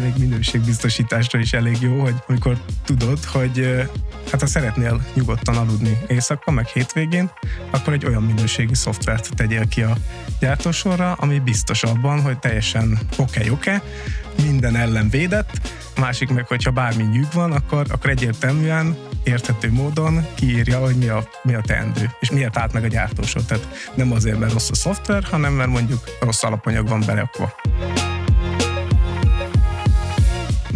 még 0.00 0.12
minőségbiztosításra 0.18 1.38
is 1.38 1.52
elég 1.52 1.76
jó, 1.80 2.00
hogy 2.00 2.14
amikor 2.26 2.56
tudod, 2.84 3.24
hogy 3.24 3.86
hát 4.30 4.40
ha 4.40 4.46
szeretnél 4.46 5.06
nyugodtan 5.14 5.56
aludni 5.56 5.98
éjszaka, 6.06 6.50
meg 6.50 6.66
hétvégén, 6.66 7.30
akkor 7.70 7.92
egy 7.92 8.04
olyan 8.04 8.22
minőségű 8.22 8.74
szoftvert 8.74 9.30
tegyél 9.34 9.68
ki 9.68 9.82
a 9.82 9.96
gyártósorra, 10.40 11.12
ami 11.12 11.38
biztos 11.38 11.82
abban, 11.82 12.20
hogy 12.20 12.38
teljesen 12.38 12.98
oké, 13.16 13.22
okay, 13.38 13.50
oké, 13.50 13.74
okay, 13.74 13.88
minden 14.46 14.76
ellen 14.76 15.08
védett, 15.08 15.60
másik 15.98 16.28
meg, 16.28 16.46
hogyha 16.46 16.70
bármi 16.70 17.02
nyűg 17.02 17.28
van, 17.32 17.52
akkor, 17.52 17.86
akkor 17.88 18.10
egyértelműen 18.10 18.96
érthető 19.22 19.72
módon 19.72 20.26
kiírja, 20.34 20.78
hogy 20.78 20.96
mi 20.96 21.08
a, 21.08 21.28
mi 21.42 21.54
a 21.54 21.60
teendő, 21.60 22.10
és 22.20 22.30
miért 22.30 22.56
állt 22.56 22.72
meg 22.72 22.84
a 22.84 22.88
gyártósor. 22.88 23.42
Tehát 23.42 23.90
nem 23.94 24.12
azért, 24.12 24.38
mert 24.38 24.52
rossz 24.52 24.70
a 24.70 24.74
szoftver, 24.74 25.24
hanem 25.24 25.52
mert 25.52 25.70
mondjuk 25.70 26.00
rossz 26.20 26.42
alapanyag 26.42 26.88
van 26.88 27.02
beleakva 27.06 27.54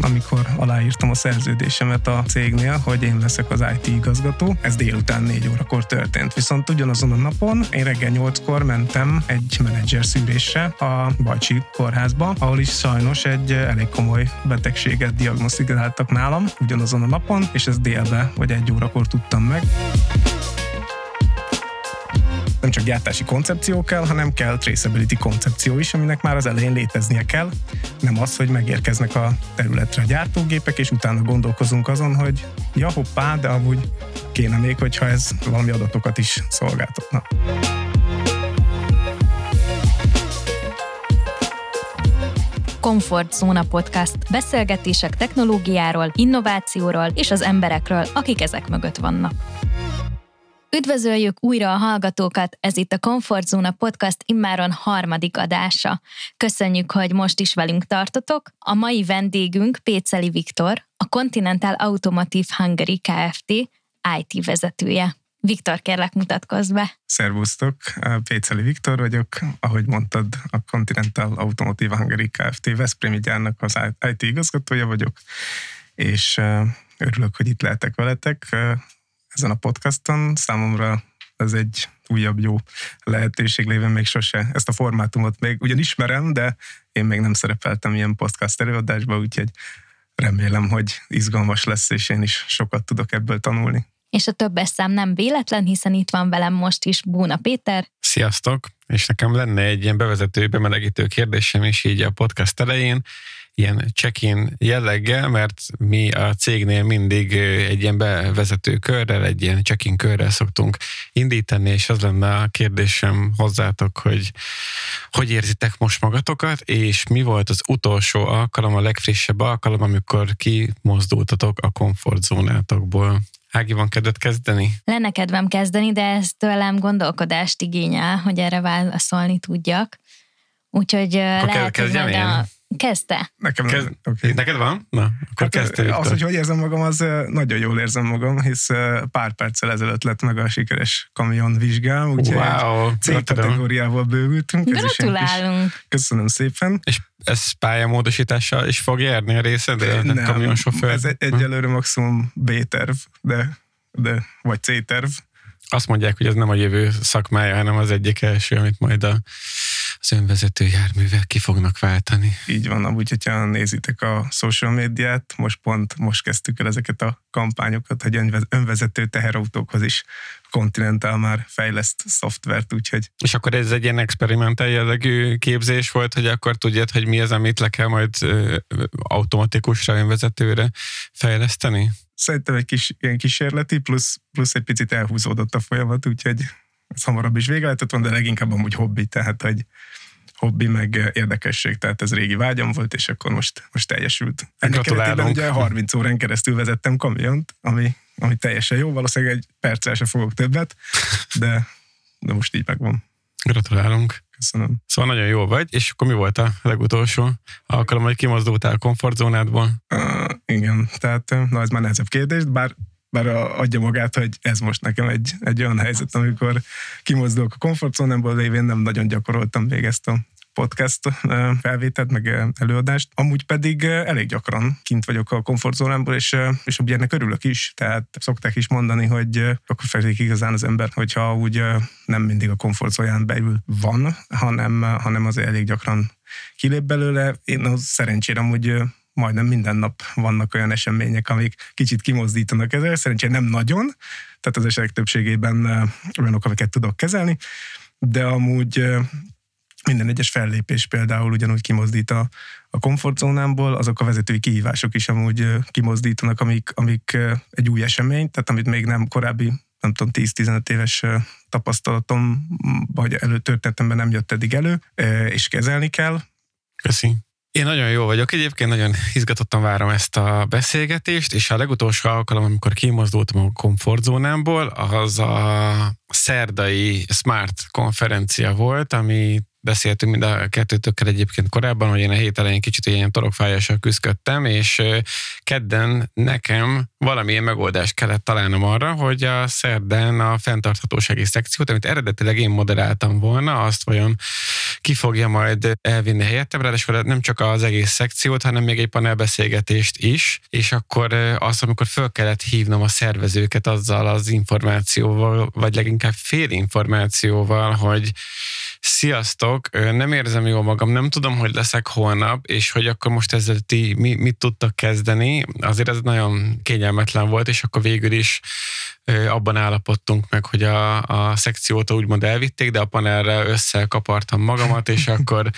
amikor 0.01 0.47
aláírtam 0.57 1.11
a 1.11 1.15
szerződésemet 1.15 2.07
a 2.07 2.23
cégnél, 2.27 2.81
hogy 2.85 3.03
én 3.03 3.19
leszek 3.19 3.51
az 3.51 3.65
IT 3.75 3.87
igazgató. 3.87 4.57
Ez 4.61 4.77
délután 4.77 5.23
4 5.23 5.49
órakor 5.49 5.87
történt. 5.87 6.35
Viszont 6.35 6.69
ugyanazon 6.71 7.13
a 7.13 7.17
napon 7.17 7.65
én 7.71 7.85
reggel 7.85 8.13
8-kor 8.15 8.63
mentem 8.63 9.23
egy 9.27 9.59
menedzser 9.63 10.05
szűrésre 10.05 10.65
a 10.65 11.13
Bajcsi 11.23 11.63
kórházba, 11.73 12.35
ahol 12.39 12.59
is 12.59 12.71
sajnos 12.71 13.25
egy 13.25 13.53
elég 13.53 13.89
komoly 13.89 14.31
betegséget 14.43 15.15
diagnosztizáltak 15.15 16.11
nálam 16.11 16.45
ugyanazon 16.61 17.03
a 17.03 17.07
napon, 17.07 17.49
és 17.53 17.67
ez 17.67 17.79
délbe 17.79 18.33
vagy 18.37 18.51
egy 18.51 18.73
órakor 18.73 19.07
tudtam 19.07 19.43
meg 19.43 19.63
nem 22.61 22.71
csak 22.71 22.85
gyártási 22.85 23.25
koncepció 23.25 23.83
kell, 23.83 24.07
hanem 24.07 24.33
kell 24.33 24.59
traceability 24.59 25.15
koncepció 25.15 25.79
is, 25.79 25.95
aminek 25.95 26.23
már 26.23 26.37
az 26.37 26.47
elején 26.47 26.73
léteznie 26.73 27.23
kell. 27.23 27.51
Nem 28.01 28.21
az, 28.21 28.37
hogy 28.37 28.49
megérkeznek 28.49 29.15
a 29.15 29.33
területre 29.55 30.03
a 30.03 30.05
gyártógépek, 30.05 30.79
és 30.79 30.91
utána 30.91 31.23
gondolkozunk 31.23 31.89
azon, 31.89 32.15
hogy 32.15 32.47
ja 32.75 32.91
hoppá, 32.91 33.37
de 33.37 33.49
amúgy 33.49 33.91
kéne 34.33 34.57
még, 34.57 34.79
hogyha 34.79 35.07
ez 35.07 35.31
valami 35.45 35.71
adatokat 35.71 36.19
is 36.19 36.45
szolgáltatna. 36.49 37.23
Comfort 42.81 43.33
Zone 43.33 43.63
Podcast. 43.63 44.17
Beszélgetések 44.31 45.17
technológiáról, 45.17 46.13
innovációról 46.15 47.09
és 47.15 47.31
az 47.31 47.43
emberekről, 47.43 48.07
akik 48.15 48.43
ezek 48.43 48.69
mögött 48.69 48.97
vannak. 48.97 49.33
Üdvözöljük 50.77 51.45
újra 51.45 51.73
a 51.73 51.77
hallgatókat, 51.77 52.57
ez 52.61 52.77
itt 52.77 52.93
a 52.93 52.99
Comfort 52.99 53.47
Zone 53.47 53.71
Podcast 53.71 54.23
immáron 54.27 54.73
harmadik 54.73 55.37
adása. 55.37 56.01
Köszönjük, 56.37 56.93
hogy 56.93 57.13
most 57.13 57.41
is 57.41 57.55
velünk 57.55 57.85
tartotok. 57.85 58.51
A 58.59 58.75
mai 58.75 59.05
vendégünk 59.05 59.79
Péceli 59.83 60.31
Viktor, 60.31 60.87
a 60.97 61.09
Continental 61.09 61.75
Automotive 61.75 62.55
Hungary 62.57 62.99
Kft. 62.99 63.51
IT 64.19 64.45
vezetője. 64.45 65.17
Viktor, 65.41 65.81
kérlek 65.83 66.13
mutatkozz 66.13 66.71
be. 66.71 66.99
Szervusztok, 67.07 67.77
Péceli 68.25 68.63
Viktor 68.63 68.99
vagyok, 68.99 69.39
ahogy 69.61 69.87
mondtad, 69.87 70.27
a 70.51 70.61
Continental 70.71 71.33
Automotive 71.35 71.97
Hungary 71.97 72.29
Kft. 72.29 72.77
Veszprémi 72.77 73.21
gyárnak 73.21 73.63
az 73.63 73.79
IT 74.11 74.23
igazgatója 74.23 74.87
vagyok, 74.87 75.19
és 75.95 76.41
örülök, 76.99 77.37
hogy 77.37 77.49
itt 77.49 77.63
lehetek 77.63 77.95
veletek 77.95 78.47
ezen 79.41 79.51
a 79.51 79.55
podcaston. 79.55 80.35
Számomra 80.35 81.03
ez 81.37 81.53
egy 81.53 81.89
újabb 82.07 82.39
jó 82.41 82.57
lehetőség 83.05 83.67
lévén 83.67 83.89
még 83.89 84.07
sose 84.07 84.51
ezt 84.53 84.69
a 84.69 84.73
formátumot 84.73 85.41
még 85.41 85.63
ugyan 85.63 85.79
ismerem, 85.79 86.33
de 86.33 86.57
én 86.93 87.05
még 87.05 87.21
nem 87.21 87.33
szerepeltem 87.33 87.95
ilyen 87.95 88.15
podcast 88.15 88.61
előadásban, 88.61 89.19
úgyhogy 89.19 89.49
remélem, 90.15 90.69
hogy 90.69 91.01
izgalmas 91.09 91.65
lesz, 91.65 91.91
és 91.91 92.09
én 92.09 92.23
is 92.23 92.45
sokat 92.49 92.85
tudok 92.85 93.13
ebből 93.13 93.41
tanulni. 93.41 93.87
És 94.11 94.27
a 94.27 94.33
többes 94.33 94.69
szám 94.69 94.93
nem 94.93 95.15
véletlen, 95.15 95.65
hiszen 95.65 95.95
itt 95.95 96.11
van 96.11 96.31
velem 96.31 96.53
most 96.53 96.85
is 96.85 97.03
Búna 97.07 97.37
Péter. 97.37 97.89
Sziasztok! 98.01 98.69
És 98.87 99.07
nekem 99.07 99.35
lenne 99.35 99.63
egy 99.63 99.83
ilyen 99.83 99.97
bevezető, 99.97 100.47
bemelegítő 100.47 101.07
kérdésem 101.07 101.65
is 101.65 101.85
így 101.85 102.03
a 102.03 102.11
podcast 102.11 102.61
elején 102.61 103.03
ilyen 103.61 103.91
check-in 103.95 104.55
jelleggel, 104.59 105.29
mert 105.29 105.63
mi 105.79 106.11
a 106.11 106.35
cégnél 106.35 106.83
mindig 106.83 107.33
egy 107.37 107.81
ilyen 107.81 107.99
bevezető 107.99 108.77
körrel, 108.77 109.25
egy 109.25 109.43
ilyen 109.43 109.63
check-in 109.63 109.97
körrel 109.97 110.31
szoktunk 110.31 110.77
indítani, 111.13 111.71
és 111.71 111.89
az 111.89 112.01
lenne 112.01 112.37
a 112.37 112.47
kérdésem 112.47 113.33
hozzátok, 113.37 113.99
hogy 113.99 114.33
hogy 115.11 115.31
érzitek 115.31 115.79
most 115.79 116.01
magatokat, 116.01 116.61
és 116.61 117.07
mi 117.07 117.23
volt 117.23 117.51
az 117.51 117.61
utolsó 117.69 118.27
alkalom, 118.27 118.75
a 118.75 118.81
legfrissebb 118.81 119.41
alkalom, 119.41 119.83
amikor 119.83 120.29
kimozdultatok 120.37 121.59
a 121.59 121.71
komfortzónátokból? 121.71 123.21
Ági, 123.51 123.73
van 123.73 123.89
kedved 123.89 124.19
kezdeni? 124.19 124.75
Lenne 124.85 125.11
kedvem 125.11 125.49
kezdeni, 125.49 125.93
de 125.93 126.03
ez 126.03 126.31
tőlem 126.39 126.79
gondolkodást 126.79 127.63
igényel, 127.63 128.17
hogy 128.17 128.39
erre 128.39 128.61
válaszolni 128.61 129.39
tudjak. 129.39 129.99
Úgyhogy 130.71 131.17
Akkor 131.17 131.49
lehet, 131.49 131.77
hogy 131.77 131.97
a, 131.97 132.45
Kezdte. 132.77 133.33
Nekem 133.37 133.67
Kezd, 133.67 133.91
okay. 134.05 134.33
Neked 134.33 134.57
van? 134.57 134.87
Na, 134.91 135.03
akkor 135.03 135.13
hát, 135.35 135.51
kezdte. 135.51 135.97
Az, 135.97 136.09
hogy 136.09 136.23
hogy 136.23 136.33
érzem 136.33 136.59
magam, 136.59 136.81
az 136.81 137.05
nagyon 137.27 137.59
jól 137.59 137.79
érzem 137.79 138.05
magam, 138.05 138.41
hisz 138.41 138.67
pár 139.11 139.33
perccel 139.33 139.71
ezelőtt 139.71 140.03
lett 140.03 140.23
meg 140.23 140.39
a 140.39 140.49
sikeres 140.49 141.11
kamion 141.13 141.59
vizsgám, 141.59 142.11
úgyhogy 142.11 142.37
wow, 142.37 142.93
C 143.01 143.25
kategóriával 143.25 144.05
bővültünk. 144.05 144.69
Gratulálunk. 144.69 145.73
Köszönöm 145.89 146.27
szépen. 146.27 146.81
És 146.85 147.01
ez 147.25 147.51
pályamódosítással 147.51 148.69
is 148.69 148.79
fog 148.79 149.01
járni 149.01 149.37
a 149.37 149.41
részed? 149.41 149.79
De 149.79 150.03
nem, 150.03 150.25
kamionsofőr? 150.25 150.91
Ez 150.91 151.05
egyelőre 151.19 151.69
maximum 151.69 152.33
B-terv, 152.35 152.97
de, 153.21 153.59
de, 153.91 154.27
vagy 154.43 154.63
C-terv. 154.63 155.09
Azt 155.69 155.87
mondják, 155.87 156.17
hogy 156.17 156.27
ez 156.27 156.35
nem 156.35 156.49
a 156.49 156.55
jövő 156.55 156.91
szakmája, 157.03 157.55
hanem 157.55 157.77
az 157.77 157.91
egyik 157.91 158.23
első, 158.23 158.57
amit 158.57 158.79
majd 158.79 159.05
a 159.05 159.17
az 160.01 160.13
önvezető 160.13 160.67
járművek 160.67 161.27
ki 161.27 161.39
fognak 161.39 161.79
váltani. 161.79 162.33
Így 162.47 162.69
van, 162.69 162.85
amúgy, 162.85 163.09
hogyha 163.09 163.45
nézitek 163.45 164.03
a 164.03 164.27
social 164.31 164.71
médiát, 164.71 165.35
most 165.37 165.59
pont 165.63 165.97
most 165.97 166.23
kezdtük 166.23 166.61
el 166.61 166.67
ezeket 166.67 167.03
a 167.03 167.25
kampányokat, 167.31 168.03
hogy 168.03 168.19
önvezető 168.49 169.07
teherautókhoz 169.07 169.83
is 169.83 170.05
Continental 170.51 171.19
már 171.19 171.45
fejleszt 171.49 172.03
szoftvert, 172.07 172.73
úgyhogy... 172.73 173.11
És 173.25 173.35
akkor 173.35 173.55
ez 173.55 173.71
egy 173.71 173.83
ilyen 173.83 173.99
experimentál 173.99 174.69
jellegű 174.69 175.37
képzés 175.37 175.91
volt, 175.91 176.15
hogy 176.15 176.27
akkor 176.27 176.57
tudjad, 176.57 176.91
hogy 176.91 177.07
mi 177.07 177.21
az, 177.21 177.33
amit 177.33 177.59
le 177.59 177.69
kell 177.69 177.87
majd 177.87 178.15
automatikusra, 178.93 179.97
önvezetőre 179.97 180.71
fejleszteni? 181.13 181.91
Szerintem 182.15 182.55
egy 182.55 182.65
kis 182.65 182.93
ilyen 182.99 183.19
kísérleti, 183.19 183.79
plusz, 183.79 184.21
plusz 184.33 184.55
egy 184.55 184.63
picit 184.63 184.93
elhúzódott 184.93 185.55
a 185.55 185.61
folyamat, 185.61 186.07
úgyhogy 186.07 186.41
ez 186.95 187.03
hamarabb 187.03 187.37
is 187.37 187.47
vége 187.47 187.65
lehetett 187.65 187.91
volna, 187.91 188.09
de 188.09 188.13
leginkább 188.13 188.53
amúgy 188.53 188.75
hobbi, 188.75 189.07
tehát 189.07 189.43
hogy 189.43 189.65
hobbi, 190.35 190.67
meg 190.67 191.11
érdekesség, 191.13 191.77
tehát 191.77 192.03
ez 192.03 192.15
régi 192.15 192.35
vágyam 192.35 192.73
volt, 192.73 192.95
és 192.95 193.09
akkor 193.09 193.33
most, 193.33 193.69
most 193.73 193.89
teljesült. 193.89 194.53
Ennek 194.59 194.81
keretében 194.81 195.27
ugye 195.27 195.49
30 195.49 195.95
órán 195.95 196.19
keresztül 196.19 196.55
vezettem 196.55 196.97
kamiont, 196.97 197.55
ami, 197.61 197.95
ami 198.17 198.37
teljesen 198.37 198.79
jó, 198.79 198.93
valószínűleg 198.93 199.37
egy 199.37 199.47
perccel 199.61 199.95
se 199.95 200.05
fogok 200.05 200.35
többet, 200.35 200.77
de, 201.35 201.67
de 202.19 202.33
most 202.33 202.55
így 202.55 202.67
megvan. 202.67 203.05
Gratulálunk. 203.45 204.23
Köszönöm. 204.31 204.77
Szóval 204.87 205.15
nagyon 205.15 205.29
jó 205.29 205.47
vagy, 205.47 205.75
és 205.75 205.91
akkor 205.91 206.07
mi 206.07 206.15
volt 206.15 206.39
a 206.39 206.53
legutolsó 206.63 207.31
alkalom, 207.67 208.03
hogy 208.03 208.17
kimozdultál 208.17 208.73
a 208.73 208.79
komfortzónádból? 208.79 209.71
Uh, 209.95 210.31
igen, 210.45 210.89
tehát 210.99 211.31
na 211.51 211.61
ez 211.61 211.69
már 211.69 211.83
nehezebb 211.83 212.09
kérdés, 212.09 212.45
bár 212.45 212.75
bár 213.11 213.27
adja 213.27 213.81
magát, 213.81 214.15
hogy 214.15 214.39
ez 214.41 214.59
most 214.59 214.83
nekem 214.83 215.09
egy, 215.09 215.33
egy 215.41 215.61
olyan 215.61 215.79
helyzet, 215.79 216.15
amikor 216.15 216.61
kimozdulok 217.03 217.53
a 217.55 217.59
komfortzónámból, 217.59 218.37
lévén 218.37 218.65
nem 218.65 218.79
nagyon 218.79 219.09
gyakoroltam 219.09 219.65
még 219.65 219.85
ezt 219.85 220.09
a 220.09 220.19
podcast 220.53 221.01
felvételt, 221.61 222.11
meg 222.11 222.53
előadást. 222.59 223.09
Amúgy 223.15 223.43
pedig 223.43 223.85
elég 223.85 224.29
gyakran 224.29 224.79
kint 224.83 225.05
vagyok 225.05 225.33
a 225.33 225.43
komfortzónámból, 225.43 226.15
és, 226.15 226.37
és 226.65 226.79
ugye 226.79 226.95
ennek 226.95 227.13
örülök 227.13 227.45
is. 227.45 227.73
Tehát 227.77 228.09
szokták 228.21 228.57
is 228.57 228.69
mondani, 228.69 229.07
hogy 229.07 229.39
akkor 229.39 229.85
felik 229.87 230.19
igazán 230.19 230.53
az 230.53 230.65
ember, 230.65 230.89
hogyha 230.95 231.35
úgy 231.35 231.63
nem 232.05 232.23
mindig 232.23 232.51
a 232.51 232.57
komfortzónán 232.57 233.27
belül 233.27 233.57
van, 233.67 234.17
hanem, 234.29 234.83
hanem 234.83 235.27
azért 235.27 235.49
elég 235.49 235.65
gyakran 235.65 236.11
kilép 236.57 236.83
belőle. 236.83 237.35
Én 237.45 237.65
az 237.65 237.83
szerencsére 237.83 238.41
amúgy 238.41 238.75
majdnem 239.13 239.47
minden 239.47 239.77
nap 239.77 240.03
vannak 240.15 240.55
olyan 240.55 240.71
események, 240.71 241.29
amik 241.29 241.55
kicsit 241.75 242.03
kimozdítanak 242.03 242.73
ezzel. 242.73 242.97
Szerencsére 242.97 243.33
nem 243.33 243.45
nagyon, 243.45 243.95
tehát 244.41 244.57
az 244.57 244.65
esetek 244.65 244.91
többségében 244.91 245.67
olyanok, 246.21 246.45
amiket 246.45 246.71
tudok 246.71 246.97
kezelni, 246.97 247.37
de 247.99 248.25
amúgy 248.25 248.85
minden 249.87 250.09
egyes 250.09 250.31
fellépés 250.31 250.87
például 250.87 251.33
ugyanúgy 251.33 251.61
kimozdít 251.61 252.11
a, 252.11 252.29
a 252.71 252.79
komfortzónámból, 252.79 253.75
azok 253.75 254.01
a 254.01 254.05
vezetői 254.05 254.41
kihívások 254.41 254.95
is 254.95 255.09
amúgy 255.09 255.47
kimozdítanak, 255.71 256.41
amik, 256.41 256.71
amik 256.75 257.17
egy 257.51 257.69
új 257.69 257.83
esemény, 257.83 258.31
tehát 258.31 258.51
amit 258.51 258.67
még 258.67 258.87
nem 258.87 259.09
korábbi 259.09 259.53
nem 259.81 259.93
tudom, 259.93 260.13
10-15 260.27 260.69
éves 260.69 261.05
tapasztalatom, 261.49 262.47
vagy 262.95 263.15
előtörténetemben 263.15 263.97
nem 263.97 264.11
jött 264.11 264.33
eddig 264.33 264.55
elő, 264.55 264.81
és 265.29 265.49
kezelni 265.49 265.89
kell. 265.89 266.21
Köszi 266.83 267.17
Én 267.51 267.65
nagyon 267.65 267.91
jó 267.91 268.05
vagyok. 268.05 268.33
Egyébként 268.33 268.71
nagyon 268.71 268.93
izgatottan 269.13 269.63
várom 269.63 269.89
ezt 269.89 270.17
a 270.17 270.47
beszélgetést, 270.49 271.35
és 271.35 271.51
a 271.51 271.57
legutolsó 271.57 272.09
alkalom, 272.11 272.45
amikor 272.45 272.73
kimozdultam 272.73 273.45
a 273.45 273.53
komfortzónámból, 273.53 274.67
az 274.67 275.19
a 275.19 275.93
szerdai 276.07 277.05
Smart 277.09 277.63
konferencia 277.71 278.55
volt, 278.55 278.93
ami 278.93 279.41
beszéltünk 279.61 280.13
mind 280.13 280.23
a 280.23 280.49
kettőtökkel 280.49 281.09
egyébként 281.09 281.49
korábban, 281.49 281.89
hogy 281.89 282.01
én 282.01 282.11
a 282.11 282.15
hét 282.15 282.39
elején 282.39 282.61
kicsit 282.61 282.87
ilyen 282.87 283.11
torokfájással 283.11 283.79
küzdöttem, 283.79 284.45
és 284.45 284.83
kedden 285.43 286.11
nekem 286.15 286.89
valamilyen 286.99 287.43
megoldást 287.43 287.95
kellett 287.95 288.25
találnom 288.25 288.65
arra, 288.65 288.93
hogy 288.93 289.23
a 289.23 289.47
szerdán 289.47 290.21
a 290.21 290.39
fenntarthatósági 290.39 291.25
szekciót, 291.25 291.71
amit 291.71 291.85
eredetileg 291.85 292.39
én 292.39 292.51
moderáltam 292.51 293.19
volna, 293.19 293.63
azt 293.63 293.85
vajon 293.85 294.17
ki 294.81 294.95
fogja 294.95 295.29
majd 295.29 295.73
elvinni 295.81 296.25
helyettem, 296.25 296.61
ráadásul 296.61 297.01
nem 297.01 297.21
csak 297.21 297.41
az 297.41 297.63
egész 297.63 297.91
szekciót, 297.91 298.43
hanem 298.43 298.65
még 298.65 298.79
egy 298.79 298.87
panelbeszélgetést 298.87 299.99
is, 299.99 300.41
és 300.49 300.73
akkor 300.73 301.13
azt, 301.39 301.63
amikor 301.63 301.87
föl 301.87 302.13
kellett 302.13 302.43
hívnom 302.43 302.83
a 302.83 302.89
szervezőket 302.89 303.67
azzal 303.67 304.07
az 304.07 304.29
információval, 304.29 305.51
vagy 305.55 305.75
leginkább 305.75 306.13
fél 306.17 306.51
információval, 306.51 307.73
hogy 307.73 308.13
Sziasztok, 308.81 309.71
nem 309.71 310.13
érzem 310.13 310.47
jól 310.47 310.63
magam, 310.63 310.91
nem 310.91 311.11
tudom, 311.11 311.39
hogy 311.39 311.55
leszek 311.55 311.87
holnap, 311.87 312.47
és 312.47 312.71
hogy 312.71 312.87
akkor 312.87 313.13
most 313.13 313.33
ezzel 313.33 313.59
ti 313.61 313.95
mi, 313.99 314.15
mit 314.15 314.37
tudtak 314.37 314.77
kezdeni. 314.77 315.45
Azért 315.61 315.89
ez 315.89 316.01
nagyon 316.01 316.63
kényelmetlen 316.63 317.29
volt, 317.29 317.49
és 317.49 317.63
akkor 317.63 317.83
végül 317.83 318.13
is 318.13 318.41
abban 319.29 319.57
állapodtunk 319.57 320.29
meg, 320.29 320.47
hogy 320.47 320.63
a, 320.63 321.03
a 321.03 321.37
szekciót 321.37 321.91
úgymond 321.91 322.25
elvitték, 322.25 322.71
de 322.71 322.81
a 322.81 322.85
panelre 322.85 323.45
összekapartam 323.45 324.41
magamat, 324.41 324.89
és 324.89 325.07
akkor 325.17 325.51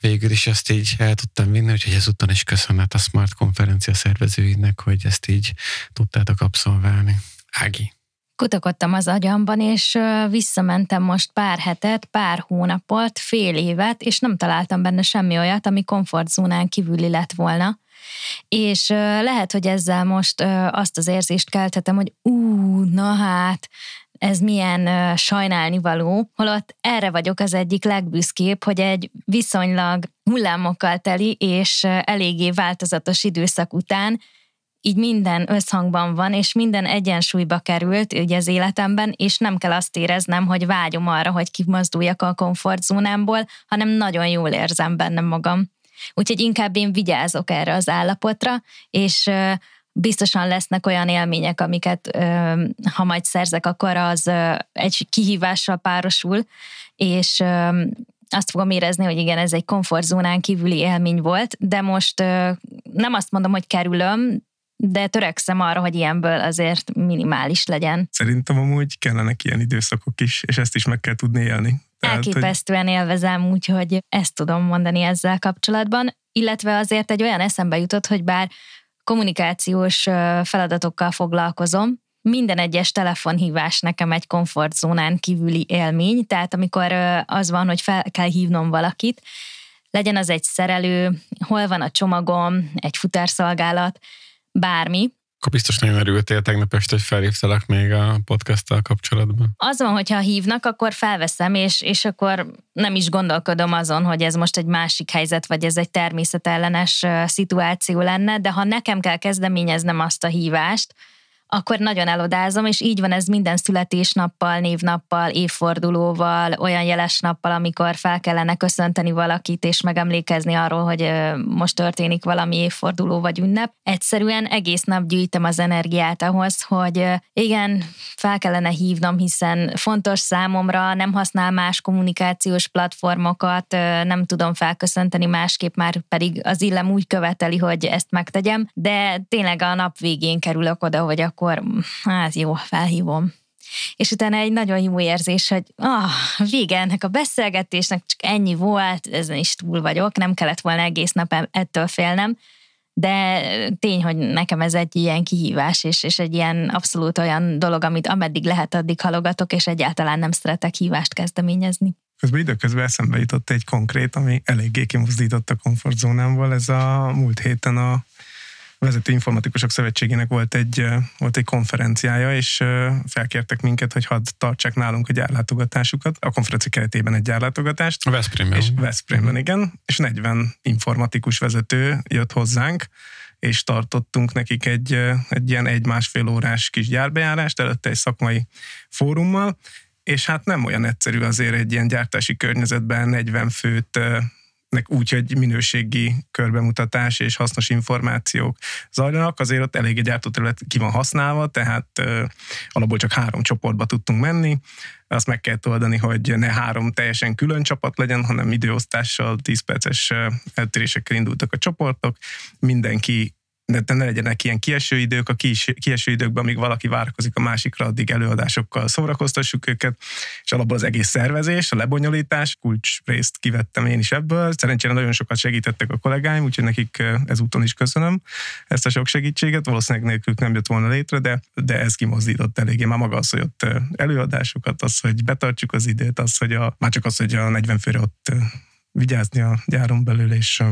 végül 0.00 0.30
is 0.30 0.46
ezt 0.46 0.70
így 0.70 0.94
el 0.98 1.14
tudtam 1.14 1.52
vinni, 1.52 1.72
úgyhogy 1.72 1.94
ezúttal 1.94 2.28
is 2.28 2.42
köszönet 2.42 2.94
a 2.94 2.98
Smart 2.98 3.34
konferencia 3.34 3.94
szervezőinek, 3.94 4.80
hogy 4.80 5.00
ezt 5.04 5.28
így 5.28 5.52
tudtátok 5.92 6.40
abszolválni. 6.40 7.16
Ági 7.50 7.93
kutakodtam 8.36 8.92
az 8.92 9.08
agyamban, 9.08 9.60
és 9.60 9.98
visszamentem 10.30 11.02
most 11.02 11.32
pár 11.32 11.58
hetet, 11.58 12.04
pár 12.04 12.44
hónapot, 12.46 13.18
fél 13.18 13.56
évet, 13.56 14.02
és 14.02 14.18
nem 14.18 14.36
találtam 14.36 14.82
benne 14.82 15.02
semmi 15.02 15.38
olyat, 15.38 15.66
ami 15.66 15.84
komfortzónán 15.84 16.68
kívüli 16.68 17.08
lett 17.08 17.32
volna. 17.32 17.78
És 18.48 18.88
lehet, 19.20 19.52
hogy 19.52 19.66
ezzel 19.66 20.04
most 20.04 20.40
azt 20.70 20.98
az 20.98 21.06
érzést 21.06 21.50
keltetem, 21.50 21.94
hogy 21.96 22.12
ú, 22.22 22.34
na 22.82 23.14
hát, 23.14 23.68
ez 24.18 24.38
milyen 24.38 25.16
sajnálni 25.16 25.78
való, 25.78 26.30
holott 26.34 26.76
erre 26.80 27.10
vagyok 27.10 27.40
az 27.40 27.54
egyik 27.54 27.84
legbüszkébb, 27.84 28.64
hogy 28.64 28.80
egy 28.80 29.10
viszonylag 29.24 30.04
hullámokkal 30.22 30.98
teli 30.98 31.36
és 31.38 31.84
eléggé 31.84 32.50
változatos 32.50 33.24
időszak 33.24 33.72
után 33.72 34.20
így 34.86 34.96
minden 34.96 35.52
összhangban 35.52 36.14
van, 36.14 36.32
és 36.32 36.52
minden 36.52 36.86
egyensúlyba 36.86 37.58
került 37.58 38.12
ugye 38.12 38.36
az 38.36 38.46
életemben, 38.46 39.14
és 39.16 39.38
nem 39.38 39.56
kell 39.56 39.72
azt 39.72 39.96
éreznem, 39.96 40.46
hogy 40.46 40.66
vágyom 40.66 41.08
arra, 41.08 41.30
hogy 41.30 41.50
kimozduljak 41.50 42.22
a 42.22 42.34
komfortzónámból, 42.34 43.46
hanem 43.66 43.88
nagyon 43.88 44.26
jól 44.26 44.48
érzem 44.50 44.96
benne 44.96 45.20
magam. 45.20 45.70
Úgyhogy 46.14 46.40
inkább 46.40 46.76
én 46.76 46.92
vigyázok 46.92 47.50
erre 47.50 47.74
az 47.74 47.88
állapotra, 47.88 48.62
és 48.90 49.30
biztosan 49.92 50.48
lesznek 50.48 50.86
olyan 50.86 51.08
élmények, 51.08 51.60
amiket 51.60 52.18
ha 52.92 53.04
majd 53.04 53.24
szerzek, 53.24 53.66
akkor 53.66 53.96
az 53.96 54.30
egy 54.72 55.06
kihívással 55.10 55.76
párosul, 55.76 56.44
és 56.96 57.42
azt 58.28 58.50
fogom 58.50 58.70
érezni, 58.70 59.04
hogy 59.04 59.16
igen, 59.18 59.38
ez 59.38 59.52
egy 59.52 59.64
komfortzónán 59.64 60.40
kívüli 60.40 60.76
élmény 60.76 61.20
volt, 61.20 61.56
de 61.58 61.80
most 61.80 62.18
nem 62.92 63.12
azt 63.12 63.30
mondom, 63.30 63.52
hogy 63.52 63.66
kerülöm, 63.66 64.42
de 64.76 65.06
törekszem 65.06 65.60
arra, 65.60 65.80
hogy 65.80 65.94
ilyenből 65.94 66.40
azért 66.40 66.94
minimális 66.94 67.66
legyen. 67.66 68.08
Szerintem 68.12 68.58
amúgy 68.58 68.98
kellenek 68.98 69.44
ilyen 69.44 69.60
időszakok 69.60 70.20
is, 70.20 70.42
és 70.46 70.58
ezt 70.58 70.74
is 70.74 70.84
meg 70.84 71.00
kell 71.00 71.14
tudni 71.14 71.42
élni. 71.42 71.82
Tehát, 71.98 72.16
Elképesztően 72.16 72.86
hogy... 72.86 72.92
élvezem, 72.92 73.50
úgyhogy 73.50 73.98
ezt 74.08 74.34
tudom 74.34 74.62
mondani 74.62 75.00
ezzel 75.00 75.38
kapcsolatban, 75.38 76.16
illetve 76.32 76.76
azért 76.76 77.10
egy 77.10 77.22
olyan 77.22 77.40
eszembe 77.40 77.78
jutott, 77.78 78.06
hogy 78.06 78.24
bár 78.24 78.50
kommunikációs 79.04 80.02
feladatokkal 80.42 81.10
foglalkozom, 81.10 82.02
minden 82.20 82.58
egyes 82.58 82.92
telefonhívás 82.92 83.80
nekem 83.80 84.12
egy 84.12 84.26
komfortzónán 84.26 85.18
kívüli 85.18 85.64
élmény, 85.68 86.26
tehát 86.26 86.54
amikor 86.54 86.92
az 87.26 87.50
van, 87.50 87.66
hogy 87.66 87.80
fel 87.80 88.04
kell 88.10 88.28
hívnom 88.28 88.70
valakit, 88.70 89.22
legyen 89.90 90.16
az 90.16 90.30
egy 90.30 90.42
szerelő, 90.42 91.22
hol 91.46 91.66
van 91.66 91.80
a 91.80 91.90
csomagom, 91.90 92.72
egy 92.74 92.96
futárszolgálat, 92.96 93.98
bármi. 94.58 95.12
Akkor 95.38 95.52
biztos 95.52 95.78
nagyon 95.78 95.96
örültél 95.96 96.42
tegnap 96.42 96.74
este, 96.74 96.96
hogy 96.96 97.04
felhívtalak 97.04 97.66
még 97.66 97.92
a 97.92 98.20
podcasttal 98.24 98.82
kapcsolatban. 98.82 99.54
Az 99.56 99.78
van, 99.78 99.92
hogyha 99.92 100.18
hívnak, 100.18 100.66
akkor 100.66 100.92
felveszem, 100.92 101.54
és, 101.54 101.80
és 101.80 102.04
akkor 102.04 102.50
nem 102.72 102.94
is 102.94 103.08
gondolkodom 103.08 103.72
azon, 103.72 104.04
hogy 104.04 104.22
ez 104.22 104.34
most 104.34 104.56
egy 104.56 104.66
másik 104.66 105.10
helyzet, 105.10 105.46
vagy 105.46 105.64
ez 105.64 105.76
egy 105.76 105.90
természetellenes 105.90 107.04
szituáció 107.26 108.00
lenne, 108.00 108.38
de 108.38 108.50
ha 108.52 108.64
nekem 108.64 109.00
kell 109.00 109.16
kezdeményeznem 109.16 110.00
azt 110.00 110.24
a 110.24 110.28
hívást, 110.28 110.94
akkor 111.46 111.78
nagyon 111.78 112.08
elodázom, 112.08 112.66
és 112.66 112.80
így 112.80 113.00
van 113.00 113.12
ez 113.12 113.26
minden 113.26 113.56
születésnappal, 113.56 114.58
névnappal, 114.58 115.30
évfordulóval, 115.30 116.52
olyan 116.52 116.82
jeles 116.82 117.20
nappal, 117.20 117.52
amikor 117.52 117.94
fel 117.94 118.20
kellene 118.20 118.54
köszönteni 118.56 119.10
valakit, 119.10 119.64
és 119.64 119.80
megemlékezni 119.80 120.54
arról, 120.54 120.84
hogy 120.84 121.12
most 121.48 121.74
történik 121.74 122.24
valami 122.24 122.56
évforduló 122.56 123.20
vagy 123.20 123.38
ünnep. 123.38 123.72
Egyszerűen 123.82 124.44
egész 124.44 124.82
nap 124.82 125.06
gyűjtem 125.06 125.44
az 125.44 125.58
energiát 125.58 126.22
ahhoz, 126.22 126.62
hogy 126.62 127.04
igen, 127.32 127.84
fel 128.16 128.38
kellene 128.38 128.68
hívnom, 128.68 129.18
hiszen 129.18 129.72
fontos 129.76 130.18
számomra, 130.18 130.94
nem 130.94 131.12
használ 131.12 131.50
más 131.50 131.80
kommunikációs 131.80 132.68
platformokat, 132.68 133.66
nem 134.04 134.24
tudom 134.24 134.54
felköszönteni 134.54 135.26
másképp, 135.26 135.76
már 135.76 136.00
pedig 136.08 136.40
az 136.44 136.62
illem 136.62 136.90
úgy 136.90 137.06
követeli, 137.06 137.56
hogy 137.56 137.84
ezt 137.84 138.10
megtegyem, 138.10 138.68
de 138.74 139.24
tényleg 139.28 139.62
a 139.62 139.74
nap 139.74 139.98
végén 139.98 140.40
kerülök 140.40 140.82
oda, 140.82 141.02
hogy 141.02 141.20
akkor 141.20 141.33
akkor 141.34 141.62
hát 142.02 142.34
jó, 142.34 142.54
felhívom. 142.54 143.32
És 143.96 144.10
utána 144.10 144.36
egy 144.36 144.52
nagyon 144.52 144.78
jó 144.78 145.00
érzés, 145.00 145.48
hogy 145.48 145.62
ah, 145.76 146.10
vége 146.50 146.78
ennek 146.78 147.04
a 147.04 147.08
beszélgetésnek, 147.08 148.02
csak 148.06 148.32
ennyi 148.32 148.54
volt, 148.54 149.06
ezen 149.06 149.36
is 149.36 149.54
túl 149.54 149.80
vagyok, 149.80 150.16
nem 150.16 150.34
kellett 150.34 150.60
volna 150.60 150.82
egész 150.82 151.12
nap 151.12 151.34
ettől 151.50 151.86
félnem, 151.86 152.36
de 152.92 153.40
tény, 153.78 154.02
hogy 154.02 154.16
nekem 154.16 154.60
ez 154.60 154.74
egy 154.74 154.96
ilyen 154.96 155.24
kihívás, 155.24 155.84
és, 155.84 156.02
és 156.02 156.18
egy 156.18 156.34
ilyen 156.34 156.68
abszolút 156.68 157.18
olyan 157.18 157.58
dolog, 157.58 157.84
amit 157.84 158.06
ameddig 158.06 158.44
lehet, 158.44 158.74
addig 158.74 159.00
halogatok, 159.00 159.52
és 159.52 159.66
egyáltalán 159.66 160.18
nem 160.18 160.30
szeretek 160.30 160.74
hívást 160.74 161.14
kezdeményezni. 161.14 161.96
Közben 162.18 162.40
időközben 162.40 162.84
eszembe 162.84 163.18
jutott 163.18 163.50
egy 163.50 163.64
konkrét, 163.64 164.16
ami 164.16 164.42
eléggé 164.44 164.86
kimozdított 164.86 165.50
a 165.50 165.56
komfortzónámból. 165.62 166.52
Ez 166.52 166.68
a 166.68 167.12
múlt 167.14 167.38
héten 167.38 167.76
a 167.76 168.04
Vezető 168.84 169.12
Informatikusok 169.12 169.70
Szövetségének 169.70 170.28
volt 170.28 170.54
egy, 170.54 170.86
volt 171.18 171.36
egy 171.36 171.44
konferenciája, 171.44 172.36
és 172.36 172.64
felkértek 173.06 173.60
minket, 173.60 173.92
hogy 173.92 174.04
hadd 174.04 174.22
tartsák 174.38 174.74
nálunk 174.74 175.08
a 175.08 175.12
gyárlátogatásukat, 175.12 176.16
a 176.20 176.30
konferencia 176.30 176.70
keretében 176.70 177.14
egy 177.14 177.22
gyárlátogatást. 177.22 178.04
Veszprémben. 178.04 178.58
És 178.58 178.68
Veszprémben, 178.76 179.36
igen. 179.36 179.80
És 179.84 179.96
40 179.96 180.54
informatikus 180.62 181.38
vezető 181.38 181.98
jött 182.08 182.32
hozzánk, 182.32 182.84
és 183.38 183.64
tartottunk 183.64 184.32
nekik 184.32 184.66
egy, 184.66 184.92
egy 185.28 185.50
ilyen 185.50 185.66
egy-másfél 185.66 186.28
órás 186.28 186.70
kis 186.70 186.88
gyárbejárást, 186.88 187.60
előtte 187.60 187.88
egy 187.88 187.96
szakmai 187.96 188.46
fórummal, 188.88 189.58
és 190.02 190.26
hát 190.26 190.44
nem 190.44 190.64
olyan 190.64 190.84
egyszerű 190.84 191.20
azért 191.20 191.54
egy 191.54 191.72
ilyen 191.72 191.88
gyártási 191.88 192.36
környezetben 192.36 193.08
40 193.08 193.48
főt 193.48 194.00
úgy, 194.86 195.10
hogy 195.10 195.38
minőségi 195.38 196.14
körbemutatás 196.30 197.20
és 197.20 197.36
hasznos 197.36 197.68
információk 197.68 198.56
zajlanak, 198.92 199.40
azért 199.40 199.62
ott 199.62 199.76
elég 199.76 199.98
egy 199.98 200.04
gyártóterület 200.04 200.60
ki 200.68 200.78
van 200.78 200.90
használva, 200.90 201.46
tehát 201.46 202.02
alapból 202.68 202.98
csak 202.98 203.12
három 203.12 203.42
csoportba 203.42 203.84
tudtunk 203.84 204.20
menni, 204.20 204.58
azt 205.08 205.26
meg 205.26 205.40
kell 205.40 205.58
oldani, 205.66 205.96
hogy 205.96 206.38
ne 206.38 206.52
három 206.52 206.92
teljesen 206.92 207.34
külön 207.34 207.62
csapat 207.62 207.98
legyen, 207.98 208.24
hanem 208.24 208.52
időosztással, 208.52 209.36
10 209.42 209.60
perces 209.60 210.12
eltérésekkel 210.54 211.16
indultak 211.16 211.52
a 211.52 211.58
csoportok, 211.58 212.16
mindenki 212.58 213.34
de 213.66 213.94
ne 213.94 214.04
legyenek 214.04 214.44
ilyen 214.44 214.58
kieső 214.58 214.98
idők, 214.98 215.28
a 215.28 215.34
kieső 215.78 216.10
időkben, 216.10 216.42
amíg 216.42 216.56
valaki 216.56 216.88
várakozik 216.88 217.36
a 217.36 217.40
másikra, 217.40 217.86
addig 217.86 218.10
előadásokkal 218.10 218.88
szórakoztassuk 218.88 219.68
őket, 219.68 219.96
és 220.44 220.52
alapból 220.52 220.76
az 220.76 220.82
egész 220.82 221.08
szervezés, 221.08 221.72
a 221.72 221.76
lebonyolítás, 221.76 222.56
kulcs 222.60 222.98
részt 223.04 223.38
kivettem 223.38 223.86
én 223.86 223.98
is 223.98 224.12
ebből. 224.12 224.52
Szerencsére 224.56 224.92
nagyon 224.92 225.12
sokat 225.12 225.36
segítettek 225.36 225.90
a 225.90 225.96
kollégáim, 225.96 226.44
úgyhogy 226.44 226.64
nekik 226.64 227.02
ezúton 227.26 227.62
is 227.62 227.72
köszönöm 227.72 228.22
ezt 228.66 228.86
a 228.86 228.90
sok 228.90 229.06
segítséget. 229.06 229.66
Valószínűleg 229.66 230.08
nélkülük 230.08 230.40
nem 230.40 230.54
jött 230.54 230.66
volna 230.66 230.88
létre, 230.88 231.18
de, 231.18 231.40
de 231.54 231.80
ez 231.80 231.94
kimozdított 231.94 232.58
eléggé. 232.58 232.84
Már 232.84 232.98
maga 232.98 233.16
az, 233.16 233.30
hogy 233.30 233.40
ott 233.40 233.66
előadásokat, 233.96 234.82
az, 234.82 234.98
hogy 234.98 235.24
betartjuk 235.24 235.72
az 235.72 235.86
időt, 235.86 236.18
az, 236.18 236.36
hogy 236.36 236.52
a, 236.52 236.74
már 236.78 236.90
csak 236.90 237.04
az, 237.04 237.16
hogy 237.16 237.34
a 237.34 237.48
40 237.48 237.78
főre 237.78 238.00
ott 238.00 238.32
vigyázni 238.92 239.40
a 239.40 239.58
gyáron 239.66 240.04
belül, 240.04 240.32
és 240.32 240.62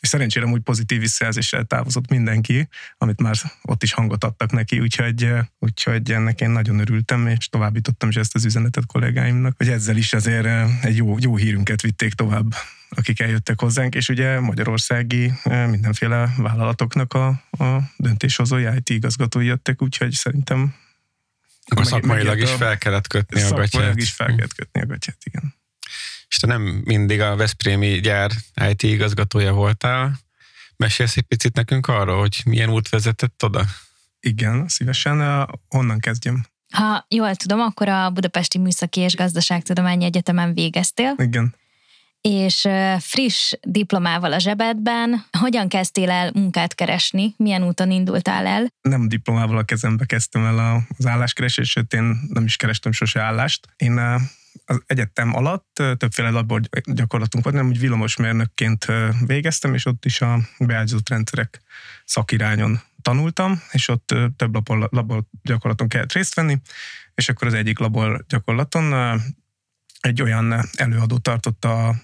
és 0.00 0.08
szerencsére 0.08 0.46
úgy 0.46 0.60
pozitív 0.60 1.00
visszajelzéssel 1.00 1.64
távozott 1.64 2.08
mindenki, 2.08 2.68
amit 2.98 3.20
már 3.20 3.36
ott 3.62 3.82
is 3.82 3.92
hangot 3.92 4.24
adtak 4.24 4.52
neki, 4.52 4.80
úgyhogy, 4.80 5.30
úgyhogy 5.58 6.12
ennek 6.12 6.40
én 6.40 6.50
nagyon 6.50 6.78
örültem, 6.78 7.26
és 7.26 7.48
továbbítottam 7.48 8.08
is 8.08 8.16
ezt 8.16 8.34
az 8.34 8.44
üzenetet 8.44 8.86
kollégáimnak, 8.86 9.54
hogy 9.56 9.68
ezzel 9.68 9.96
is 9.96 10.12
azért 10.12 10.46
egy 10.84 10.96
jó, 10.96 11.16
jó 11.20 11.36
hírünket 11.36 11.82
vitték 11.82 12.12
tovább 12.12 12.54
akik 12.88 13.20
eljöttek 13.20 13.60
hozzánk, 13.60 13.94
és 13.94 14.08
ugye 14.08 14.40
magyarországi 14.40 15.32
mindenféle 15.44 16.34
vállalatoknak 16.36 17.12
a, 17.12 17.26
a 17.50 17.80
döntéshozói 17.96 18.66
IT 18.76 18.88
igazgatói 18.88 19.46
jöttek, 19.46 19.82
úgyhogy 19.82 20.12
szerintem 20.12 20.74
akkor 21.66 21.86
szakmailag 21.86 22.38
is 22.38 22.50
fel 22.50 22.78
kellett 22.78 23.06
kötni 23.06 23.42
a 23.42 23.48
gatyát. 23.48 23.66
Szakmailag 23.70 24.00
is 24.00 24.12
fel 24.12 24.26
kellett 24.26 24.54
kötni 24.54 24.80
a 24.80 24.86
gatyát, 24.86 25.18
igen. 25.24 25.54
És 26.28 26.36
te 26.36 26.46
nem 26.46 26.62
mindig 26.84 27.20
a 27.20 27.36
Veszprémi 27.36 28.00
gyár 28.00 28.30
IT 28.68 28.82
igazgatója 28.82 29.52
voltál. 29.52 30.18
Mesélsz 30.76 31.16
egy 31.16 31.22
picit 31.22 31.54
nekünk 31.54 31.88
arról, 31.88 32.18
hogy 32.18 32.42
milyen 32.44 32.70
út 32.70 32.88
vezetett 32.88 33.44
oda? 33.44 33.64
Igen, 34.20 34.68
szívesen. 34.68 35.48
Honnan 35.68 35.98
kezdjem? 35.98 36.46
Ha 36.72 37.06
jól 37.08 37.34
tudom, 37.34 37.60
akkor 37.60 37.88
a 37.88 38.10
Budapesti 38.10 38.58
Műszaki 38.58 39.00
és 39.00 39.16
Gazdaságtudományi 39.16 40.04
Egyetemen 40.04 40.54
végeztél. 40.54 41.14
Igen 41.18 41.54
és 42.28 42.68
friss 42.98 43.52
diplomával 43.62 44.32
a 44.32 44.38
zsebedben, 44.38 45.24
hogyan 45.38 45.68
kezdtél 45.68 46.10
el 46.10 46.30
munkát 46.34 46.74
keresni? 46.74 47.34
Milyen 47.36 47.62
úton 47.62 47.90
indultál 47.90 48.46
el? 48.46 48.66
Nem 48.80 49.08
diplomával 49.08 49.58
a 49.58 49.62
kezembe 49.62 50.04
kezdtem 50.04 50.44
el 50.44 50.84
az 50.98 51.06
álláskeresést, 51.06 51.70
sőt 51.70 51.92
én 51.92 52.20
nem 52.28 52.44
is 52.44 52.56
kerestem 52.56 52.92
sose 52.92 53.20
állást. 53.20 53.66
Én 53.76 54.00
az 54.68 54.82
egyetem 54.86 55.34
alatt 55.34 55.68
többféle 55.74 56.30
labor 56.30 56.60
gyakorlatunk 56.84 57.44
volt, 57.44 57.56
nem 57.56 57.66
úgy 57.66 57.78
villamosmérnökként 57.78 58.86
végeztem, 59.26 59.74
és 59.74 59.86
ott 59.86 60.04
is 60.04 60.20
a 60.20 60.38
beállított 60.58 61.08
rendszerek 61.08 61.60
szakirányon 62.04 62.80
tanultam, 63.02 63.62
és 63.70 63.88
ott 63.88 64.14
több 64.36 64.54
labor, 64.54 64.88
labor 64.90 65.24
gyakorlaton 65.42 65.88
kellett 65.88 66.12
részt 66.12 66.34
venni, 66.34 66.60
és 67.14 67.28
akkor 67.28 67.46
az 67.46 67.54
egyik 67.54 67.78
labor 67.78 68.24
gyakorlaton 68.28 69.20
egy 70.00 70.22
olyan 70.22 70.68
előadó 70.76 71.18
tartotta 71.18 71.88
a 71.88 71.94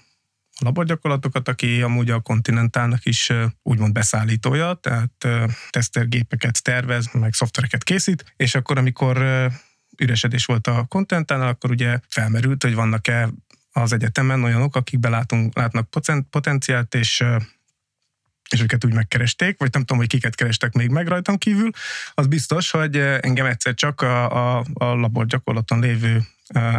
laborgyakorlatokat, 0.59 1.47
aki 1.47 1.81
amúgy 1.81 2.09
a 2.09 2.19
kontinentálnak 2.19 3.05
is 3.05 3.31
úgymond 3.61 3.93
beszállítója, 3.93 4.73
tehát 4.73 5.27
tesztergépeket 5.69 6.63
tervez, 6.63 7.09
meg 7.13 7.33
szoftvereket 7.33 7.83
készít, 7.83 8.33
és 8.37 8.55
akkor, 8.55 8.77
amikor 8.77 9.17
üresedés 10.03 10.45
volt 10.45 10.67
a 10.67 10.85
kontinentálnál, 10.89 11.47
akkor 11.47 11.71
ugye 11.71 11.99
felmerült, 12.07 12.63
hogy 12.63 12.75
vannak-e 12.75 13.29
az 13.71 13.93
egyetemen 13.93 14.43
olyanok, 14.43 14.75
akik 14.75 14.99
belátunk, 14.99 15.55
látnak 15.55 15.89
potenciált, 16.29 16.95
és 16.95 17.23
és 18.49 18.61
őket 18.61 18.85
úgy 18.85 18.93
megkeresték, 18.93 19.59
vagy 19.59 19.69
nem 19.71 19.81
tudom, 19.81 19.97
hogy 19.97 20.07
kiket 20.07 20.35
kerestek 20.35 20.73
még 20.73 20.89
meg 20.89 21.07
rajtam 21.07 21.37
kívül, 21.37 21.69
az 22.13 22.27
biztos, 22.27 22.71
hogy 22.71 22.97
engem 22.97 23.45
egyszer 23.45 23.73
csak 23.73 24.01
a, 24.01 24.57
a, 24.57 24.65
a 24.73 24.85
labor 24.85 25.25
gyakorlaton 25.25 25.79
lévő 25.79 26.21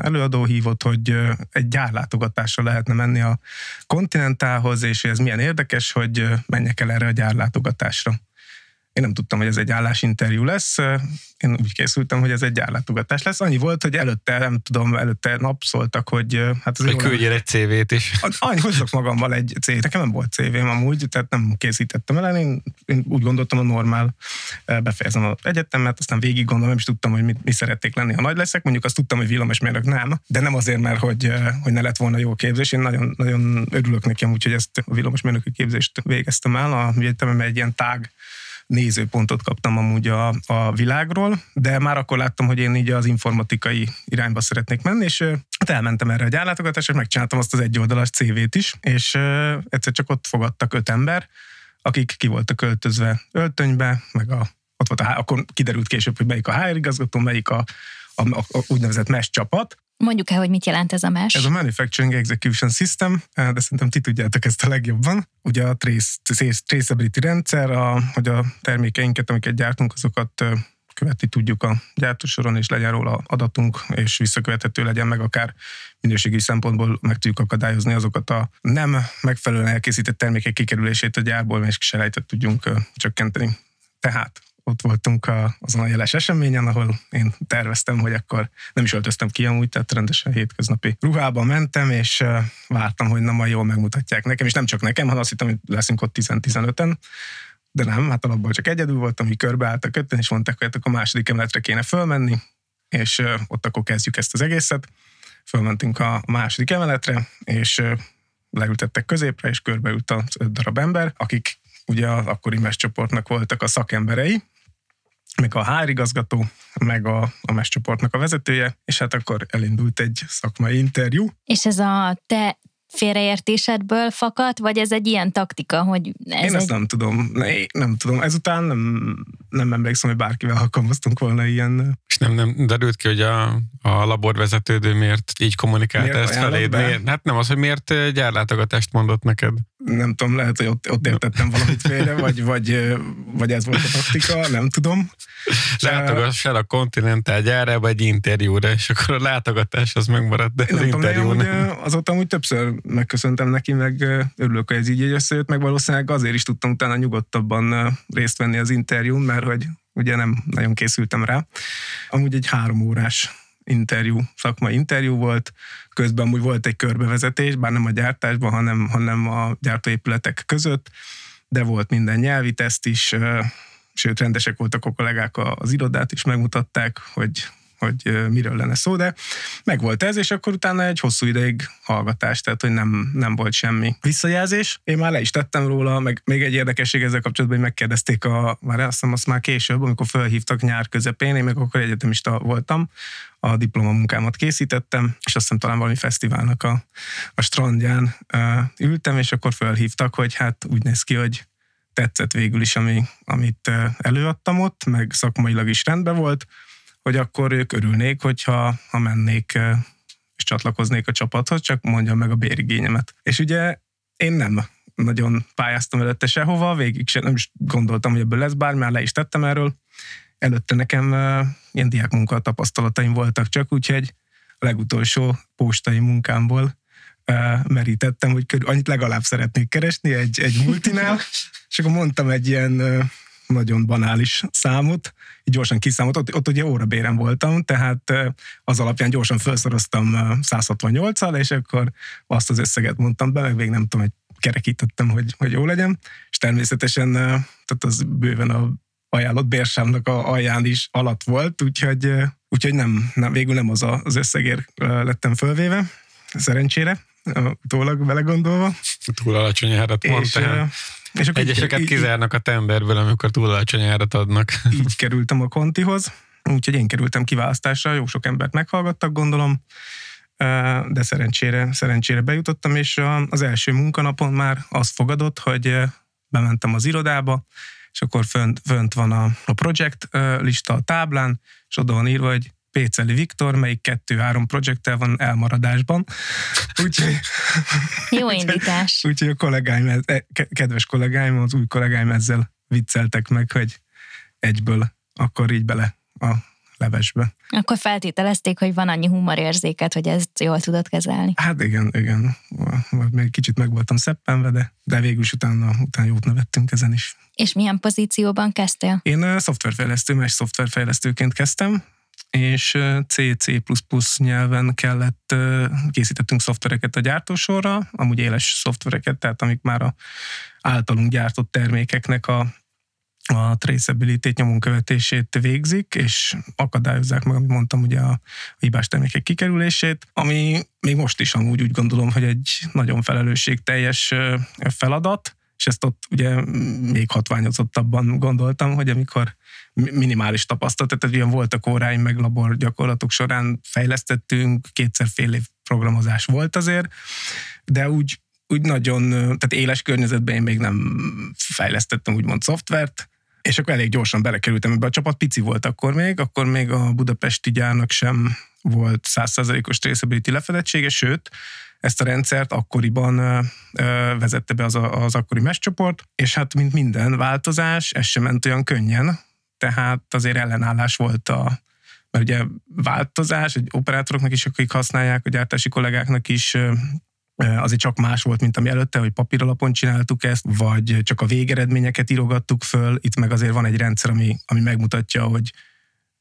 előadó 0.00 0.45
hívott, 0.45 0.83
hogy 0.83 1.16
egy 1.50 1.69
gyárlátogatásra 1.69 2.62
lehetne 2.62 2.95
menni 2.95 3.21
a 3.21 3.38
kontinentálhoz, 3.87 4.83
és 4.83 5.04
ez 5.04 5.19
milyen 5.19 5.38
érdekes, 5.38 5.93
hogy 5.93 6.28
menjek 6.47 6.81
el 6.81 6.93
erre 6.93 7.07
a 7.07 7.11
gyárlátogatásra. 7.11 8.12
Én 8.95 9.03
nem 9.03 9.13
tudtam, 9.13 9.39
hogy 9.39 9.49
ez 9.49 9.57
egy 9.57 9.71
állásinterjú 9.71 10.45
lesz. 10.45 10.79
Én 11.37 11.57
úgy 11.61 11.73
készültem, 11.73 12.21
hogy 12.21 12.31
ez 12.31 12.43
egy 12.43 12.61
állátogatás 12.61 13.23
lesz. 13.23 13.41
Annyi 13.41 13.57
volt, 13.57 13.83
hogy 13.83 13.95
előtte, 13.95 14.39
nem 14.39 14.59
tudom, 14.59 14.95
előtte 14.95 15.37
nap 15.37 15.63
szóltak, 15.63 16.09
hogy 16.09 16.43
hát 16.63 16.79
az 16.79 16.85
Hogy 16.85 16.97
küldjél 16.97 17.33
egy 17.33 17.47
CV-t 17.47 17.93
is. 17.93 18.13
Annyi 18.39 18.61
hozok 18.61 18.91
magammal 18.91 19.35
egy 19.35 19.57
CV. 19.61 19.71
Nekem 19.81 20.01
nem 20.01 20.11
volt 20.11 20.33
CV-m 20.33 20.69
amúgy, 20.69 21.05
tehát 21.11 21.31
nem 21.31 21.55
készítettem 21.59 22.17
el. 22.17 22.37
Én, 22.37 22.63
én 22.85 23.05
úgy 23.09 23.23
gondoltam, 23.23 23.59
a 23.59 23.63
normál 23.63 24.15
befejezem 24.65 25.25
az 25.25 25.37
egyetemet, 25.43 25.99
aztán 25.99 26.21
végig 26.21 26.45
gondolom, 26.45 26.69
nem 26.69 26.79
is 26.79 26.85
tudtam, 26.85 27.13
hogy 27.13 27.25
mit, 27.25 27.45
mi 27.45 27.53
szerették 27.53 27.97
lenni, 27.97 28.13
ha 28.13 28.21
nagy 28.21 28.37
leszek. 28.37 28.63
Mondjuk 28.63 28.85
azt 28.85 28.95
tudtam, 28.95 29.19
hogy 29.19 29.29
villamosmérnök 29.29 29.85
nem, 29.85 30.21
de 30.27 30.41
nem 30.41 30.55
azért, 30.55 30.81
mert 30.81 30.99
hogy, 30.99 31.33
hogy 31.63 31.73
ne 31.73 31.81
lett 31.81 31.97
volna 31.97 32.19
jó 32.19 32.35
képzés. 32.35 32.73
Én 32.73 32.81
nagyon, 32.81 33.15
nagyon 33.17 33.67
örülök 33.71 34.05
nekem, 34.05 34.33
úgyhogy 34.33 34.53
ezt 34.53 34.83
a 34.85 34.95
villamosmérnöki 34.95 35.51
képzést 35.53 36.01
végeztem 36.05 36.57
el. 36.57 36.73
A 36.73 36.93
egyetemem 36.99 37.41
egy 37.41 37.57
ilyen 37.57 37.75
tág 37.75 38.13
nézőpontot 38.66 39.42
kaptam 39.42 39.78
amúgy 39.78 40.09
a, 40.09 40.35
a 40.47 40.73
világról, 40.73 41.42
de 41.52 41.78
már 41.78 41.97
akkor 41.97 42.18
láttam, 42.18 42.47
hogy 42.47 42.59
én 42.59 42.75
így 42.75 42.90
az 42.90 43.06
informatikai 43.06 43.88
irányba 44.04 44.40
szeretnék 44.40 44.83
menni, 44.83 45.04
és 45.04 45.23
hát 45.59 45.71
elmentem 45.71 46.11
erre 46.11 46.25
a 46.25 46.28
gyárlátogatásra, 46.28 46.94
megcsináltam 46.94 47.38
azt 47.38 47.54
az 47.54 47.61
egyoldalas 47.61 48.11
CV-t 48.11 48.54
is, 48.54 48.75
és 48.80 49.14
egyszer 49.68 49.92
csak 49.92 50.11
ott 50.11 50.26
fogadtak 50.26 50.75
öt 50.75 50.88
ember, 50.88 51.28
akik 51.83 52.14
ki 52.16 52.26
voltak 52.26 52.56
költözve 52.56 53.21
öltönybe, 53.33 54.02
meg 54.12 54.30
a, 54.30 54.49
ott 54.76 54.88
volt 54.88 55.00
a, 55.00 55.18
akkor 55.18 55.44
kiderült 55.52 55.88
később, 55.88 56.16
hogy 56.16 56.26
melyik 56.26 56.49
a 56.49 56.62
HR 56.62 56.76
igazgató, 56.76 57.18
melyik 57.18 57.49
a, 57.49 57.64
a, 58.14 58.38
a 58.38 58.64
úgynevezett 58.66 59.09
MES 59.09 59.30
csapat, 59.30 59.76
Mondjuk 59.97 60.31
el, 60.31 60.39
hogy 60.39 60.51
mit 60.51 60.67
jelent 60.67 60.93
ez 60.93 61.03
a 61.03 61.09
MES? 61.09 61.35
Ez 61.35 61.45
a 61.45 61.51
Manufacturing 61.51 62.15
Execution 62.15 62.71
System, 62.71 63.23
de 63.35 63.61
szerintem 63.61 63.91
ti 63.91 64.01
tudjátok 64.01 64.45
ezt 64.45 64.65
a 64.65 64.69
legjobban. 64.69 65.29
Ugye 65.43 65.63
a 65.63 65.75
trace, 65.75 66.17
traceability 66.67 67.21
rendszer, 67.21 67.71
a, 67.71 68.03
hogy 68.13 68.29
a 68.29 68.45
termékeinket, 68.61 69.31
amiket 69.31 69.55
gyártunk, 69.55 69.93
azokat 69.93 70.45
követni 70.95 71.29
tudjuk 71.29 71.63
a 71.63 71.83
gyártósoron, 71.95 72.57
és 72.57 72.69
legyen 72.69 72.91
róla 72.91 73.23
adatunk, 73.27 73.79
és 73.95 74.17
visszakövethető 74.17 74.85
legyen 74.85 75.07
meg 75.07 75.21
akár 75.21 75.55
minőségi 76.01 76.41
szempontból 76.41 76.99
meg 77.01 77.13
tudjuk 77.13 77.39
akadályozni 77.39 77.93
azokat 77.93 78.31
a 78.31 78.51
nem 78.61 78.97
megfelelően 79.21 79.69
elkészített 79.69 80.19
termékek 80.19 80.53
kikerülését 80.53 81.17
a 81.17 81.21
gyárból, 81.21 81.65
és 81.65 81.77
selejtet 81.81 82.25
tudjunk 82.25 82.71
csökkenteni. 82.97 83.57
Tehát 84.01 84.43
ott 84.64 84.83
voltunk 84.83 85.26
a, 85.26 85.56
azon 85.61 85.83
a 85.83 85.87
jeles 85.87 86.14
eseményen, 86.14 86.66
ahol 86.66 87.00
én 87.11 87.35
terveztem, 87.47 87.99
hogy 87.99 88.12
akkor 88.12 88.50
nem 88.73 88.85
is 88.85 88.92
öltöztem 88.92 89.28
ki 89.28 89.47
amúgy, 89.47 89.68
tehát 89.68 89.92
rendesen 89.92 90.33
hétköznapi 90.33 90.97
ruhában 91.00 91.47
mentem, 91.47 91.90
és 91.90 92.25
vártam, 92.68 93.09
hogy 93.09 93.21
nem 93.21 93.35
majd 93.35 93.50
jól 93.50 93.64
megmutatják 93.64 94.25
nekem, 94.25 94.47
és 94.47 94.52
nem 94.52 94.64
csak 94.64 94.80
nekem, 94.80 95.06
hanem 95.06 95.21
azt 95.21 95.30
hittem, 95.30 95.47
hogy 95.47 95.59
leszünk 95.66 96.02
ott 96.02 96.16
10-15-en, 96.21 96.94
de 97.71 97.85
nem, 97.85 98.11
hát 98.11 98.25
alapból 98.25 98.52
csak 98.52 98.66
egyedül 98.66 98.97
voltam, 98.97 99.26
hogy 99.26 99.37
körbeálltak 99.37 99.97
ötten, 99.97 100.18
és 100.18 100.28
mondták, 100.30 100.59
hogy 100.59 100.68
a 100.80 100.88
második 100.88 101.28
emeletre 101.28 101.61
kéne 101.61 101.83
fölmenni, 101.83 102.38
és 102.88 103.23
ott 103.47 103.66
akkor 103.66 103.83
kezdjük 103.83 104.16
ezt 104.16 104.35
az 104.35 104.40
egészet. 104.40 104.88
Fölmentünk 105.44 105.99
a 105.99 106.23
második 106.26 106.71
emeletre, 106.71 107.28
és 107.44 107.83
leültettek 108.50 109.04
középre, 109.04 109.49
és 109.49 109.61
körbeült 109.61 110.11
az 110.11 110.37
öt 110.38 110.52
darab 110.52 110.78
ember, 110.78 111.12
akik 111.16 111.59
ugye 111.87 112.09
az 112.09 112.26
akkori 112.26 112.59
MES 112.59 112.76
csoportnak 112.76 113.28
voltak 113.28 113.62
a 113.62 113.66
szakemberei, 113.66 114.42
meg 115.41 115.55
a 115.55 115.64
HR 115.64 115.88
igazgató, 115.88 116.45
meg 116.81 117.07
a, 117.07 117.33
a 117.43 117.53
MES 117.53 117.69
csoportnak 117.69 118.14
a 118.14 118.19
vezetője, 118.19 118.79
és 118.85 118.99
hát 118.99 119.14
akkor 119.14 119.47
elindult 119.49 120.00
egy 120.00 120.23
szakmai 120.26 120.79
interjú. 120.79 121.29
És 121.45 121.67
ez 121.67 121.79
a 121.79 122.17
te 122.26 122.59
félreértésedből 122.95 124.11
fakadt, 124.11 124.59
vagy 124.59 124.79
ez 124.79 124.93
egy 124.93 125.07
ilyen 125.07 125.33
taktika, 125.33 125.83
hogy 125.83 126.09
ez 126.25 126.43
Én 126.43 126.49
egy... 126.49 126.55
ezt 126.55 126.69
nem 126.69 126.87
tudom. 126.87 127.31
Ne, 127.33 127.47
nem 127.73 127.97
tudom. 127.97 128.21
Ezután 128.21 128.64
nem, 128.64 129.14
nem 129.49 129.73
emlékszem, 129.73 130.11
hogy 130.11 130.19
bárkivel 130.19 130.57
alkalmaztunk 130.57 131.19
volna 131.19 131.45
ilyen. 131.45 131.99
És 132.07 132.17
nem, 132.17 132.35
nem 132.35 132.67
derült 132.67 132.97
ki, 132.97 133.09
hogy 133.09 133.21
a, 133.21 133.45
a 133.83 134.05
laborvezetődő 134.05 134.95
miért 134.95 135.33
így 135.38 135.55
kommunikálta 135.55 136.12
miért 136.12 136.29
ezt 136.31 136.38
feléd? 136.38 136.76
Miért, 136.76 137.09
hát 137.09 137.23
nem 137.23 137.37
az, 137.37 137.49
hogy 137.49 137.57
miért 137.57 138.12
gyárlátogatást 138.12 138.93
mondott 138.93 139.23
neked. 139.23 139.53
Nem 139.85 140.14
tudom, 140.14 140.37
lehet, 140.37 140.57
hogy 140.57 140.67
ott, 140.67 140.91
ott 140.91 141.07
értettem 141.07 141.50
valamit 141.50 141.81
félre, 141.81 142.14
vagy, 142.14 142.45
vagy, 142.45 142.97
vagy 143.33 143.53
ez 143.53 143.64
volt 143.64 143.79
a 143.85 143.88
taktika, 143.93 144.49
nem 144.49 144.69
tudom. 144.69 145.11
Látogass 145.79 146.45
el 146.45 146.55
a 146.55 146.62
Continental 146.62 147.41
gyárába 147.41 147.88
egy 147.88 148.00
interjúra, 148.00 148.71
és 148.71 148.91
akkor 148.91 149.14
a 149.14 149.23
látogatás 149.23 149.95
az 149.95 150.07
megmaradt, 150.07 150.55
de 150.55 150.64
az 150.71 150.79
nem 150.79 150.87
interjú 150.87 151.21
tudom, 151.21 151.37
nem. 151.37 151.76
Azóta 151.83 152.12
úgy 152.12 152.26
többször 152.26 152.75
megköszöntem 152.83 153.49
neki, 153.49 153.73
meg 153.73 154.05
örülök, 154.37 154.69
hogy 154.69 154.76
ez 154.76 154.88
így 154.88 155.03
összejött, 155.03 155.49
meg 155.49 155.61
valószínűleg 155.61 156.11
azért 156.11 156.35
is 156.35 156.43
tudtam 156.43 156.71
utána 156.71 156.97
nyugodtabban 156.97 157.99
részt 158.14 158.38
venni 158.38 158.59
az 158.59 158.71
interjún, 158.71 159.21
mert 159.21 159.45
hogy 159.45 159.67
ugye 159.93 160.17
nem 160.17 160.43
nagyon 160.50 160.75
készültem 160.75 161.25
rá. 161.25 161.47
Amúgy 162.09 162.35
egy 162.35 162.47
három 162.47 162.81
órás 162.81 163.44
interjú, 163.64 164.21
szakmai 164.37 164.75
interjú 164.75 165.16
volt, 165.16 165.52
közben 165.88 166.28
úgy 166.28 166.40
volt 166.40 166.66
egy 166.66 166.76
körbevezetés, 166.76 167.56
bár 167.56 167.73
nem 167.73 167.87
a 167.87 167.90
gyártásban, 167.90 168.50
hanem, 168.50 168.88
hanem 168.88 169.28
a 169.28 169.56
gyártóépületek 169.61 170.42
között, 170.47 170.90
de 171.49 171.62
volt 171.62 171.90
minden 171.90 172.18
nyelvi 172.18 172.52
teszt 172.52 172.87
is, 172.87 173.14
sőt 173.94 174.21
rendesek 174.21 174.56
voltak 174.56 174.85
a 174.85 174.92
kollégák 174.92 175.37
az 175.37 175.73
irodát 175.73 176.12
is 176.12 176.25
megmutatták, 176.25 176.99
hogy 177.12 177.49
hogy 177.85 178.31
miről 178.31 178.57
lenne 178.57 178.75
szó, 178.75 178.97
de 178.97 179.14
meg 179.64 179.81
volt 179.81 180.03
ez, 180.03 180.17
és 180.17 180.31
akkor 180.31 180.53
utána 180.53 180.85
egy 180.85 181.00
hosszú 181.00 181.26
ideig 181.26 181.62
hallgatás, 181.83 182.41
tehát 182.41 182.61
hogy 182.61 182.71
nem, 182.71 183.11
nem 183.14 183.37
volt 183.37 183.53
semmi 183.53 183.95
visszajelzés. 184.00 184.81
Én 184.85 184.99
már 184.99 185.11
le 185.11 185.21
is 185.21 185.31
tettem 185.31 185.67
róla, 185.67 186.00
meg 186.00 186.23
még 186.25 186.43
egy 186.43 186.53
érdekesség 186.53 187.03
ezzel 187.03 187.21
kapcsolatban, 187.21 187.59
hogy 187.59 187.69
megkérdezték 187.69 188.25
a, 188.25 188.59
már 188.61 188.81
azt 188.81 188.91
hiszem 188.91 189.12
azt 189.12 189.26
már 189.26 189.41
később, 189.41 189.83
amikor 189.83 190.07
felhívtak 190.07 190.61
nyár 190.61 190.88
közepén, 190.88 191.37
én 191.37 191.45
meg 191.45 191.57
akkor 191.57 191.81
egyetemista 191.81 192.38
voltam, 192.38 192.91
a 193.41 193.57
diplomamunkámat 193.57 194.37
készítettem, 194.37 195.05
és 195.05 195.35
azt 195.35 195.45
hiszem 195.45 195.59
talán 195.59 195.79
valami 195.79 195.97
fesztiválnak 195.97 196.62
a, 196.62 196.85
a 197.35 197.43
strandján 197.43 198.17
uh, 198.35 198.41
ültem, 198.79 199.19
és 199.19 199.33
akkor 199.33 199.55
felhívtak, 199.55 200.14
hogy 200.14 200.35
hát 200.35 200.64
úgy 200.69 200.83
néz 200.83 201.03
ki, 201.03 201.14
hogy 201.14 201.47
tetszett 201.93 202.33
végül 202.33 202.61
is, 202.61 202.76
ami, 202.76 203.03
amit 203.25 203.71
előadtam 203.99 204.61
ott, 204.61 204.85
meg 204.85 205.12
szakmailag 205.12 205.69
is 205.69 205.85
rendben 205.85 206.17
volt, 206.17 206.47
hogy 207.05 207.17
akkor 207.17 207.53
ők 207.53 207.73
örülnék, 207.73 208.23
hogyha 208.23 208.75
ha 208.91 208.99
mennék 208.99 209.59
és 210.37 210.45
csatlakoznék 210.45 211.09
a 211.09 211.13
csapathoz, 211.13 211.61
csak 211.61 211.83
mondjam 211.83 212.19
meg 212.19 212.31
a 212.31 212.35
bérigényemet. 212.35 213.15
És 213.23 213.39
ugye 213.39 213.79
én 214.17 214.33
nem 214.33 214.65
nagyon 214.95 215.47
pályáztam 215.55 216.01
előtte 216.01 216.27
sehova, 216.27 216.75
végig 216.75 217.09
sem 217.09 217.23
nem 217.23 217.35
is 217.35 217.51
gondoltam, 217.53 218.13
hogy 218.13 218.21
ebből 218.21 218.39
lesz 218.39 218.53
bármi, 218.53 218.79
már 218.79 218.91
le 218.91 219.03
is 219.03 219.13
tettem 219.13 219.45
erről. 219.45 219.75
Előtte 220.39 220.75
nekem 220.75 221.13
ilyen 221.73 221.89
diákmunka 221.89 222.39
tapasztalataim 222.39 223.13
voltak 223.13 223.49
csak, 223.49 223.73
úgyhogy 223.73 224.15
a 224.59 224.65
legutolsó 224.65 225.39
postai 225.57 225.99
munkámból 225.99 226.79
merítettem, 227.69 228.33
hogy 228.33 228.47
körül, 228.47 228.69
annyit 228.69 228.89
legalább 228.89 229.23
szeretnék 229.23 229.69
keresni 229.69 230.15
egy, 230.15 230.41
egy 230.41 230.63
multinál, 230.65 231.19
és 231.69 231.79
akkor 231.79 231.93
mondtam 231.93 232.31
egy 232.31 232.49
ilyen 232.49 232.81
nagyon 233.55 233.87
banális 233.87 234.43
számot, 234.51 235.13
így 235.45 235.55
gyorsan 235.55 235.79
kiszámolt, 235.79 236.17
ott, 236.17 236.35
ott 236.35 236.49
ugye 236.49 236.65
órabéren 236.65 237.17
voltam, 237.17 237.63
tehát 237.63 238.13
az 238.65 238.81
alapján 238.81 239.11
gyorsan 239.11 239.39
felszoroztam 239.39 240.11
168-al, 240.51 241.39
és 241.39 241.51
akkor 241.51 241.91
azt 242.27 242.51
az 242.51 242.59
összeget 242.59 242.97
mondtam 242.97 243.33
be, 243.33 243.41
meg 243.41 243.55
még 243.55 243.71
nem 243.71 243.87
tudom, 243.87 244.01
hogy 244.07 244.13
kerekítettem, 244.39 245.09
hogy, 245.09 245.35
hogy 245.39 245.53
jó 245.53 245.67
legyen, 245.67 245.99
és 246.31 246.37
természetesen 246.39 247.13
tehát 247.13 247.85
az 247.85 248.03
bőven 248.03 248.51
a 248.51 248.73
ajánlott 249.09 249.47
bérsámnak 249.47 250.09
a 250.09 250.31
alján 250.31 250.65
is 250.65 250.89
alatt 250.93 251.23
volt, 251.23 251.63
úgyhogy, 251.63 252.13
úgyhogy 252.49 252.75
nem, 252.75 253.11
nem, 253.15 253.33
végül 253.33 253.55
nem 253.55 253.71
az 253.71 253.83
a, 253.83 254.01
az 254.05 254.17
összegér 254.17 254.67
lettem 254.75 255.35
fölvéve, 255.35 255.91
szerencsére, 256.35 257.05
utólag 257.65 258.07
belegondolva. 258.07 258.75
Túl 259.15 259.35
alacsony 259.35 259.73
árat. 259.73 260.05
És 260.05 260.39
akkor 261.21 261.42
Egyeseket 261.42 261.80
így, 261.80 261.87
kizárnak 261.87 262.33
a 262.33 262.38
temberből, 262.38 262.97
amikor 262.97 263.30
túl 263.30 263.49
alacsony 263.49 263.83
árat 263.83 264.14
adnak. 264.14 264.52
Így 264.71 264.97
kerültem 264.97 265.40
a 265.40 265.49
kontihoz, 265.49 266.12
úgyhogy 266.42 266.75
én 266.75 266.87
kerültem 266.87 267.25
kiválasztásra, 267.25 267.92
jó 267.92 268.06
sok 268.06 268.26
embert 268.26 268.52
meghallgattak, 268.52 269.12
gondolom, 269.12 269.64
de 270.88 271.02
szerencsére, 271.02 271.73
szerencsére 271.73 272.21
bejutottam, 272.21 272.76
és 272.76 273.00
az 273.28 273.42
első 273.42 273.73
munkanapon 273.73 274.33
már 274.33 274.59
az 274.68 274.90
fogadott, 274.90 275.38
hogy 275.38 275.76
bementem 276.28 276.75
az 276.75 276.85
irodába, 276.85 277.47
és 277.92 278.02
akkor 278.02 278.25
fönt, 278.25 278.61
fönt 278.64 278.94
van 278.94 279.12
a, 279.12 279.25
a 279.44 279.52
projekt 279.52 280.09
lista 280.40 280.75
a 280.75 280.80
táblán, 280.80 281.40
és 281.68 281.76
oda 281.76 281.92
van 281.92 282.09
írva, 282.09 282.28
hogy 282.28 282.54
Péceli 282.75 283.14
Viktor, 283.14 283.54
melyik 283.54 283.81
kettő-három 283.81 284.47
projekttel 284.47 284.97
van 284.97 285.21
elmaradásban. 285.21 286.04
Úgyhogy, 286.83 287.19
Jó 288.11 288.31
indítás. 288.31 289.00
Úgyhogy 289.09 289.28
a 289.28 289.35
kollégáim, 289.35 290.02
e, 290.04 290.26
kedves 290.49 290.87
kollégáim, 290.87 291.38
az 291.38 291.54
új 291.54 291.66
kollégáim 291.66 292.11
ezzel 292.11 292.52
vicceltek 292.66 293.28
meg, 293.28 293.52
hogy 293.52 293.81
egyből 294.38 294.93
akkor 295.14 295.50
így 295.50 295.64
bele 295.64 295.99
a 296.21 296.35
levesbe. 296.76 297.35
Akkor 297.49 297.78
feltételezték, 297.78 298.59
hogy 298.59 298.75
van 298.75 298.88
annyi 298.88 299.07
humorérzéket, 299.07 299.95
hogy 299.95 300.09
ezt 300.09 300.40
jól 300.40 300.61
tudod 300.61 300.88
kezelni. 300.88 301.33
Hát 301.37 301.62
igen, 301.62 301.90
igen. 301.93 302.37
Még 303.11 303.31
kicsit 303.31 303.59
meg 303.59 303.71
voltam 303.71 303.97
szeppenve, 303.97 304.50
de, 304.50 304.75
de 304.83 305.00
végül 305.00 305.23
is 305.23 305.33
utána, 305.33 305.71
utána 305.81 306.07
jót 306.07 306.25
nevettünk 306.25 306.73
ezen 306.73 306.93
is. 306.93 307.16
És 307.35 307.52
milyen 307.52 307.78
pozícióban 307.78 308.52
kezdtél? 308.52 309.00
Én 309.02 309.38
szoftverfejlesztő, 309.38 310.14
más 310.14 310.33
szoftverfejlesztőként 310.33 311.33
kezdtem, 311.33 311.85
és 312.37 312.79
C++ 313.09 313.62
nyelven 314.17 314.75
kellett, 314.75 315.35
készítettünk 315.91 316.41
szoftvereket 316.41 316.97
a 316.97 317.00
gyártósorra, 317.00 317.88
amúgy 317.93 318.19
éles 318.19 318.45
szoftvereket, 318.45 319.19
tehát 319.19 319.43
amik 319.43 319.62
már 319.62 319.83
a 319.83 319.95
általunk 320.61 321.11
gyártott 321.11 321.50
termékeknek 321.50 322.26
a, 322.26 322.47
a 323.25 323.57
traceability 323.57 324.33
nyomon 324.35 324.61
követését 324.61 325.38
végzik, 325.40 325.94
és 325.94 326.37
akadályozzák 326.57 327.25
meg, 327.25 327.37
amit 327.37 327.49
mondtam, 327.49 327.83
ugye 327.83 328.01
a 328.01 328.20
hibás 328.59 328.88
termékek 328.88 329.23
kikerülését, 329.23 330.07
ami 330.12 330.61
még 330.81 330.97
most 330.97 331.20
is 331.20 331.35
amúgy 331.35 331.62
úgy 331.62 331.70
gondolom, 331.70 332.12
hogy 332.12 332.25
egy 332.25 332.59
nagyon 332.73 333.03
felelősségteljes 333.03 334.14
feladat, 334.68 335.37
és 335.57 335.66
ezt 335.66 335.85
ott 335.85 336.03
ugye 336.11 336.40
még 336.81 337.11
hatványozottabban 337.11 338.18
gondoltam, 338.18 338.75
hogy 338.75 338.88
amikor 338.88 339.37
minimális 339.75 340.47
tapasztalat, 340.47 340.99
tehát 340.99 341.17
ilyen 341.17 341.31
voltak 341.31 341.67
óráim, 341.67 342.01
meg 342.01 342.19
labor 342.19 342.57
gyakorlatok 342.57 343.11
során 343.11 343.61
fejlesztettünk, 343.63 344.69
kétszer 344.73 345.07
fél 345.15 345.35
év 345.35 345.43
programozás 345.63 346.25
volt 346.25 346.57
azért, 346.57 346.93
de 347.65 347.91
úgy, 347.91 348.21
úgy 348.47 348.61
nagyon, 348.61 349.11
tehát 349.11 349.53
éles 349.53 349.83
környezetben 349.83 350.35
én 350.35 350.43
még 350.43 350.59
nem 350.59 350.99
fejlesztettem 351.37 352.15
úgymond 352.15 352.43
szoftvert, 352.43 353.09
és 353.43 353.59
akkor 353.59 353.73
elég 353.73 353.91
gyorsan 353.91 354.23
belekerültem 354.23 354.73
ebbe 354.73 354.87
a 354.87 354.91
csapat, 354.91 355.17
pici 355.17 355.41
volt 355.41 355.67
akkor 355.67 355.95
még, 355.95 356.21
akkor 356.21 356.47
még 356.47 356.71
a 356.71 356.93
budapesti 356.93 357.51
gyárnak 357.51 357.91
sem 357.91 358.37
volt 358.63 359.05
százszerzalékos 359.05 359.79
traceability 359.79 360.31
lefedettsége, 360.31 360.89
sőt, 360.89 361.31
ezt 361.81 362.01
a 362.01 362.05
rendszert 362.05 362.53
akkoriban 362.53 363.17
vezette 364.19 364.55
be 364.55 364.65
az, 364.65 364.75
a, 364.75 365.05
az 365.05 365.15
akkori 365.15 365.41
mescsoport, 365.41 366.03
és 366.15 366.35
hát 366.35 366.55
mint 366.55 366.73
minden 366.73 367.17
változás, 367.17 367.91
ez 367.91 368.07
sem 368.07 368.23
ment 368.23 368.47
olyan 368.47 368.65
könnyen, 368.65 369.19
tehát 369.59 370.03
azért 370.09 370.37
ellenállás 370.37 370.97
volt 370.97 371.29
a, 371.29 371.61
mert 372.11 372.25
ugye 372.25 372.45
változás, 372.67 373.55
egy 373.55 373.69
operátoroknak 373.71 374.33
is, 374.33 374.47
akik 374.47 374.73
használják, 374.73 375.27
a 375.27 375.29
gyártási 375.31 375.69
kollégáknak 375.69 376.29
is 376.29 376.57
azért 377.37 377.81
csak 377.81 377.99
más 377.99 378.23
volt, 378.23 378.40
mint 378.40 378.57
ami 378.57 378.69
előtte, 378.69 378.99
hogy 378.99 379.11
papíralapon 379.11 379.73
csináltuk 379.73 380.25
ezt, 380.25 380.45
vagy 380.59 380.99
csak 381.03 381.21
a 381.21 381.27
végeredményeket 381.27 382.11
írogattuk 382.11 382.62
föl. 382.62 382.99
Itt 383.01 383.17
meg 383.17 383.33
azért 383.33 383.53
van 383.53 383.67
egy 383.67 383.77
rendszer, 383.77 384.11
ami, 384.11 384.37
ami 384.47 384.61
megmutatja, 384.61 385.25
hogy 385.25 385.53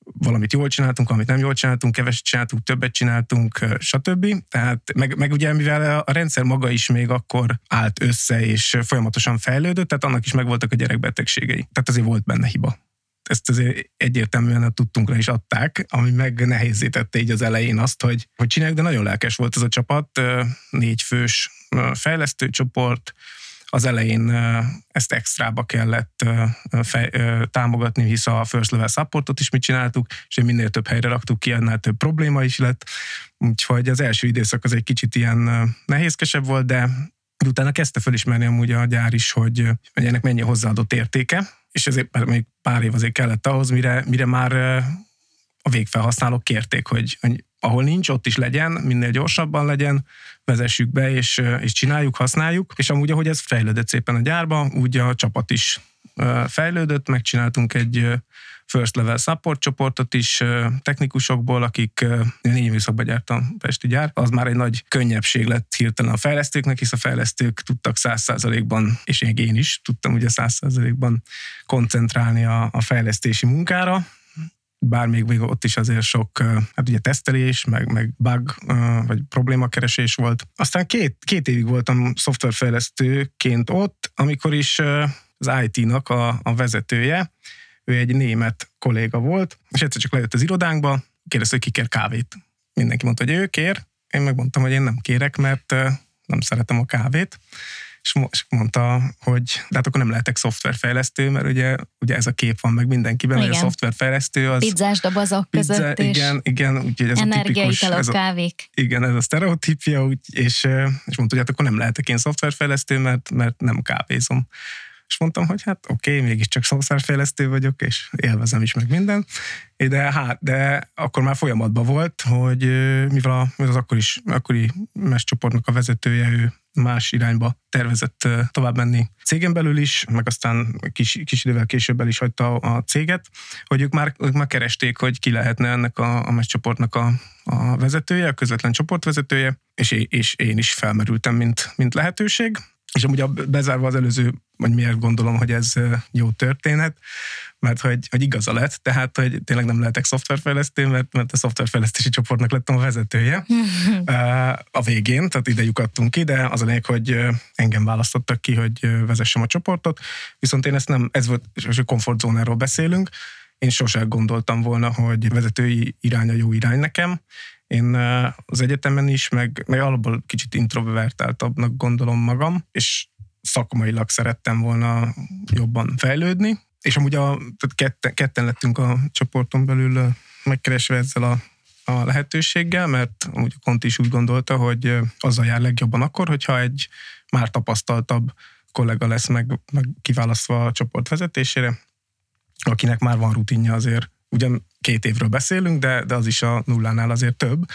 valamit 0.06 0.54
jól 0.54 0.68
csináltunk, 0.68 1.10
amit 1.10 1.28
nem 1.28 1.38
jól 1.38 1.54
csináltunk, 1.54 1.94
keveset 1.94 2.24
csináltunk, 2.24 2.64
többet 2.64 2.92
csináltunk, 2.92 3.60
stb. 3.80 4.36
Tehát 4.50 4.94
meg, 4.96 5.18
meg 5.18 5.32
ugye 5.32 5.54
mivel 5.54 6.00
a 6.00 6.12
rendszer 6.12 6.44
maga 6.44 6.70
is 6.70 6.88
még 6.88 7.10
akkor 7.10 7.60
állt 7.68 8.02
össze 8.02 8.46
és 8.46 8.78
folyamatosan 8.82 9.38
fejlődött, 9.38 9.88
tehát 9.88 10.04
annak 10.04 10.26
is 10.26 10.34
megvoltak 10.34 10.72
a 10.72 10.76
gyerekbetegségei. 10.76 11.68
Tehát 11.72 11.90
azért 11.90 12.06
volt 12.06 12.24
benne 12.24 12.48
hiba 12.48 12.78
ezt 13.24 13.50
azért 13.50 13.90
egyértelműen 13.98 14.64
a 14.64 14.70
tudtunkra 14.70 15.16
is 15.16 15.28
adták, 15.28 15.86
ami 15.90 16.12
meg 16.12 16.48
nehézítette 16.48 17.20
így 17.20 17.32
az 17.32 17.42
elején 17.42 17.78
azt, 17.78 18.02
hogy, 18.02 18.30
hogy 18.36 18.48
csináljuk, 18.48 18.78
de 18.78 18.84
nagyon 18.84 19.04
lelkes 19.04 19.36
volt 19.36 19.56
ez 19.56 19.62
a 19.62 19.68
csapat, 19.68 20.22
négy 20.70 21.02
fős 21.02 21.50
fejlesztőcsoport, 21.94 23.14
az 23.66 23.86
elején 23.86 24.30
ezt 24.88 25.14
extrába 25.14 25.64
kellett 25.66 26.26
fej, 26.82 27.10
támogatni, 27.52 28.04
hisz 28.04 28.28
a 28.28 28.44
first 28.44 28.72
level 28.72 28.88
supportot 28.88 29.40
is 29.40 29.50
mit 29.50 29.62
csináltuk, 29.62 30.08
és 30.28 30.36
minél 30.44 30.70
több 30.70 30.88
helyre 30.88 31.08
raktuk 31.08 31.40
ki, 31.40 31.52
annál 31.52 31.78
több 31.78 31.98
probléma 31.98 32.44
is 32.44 32.58
lett. 32.58 32.90
Úgyhogy 33.38 33.90
az 33.90 34.00
első 34.00 34.28
időszak 34.28 34.64
az 34.64 34.74
egy 34.74 34.84
kicsit 34.84 35.16
ilyen 35.16 35.70
nehézkesebb 35.86 36.46
volt, 36.46 36.66
de 36.66 36.90
utána 37.46 37.72
kezdte 37.72 38.00
felismerni 38.00 38.46
amúgy 38.46 38.72
a 38.72 38.86
gyár 38.86 39.14
is, 39.14 39.32
hogy 39.32 39.70
ennek 39.94 40.22
mennyi 40.22 40.42
hozzáadott 40.42 40.94
értéke, 40.94 41.50
és 41.74 41.88
ezért 41.88 42.26
még 42.26 42.46
pár 42.62 42.84
év 42.84 42.94
azért 42.94 43.14
kellett 43.14 43.48
ahhoz, 43.48 43.70
mire, 43.70 44.04
mire 44.08 44.26
már 44.26 44.54
a 45.62 45.70
végfelhasználók 45.70 46.44
kérték, 46.44 46.88
hogy, 46.88 47.18
hogy 47.22 47.44
ahol 47.60 47.84
nincs, 47.84 48.10
ott 48.10 48.26
is 48.26 48.36
legyen, 48.36 48.72
minél 48.72 49.12
gyorsabban 49.12 49.66
legyen, 49.66 50.06
vezessük 50.46 50.92
be, 50.92 51.12
és, 51.12 51.42
és 51.62 51.72
csináljuk, 51.72 52.16
használjuk. 52.16 52.74
És 52.76 52.90
amúgy, 52.90 53.12
ahogy 53.12 53.28
ez 53.28 53.40
fejlődött 53.40 53.88
szépen 53.88 54.16
a 54.16 54.22
gyárba, 54.22 54.72
úgy 54.74 54.98
a 54.98 55.16
csapat 55.16 55.52
is 55.52 55.80
fejlődött, 56.48 57.08
megcsináltunk 57.08 57.74
egy 57.74 58.08
first 58.66 58.96
level 58.96 59.18
support 59.18 59.60
csoportot 59.60 60.14
is 60.14 60.44
technikusokból, 60.82 61.64
akik 61.64 62.06
négy 62.42 62.70
műszakba 62.70 63.04
gyárt 63.04 63.30
a 63.30 63.44
Pesti 63.58 63.88
gyár. 63.88 64.12
Az 64.14 64.30
már 64.30 64.48
egy 64.48 64.56
nagy 64.56 64.86
könnyebbség 64.88 65.46
lett 65.46 65.74
hirtelen 65.76 66.14
a 66.14 66.18
fejlesztőknek, 66.18 66.80
hisz 66.80 66.94
a 66.94 66.98
fejlesztők 66.98 67.62
tudtak 67.62 67.98
száz 67.98 68.22
százalékban, 68.22 69.00
és 69.04 69.22
én 69.22 69.56
is 69.56 69.82
tudtam 69.84 70.14
ugye 70.14 70.30
száz 70.30 70.54
százalékban 70.54 71.24
koncentrálni 71.66 72.46
a, 72.46 72.70
a 72.72 72.82
fejlesztési 72.82 73.46
munkára, 73.46 74.06
bár 74.86 75.08
még, 75.08 75.24
még 75.24 75.42
ott 75.42 75.64
is 75.64 75.78
azért 75.78 76.02
sok, 76.02 76.38
hát 76.76 76.90
ugye 76.90 77.00
tesztelés, 77.00 77.66
meg, 77.66 77.92
meg 77.92 78.14
bug, 78.18 78.56
vagy 79.08 79.22
problémakeresés 79.30 80.16
volt. 80.16 80.48
Aztán 80.56 80.88
két, 80.88 81.18
két 81.26 81.48
évig 81.48 81.68
voltam 81.68 82.14
szoftverfejlesztőként 82.16 83.70
ott, 83.70 84.12
amikor 84.16 84.54
is 84.54 84.80
az 85.38 85.52
IT-nak 85.64 86.10
a, 86.10 86.40
a 86.44 86.56
vezetője, 86.56 87.34
ő 87.84 87.98
egy 87.98 88.16
német 88.16 88.72
kolléga 88.78 89.20
volt, 89.20 89.60
és 89.70 89.82
egyszer 89.82 90.02
csak 90.02 90.12
lejött 90.12 90.34
az 90.34 90.42
irodánkba, 90.42 91.04
kérdezte, 91.28 91.56
hogy 91.56 91.66
ki 91.66 91.72
kér 91.72 91.88
kávét. 91.88 92.36
Mindenki 92.74 93.06
mondta, 93.06 93.24
hogy 93.24 93.34
ő 93.34 93.48
kér, 93.48 93.84
én 94.10 94.22
megmondtam, 94.22 94.62
hogy 94.62 94.72
én 94.72 94.82
nem 94.82 94.98
kérek, 95.02 95.38
mert 95.38 95.72
nem 96.26 96.42
szeretem 96.42 96.80
a 96.80 96.86
kávét 96.86 97.40
és 98.04 98.46
mondta, 98.50 99.02
hogy 99.20 99.44
de 99.44 99.76
hát 99.76 99.88
akkor 99.88 100.00
nem 100.00 100.10
lehetek 100.10 100.38
szoftverfejlesztő, 100.38 101.30
mert 101.30 101.46
ugye, 101.46 101.76
ugye 102.00 102.16
ez 102.16 102.28
a 102.28 102.32
kép 102.32 102.60
van 102.62 102.74
meg 102.74 102.88
mindenkiben, 102.88 103.38
igen. 103.38 103.50
hogy 103.50 103.58
a 103.58 103.60
szoftverfejlesztő 103.60 104.52
az... 104.52 104.60
Pizzás 104.60 105.00
dobozok 105.00 105.50
pizza, 105.50 105.74
között 105.74 106.00
és 106.00 106.18
igen, 106.18 106.40
igen, 106.44 106.78
úgyhogy 106.78 107.10
ez 107.10 107.20
a 107.20 107.42
tipikus... 107.44 107.82
Ez 107.82 108.08
a, 108.08 108.12
kávék. 108.12 108.70
Igen, 108.74 109.04
ez 109.04 109.16
a 109.16 109.22
sztereotípia, 109.22 110.06
úgy, 110.06 110.18
és, 110.30 110.68
és 111.06 111.18
mondta, 111.18 111.36
hogy 111.36 111.38
hát 111.38 111.50
akkor 111.50 111.66
nem 111.66 111.78
lehetek 111.78 112.10
én 112.10 112.18
szoftverfejlesztő, 112.18 112.98
mert, 112.98 113.30
mert 113.30 113.62
nem 113.62 113.82
kávézom. 113.82 114.48
És 115.14 115.20
mondtam, 115.20 115.46
hogy 115.46 115.62
hát 115.64 115.86
oké, 115.90 116.16
okay, 116.16 116.30
mégiscsak 116.30 116.64
szoftverfejlesztő 116.64 117.50
vagyok, 117.50 117.82
és 117.82 118.10
élvezem 118.16 118.62
is 118.62 118.74
meg 118.74 118.90
minden. 118.90 119.26
De, 119.76 120.12
hát, 120.12 120.38
de 120.42 120.90
akkor 120.96 121.24
már 121.24 121.36
folyamatban 121.36 121.86
volt, 121.86 122.22
hogy 122.22 122.60
mivel, 123.12 123.32
a, 123.32 123.48
mivel 123.58 123.72
az 123.72 123.76
akkori, 123.76 124.02
akkori 124.26 124.72
mescsoportnak 124.94 125.68
a 125.68 125.72
vezetője, 125.72 126.30
ő 126.30 126.54
más 126.74 127.12
irányba 127.12 127.58
tervezett 127.70 128.28
tovább 128.52 128.78
menni 128.78 129.06
cégen 129.24 129.54
belül 129.54 129.78
is, 129.78 130.06
meg 130.12 130.28
aztán 130.28 130.80
kis, 130.92 131.22
kis 131.26 131.46
idővel 131.46 131.66
később 131.66 132.02
el 132.02 132.08
is 132.08 132.18
hagyta 132.18 132.56
a 132.56 132.84
céget, 132.84 133.30
hogy 133.66 133.82
ők 133.82 133.94
már, 133.94 134.14
ők 134.20 134.34
már 134.34 134.48
keresték, 134.48 134.98
hogy 134.98 135.20
ki 135.20 135.32
lehetne 135.32 135.70
ennek 135.70 136.00
a, 136.00 136.28
a 136.28 136.32
mescsoportnak 136.32 136.96
a, 136.96 137.12
a 137.44 137.78
vezetője, 137.78 138.28
a 138.28 138.34
közvetlen 138.34 138.72
csoportvezetője, 138.72 139.62
és, 139.76 139.92
és 139.92 140.36
én 140.36 140.58
is 140.58 140.74
felmerültem, 140.74 141.36
mint, 141.36 141.74
mint 141.76 141.94
lehetőség. 141.94 142.58
És 142.94 143.04
amúgy 143.04 143.22
a, 143.22 143.28
bezárva 143.28 143.88
az 143.88 143.96
előző, 143.96 144.34
vagy 144.58 144.74
miért 144.74 145.00
gondolom, 145.00 145.38
hogy 145.38 145.52
ez 145.52 145.74
jó 146.12 146.32
történet, 146.32 146.98
mert 147.60 147.80
hogy, 147.80 148.08
hogy 148.10 148.22
igaza 148.22 148.54
lett, 148.54 148.80
tehát 148.82 149.18
hogy 149.18 149.44
tényleg 149.44 149.66
nem 149.66 149.80
lehetek 149.80 150.06
szoftverfejlesztő, 150.06 150.88
mert, 150.88 151.14
mert 151.14 151.32
a 151.32 151.38
szoftverfejlesztési 151.38 152.10
csoportnak 152.10 152.52
lettem 152.52 152.76
a 152.76 152.80
vezetője 152.80 153.46
a 154.72 154.82
végén, 154.82 155.30
tehát 155.30 155.48
ide 155.48 155.64
lyukadtunk 155.64 156.12
ki, 156.12 156.24
de 156.24 156.48
az 156.48 156.62
a 156.62 156.66
lényeg, 156.66 156.86
hogy 156.86 157.18
engem 157.54 157.86
választottak 157.86 158.42
ki, 158.42 158.56
hogy 158.56 159.06
vezessem 159.06 159.42
a 159.42 159.48
csoportot, 159.48 160.00
viszont 160.40 160.66
én 160.66 160.76
ezt 160.76 160.88
nem, 160.88 161.10
ez 161.12 161.28
volt, 161.28 161.44
és 161.54 161.78
a 161.78 161.84
komfortzónáról 161.84 162.56
beszélünk, 162.56 163.10
én 163.64 163.70
sosem 163.70 164.10
gondoltam 164.10 164.62
volna, 164.62 164.94
hogy 164.94 165.30
vezetői 165.30 165.96
irány 166.00 166.30
a 166.30 166.34
jó 166.34 166.54
irány 166.54 166.80
nekem. 166.80 167.20
Én 167.74 167.96
az 168.46 168.62
egyetemen 168.62 169.08
is, 169.08 169.30
meg, 169.30 169.64
meg 169.68 169.80
alapból 169.80 170.24
kicsit 170.26 170.54
introvertáltabbnak 170.54 171.78
gondolom 171.78 172.20
magam, 172.20 172.68
és 172.72 173.08
szakmailag 173.42 174.10
szerettem 174.10 174.60
volna 174.60 175.14
jobban 175.52 175.94
fejlődni, 175.98 176.60
és 176.82 176.96
amúgy 176.98 177.16
a, 177.16 177.38
tehát 177.38 177.76
ketten, 177.76 178.14
ketten 178.14 178.46
lettünk 178.46 178.78
a 178.78 179.00
csoporton 179.12 179.66
belül 179.66 180.14
megkeresve 180.44 180.98
ezzel 180.98 181.24
a, 181.24 181.42
a 181.92 182.06
lehetőséggel, 182.06 182.88
mert 182.88 183.30
amúgy 183.32 183.54
a 183.56 183.60
Konti 183.64 183.88
is 183.88 184.00
úgy 184.00 184.10
gondolta, 184.10 184.56
hogy 184.56 184.98
azzal 185.20 185.46
jár 185.46 185.62
legjobban 185.62 186.02
akkor, 186.02 186.28
hogyha 186.28 186.60
egy 186.60 186.88
már 187.32 187.50
tapasztaltabb 187.50 188.34
kollega 188.72 189.08
lesz 189.08 189.28
meg, 189.28 189.60
meg 189.72 189.86
kiválasztva 190.02 190.66
a 190.66 190.72
csoport 190.72 191.08
vezetésére, 191.08 191.80
akinek 192.64 193.00
már 193.00 193.18
van 193.18 193.34
rutinja 193.34 193.74
azért, 193.74 194.12
ugyan 194.34 194.66
két 194.82 195.06
évről 195.06 195.30
beszélünk, 195.30 195.80
de, 195.80 196.04
de 196.04 196.16
az 196.16 196.28
is 196.28 196.42
a 196.42 196.64
nullánál 196.66 197.10
azért 197.10 197.36
több, 197.36 197.66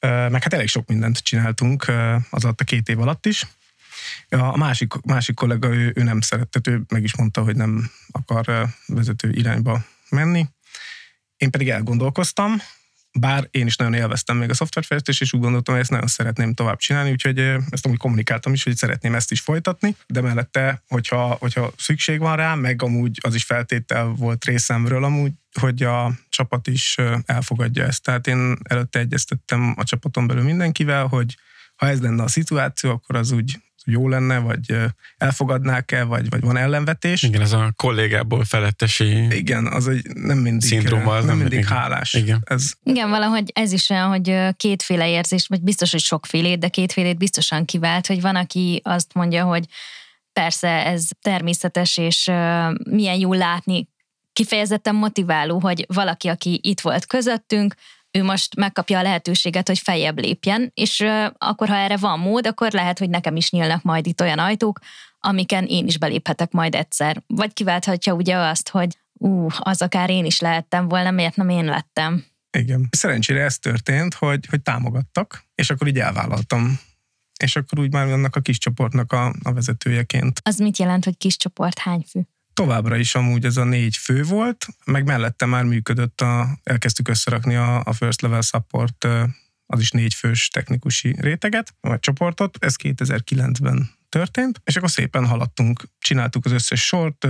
meg 0.00 0.42
hát 0.42 0.52
elég 0.52 0.68
sok 0.68 0.88
mindent 0.88 1.18
csináltunk 1.18 1.84
az 2.30 2.44
alatt 2.44 2.60
a 2.60 2.64
két 2.64 2.88
év 2.88 3.00
alatt 3.00 3.26
is, 3.26 3.46
a 4.28 4.56
másik, 4.56 4.92
másik 5.04 5.34
kollega, 5.34 5.68
ő, 5.68 5.92
ő 5.94 6.02
nem 6.02 6.20
szeretett, 6.20 6.66
ő 6.66 6.82
meg 6.88 7.02
is 7.02 7.16
mondta, 7.16 7.42
hogy 7.42 7.56
nem 7.56 7.90
akar 8.10 8.66
vezető 8.86 9.30
irányba 9.30 9.84
menni. 10.10 10.46
Én 11.36 11.50
pedig 11.50 11.70
elgondolkoztam, 11.70 12.60
bár 13.18 13.48
én 13.50 13.66
is 13.66 13.76
nagyon 13.76 13.94
élveztem 13.94 14.36
még 14.36 14.50
a 14.50 14.54
szoftverfejlesztést, 14.54 15.20
és 15.20 15.32
úgy 15.32 15.40
gondoltam, 15.40 15.74
hogy 15.74 15.82
ezt 15.82 15.92
nagyon 15.92 16.06
szeretném 16.06 16.54
tovább 16.54 16.78
csinálni, 16.78 17.10
úgyhogy 17.10 17.38
ezt 17.70 17.86
amúgy 17.86 17.98
kommunikáltam 17.98 18.52
is, 18.52 18.62
hogy 18.64 18.76
szeretném 18.76 19.14
ezt 19.14 19.30
is 19.30 19.40
folytatni, 19.40 19.96
de 20.06 20.20
mellette, 20.20 20.82
hogyha, 20.88 21.36
hogyha 21.40 21.72
szükség 21.76 22.18
van 22.18 22.36
rá, 22.36 22.54
meg 22.54 22.82
amúgy 22.82 23.18
az 23.22 23.34
is 23.34 23.44
feltétel 23.44 24.06
volt 24.06 24.44
részemről 24.44 25.04
amúgy, 25.04 25.32
hogy 25.60 25.82
a 25.82 26.12
csapat 26.28 26.66
is 26.66 26.96
elfogadja 27.24 27.84
ezt. 27.84 28.02
Tehát 28.02 28.26
én 28.26 28.56
előtte 28.62 28.98
egyeztettem 28.98 29.74
a 29.76 29.84
csapaton 29.84 30.26
belül 30.26 30.42
mindenkivel, 30.42 31.06
hogy 31.06 31.36
ha 31.76 31.88
ez 31.88 32.00
lenne 32.00 32.22
a 32.22 32.28
szituáció, 32.28 32.90
akkor 32.90 33.16
az 33.16 33.30
úgy 33.30 33.60
jó 33.86 34.08
lenne, 34.08 34.38
vagy 34.38 34.76
elfogadnák-e, 35.18 36.04
vagy, 36.04 36.28
vagy 36.30 36.40
van 36.40 36.56
ellenvetés. 36.56 37.22
Igen, 37.22 37.40
ez 37.40 37.52
a 37.52 37.72
kollégából 37.76 38.44
felettesi 38.44 39.36
Igen, 39.36 39.66
az 39.66 39.88
egy 39.88 40.06
nem 40.14 40.38
mindig, 40.38 40.68
szindróma, 40.68 41.14
nem, 41.14 41.26
nem 41.26 41.36
mindig 41.36 41.58
igen. 41.58 41.76
hálás. 41.76 42.14
Igen. 42.14 42.42
Ez... 42.46 42.72
igen, 42.82 43.10
valahogy 43.10 43.50
ez 43.54 43.72
is 43.72 43.90
olyan, 43.90 44.08
hogy 44.08 44.56
kétféle 44.56 45.08
érzés, 45.08 45.46
vagy 45.46 45.62
biztos, 45.62 45.90
hogy 45.90 46.00
sokfélét, 46.00 46.58
de 46.58 46.68
kétfélét 46.68 47.18
biztosan 47.18 47.64
kivált, 47.64 48.06
hogy 48.06 48.20
van, 48.20 48.36
aki 48.36 48.80
azt 48.84 49.14
mondja, 49.14 49.44
hogy 49.44 49.64
persze 50.32 50.86
ez 50.86 51.08
természetes, 51.22 51.96
és 51.96 52.24
milyen 52.90 53.18
jó 53.18 53.32
látni, 53.32 53.88
kifejezetten 54.32 54.94
motiváló, 54.94 55.58
hogy 55.58 55.84
valaki, 55.88 56.28
aki 56.28 56.60
itt 56.62 56.80
volt 56.80 57.06
közöttünk, 57.06 57.74
ő 58.10 58.22
most 58.22 58.56
megkapja 58.56 58.98
a 58.98 59.02
lehetőséget, 59.02 59.66
hogy 59.66 59.78
feljebb 59.78 60.18
lépjen, 60.18 60.70
és 60.74 61.04
akkor, 61.38 61.68
ha 61.68 61.76
erre 61.76 61.96
van 61.96 62.18
mód, 62.18 62.46
akkor 62.46 62.72
lehet, 62.72 62.98
hogy 62.98 63.10
nekem 63.10 63.36
is 63.36 63.50
nyílnak 63.50 63.82
majd 63.82 64.06
itt 64.06 64.20
olyan 64.20 64.38
ajtók, 64.38 64.78
amiken 65.18 65.66
én 65.66 65.86
is 65.86 65.98
beléphetek 65.98 66.50
majd 66.50 66.74
egyszer. 66.74 67.22
Vagy 67.26 67.52
kiválthatja 67.52 68.12
ugye 68.12 68.36
azt, 68.36 68.68
hogy 68.68 68.98
ú, 69.12 69.46
az 69.58 69.82
akár 69.82 70.10
én 70.10 70.24
is 70.24 70.40
lehettem 70.40 70.88
volna, 70.88 71.10
miért 71.10 71.36
nem 71.36 71.48
én 71.48 71.64
lettem. 71.64 72.24
Igen. 72.58 72.88
Szerencsére 72.90 73.42
ez 73.42 73.58
történt, 73.58 74.14
hogy, 74.14 74.46
hogy 74.46 74.60
támogattak, 74.60 75.44
és 75.54 75.70
akkor 75.70 75.88
így 75.88 75.98
elvállaltam 75.98 76.78
és 77.42 77.56
akkor 77.56 77.78
úgy 77.78 77.92
már 77.92 78.06
annak 78.06 78.36
a 78.36 78.40
kis 78.40 78.58
csoportnak 78.58 79.12
a, 79.12 79.34
a 79.42 79.52
vezetőjeként. 79.52 80.40
Az 80.44 80.58
mit 80.58 80.78
jelent, 80.78 81.04
hogy 81.04 81.16
kis 81.16 81.36
csoport, 81.36 81.78
hány 81.78 82.04
fő? 82.08 82.28
Továbbra 82.60 82.96
is 82.96 83.14
amúgy 83.14 83.44
ez 83.44 83.56
a 83.56 83.64
négy 83.64 83.96
fő 83.96 84.22
volt, 84.22 84.66
meg 84.84 85.04
mellette 85.04 85.46
már 85.46 85.64
működött, 85.64 86.20
a, 86.20 86.58
elkezdtük 86.62 87.08
összerakni 87.08 87.54
a, 87.54 87.82
a 87.84 87.92
First 87.92 88.20
Level 88.20 88.40
Support, 88.40 89.06
az 89.66 89.80
is 89.80 89.90
négy 89.90 90.14
fős 90.14 90.48
technikusi 90.48 91.16
réteget, 91.20 91.74
vagy 91.80 92.00
csoportot, 92.00 92.56
ez 92.64 92.74
2009-ben 92.82 93.90
történt, 94.08 94.60
és 94.64 94.76
akkor 94.76 94.90
szépen 94.90 95.26
haladtunk, 95.26 95.82
csináltuk 95.98 96.44
az 96.44 96.52
összes 96.52 96.86
sort, 96.86 97.26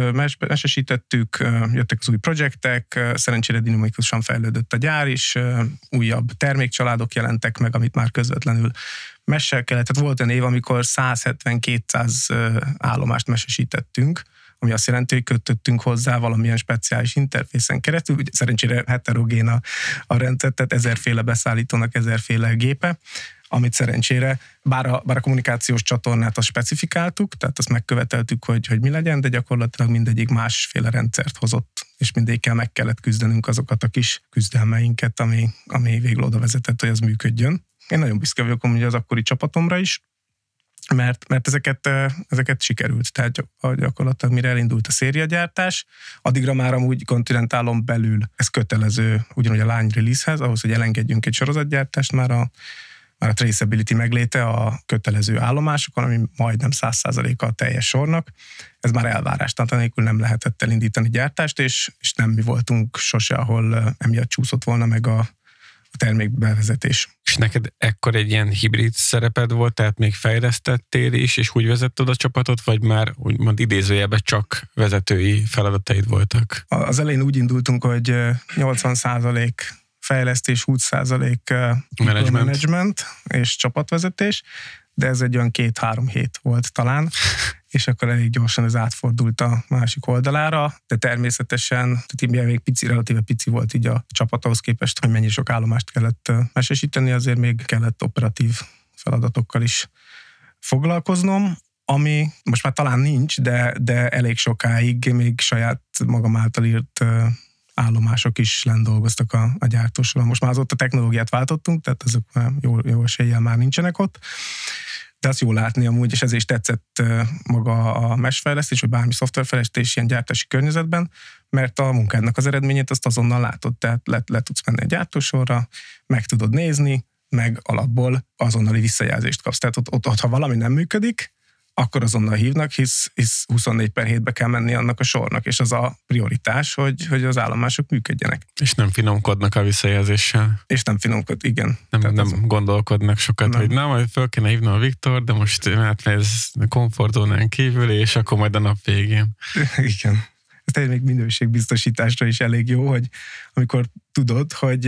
mesesítettük, 0.48 1.36
jöttek 1.72 1.98
az 2.00 2.08
új 2.08 2.16
projektek, 2.16 3.00
szerencsére 3.14 3.60
dinamikusan 3.60 4.20
fejlődött 4.20 4.72
a 4.72 4.76
gyár 4.76 5.08
is, 5.08 5.36
újabb 5.90 6.32
termékcsaládok 6.32 7.14
jelentek 7.14 7.58
meg, 7.58 7.74
amit 7.74 7.94
már 7.94 8.10
közvetlenül 8.10 8.70
messel 9.24 9.64
kellett. 9.64 9.86
Tehát 9.86 10.02
volt 10.02 10.20
egy 10.20 10.36
év, 10.36 10.44
amikor 10.44 10.80
170-200 10.82 12.64
állomást 12.78 13.26
mesesítettünk, 13.26 14.22
ami 14.62 14.72
azt 14.72 14.86
jelenti, 14.86 15.14
hogy 15.14 15.24
kötöttünk 15.24 15.82
hozzá 15.82 16.18
valamilyen 16.18 16.56
speciális 16.56 17.16
interfészen 17.16 17.80
keresztül, 17.80 18.16
ugye 18.16 18.30
szerencsére 18.34 18.84
heterogén 18.86 19.46
a, 19.46 19.60
a 20.06 20.16
rendszer, 20.16 20.52
tehát 20.52 20.72
ezerféle 20.72 21.22
beszállítónak 21.22 21.94
ezerféle 21.94 22.54
gépe, 22.54 22.98
amit 23.52 23.72
szerencsére, 23.72 24.38
bár 24.62 24.86
a, 24.86 25.02
bár 25.04 25.16
a 25.16 25.20
kommunikációs 25.20 25.82
csatornát 25.82 26.38
azt 26.38 26.46
specifikáltuk, 26.46 27.36
tehát 27.36 27.58
azt 27.58 27.68
megköveteltük, 27.68 28.44
hogy, 28.44 28.66
hogy 28.66 28.80
mi 28.80 28.90
legyen, 28.90 29.20
de 29.20 29.28
gyakorlatilag 29.28 29.90
mindegyik 29.90 30.28
másféle 30.28 30.90
rendszert 30.90 31.36
hozott, 31.36 31.86
és 31.96 32.12
mindegyikkel 32.12 32.54
meg 32.54 32.72
kellett 32.72 33.00
küzdenünk 33.00 33.46
azokat 33.46 33.82
a 33.82 33.88
kis 33.88 34.22
küzdelmeinket, 34.30 35.20
ami, 35.20 35.48
ami 35.66 35.98
végül 35.98 36.22
oda 36.22 36.38
vezetett, 36.38 36.80
hogy 36.80 36.88
az 36.88 36.98
működjön. 36.98 37.66
Én 37.88 37.98
nagyon 37.98 38.18
büszke 38.18 38.42
vagyok 38.42 38.60
hogy 38.60 38.82
az 38.82 38.94
akkori 38.94 39.22
csapatomra 39.22 39.78
is, 39.78 40.02
mert, 40.94 41.28
mert 41.28 41.46
ezeket, 41.46 41.88
ezeket 42.28 42.62
sikerült. 42.62 43.12
Tehát 43.12 43.32
gyakorlatilag 43.74 44.34
mire 44.34 44.48
elindult 44.48 44.86
a 44.86 44.90
szériagyártás, 44.90 45.86
addigra 46.22 46.54
már 46.54 46.74
amúgy 46.74 47.04
kontinentálon 47.04 47.84
belül 47.84 48.18
ez 48.36 48.48
kötelező, 48.48 49.26
ugyanúgy 49.34 49.60
a 49.60 49.66
lány 49.66 49.90
releasehez, 49.94 50.40
ahhoz, 50.40 50.60
hogy 50.60 50.72
elengedjünk 50.72 51.26
egy 51.26 51.34
sorozatgyártást, 51.34 52.12
már 52.12 52.30
a, 52.30 52.50
már 53.18 53.30
a 53.30 53.32
traceability 53.32 53.94
megléte 53.94 54.46
a 54.46 54.80
kötelező 54.86 55.38
állomásokon, 55.38 56.04
ami 56.04 56.20
majdnem 56.36 56.70
100%-a 56.80 57.44
a 57.44 57.50
teljes 57.50 57.86
sornak, 57.86 58.28
ez 58.80 58.90
már 58.90 59.04
elvárás, 59.04 59.52
tehát 59.52 59.70
nélkül 59.70 60.04
nem 60.04 60.20
lehetett 60.20 60.62
elindítani 60.62 61.08
gyártást, 61.08 61.58
és, 61.58 61.90
és 61.98 62.12
nem 62.12 62.30
mi 62.30 62.42
voltunk 62.42 62.96
sose, 62.96 63.34
ahol 63.34 63.94
emiatt 63.98 64.28
csúszott 64.28 64.64
volna 64.64 64.86
meg 64.86 65.06
a 65.06 65.28
termékbevezetés. 65.96 67.08
És 67.22 67.36
neked 67.36 67.72
ekkor 67.78 68.14
egy 68.14 68.30
ilyen 68.30 68.48
hibrid 68.48 68.92
szereped 68.92 69.52
volt, 69.52 69.74
tehát 69.74 69.98
még 69.98 70.14
fejlesztettél 70.14 71.12
is, 71.12 71.36
és 71.36 71.50
úgy 71.54 71.66
vezetted 71.66 72.08
a 72.08 72.16
csapatot, 72.16 72.60
vagy 72.60 72.82
már 72.82 73.12
úgymond 73.16 73.60
idézőjelben 73.60 74.20
csak 74.24 74.62
vezetői 74.74 75.44
feladataid 75.44 76.08
voltak? 76.08 76.64
Az 76.68 76.98
elején 76.98 77.22
úgy 77.22 77.36
indultunk, 77.36 77.84
hogy 77.84 78.14
80% 78.56 79.50
fejlesztés, 79.98 80.64
20% 80.66 81.36
management. 82.04 82.30
management 82.30 83.04
és 83.24 83.56
csapatvezetés, 83.56 84.42
de 84.94 85.06
ez 85.06 85.20
egy 85.20 85.36
olyan 85.36 85.50
két-három 85.50 86.08
hét 86.08 86.38
volt 86.42 86.72
talán, 86.72 87.10
és 87.70 87.86
akkor 87.88 88.08
elég 88.08 88.30
gyorsan 88.30 88.64
ez 88.64 88.76
átfordult 88.76 89.40
a 89.40 89.64
másik 89.68 90.06
oldalára, 90.06 90.74
de 90.86 90.96
természetesen, 90.96 92.04
így 92.22 92.30
még 92.30 92.58
pici, 92.58 92.86
relatíve 92.86 93.20
pici 93.20 93.50
volt 93.50 93.74
így 93.74 93.86
a 93.86 94.04
csapat 94.08 94.44
ahhoz 94.44 94.60
képest, 94.60 95.00
hogy 95.00 95.10
mennyi 95.10 95.28
sok 95.28 95.50
állomást 95.50 95.90
kellett 95.90 96.32
mesesíteni, 96.52 97.10
azért 97.10 97.38
még 97.38 97.64
kellett 97.64 98.02
operatív 98.02 98.60
feladatokkal 98.94 99.62
is 99.62 99.88
foglalkoznom, 100.58 101.56
ami 101.84 102.26
most 102.44 102.62
már 102.62 102.72
talán 102.72 102.98
nincs, 102.98 103.40
de, 103.40 103.74
de 103.80 104.08
elég 104.08 104.38
sokáig 104.38 105.12
még 105.12 105.40
saját 105.40 105.82
magam 106.06 106.36
által 106.36 106.64
írt 106.64 107.04
állomások 107.74 108.38
is 108.38 108.62
lent 108.64 108.84
dolgoztak 108.84 109.32
a, 109.32 109.50
a 109.58 109.66
gyártósoron. 109.66 110.28
Most 110.28 110.40
már 110.40 110.50
azóta 110.50 110.76
technológiát 110.76 111.30
váltottunk, 111.30 111.82
tehát 111.82 112.02
ezek 112.06 112.22
már 112.32 112.52
jó, 112.60 112.76
jó 112.84 113.02
eséllyel 113.02 113.40
már 113.40 113.56
nincsenek 113.56 113.98
ott. 113.98 114.18
De 115.20 115.28
azt 115.28 115.40
jó 115.40 115.52
látni 115.52 115.86
amúgy, 115.86 116.12
és 116.12 116.22
ez 116.22 116.32
is 116.32 116.44
tetszett 116.44 117.02
maga 117.44 117.94
a 117.94 118.16
mesfejlesztés, 118.16 118.80
vagy 118.80 118.90
bármi 118.90 119.12
szoftverfejlesztés 119.12 119.96
ilyen 119.96 120.08
gyártási 120.08 120.46
környezetben, 120.46 121.10
mert 121.48 121.78
a 121.78 121.92
munkádnak 121.92 122.36
az 122.36 122.46
eredményét 122.46 122.90
azt 122.90 123.06
azonnal 123.06 123.40
látod, 123.40 123.76
tehát 123.78 124.00
le, 124.08 124.22
le 124.26 124.40
tudsz 124.40 124.66
menni 124.66 124.82
a 124.82 124.86
gyártósorra, 124.86 125.68
meg 126.06 126.24
tudod 126.24 126.50
nézni, 126.50 127.06
meg 127.28 127.60
alapból 127.62 128.26
azonnali 128.36 128.80
visszajelzést 128.80 129.42
kapsz. 129.42 129.58
Tehát 129.58 129.76
ott, 129.76 129.92
ott, 129.92 130.06
ott 130.06 130.20
ha 130.20 130.28
valami 130.28 130.56
nem 130.56 130.72
működik, 130.72 131.32
akkor 131.74 132.02
azonnal 132.02 132.34
hívnak, 132.34 132.70
hisz, 132.70 133.10
hisz 133.14 133.44
24 133.46 133.88
per 133.88 134.06
7-be 134.08 134.32
kell 134.32 134.48
menni 134.48 134.74
annak 134.74 135.00
a 135.00 135.02
sornak, 135.02 135.46
és 135.46 135.60
az 135.60 135.72
a 135.72 135.98
prioritás, 136.06 136.74
hogy, 136.74 137.06
hogy 137.06 137.24
az 137.24 137.38
állomások 137.38 137.90
működjenek. 137.90 138.46
És 138.60 138.74
nem 138.74 138.90
finomkodnak 138.90 139.54
a 139.54 139.62
visszajelzéssel. 139.62 140.60
És 140.66 140.82
nem 140.82 140.98
finomkod, 140.98 141.44
igen. 141.44 141.78
Nem, 141.90 142.00
nem 142.00 142.18
az... 142.18 142.34
gondolkodnak 142.40 143.18
sokat, 143.18 143.48
nem. 143.48 143.60
hogy 143.60 143.70
na, 143.70 143.86
majd 143.86 144.08
föl 144.08 144.28
kéne 144.28 144.48
hívnom 144.48 144.72
a 144.72 144.78
Viktor, 144.78 145.24
de 145.24 145.32
most 145.32 145.66
átmész 145.68 146.52
komfortzónán 146.68 147.48
kívül, 147.48 147.90
és 147.90 148.16
akkor 148.16 148.38
majd 148.38 148.56
a 148.56 148.58
nap 148.58 148.84
végén. 148.84 149.26
igen. 149.96 150.24
Ez 150.64 150.88
még 150.88 151.02
minőségbiztosításra 151.02 152.26
is 152.26 152.40
elég 152.40 152.68
jó, 152.68 152.88
hogy 152.88 153.08
amikor 153.52 153.84
tudod, 154.12 154.52
hogy 154.52 154.86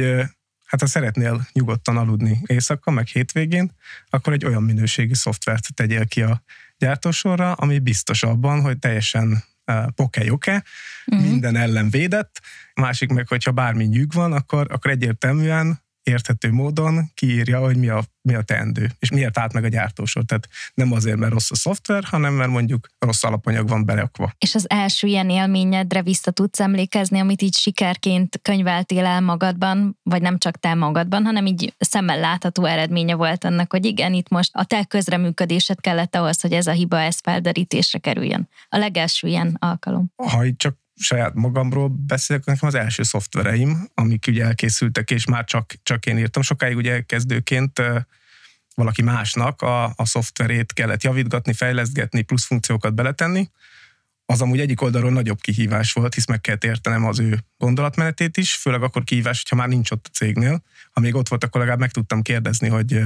hát 0.65 0.81
ha 0.81 0.87
szeretnél 0.87 1.49
nyugodtan 1.53 1.97
aludni 1.97 2.43
éjszaka, 2.47 2.91
meg 2.91 3.07
hétvégén, 3.07 3.73
akkor 4.11 4.33
egy 4.33 4.45
olyan 4.45 4.63
minőségi 4.63 5.15
szoftvert 5.15 5.75
tegyél 5.75 6.07
ki 6.07 6.23
a 6.23 6.43
gyártósorra, 6.83 7.53
ami 7.53 7.79
biztos 7.79 8.23
abban, 8.23 8.61
hogy 8.61 8.79
teljesen 8.79 9.45
uh, 9.67 9.87
poke-joke, 9.95 10.65
uh-huh. 11.07 11.29
minden 11.29 11.57
ellen 11.57 11.91
védett. 11.91 12.41
A 12.75 12.81
másik 12.81 13.11
meg, 13.11 13.29
hogyha 13.29 13.53
bármi 13.53 13.85
nyűg 13.85 14.13
van, 14.13 14.33
akkor, 14.33 14.67
akkor 14.71 14.91
egyértelműen 14.91 15.83
érthető 16.03 16.53
módon 16.53 17.11
kiírja, 17.15 17.59
hogy 17.59 17.77
mi 17.77 17.89
a, 17.89 18.03
mi 18.23 18.35
a 18.35 18.43
teendő, 18.43 18.91
és 18.99 19.11
miért 19.11 19.39
állt 19.39 19.53
meg 19.53 19.65
a 19.65 19.69
gyártósor. 19.69 20.25
Tehát 20.25 20.49
nem 20.75 20.93
azért, 20.93 21.17
mert 21.17 21.33
rossz 21.33 21.51
a 21.51 21.55
szoftver, 21.55 22.05
hanem 22.05 22.35
mert 22.35 22.51
mondjuk 22.51 22.89
rossz 22.99 23.25
alapanyag 23.25 23.69
van 23.69 23.85
berakva. 23.85 24.33
És 24.39 24.55
az 24.55 24.71
első 24.71 25.07
ilyen 25.07 25.31
élményedre 25.31 26.03
vissza 26.03 26.31
tudsz 26.31 26.61
emlékezni, 26.61 27.19
amit 27.19 27.43
így 27.43 27.57
sikerként 27.57 28.39
könyveltél 28.43 29.05
el 29.05 29.21
magadban, 29.21 29.99
vagy 30.03 30.23
nem 30.23 30.39
csak 30.39 30.59
te 30.59 30.75
magadban, 30.75 31.25
hanem 31.25 31.47
így 31.47 31.75
szemmel 31.79 32.19
látható 32.19 32.65
eredménye 32.65 33.15
volt 33.15 33.45
annak, 33.45 33.73
hogy 33.73 33.85
igen, 33.85 34.13
itt 34.15 34.29
most 34.29 34.51
a 34.53 34.65
te 34.65 34.85
közreműködésed 34.85 35.81
kellett 35.81 36.15
ahhoz, 36.15 36.41
hogy 36.41 36.53
ez 36.53 36.67
a 36.67 36.73
hiba 36.73 37.01
ez 37.01 37.19
felderítésre 37.23 37.99
kerüljön. 37.99 38.49
A 38.69 38.77
legelső 38.77 39.29
ilyen 39.29 39.57
alkalom. 39.59 40.13
Ha 40.17 40.45
csak 40.57 40.82
saját 40.95 41.35
magamról 41.35 41.89
beszélek, 41.89 42.45
nekem 42.45 42.69
az 42.69 42.75
első 42.75 43.03
szoftvereim, 43.03 43.89
amik 43.95 44.25
ugye 44.29 44.45
elkészültek, 44.45 45.11
és 45.11 45.25
már 45.25 45.45
csak, 45.45 45.75
csak 45.83 46.07
én 46.07 46.19
írtam. 46.19 46.43
Sokáig 46.43 46.77
ugye 46.77 47.01
kezdőként 47.01 47.83
valaki 48.75 49.03
másnak 49.03 49.63
a, 49.63 49.85
a 49.85 50.05
szoftverét 50.05 50.73
kellett 50.73 51.03
javítgatni, 51.03 51.53
fejlesztgetni, 51.53 52.23
plusz 52.23 52.45
funkciókat 52.45 52.95
beletenni. 52.95 53.51
Az 54.27 54.41
amúgy 54.41 54.61
egyik 54.61 54.81
oldalról 54.81 55.11
nagyobb 55.11 55.41
kihívás 55.41 55.93
volt, 55.93 56.15
hisz 56.15 56.27
meg 56.27 56.41
kellett 56.41 56.65
értenem 56.65 57.05
az 57.05 57.19
ő 57.19 57.39
gondolatmenetét 57.59 58.37
is, 58.37 58.55
főleg 58.55 58.83
akkor 58.83 59.05
kihívás, 59.05 59.43
hogyha 59.43 59.57
már 59.57 59.69
nincs 59.69 59.91
ott 59.91 60.07
a 60.07 60.15
cégnél. 60.15 60.63
Ha 60.91 61.01
még 61.01 61.15
ott 61.15 61.29
volt, 61.29 61.45
akkor 61.45 61.61
legalább 61.61 61.81
meg 61.81 61.91
tudtam 61.91 62.23
kérdezni, 62.23 62.69
hogy 62.69 63.03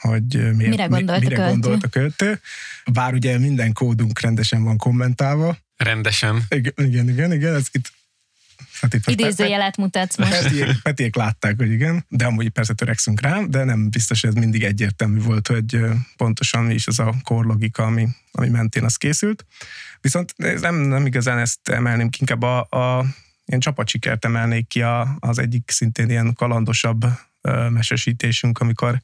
hogy 0.00 0.56
miért, 0.56 0.70
mire 0.70 0.86
gondolt, 0.86 1.20
mire 1.20 1.44
a, 1.44 1.48
gondolt 1.48 1.84
a 1.84 1.88
költő. 1.88 2.40
Bár 2.92 3.14
ugye 3.14 3.38
minden 3.38 3.72
kódunk 3.72 4.20
rendesen 4.20 4.62
van 4.62 4.76
kommentálva, 4.76 5.56
Rendesen. 5.84 6.42
Igen, 6.48 6.72
igen, 6.76 7.08
igen, 7.08 7.32
igen 7.32 7.54
ez 7.54 7.66
itt 7.72 7.92
Hát 8.80 8.94
itt 8.94 9.06
Idézőjelet 9.06 9.76
mutatsz 9.76 10.16
most. 10.16 10.42
Petiek, 10.42 10.76
petiek 10.82 11.14
látták, 11.16 11.54
hogy 11.56 11.70
igen, 11.70 12.04
de 12.08 12.24
amúgy 12.24 12.48
persze 12.48 12.74
törekszünk 12.74 13.20
rá, 13.20 13.40
de 13.42 13.64
nem 13.64 13.90
biztos, 13.90 14.20
hogy 14.20 14.30
ez 14.30 14.36
mindig 14.36 14.64
egyértelmű 14.64 15.20
volt, 15.20 15.46
hogy 15.46 15.78
pontosan 16.16 16.64
mi 16.64 16.74
is 16.74 16.86
az 16.86 16.98
a 16.98 17.14
core 17.24 17.46
logika, 17.46 17.82
ami, 17.82 18.08
ami 18.32 18.48
mentén 18.48 18.84
az 18.84 18.96
készült. 18.96 19.46
Viszont 20.00 20.34
nem, 20.36 20.74
nem 20.74 21.06
igazán 21.06 21.38
ezt 21.38 21.68
emelném 21.68 22.08
ki, 22.08 22.18
inkább 22.20 22.42
a, 22.42 22.58
a 22.60 23.04
ilyen 23.46 23.60
csapatsikert 23.60 24.24
emelnék 24.24 24.66
ki 24.66 24.82
a, 24.82 25.16
az 25.18 25.38
egyik 25.38 25.70
szintén 25.70 26.10
ilyen 26.10 26.34
kalandosabb 26.34 27.04
mesesítésünk, 27.70 28.58
amikor, 28.58 29.02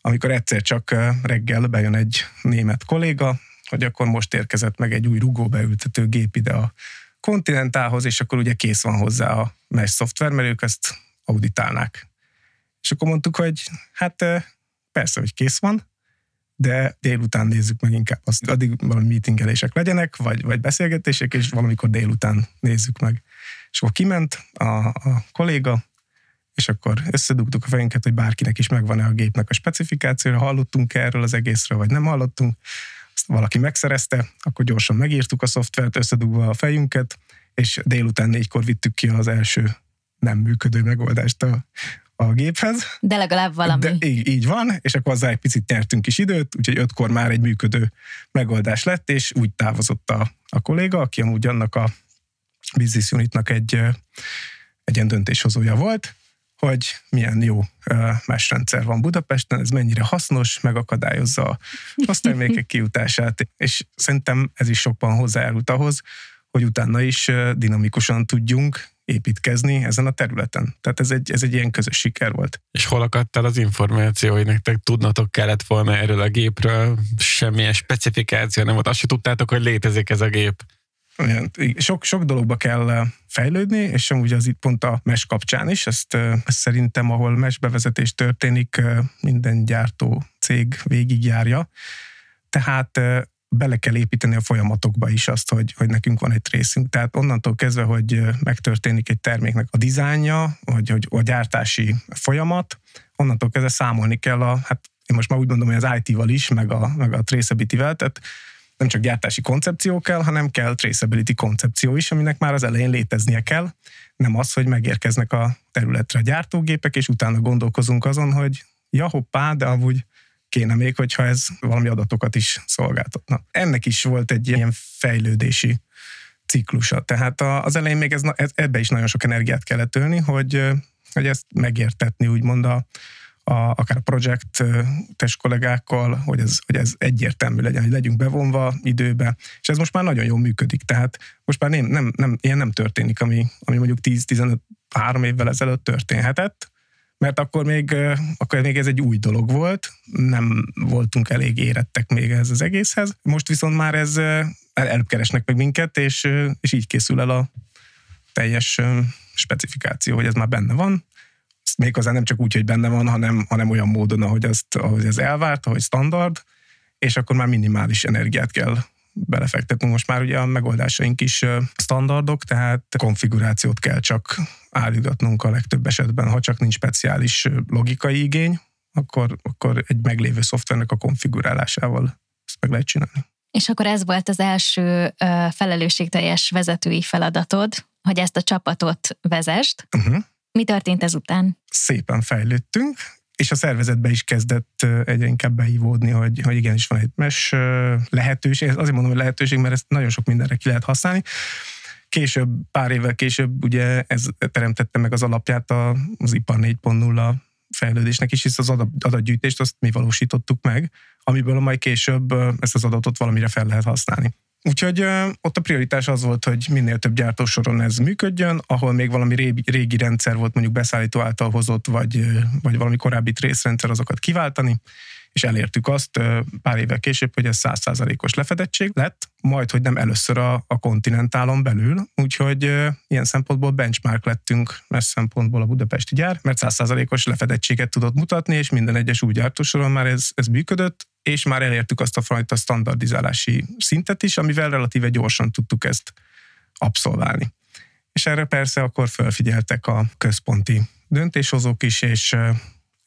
amikor 0.00 0.30
egyszer 0.30 0.62
csak 0.62 0.94
reggel 1.22 1.66
bejön 1.66 1.94
egy 1.94 2.24
német 2.42 2.84
kolléga, 2.84 3.40
hogy 3.68 3.84
akkor 3.84 4.06
most 4.06 4.34
érkezett 4.34 4.78
meg 4.78 4.92
egy 4.92 5.06
új 5.06 5.18
rugóbeültető 5.18 6.08
gép 6.08 6.36
ide 6.36 6.52
a 6.52 6.72
kontinentálhoz, 7.20 8.04
és 8.04 8.20
akkor 8.20 8.38
ugye 8.38 8.54
kész 8.54 8.82
van 8.82 8.98
hozzá 8.98 9.32
a 9.32 9.54
mesh 9.68 9.92
szoftver, 9.92 10.30
mert 10.30 10.48
ők 10.48 10.62
ezt 10.62 10.94
auditálnák. 11.24 12.08
És 12.80 12.90
akkor 12.90 13.08
mondtuk, 13.08 13.36
hogy 13.36 13.70
hát 13.92 14.24
persze, 14.92 15.20
hogy 15.20 15.34
kész 15.34 15.58
van, 15.58 15.92
de 16.56 16.96
délután 17.00 17.46
nézzük 17.46 17.80
meg 17.80 17.92
inkább 17.92 18.20
azt, 18.24 18.46
addig 18.46 18.86
valami 18.86 19.06
meetingelések 19.06 19.74
legyenek, 19.74 20.16
vagy, 20.16 20.42
vagy 20.42 20.60
beszélgetések, 20.60 21.34
és 21.34 21.48
valamikor 21.48 21.90
délután 21.90 22.46
nézzük 22.60 22.98
meg. 22.98 23.22
És 23.70 23.82
akkor 23.82 23.92
kiment 23.92 24.38
a, 24.52 24.64
a 24.86 25.24
kolléga, 25.32 25.84
és 26.54 26.68
akkor 26.68 27.02
összedugtuk 27.10 27.64
a 27.64 27.68
fejünket, 27.68 28.02
hogy 28.02 28.14
bárkinek 28.14 28.58
is 28.58 28.68
megvan-e 28.68 29.06
a 29.06 29.12
gépnek 29.12 29.50
a 29.50 29.54
specifikációra, 29.54 30.38
hallottunk 30.38 30.94
erről 30.94 31.22
az 31.22 31.34
egészről, 31.34 31.78
vagy 31.78 31.90
nem 31.90 32.04
hallottunk, 32.04 32.56
azt 33.14 33.26
valaki 33.26 33.58
megszerezte, 33.58 34.28
akkor 34.38 34.64
gyorsan 34.64 34.96
megírtuk 34.96 35.42
a 35.42 35.46
szoftvert, 35.46 35.96
összedugva 35.96 36.48
a 36.48 36.54
fejünket, 36.54 37.18
és 37.54 37.80
délután 37.84 38.28
négykor 38.28 38.64
vittük 38.64 38.94
ki 38.94 39.08
az 39.08 39.28
első 39.28 39.76
nem 40.18 40.38
működő 40.38 40.82
megoldást 40.82 41.42
a, 41.42 41.66
a 42.16 42.32
géphez. 42.32 42.84
De 43.00 43.16
legalább 43.16 43.54
valami. 43.54 43.80
De 43.80 44.06
így, 44.06 44.28
így 44.28 44.46
van, 44.46 44.78
és 44.80 44.94
akkor 44.94 45.12
azzal 45.12 45.30
egy 45.30 45.36
picit 45.36 45.68
nyertünk 45.70 46.06
is 46.06 46.18
időt, 46.18 46.56
úgyhogy 46.56 46.78
ötkor 46.78 47.10
már 47.10 47.30
egy 47.30 47.40
működő 47.40 47.92
megoldás 48.30 48.82
lett, 48.82 49.10
és 49.10 49.32
úgy 49.34 49.50
távozott 49.50 50.10
a, 50.10 50.30
a 50.48 50.60
kolléga, 50.60 51.00
aki 51.00 51.20
amúgy 51.20 51.46
annak 51.46 51.74
a 51.74 51.90
business 52.76 53.12
unitnak 53.12 53.50
egy, 53.50 53.74
egy 54.84 54.94
ilyen 54.94 55.08
döntéshozója 55.08 55.74
volt, 55.74 56.14
hogy 56.66 56.94
milyen 57.08 57.42
jó 57.42 57.64
más 58.26 58.50
rendszer 58.50 58.84
van 58.84 59.00
Budapesten, 59.00 59.60
ez 59.60 59.68
mennyire 59.68 60.02
hasznos, 60.02 60.60
megakadályozza 60.60 61.58
a 62.06 62.18
termékek 62.20 62.66
kijutását, 62.66 63.48
és 63.56 63.84
szerintem 63.94 64.50
ez 64.54 64.68
is 64.68 64.80
sokban 64.80 65.16
hozzájárult 65.16 65.70
ahhoz, 65.70 66.00
hogy 66.50 66.64
utána 66.64 67.00
is 67.00 67.30
dinamikusan 67.56 68.26
tudjunk 68.26 68.88
építkezni 69.04 69.84
ezen 69.84 70.06
a 70.06 70.10
területen. 70.10 70.74
Tehát 70.80 71.00
ez 71.00 71.10
egy, 71.10 71.30
ez 71.30 71.42
egy 71.42 71.52
ilyen 71.52 71.70
közös 71.70 71.98
siker 71.98 72.32
volt. 72.32 72.60
És 72.70 72.84
hol 72.84 73.02
akadtál 73.02 73.44
az 73.44 73.56
információ, 73.56 74.32
hogy 74.32 74.46
nektek 74.46 74.76
tudnatok 74.76 75.30
kellett 75.30 75.62
volna 75.62 75.96
erről 75.96 76.20
a 76.20 76.28
gépről, 76.28 76.98
semmilyen 77.16 77.72
specifikáció 77.72 78.64
nem 78.64 78.74
volt, 78.74 78.88
azt 78.88 78.98
se 78.98 79.06
tudtátok, 79.06 79.50
hogy 79.50 79.62
létezik 79.62 80.10
ez 80.10 80.20
a 80.20 80.28
gép. 80.28 80.64
Sok, 81.76 82.04
sok 82.04 82.22
dologba 82.22 82.56
kell 82.56 83.06
fejlődni, 83.26 83.78
és 83.78 84.10
amúgy 84.10 84.32
az 84.32 84.46
itt 84.46 84.58
pont 84.58 84.84
a 84.84 85.00
MES 85.02 85.26
kapcsán 85.26 85.70
is, 85.70 85.86
ezt, 85.86 86.14
ezt 86.14 86.58
szerintem, 86.58 87.10
ahol 87.10 87.36
MES 87.36 87.58
bevezetés 87.58 88.14
történik, 88.14 88.82
minden 89.20 89.64
gyártó 89.64 90.22
cég 90.38 90.80
végigjárja. 90.82 91.68
Tehát 92.50 93.00
bele 93.48 93.76
kell 93.76 93.96
építeni 93.96 94.34
a 94.34 94.40
folyamatokba 94.40 95.08
is 95.08 95.28
azt, 95.28 95.50
hogy, 95.50 95.72
hogy 95.76 95.88
nekünk 95.88 96.20
van 96.20 96.32
egy 96.32 96.46
részünk. 96.50 96.88
Tehát 96.88 97.16
onnantól 97.16 97.54
kezdve, 97.54 97.82
hogy 97.82 98.20
megtörténik 98.40 99.08
egy 99.08 99.20
terméknek 99.20 99.68
a 99.70 99.76
dizájnja, 99.76 100.58
vagy 100.64 100.88
hogy 100.88 101.06
a 101.10 101.22
gyártási 101.22 101.94
folyamat, 102.08 102.80
onnantól 103.16 103.50
kezdve 103.50 103.70
számolni 103.70 104.16
kell 104.16 104.42
a, 104.42 104.56
hát 104.64 104.90
én 105.06 105.16
most 105.16 105.28
már 105.28 105.38
úgy 105.38 105.48
mondom, 105.48 105.66
hogy 105.66 105.84
az 105.84 106.00
IT-val 106.02 106.28
is, 106.28 106.48
meg 106.48 106.72
a, 106.72 106.92
meg 106.96 107.12
a 107.12 107.22
traceability-vel, 107.22 107.94
tehát 107.94 108.20
nem 108.84 108.92
csak 108.92 109.02
gyártási 109.02 109.40
koncepció 109.40 110.00
kell, 110.00 110.22
hanem 110.22 110.50
kell 110.50 110.74
traceability 110.74 111.34
koncepció 111.34 111.96
is, 111.96 112.10
aminek 112.10 112.38
már 112.38 112.54
az 112.54 112.62
elején 112.62 112.90
léteznie 112.90 113.40
kell. 113.40 113.70
Nem 114.16 114.36
az, 114.36 114.52
hogy 114.52 114.66
megérkeznek 114.66 115.32
a 115.32 115.56
területre 115.70 116.18
a 116.18 116.22
gyártógépek, 116.22 116.96
és 116.96 117.08
utána 117.08 117.40
gondolkozunk 117.40 118.04
azon, 118.04 118.32
hogy 118.32 118.64
ja 118.90 119.08
hoppá, 119.08 119.52
de 119.52 119.64
amúgy 119.64 120.04
kéne 120.48 120.74
még, 120.74 120.96
hogyha 120.96 121.24
ez 121.24 121.46
valami 121.60 121.88
adatokat 121.88 122.34
is 122.34 122.62
szolgáltatna. 122.66 123.44
Ennek 123.50 123.86
is 123.86 124.02
volt 124.02 124.30
egy 124.30 124.48
ilyen 124.48 124.70
fejlődési 124.72 125.80
ciklusa. 126.46 127.00
Tehát 127.00 127.40
az 127.40 127.76
elején 127.76 127.98
még 127.98 128.12
ez, 128.12 128.22
ebbe 128.54 128.78
is 128.78 128.88
nagyon 128.88 129.06
sok 129.06 129.24
energiát 129.24 129.64
kellett 129.64 129.96
ölni, 129.96 130.18
hogy, 130.18 130.62
hogy 131.12 131.26
ezt 131.26 131.44
megértetni 131.54 132.26
úgymond 132.26 132.64
a, 132.64 132.86
a, 133.44 133.52
akár 133.52 134.00
projektes 134.00 135.36
kollégákkal, 135.38 136.14
hogy 136.14 136.40
ez, 136.40 136.58
hogy 136.66 136.76
ez 136.76 136.94
egyértelmű 136.98 137.60
legyen, 137.60 137.82
hogy 137.82 137.92
legyünk 137.92 138.16
bevonva 138.16 138.74
időbe, 138.82 139.36
és 139.60 139.68
ez 139.68 139.78
most 139.78 139.92
már 139.92 140.04
nagyon 140.04 140.24
jól 140.24 140.38
működik, 140.38 140.82
tehát 140.82 141.18
most 141.44 141.60
már 141.60 141.70
nem, 141.70 141.84
nem, 141.84 142.12
nem, 142.16 142.38
ilyen 142.40 142.56
nem 142.56 142.70
történik, 142.70 143.20
ami, 143.20 143.46
ami 143.60 143.76
mondjuk 143.76 143.98
10-15 144.02 144.56
három 144.94 145.24
évvel 145.24 145.48
ezelőtt 145.48 145.84
történhetett, 145.84 146.72
mert 147.18 147.38
akkor 147.38 147.64
még, 147.64 147.96
akkor 148.36 148.60
még 148.60 148.78
ez 148.78 148.86
egy 148.86 149.00
új 149.00 149.16
dolog 149.16 149.50
volt, 149.50 149.92
nem 150.04 150.72
voltunk 150.74 151.30
elég 151.30 151.58
érettek 151.58 152.12
még 152.12 152.30
ez 152.30 152.50
az 152.50 152.62
egészhez. 152.62 153.18
Most 153.22 153.48
viszont 153.48 153.76
már 153.76 153.94
ez 153.94 154.16
előbb 154.72 155.06
keresnek 155.06 155.46
meg 155.46 155.56
minket, 155.56 155.96
és, 155.96 156.28
és 156.60 156.72
így 156.72 156.86
készül 156.86 157.20
el 157.20 157.30
a 157.30 157.50
teljes 158.32 158.80
specifikáció, 159.34 160.14
hogy 160.14 160.26
ez 160.26 160.34
már 160.34 160.48
benne 160.48 160.74
van. 160.74 161.04
Méghozzá 161.78 162.12
nem 162.12 162.24
csak 162.24 162.40
úgy, 162.40 162.52
hogy 162.52 162.64
benne 162.64 162.88
van, 162.88 163.08
hanem, 163.08 163.46
hanem 163.48 163.70
olyan 163.70 163.88
módon, 163.88 164.22
ahogy, 164.22 164.44
azt, 164.44 164.76
ahogy 164.76 165.04
ez 165.04 165.18
elvárt, 165.18 165.66
ahogy 165.66 165.80
standard, 165.80 166.42
és 166.98 167.16
akkor 167.16 167.36
már 167.36 167.46
minimális 167.46 168.04
energiát 168.04 168.50
kell 168.50 168.76
belefektetnünk. 169.12 169.92
Most 169.92 170.06
már 170.06 170.22
ugye 170.22 170.38
a 170.38 170.46
megoldásaink 170.46 171.20
is 171.20 171.44
standardok, 171.76 172.44
tehát 172.44 172.84
konfigurációt 172.98 173.78
kell 173.78 174.00
csak 174.00 174.40
állítgatnunk 174.70 175.42
a 175.42 175.50
legtöbb 175.50 175.86
esetben, 175.86 176.30
ha 176.30 176.40
csak 176.40 176.58
nincs 176.58 176.74
speciális 176.74 177.48
logikai 177.66 178.22
igény, 178.22 178.60
akkor, 178.92 179.36
akkor 179.42 179.84
egy 179.86 180.02
meglévő 180.02 180.40
szoftvernek 180.40 180.92
a 180.92 180.96
konfigurálásával 180.96 182.20
ezt 182.44 182.56
meg 182.60 182.70
lehet 182.70 182.86
csinálni. 182.86 183.24
És 183.50 183.68
akkor 183.68 183.86
ez 183.86 184.04
volt 184.04 184.28
az 184.28 184.40
első 184.40 185.14
felelősségteljes 185.50 186.50
vezetői 186.50 187.02
feladatod, 187.02 187.86
hogy 188.02 188.18
ezt 188.18 188.36
a 188.36 188.42
csapatot 188.42 189.18
vezest. 189.20 189.88
Uh-huh. 189.96 190.24
Mi 190.58 190.64
történt 190.64 191.02
ezután? 191.02 191.58
Szépen 191.70 192.20
fejlődtünk, 192.20 192.96
és 193.36 193.50
a 193.50 193.54
szervezetbe 193.54 194.10
is 194.10 194.22
kezdett 194.22 194.86
egyre 195.04 195.26
inkább 195.26 195.52
behívódni, 195.52 196.10
hogy, 196.10 196.40
hogy 196.40 196.56
igenis 196.56 196.86
van 196.86 196.98
egy 196.98 197.10
mes 197.14 197.54
lehetőség. 198.08 198.68
Azért 198.68 198.92
mondom, 198.92 199.10
hogy 199.10 199.16
lehetőség, 199.16 199.58
mert 199.58 199.74
ezt 199.74 199.84
nagyon 199.88 200.08
sok 200.08 200.26
mindenre 200.26 200.56
ki 200.56 200.68
lehet 200.68 200.84
használni. 200.84 201.22
Később, 202.08 202.48
pár 202.70 202.90
évvel 202.90 203.14
később 203.14 203.64
ugye 203.64 204.02
ez 204.06 204.26
teremtette 204.50 204.98
meg 204.98 205.12
az 205.12 205.22
alapját 205.22 205.70
az 206.16 206.34
IPA 206.34 206.54
4.0 206.56 207.34
fejlődésnek 207.76 208.32
is, 208.32 208.42
hisz 208.42 208.58
az 208.58 208.70
adatgyűjtést 208.98 209.60
azt 209.60 209.76
mi 209.78 209.90
valósítottuk 209.90 210.62
meg, 210.62 210.90
amiből 211.18 211.60
majd 211.60 211.78
később 211.78 212.32
ezt 212.60 212.74
az 212.74 212.84
adatot 212.84 213.18
valamire 213.18 213.48
fel 213.48 213.64
lehet 213.64 213.84
használni. 213.84 214.34
Úgyhogy 214.68 215.00
ott 215.40 215.56
a 215.56 215.60
prioritás 215.60 216.08
az 216.08 216.22
volt, 216.22 216.44
hogy 216.44 216.66
minél 216.70 216.98
több 216.98 217.14
gyártósoron 217.14 217.80
ez 217.80 217.96
működjön, 217.96 218.60
ahol 218.66 218.92
még 218.92 219.10
valami 219.10 219.34
régi, 219.34 219.62
régi 219.70 219.96
rendszer 219.96 220.36
volt, 220.36 220.54
mondjuk 220.54 220.74
beszállító 220.74 221.20
által 221.20 221.50
hozott, 221.50 221.86
vagy, 221.86 222.26
vagy 222.62 222.76
valami 222.76 222.96
korábbi 222.96 223.32
részrendszer, 223.40 223.90
azokat 223.90 224.18
kiváltani, 224.18 224.80
és 225.32 225.44
elértük 225.44 225.88
azt 225.88 226.20
pár 226.62 226.78
évvel 226.78 227.00
később, 227.00 227.34
hogy 227.34 227.46
ez 227.46 227.56
százszázalékos 227.56 228.34
lefedettség 228.34 228.90
lett, 228.94 229.28
majd, 229.40 229.70
hogy 229.70 229.80
nem 229.80 229.96
először 229.96 230.38
a, 230.38 230.64
a 230.66 230.78
kontinentálon 230.78 231.62
belül, 231.62 232.06
úgyhogy 232.14 232.62
ilyen 233.06 233.24
szempontból 233.24 233.70
benchmark 233.70 234.24
lettünk 234.24 234.78
messz 234.88 235.08
szempontból 235.08 235.62
a 235.62 235.66
budapesti 235.66 236.14
gyár, 236.14 236.38
mert 236.42 236.58
százszázalékos 236.58 237.26
lefedettséget 237.26 237.90
tudott 237.90 238.14
mutatni, 238.14 238.54
és 238.54 238.70
minden 238.70 238.96
egyes 238.96 239.22
új 239.22 239.32
gyártósoron 239.32 239.90
már 239.90 240.06
ez, 240.06 240.28
ez 240.34 240.46
működött, 240.46 241.06
és 241.24 241.44
már 241.44 241.62
elértük 241.62 242.00
azt 242.00 242.16
a 242.16 242.22
fajta 242.22 242.56
standardizálási 242.56 243.64
szintet 243.78 244.22
is, 244.22 244.36
amivel 244.36 244.70
relatíve 244.70 245.08
gyorsan 245.08 245.50
tudtuk 245.50 245.84
ezt 245.84 246.12
abszolválni. 246.74 247.52
És 248.12 248.26
erre 248.26 248.44
persze 248.44 248.82
akkor 248.82 249.08
felfigyeltek 249.08 249.86
a 249.86 250.04
központi 250.18 250.82
döntéshozók 251.08 251.82
is, 251.82 252.02
és, 252.02 252.36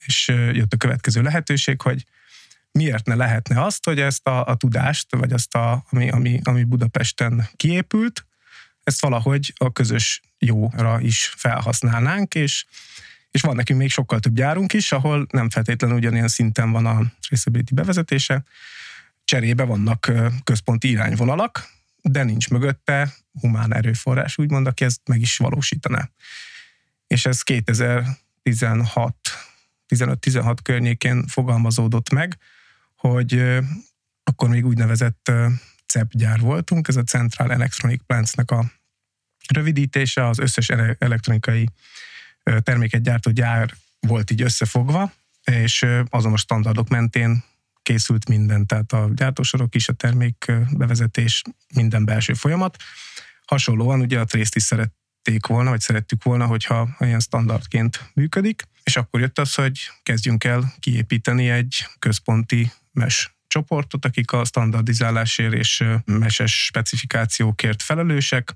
és 0.05 0.27
jött 0.27 0.73
a 0.73 0.77
következő 0.77 1.21
lehetőség, 1.21 1.81
hogy 1.81 2.05
miért 2.71 3.05
ne 3.05 3.15
lehetne 3.15 3.63
azt, 3.63 3.85
hogy 3.85 3.99
ezt 3.99 4.27
a, 4.27 4.45
a 4.45 4.55
tudást, 4.55 5.15
vagy 5.15 5.31
azt, 5.31 5.55
a, 5.55 5.85
ami, 5.89 6.09
ami, 6.09 6.39
ami 6.43 6.63
Budapesten 6.63 7.49
kiépült, 7.55 8.25
ezt 8.83 9.01
valahogy 9.01 9.53
a 9.57 9.71
közös 9.71 10.21
jóra 10.37 11.01
is 11.01 11.33
felhasználnánk, 11.35 12.35
és 12.35 12.65
és 13.37 13.43
van 13.43 13.55
nekünk 13.55 13.79
még 13.79 13.89
sokkal 13.89 14.19
több 14.19 14.33
gyárunk 14.33 14.73
is, 14.73 14.91
ahol 14.91 15.27
nem 15.31 15.49
feltétlenül 15.49 15.97
ugyanilyen 15.97 16.27
szinten 16.27 16.71
van 16.71 16.85
a 16.85 17.01
traceability 17.27 17.73
bevezetése. 17.73 18.43
Cserébe 19.23 19.63
vannak 19.63 20.11
központi 20.43 20.89
irányvonalak, 20.89 21.69
de 22.01 22.23
nincs 22.23 22.49
mögötte 22.49 23.13
humán 23.39 23.73
erőforrás, 23.73 24.37
úgymond, 24.37 24.67
aki 24.67 24.83
ezt 24.83 25.01
meg 25.07 25.21
is 25.21 25.37
valósítaná. 25.37 26.09
És 27.07 27.25
ez 27.25 27.41
2016 27.41 29.15
15-16 29.95 30.57
környékén 30.63 31.27
fogalmazódott 31.27 32.09
meg, 32.09 32.37
hogy 32.95 33.59
akkor 34.23 34.49
még 34.49 34.65
úgynevezett 34.65 35.31
CEP 35.85 36.11
gyár 36.11 36.39
voltunk, 36.39 36.87
ez 36.87 36.95
a 36.95 37.03
Central 37.03 37.51
Electronic 37.51 38.01
Plants-nek 38.05 38.51
a 38.51 38.71
rövidítése, 39.47 40.27
az 40.27 40.39
összes 40.39 40.69
elektronikai 40.97 41.69
terméket 42.63 43.01
gyártó 43.01 43.31
gyár 43.31 43.73
volt 43.99 44.31
így 44.31 44.41
összefogva, 44.41 45.13
és 45.43 45.85
azonos 46.09 46.41
standardok 46.41 46.87
mentén 46.89 47.43
készült 47.81 48.27
minden, 48.27 48.65
tehát 48.65 48.91
a 48.91 49.09
gyártósorok 49.15 49.75
is, 49.75 49.89
a 49.89 49.93
termék 49.93 50.51
bevezetés, 50.71 51.41
minden 51.73 52.05
belső 52.05 52.33
folyamat. 52.33 52.77
Hasonlóan 53.45 53.99
ugye 53.99 54.19
a 54.19 54.25
trészt 54.25 54.55
is 54.55 54.63
szerették 54.63 55.45
volna, 55.45 55.69
vagy 55.69 55.79
szerettük 55.79 56.23
volna, 56.23 56.45
hogyha 56.45 56.89
ilyen 56.99 57.19
standardként 57.19 58.11
működik, 58.13 58.63
és 58.83 58.95
akkor 58.95 59.19
jött 59.19 59.39
az, 59.39 59.53
hogy 59.53 59.79
kezdjünk 60.03 60.43
el 60.43 60.73
kiépíteni 60.79 61.49
egy 61.49 61.85
központi 61.99 62.71
mes 62.91 63.35
csoportot, 63.47 64.05
akik 64.05 64.31
a 64.31 64.45
standardizálásért 64.45 65.53
és 65.53 65.83
meses 66.05 66.65
specifikációkért 66.65 67.83
felelősek, 67.83 68.55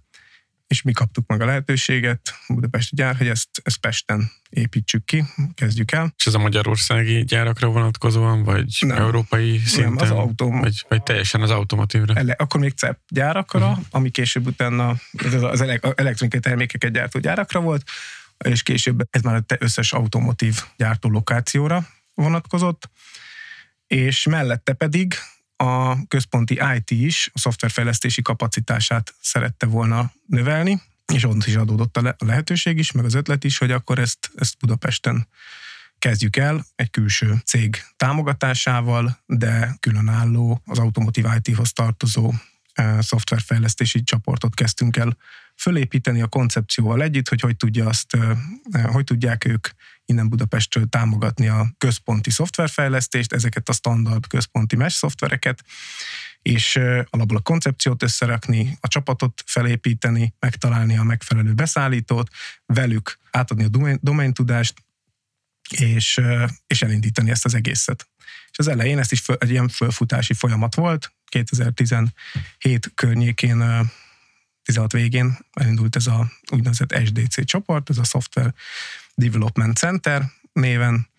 és 0.72 0.82
mi 0.82 0.92
kaptuk 0.92 1.28
meg 1.28 1.42
a 1.42 1.46
lehetőséget, 1.46 2.36
Budapesti 2.48 2.96
gyár, 2.96 3.16
hogy 3.16 3.28
ezt, 3.28 3.50
ezt 3.64 3.78
Pesten 3.78 4.32
építsük 4.50 5.06
ki, 5.06 5.24
kezdjük 5.54 5.92
el. 5.92 6.14
És 6.18 6.26
ez 6.26 6.34
a 6.34 6.40
magyarországi 6.40 7.24
gyárakra 7.24 7.68
vonatkozóan, 7.68 8.44
vagy 8.44 8.78
nem, 8.80 8.98
európai 8.98 9.58
szinten? 9.58 9.94
Nem, 9.94 10.04
az 10.04 10.10
autóm... 10.10 10.60
vagy, 10.60 10.86
vagy 10.88 11.04
teljesen 11.04 11.42
az 11.42 11.50
automatívra? 11.50 12.14
Ele, 12.14 12.34
akkor 12.34 12.60
még 12.60 12.74
CEP 12.74 13.00
gyárakra, 13.08 13.70
uh-huh. 13.70 13.86
ami 13.90 14.10
később 14.10 14.46
utána 14.46 14.96
az 15.42 15.62
elektronikai 15.96 16.40
termékeket 16.40 16.92
gyártó 16.92 17.20
gyárakra 17.20 17.60
volt, 17.60 17.84
és 18.38 18.64
később 18.64 19.08
ez 19.10 19.22
már 19.22 19.44
összes 19.60 19.94
automotív 19.94 20.64
gyártó 20.78 21.10
lokációra 21.10 21.88
vonatkozott, 22.14 22.90
és 23.88 24.26
mellette 24.26 24.74
pedig 24.74 25.16
a 25.62 26.08
központi 26.08 26.60
IT 26.76 26.91
is 26.91 27.30
a 27.34 27.39
szoftverfejlesztési 27.39 28.21
kapacitását 28.21 29.13
szerette 29.21 29.65
volna 29.65 30.12
növelni, 30.26 30.82
és 31.13 31.24
ott 31.24 31.45
is 31.45 31.56
adódott 31.56 31.97
a 31.97 32.15
lehetőség 32.17 32.78
is, 32.78 32.91
meg 32.91 33.06
az 33.06 33.13
ötlet 33.13 33.43
is, 33.43 33.58
hogy 33.58 33.71
akkor 33.71 34.00
ezt, 34.00 34.32
ezt 34.36 34.58
Budapesten 34.60 35.28
kezdjük 36.00 36.36
el 36.36 36.65
egy 36.76 36.89
külső 36.89 37.41
cég 37.45 37.84
támogatásával, 37.97 39.19
de 39.26 39.76
különálló, 39.80 40.62
az 40.65 40.80
automotív 40.80 41.26
IT-hoz 41.38 41.74
tartozó 41.74 42.34
e, 42.74 43.02
szoftverfejlesztési 43.02 44.04
csoportot 44.04 44.56
kezdtünk 44.56 44.97
el 44.97 45.17
fölépíteni 45.62 46.21
a 46.21 46.28
koncepcióval 46.28 47.02
együtt, 47.02 47.30
hogy 47.30 47.41
hogy, 47.41 47.58
tudja 47.58 47.88
azt, 47.88 48.17
hogy 48.84 49.04
tudják 49.04 49.45
ők 49.45 49.67
innen 50.06 50.30
Budapestről 50.30 50.86
támogatni 50.89 51.47
a 51.47 51.71
központi 51.78 52.30
szoftverfejlesztést, 52.30 53.34
ezeket 53.34 53.69
a 53.69 53.74
standard 53.74 54.28
központi 54.28 54.76
mesh 54.76 54.95
szoftvereket, 54.95 55.63
és 56.41 56.76
alapból 57.10 57.38
a 57.38 57.41
koncepciót 57.41 58.04
összerakni, 58.04 58.78
a 58.80 58.88
csapatot 58.88 59.43
felépíteni, 59.45 60.34
megtalálni 60.39 60.97
a 60.97 61.04
megfelelő 61.04 61.54
beszállítót, 61.54 62.30
velük 62.65 63.19
átadni 63.32 63.63
a 63.63 63.97
domain 64.02 64.34
tudást, 64.34 64.84
és, 65.69 66.21
és 66.67 66.82
elindítani 66.82 67.30
ezt 67.30 67.45
az 67.45 67.54
egészet. 67.54 68.10
És 68.52 68.58
az 68.58 68.67
elején 68.67 69.00
ezt 69.00 69.12
is 69.12 69.19
föl, 69.19 69.36
egy 69.39 69.50
ilyen 69.50 69.67
fölfutási 69.67 70.34
folyamat 70.34 70.76
volt, 70.76 71.13
2017 71.26 72.12
környékén 72.95 73.89
16 74.63 74.91
végén 74.91 75.38
elindult 75.54 75.95
ez 75.95 76.08
a 76.08 76.32
úgynevezett 76.52 77.06
SDC 77.06 77.45
csoport, 77.45 77.89
ez 77.89 77.97
a 77.97 78.04
Software 78.04 78.54
Development 79.15 79.78
Center 79.78 80.24
néven, 80.54 81.10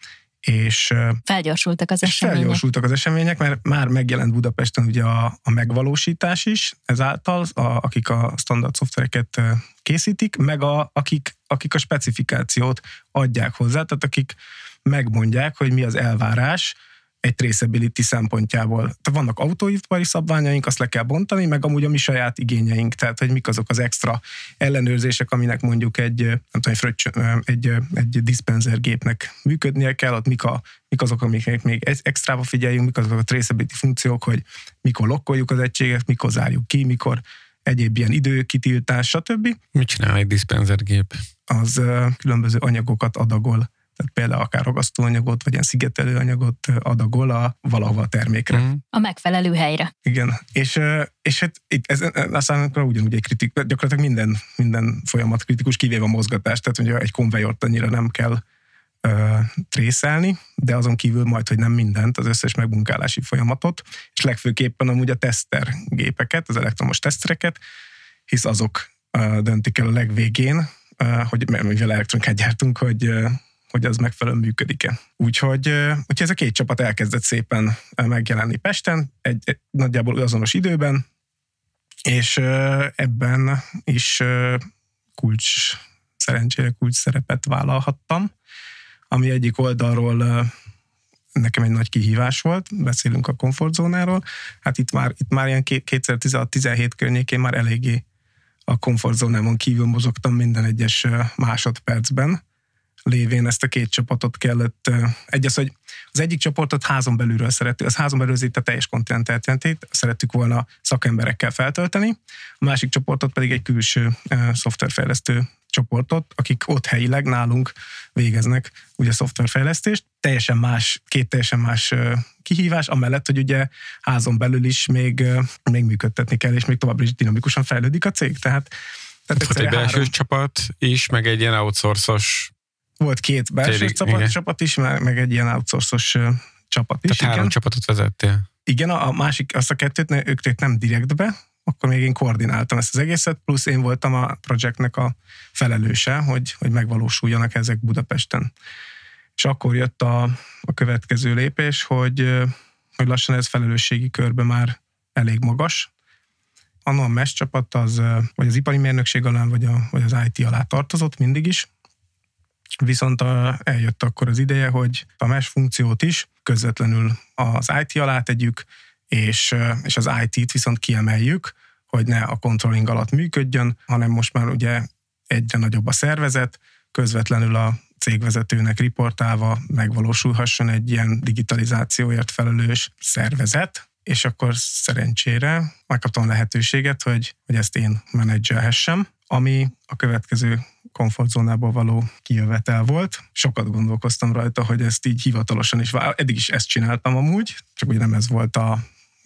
és 0.40 0.94
felgyorsultak 1.24 1.90
az 1.90 2.02
és 2.02 2.09
események. 2.09 2.38
Felgyorsultak 2.38 2.85
az 2.85 2.92
események, 2.92 3.38
mert 3.38 3.59
már 3.62 3.88
megjelent 3.88 4.33
Budapesten 4.33 4.87
ugye 4.87 5.02
a, 5.02 5.38
a 5.42 5.50
megvalósítás 5.50 6.46
is 6.46 6.74
ezáltal, 6.85 7.46
a, 7.52 7.61
akik 7.61 8.09
a 8.09 8.35
standard 8.37 8.74
szoftvereket 8.74 9.40
készítik, 9.83 10.37
meg 10.37 10.62
a, 10.62 10.90
akik, 10.92 11.37
akik 11.46 11.74
a 11.74 11.78
specifikációt 11.78 12.81
adják 13.11 13.55
hozzá, 13.55 13.83
tehát 13.83 14.05
akik 14.05 14.35
megmondják, 14.83 15.57
hogy 15.57 15.72
mi 15.72 15.82
az 15.82 15.95
elvárás 15.95 16.74
egy 17.23 17.35
traceability 17.35 18.03
szempontjából. 18.03 18.81
Tehát 18.81 19.12
vannak 19.12 19.39
autóipari 19.39 20.05
szabványaink, 20.05 20.66
azt 20.66 20.79
le 20.79 20.87
kell 20.87 21.03
bontani, 21.03 21.47
meg 21.47 21.64
amúgy 21.64 21.85
a 21.85 21.89
mi 21.89 21.97
saját 21.97 22.39
igényeink, 22.39 22.95
tehát 22.95 23.18
hogy 23.18 23.31
mik 23.31 23.49
azok 23.49 23.70
az 23.70 23.79
extra 23.79 24.20
ellenőrzések, 24.57 25.31
aminek 25.31 25.61
mondjuk 25.61 25.99
egy, 25.99 26.23
nem 26.25 26.41
tudom, 26.61 26.75
egy, 26.81 27.11
egy, 27.45 27.70
egy 27.95 28.23
dispenser 28.23 28.81
gépnek 28.81 29.35
működnie 29.43 29.95
kell, 29.95 30.14
ott 30.14 30.27
mik, 30.27 30.43
a, 30.43 30.62
mik 30.89 31.03
azok, 31.03 31.23
amik 31.23 31.62
még 31.62 31.83
extrába 32.03 32.43
figyeljünk, 32.43 32.85
mik 32.85 32.97
azok 32.97 33.18
a 33.18 33.23
traceability 33.23 33.75
funkciók, 33.75 34.25
hogy 34.25 34.43
mikor 34.81 35.09
lokkoljuk 35.09 35.51
az 35.51 35.59
egységet, 35.59 36.07
mikor 36.07 36.31
zárjuk 36.31 36.66
ki, 36.66 36.85
mikor 36.85 37.20
egyéb 37.62 37.99
ilyen 37.99 38.12
időkitiltás, 38.12 39.09
stb. 39.09 39.49
Mit 39.70 39.87
csinál 39.87 40.16
egy 40.16 40.27
dispenser 40.27 40.83
gép? 40.83 41.14
Az 41.45 41.81
különböző 42.16 42.59
anyagokat 42.59 43.16
adagol 43.16 43.70
tehát 43.97 44.12
például 44.12 44.43
akár 44.43 44.64
ragasztóanyagot, 44.64 45.43
vagy 45.43 45.53
ilyen 45.53 45.64
szigetelőanyagot 45.64 46.66
adagol 46.78 47.30
a 47.30 47.57
valahova 47.61 48.03
a 48.03 48.07
termékre. 48.07 48.59
Mm. 48.59 48.72
A 48.90 48.99
megfelelő 48.99 49.55
helyre. 49.55 49.97
Igen, 50.03 50.32
és, 50.53 50.80
és 51.22 51.40
hát 51.40 51.62
ez, 51.82 52.01
ez 52.01 52.45
számunkra 52.45 52.84
ugyanúgy 52.84 53.14
egy 53.14 53.22
kritik, 53.22 53.53
gyakorlatilag 53.53 54.05
minden, 54.05 54.36
minden 54.57 55.03
folyamat 55.05 55.45
kritikus, 55.45 55.76
kivéve 55.76 56.05
a 56.05 56.07
mozgatás, 56.07 56.61
tehát 56.61 56.78
ugye 56.78 56.99
egy 56.99 57.11
konvejort 57.11 57.64
annyira 57.64 57.90
nem 57.90 58.09
kell 58.09 58.38
ö, 59.01 59.38
trészelni, 59.68 60.38
de 60.55 60.76
azon 60.76 60.97
kívül 60.97 61.24
majd, 61.24 61.49
hogy 61.49 61.59
nem 61.59 61.72
mindent, 61.72 62.18
az 62.18 62.26
összes 62.26 62.55
megbunkálási 62.55 63.20
folyamatot, 63.20 63.82
és 64.12 64.24
legfőképpen 64.24 64.88
amúgy 64.88 65.11
a 65.11 65.14
teszter 65.14 65.68
gépeket, 65.86 66.49
az 66.49 66.57
elektromos 66.57 66.99
tesztereket, 66.99 67.59
hisz 68.24 68.45
azok 68.45 68.90
ö, 69.11 69.38
döntik 69.43 69.78
el 69.78 69.86
a 69.86 69.90
legvégén, 69.90 70.68
ö, 70.97 71.05
hogy 71.05 71.51
mivel 71.51 71.93
elektronikát 71.93 72.34
gyártunk, 72.34 72.78
hogy 72.78 73.11
hogy 73.73 73.85
az 73.85 73.97
megfelelően 73.97 74.43
működik-e. 74.43 74.99
Úgyhogy, 75.16 75.68
úgyhogy 75.99 76.23
ez 76.23 76.31
a 76.31 76.35
két 76.35 76.55
csapat 76.55 76.81
elkezdett 76.81 77.23
szépen 77.23 77.77
megjelenni 77.97 78.57
Pesten, 78.57 79.12
egy, 79.20 79.59
nagyjából 79.70 80.18
azonos 80.18 80.55
időben, 80.55 81.07
és 82.03 82.37
ebben 82.95 83.62
is 83.85 84.23
kulcs, 85.14 85.77
szerencsére 86.16 86.70
kulcs 86.79 86.95
szerepet 86.95 87.45
vállalhattam, 87.47 88.31
ami 89.09 89.31
egyik 89.31 89.59
oldalról 89.59 90.47
nekem 91.33 91.62
egy 91.62 91.70
nagy 91.70 91.89
kihívás 91.89 92.41
volt, 92.41 92.83
beszélünk 92.83 93.29
a 93.29 93.33
komfortzónáról, 93.35 94.25
hát 94.61 94.79
itt 94.79 94.93
már, 94.93 95.12
itt 95.16 95.31
már 95.31 95.47
ilyen 95.47 95.62
2016-17 95.64 96.91
környékén 96.97 97.41
már 97.41 97.55
eléggé 97.55 98.05
a 98.64 98.79
komfortzónámon 98.79 99.57
kívül 99.57 99.87
mozogtam 99.87 100.35
minden 100.35 100.64
egyes 100.64 101.07
másodpercben, 101.37 102.43
lévén 103.03 103.46
ezt 103.46 103.62
a 103.62 103.68
két 103.68 103.90
csapatot 103.90 104.38
kellett, 104.38 104.90
egy 105.26 105.46
az, 105.46 105.55
hogy 105.55 105.72
az 106.11 106.20
egyik 106.20 106.38
csoportot 106.38 106.86
házon 106.86 107.16
belülről 107.16 107.50
szerettük, 107.50 107.86
az 107.86 107.96
házon 107.96 108.18
belül 108.18 108.36
itt 108.40 108.57
a 108.57 108.61
teljes 108.61 108.86
kontinentát 108.86 109.46
jelenti, 109.46 109.78
szerettük 109.90 110.32
volna 110.32 110.66
szakemberekkel 110.80 111.50
feltölteni, 111.50 112.09
a 112.59 112.64
másik 112.64 112.90
csoportot 112.90 113.32
pedig 113.32 113.53
egy 113.53 113.62
külső 113.62 114.16
szoftverfejlesztő 114.53 115.48
csoportot, 115.68 116.32
akik 116.36 116.68
ott 116.68 116.86
helyileg 116.86 117.24
nálunk 117.24 117.72
végeznek 118.12 118.72
ugye 118.96 119.12
szoftverfejlesztést. 119.12 120.05
Teljesen 120.20 120.57
más, 120.57 121.03
két 121.09 121.28
teljesen 121.28 121.59
más 121.59 121.94
kihívás, 122.42 122.88
amellett, 122.88 123.26
hogy 123.26 123.38
ugye 123.38 123.68
házon 124.00 124.38
belül 124.38 124.64
is 124.64 124.86
még, 124.86 125.24
még 125.70 125.84
működtetni 125.84 126.36
kell, 126.36 126.55
és 126.55 126.64
még 126.64 126.78
továbbra 126.78 127.05
is 127.05 127.14
dinamikusan 127.14 127.64
fejlődik 127.64 128.05
a 128.05 128.11
cég. 128.11 128.38
Tehát 128.38 128.74
tehát 129.26 129.44
volt 129.44 129.59
egy 129.59 129.68
belső 129.68 129.92
három... 129.92 130.11
csapat 130.11 130.61
is, 130.78 131.07
meg 131.07 131.26
egy 131.26 131.40
ilyen 131.40 131.55
outsourcos 131.55 132.51
volt 133.03 133.20
két 133.20 133.53
belső 133.53 133.78
Téri, 133.78 133.92
csapat, 133.92 134.30
csapat 134.30 134.61
is, 134.61 134.74
meg 134.74 135.18
egy 135.18 135.32
ilyen 135.32 135.48
outsourcos 135.48 136.16
csapat 136.68 137.05
is. 137.05 137.11
Tehát 137.11 137.20
három 137.20 137.38
igen. 137.38 137.48
csapatot 137.48 137.84
vezettél. 137.84 138.50
Igen, 138.64 138.90
a, 138.90 139.07
a 139.09 139.12
másik, 139.12 139.57
azt 139.57 139.70
a 139.70 139.74
kettőt 139.74 140.09
ne, 140.09 140.26
ők 140.26 140.61
nem 140.61 140.78
direktbe, 140.78 141.36
akkor 141.64 141.88
még 141.88 142.00
én 142.00 142.12
koordináltam 142.12 142.78
ezt 142.78 142.94
az 142.94 143.00
egészet, 143.00 143.38
plusz 143.44 143.66
én 143.66 143.80
voltam 143.80 144.14
a 144.14 144.34
projektnek 144.34 144.96
a 144.96 145.16
felelőse, 145.53 146.16
hogy, 146.16 146.55
hogy 146.59 146.70
megvalósuljanak 146.70 147.55
ezek 147.55 147.80
Budapesten. 147.80 148.53
És 149.34 149.44
akkor 149.44 149.76
jött 149.76 150.03
a, 150.03 150.22
a 150.61 150.72
következő 150.74 151.34
lépés, 151.34 151.82
hogy, 151.82 152.42
hogy 152.96 153.07
lassan 153.07 153.34
ez 153.34 153.46
felelősségi 153.46 154.11
körbe 154.11 154.42
már 154.42 154.80
elég 155.12 155.44
magas. 155.44 155.92
Anno 156.82 157.03
a 157.03 157.09
MES 157.09 157.32
csapat 157.32 157.74
az, 157.74 158.03
vagy 158.34 158.46
az 158.46 158.57
ipari 158.57 158.76
mérnökség 158.76 159.26
alá, 159.26 159.44
vagy, 159.44 159.64
a, 159.64 159.88
vagy 159.90 160.03
az 160.03 160.16
IT 160.26 160.46
alá 160.46 160.62
tartozott 160.62 161.18
mindig 161.18 161.46
is, 161.46 161.68
Viszont 162.85 163.20
a, 163.20 163.59
eljött 163.62 164.03
akkor 164.03 164.29
az 164.29 164.39
ideje, 164.39 164.68
hogy 164.68 165.07
a 165.16 165.27
mesh 165.27 165.49
funkciót 165.49 166.03
is 166.03 166.29
közvetlenül 166.43 167.12
az 167.35 167.73
IT 167.81 168.01
alá 168.01 168.20
tegyük, 168.20 168.64
és, 169.09 169.55
és 169.83 169.97
az 169.97 170.11
IT-t 170.23 170.53
viszont 170.53 170.79
kiemeljük, 170.79 171.53
hogy 171.87 172.07
ne 172.07 172.20
a 172.20 172.37
controlling 172.37 172.89
alatt 172.89 173.11
működjön, 173.11 173.79
hanem 173.87 174.11
most 174.11 174.33
már 174.33 174.49
ugye 174.49 174.83
egyre 175.27 175.59
nagyobb 175.59 175.87
a 175.87 175.93
szervezet, 175.93 176.61
közvetlenül 176.91 177.55
a 177.55 177.75
cégvezetőnek 177.99 178.81
riportálva 178.81 179.59
megvalósulhasson 179.66 180.68
egy 180.68 180.91
ilyen 180.91 181.20
digitalizációért 181.20 182.31
felelős 182.31 182.91
szervezet, 183.01 183.91
és 184.03 184.25
akkor 184.25 184.57
szerencsére 184.57 185.75
megkaptam 185.87 186.27
lehetőséget, 186.27 187.03
hogy, 187.03 187.35
hogy 187.47 187.55
ezt 187.55 187.77
én 187.77 188.03
menedzselhessem, 188.11 189.07
ami 189.27 189.68
a 189.87 189.97
következő 189.97 190.61
komfortzónából 190.93 191.72
való 191.72 192.05
kijövetel 192.22 192.82
volt. 192.82 193.18
Sokat 193.32 193.70
gondolkoztam 193.70 194.32
rajta, 194.32 194.64
hogy 194.64 194.82
ezt 194.82 195.07
így 195.07 195.22
hivatalosan 195.22 195.80
is, 195.80 195.93
eddig 195.93 196.36
is 196.36 196.49
ezt 196.49 196.68
csináltam 196.68 197.16
amúgy, 197.16 197.57
csak 197.74 197.88
ugye 197.88 197.99
nem 197.99 198.14
ez 198.14 198.28
volt 198.28 198.57
a, 198.57 198.78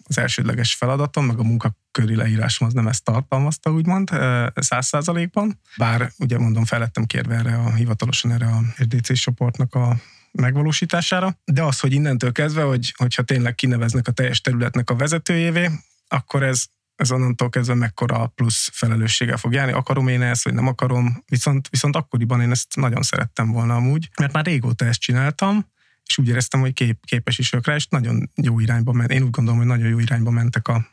az 0.03 0.17
elsődleges 0.17 0.73
feladatom, 0.73 1.25
meg 1.25 1.39
a 1.39 1.43
munkaköri 1.43 2.15
leírásom 2.15 2.67
az 2.67 2.73
nem 2.73 2.87
ezt 2.87 3.03
tartalmazta, 3.03 3.71
úgymond, 3.71 4.09
száz 4.55 4.87
százalékban. 4.87 5.59
Bár 5.77 6.11
ugye 6.17 6.37
mondom, 6.37 6.65
felettem 6.65 7.05
kérve 7.05 7.35
erre 7.35 7.55
a 7.55 7.73
hivatalosan 7.73 8.31
erre 8.31 8.45
a 8.45 8.61
SDC 8.77 9.13
csoportnak 9.13 9.75
a 9.75 9.95
megvalósítására, 10.31 11.39
de 11.45 11.63
az, 11.63 11.79
hogy 11.79 11.93
innentől 11.93 12.31
kezdve, 12.31 12.61
hogy, 12.61 12.93
hogyha 12.97 13.23
tényleg 13.23 13.55
kineveznek 13.55 14.07
a 14.07 14.11
teljes 14.11 14.41
területnek 14.41 14.89
a 14.89 14.95
vezetőjévé, 14.95 15.69
akkor 16.07 16.43
ez 16.43 16.65
ez 16.97 17.11
onnantól 17.11 17.49
kezdve 17.49 17.73
mekkora 17.73 18.27
plusz 18.27 18.69
felelősséggel 18.73 19.37
fog 19.37 19.53
járni. 19.53 19.71
Akarom 19.71 20.07
én 20.07 20.21
ezt, 20.21 20.43
vagy 20.43 20.53
nem 20.53 20.67
akarom. 20.67 21.23
Viszont, 21.27 21.67
viszont 21.69 21.95
akkoriban 21.95 22.41
én 22.41 22.51
ezt 22.51 22.75
nagyon 22.75 23.01
szerettem 23.01 23.51
volna 23.51 23.75
amúgy, 23.75 24.09
mert 24.19 24.33
már 24.33 24.45
régóta 24.45 24.85
ezt 24.85 24.99
csináltam, 24.99 25.65
és 26.05 26.17
úgy 26.17 26.27
éreztem, 26.27 26.59
hogy 26.59 26.73
kép, 26.73 27.05
képes 27.05 27.37
is 27.37 27.49
vagyok 27.49 27.67
rá, 27.67 27.75
és 27.75 27.87
nagyon 27.87 28.31
jó 28.35 28.59
irányba 28.59 28.91
ment. 28.91 29.11
Én 29.11 29.23
úgy 29.23 29.29
gondolom, 29.29 29.59
hogy 29.59 29.67
nagyon 29.69 29.87
jó 29.87 29.99
irányba 29.99 30.31
mentek 30.31 30.67
a, 30.67 30.87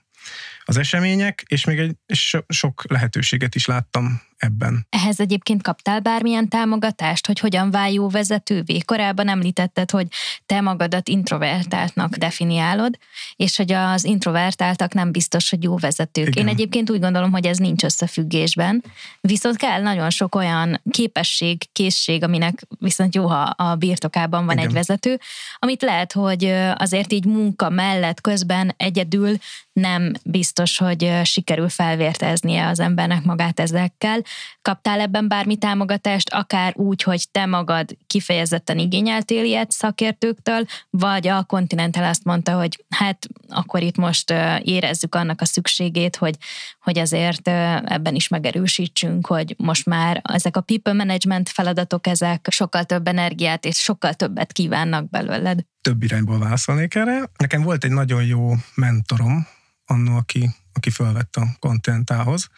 az 0.65 0.77
események, 0.77 1.45
és 1.47 1.65
még 1.65 1.79
egy 1.79 1.97
és 2.07 2.37
sok 2.49 2.85
lehetőséget 2.89 3.55
is 3.55 3.67
láttam 3.67 4.21
ebben. 4.45 4.87
Ehhez 4.91 5.21
egyébként 5.21 5.63
kaptál 5.63 6.01
bármilyen 6.01 6.49
támogatást, 6.49 7.27
hogy 7.27 7.39
hogyan 7.39 7.71
válj 7.71 7.93
jó 7.93 8.09
vezetővé? 8.09 8.79
Korábban 8.79 9.29
említetted, 9.29 9.91
hogy 9.91 10.07
te 10.47 10.61
magadat 10.61 11.09
introvertáltnak 11.09 12.17
definiálod, 12.17 12.99
és 13.37 13.57
hogy 13.57 13.73
az 13.73 14.05
introvertáltak 14.05 14.93
nem 14.95 15.13
biztos, 15.13 15.51
hogy 15.51 15.63
jó 15.63 15.77
vezetők. 15.77 16.29
Igen. 16.29 16.47
Én 16.47 16.53
egyébként 16.53 16.91
úgy 16.91 17.01
gondolom, 17.01 17.31
hogy 17.31 17.47
ez 17.47 17.59
nincs 17.59 17.85
összefüggésben, 17.85 18.85
viszont 19.21 19.57
kell 19.57 19.83
nagyon 19.83 20.11
sok 20.11 20.35
olyan 20.35 20.81
képesség, 20.91 21.73
készség, 21.73 22.23
aminek 22.23 22.67
viszont 22.79 23.15
jó, 23.15 23.27
ha 23.27 23.41
a 23.43 23.75
birtokában 23.75 24.47
van 24.47 24.57
Igen. 24.57 24.69
egy 24.69 24.75
vezető, 24.75 25.21
amit 25.59 25.83
lehet, 25.83 26.13
hogy 26.13 26.45
azért 26.75 27.13
így 27.13 27.25
munka 27.25 27.69
mellett 27.69 28.21
közben 28.21 28.75
egyedül 28.77 29.37
nem 29.73 30.13
biztos, 30.25 30.79
hogy 30.79 31.13
sikerül 31.23 31.69
felvérteznie 31.69 32.67
az 32.67 32.81
embernek 32.81 33.25
magát 33.25 33.61
ezekkel, 33.61 34.23
Kaptál 34.62 35.01
ebben 35.01 35.28
bármi 35.28 35.57
támogatást, 35.57 36.30
akár 36.30 36.72
úgy, 36.76 37.03
hogy 37.03 37.28
te 37.30 37.47
magad 37.47 37.97
kifejezetten 38.07 38.78
igényeltél 38.78 39.45
ilyet 39.45 39.70
szakértőktől, 39.70 40.64
vagy 40.91 41.28
a 41.28 41.43
Continental 41.43 42.05
azt 42.05 42.24
mondta, 42.24 42.53
hogy 42.53 42.85
hát 42.89 43.26
akkor 43.49 43.82
itt 43.82 43.97
most 43.97 44.35
érezzük 44.62 45.14
annak 45.14 45.41
a 45.41 45.45
szükségét, 45.45 46.16
hogy, 46.16 46.37
hogy 46.80 46.99
azért 46.99 47.49
ebben 47.85 48.14
is 48.14 48.28
megerősítsünk, 48.28 49.26
hogy 49.26 49.55
most 49.59 49.87
már 49.87 50.20
ezek 50.32 50.57
a 50.57 50.61
people 50.61 50.93
management 50.93 51.49
feladatok, 51.49 52.07
ezek 52.07 52.47
sokkal 52.51 52.85
több 52.85 53.07
energiát 53.07 53.64
és 53.64 53.76
sokkal 53.76 54.14
többet 54.14 54.53
kívánnak 54.53 55.11
belőled. 55.11 55.61
Több 55.80 56.03
irányból 56.03 56.39
válaszolnék 56.39 56.95
erre. 56.95 57.22
Nekem 57.37 57.62
volt 57.62 57.85
egy 57.85 57.93
nagyon 57.93 58.24
jó 58.24 58.53
mentorom, 58.74 59.47
annó, 59.87 60.16
aki, 60.16 60.51
aki 60.72 60.91
felvett 60.91 61.37
a 61.37 61.47
Continentalhoz, 61.59 62.49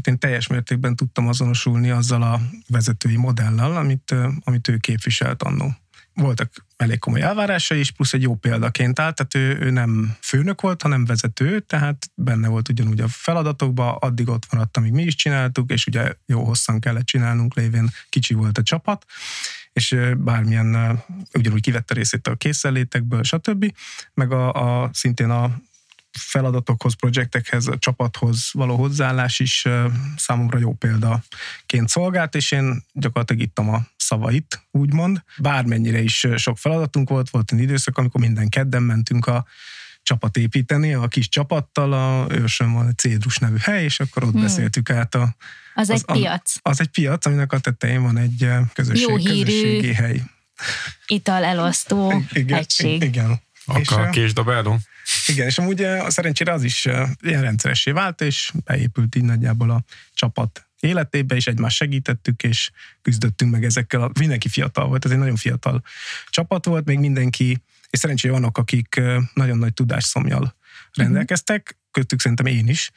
tehát 0.00 0.06
én 0.06 0.18
teljes 0.18 0.46
mértékben 0.46 0.96
tudtam 0.96 1.28
azonosulni 1.28 1.90
azzal 1.90 2.22
a 2.22 2.40
vezetői 2.68 3.16
modellel, 3.16 3.76
amit, 3.76 4.14
amit 4.44 4.68
ő 4.68 4.76
képviselt 4.76 5.42
annó. 5.42 5.74
Voltak 6.14 6.66
elég 6.76 6.98
komoly 6.98 7.20
elvárásai 7.20 7.78
is, 7.78 7.90
plusz 7.90 8.12
egy 8.12 8.22
jó 8.22 8.34
példaként 8.34 8.98
állt, 8.98 9.14
tehát 9.14 9.34
ő, 9.34 9.64
ő 9.66 9.70
nem 9.70 10.16
főnök 10.20 10.60
volt, 10.60 10.82
hanem 10.82 11.04
vezető, 11.04 11.60
tehát 11.60 12.10
benne 12.14 12.48
volt 12.48 12.68
ugyanúgy 12.68 13.00
a 13.00 13.08
feladatokban, 13.08 13.96
addig 14.00 14.28
ott 14.28 14.52
maradt, 14.52 14.76
amíg 14.76 14.92
mi 14.92 15.02
is 15.02 15.14
csináltuk, 15.14 15.70
és 15.70 15.86
ugye 15.86 16.12
jó 16.26 16.44
hosszan 16.44 16.80
kellett 16.80 17.04
csinálnunk, 17.04 17.54
lévén 17.54 17.90
kicsi 18.08 18.34
volt 18.34 18.58
a 18.58 18.62
csapat, 18.62 19.04
és 19.72 19.96
bármilyen 20.16 21.02
ugyanúgy 21.34 21.60
kivette 21.60 21.94
részét 21.94 22.26
a 22.26 22.34
készenlétekből, 22.34 23.22
stb. 23.22 23.74
Meg 24.14 24.32
a, 24.32 24.52
a 24.82 24.90
szintén 24.92 25.30
a 25.30 25.60
feladatokhoz, 26.18 26.94
projektekhez, 26.94 27.66
a 27.66 27.78
csapathoz 27.78 28.48
való 28.52 28.76
hozzáállás 28.76 29.38
is 29.38 29.64
számomra 30.16 30.58
jó 30.58 30.72
példaként 30.72 31.88
szolgált, 31.88 32.34
és 32.34 32.50
én 32.50 32.84
gyakorlatilag 32.92 33.42
ittam 33.42 33.68
a 33.68 33.80
szavait, 33.96 34.66
úgymond. 34.70 35.22
Bármennyire 35.38 36.00
is 36.00 36.26
sok 36.36 36.58
feladatunk 36.58 37.08
volt, 37.08 37.30
volt 37.30 37.52
egy 37.52 37.60
időszak, 37.60 37.98
amikor 37.98 38.20
minden 38.20 38.48
kedden 38.48 38.82
mentünk 38.82 39.26
a 39.26 39.46
csapat 40.02 40.36
építeni, 40.36 40.94
a 40.94 41.08
kis 41.08 41.28
csapattal, 41.28 41.92
a 41.92 42.26
ősön 42.34 42.72
van 42.72 42.88
egy 42.88 42.98
Cédrus 42.98 43.38
nevű 43.38 43.56
hely, 43.60 43.84
és 43.84 44.00
akkor 44.00 44.24
ott 44.24 44.32
hmm. 44.32 44.40
beszéltük 44.40 44.90
át 44.90 45.14
a... 45.14 45.36
Az, 45.74 45.88
az 45.88 46.04
egy 46.08 46.16
piac. 46.16 46.54
Az, 46.54 46.60
az 46.62 46.80
egy 46.80 46.88
piac, 46.88 47.26
aminek 47.26 47.52
a 47.52 47.58
tetején 47.58 48.02
van 48.02 48.16
egy 48.16 48.48
közösség, 48.72 49.08
Jó 49.08 49.16
hírű 49.16 49.44
közösségi 49.44 49.92
hely. 49.92 50.22
Ital 51.06 51.44
elosztó 51.44 52.22
igen, 52.32 52.58
egység. 52.58 53.02
Igen. 53.02 53.40
Akkor 53.64 54.06
és, 54.06 54.10
késdobáló. 54.10 54.78
Igen, 55.26 55.46
és 55.46 55.58
amúgy 55.58 55.86
szerencsére 56.06 56.52
az 56.52 56.62
is 56.62 56.84
ilyen 57.20 57.42
rendszeressé 57.42 57.90
vált, 57.90 58.20
és 58.20 58.52
beépült 58.64 59.14
így 59.14 59.24
nagyjából 59.24 59.70
a 59.70 59.84
csapat 60.14 60.68
életébe, 60.80 61.34
és 61.34 61.46
egymást 61.46 61.76
segítettük, 61.76 62.42
és 62.42 62.70
küzdöttünk 63.02 63.50
meg 63.50 63.64
ezekkel. 63.64 64.02
A, 64.02 64.10
mindenki 64.18 64.48
fiatal 64.48 64.86
volt, 64.86 65.04
ez 65.04 65.10
egy 65.10 65.18
nagyon 65.18 65.36
fiatal 65.36 65.82
csapat 66.28 66.64
volt, 66.64 66.84
még 66.84 66.98
mindenki, 66.98 67.62
és 67.90 67.98
szerencsére 67.98 68.32
vannak, 68.32 68.58
akik 68.58 69.00
nagyon 69.34 69.58
nagy 69.58 69.74
tudásszomjal 69.74 70.40
mhm. 70.40 70.50
rendelkeztek, 70.92 71.78
köztük 71.90 72.20
szerintem 72.20 72.46
én 72.46 72.68
is, 72.68 72.90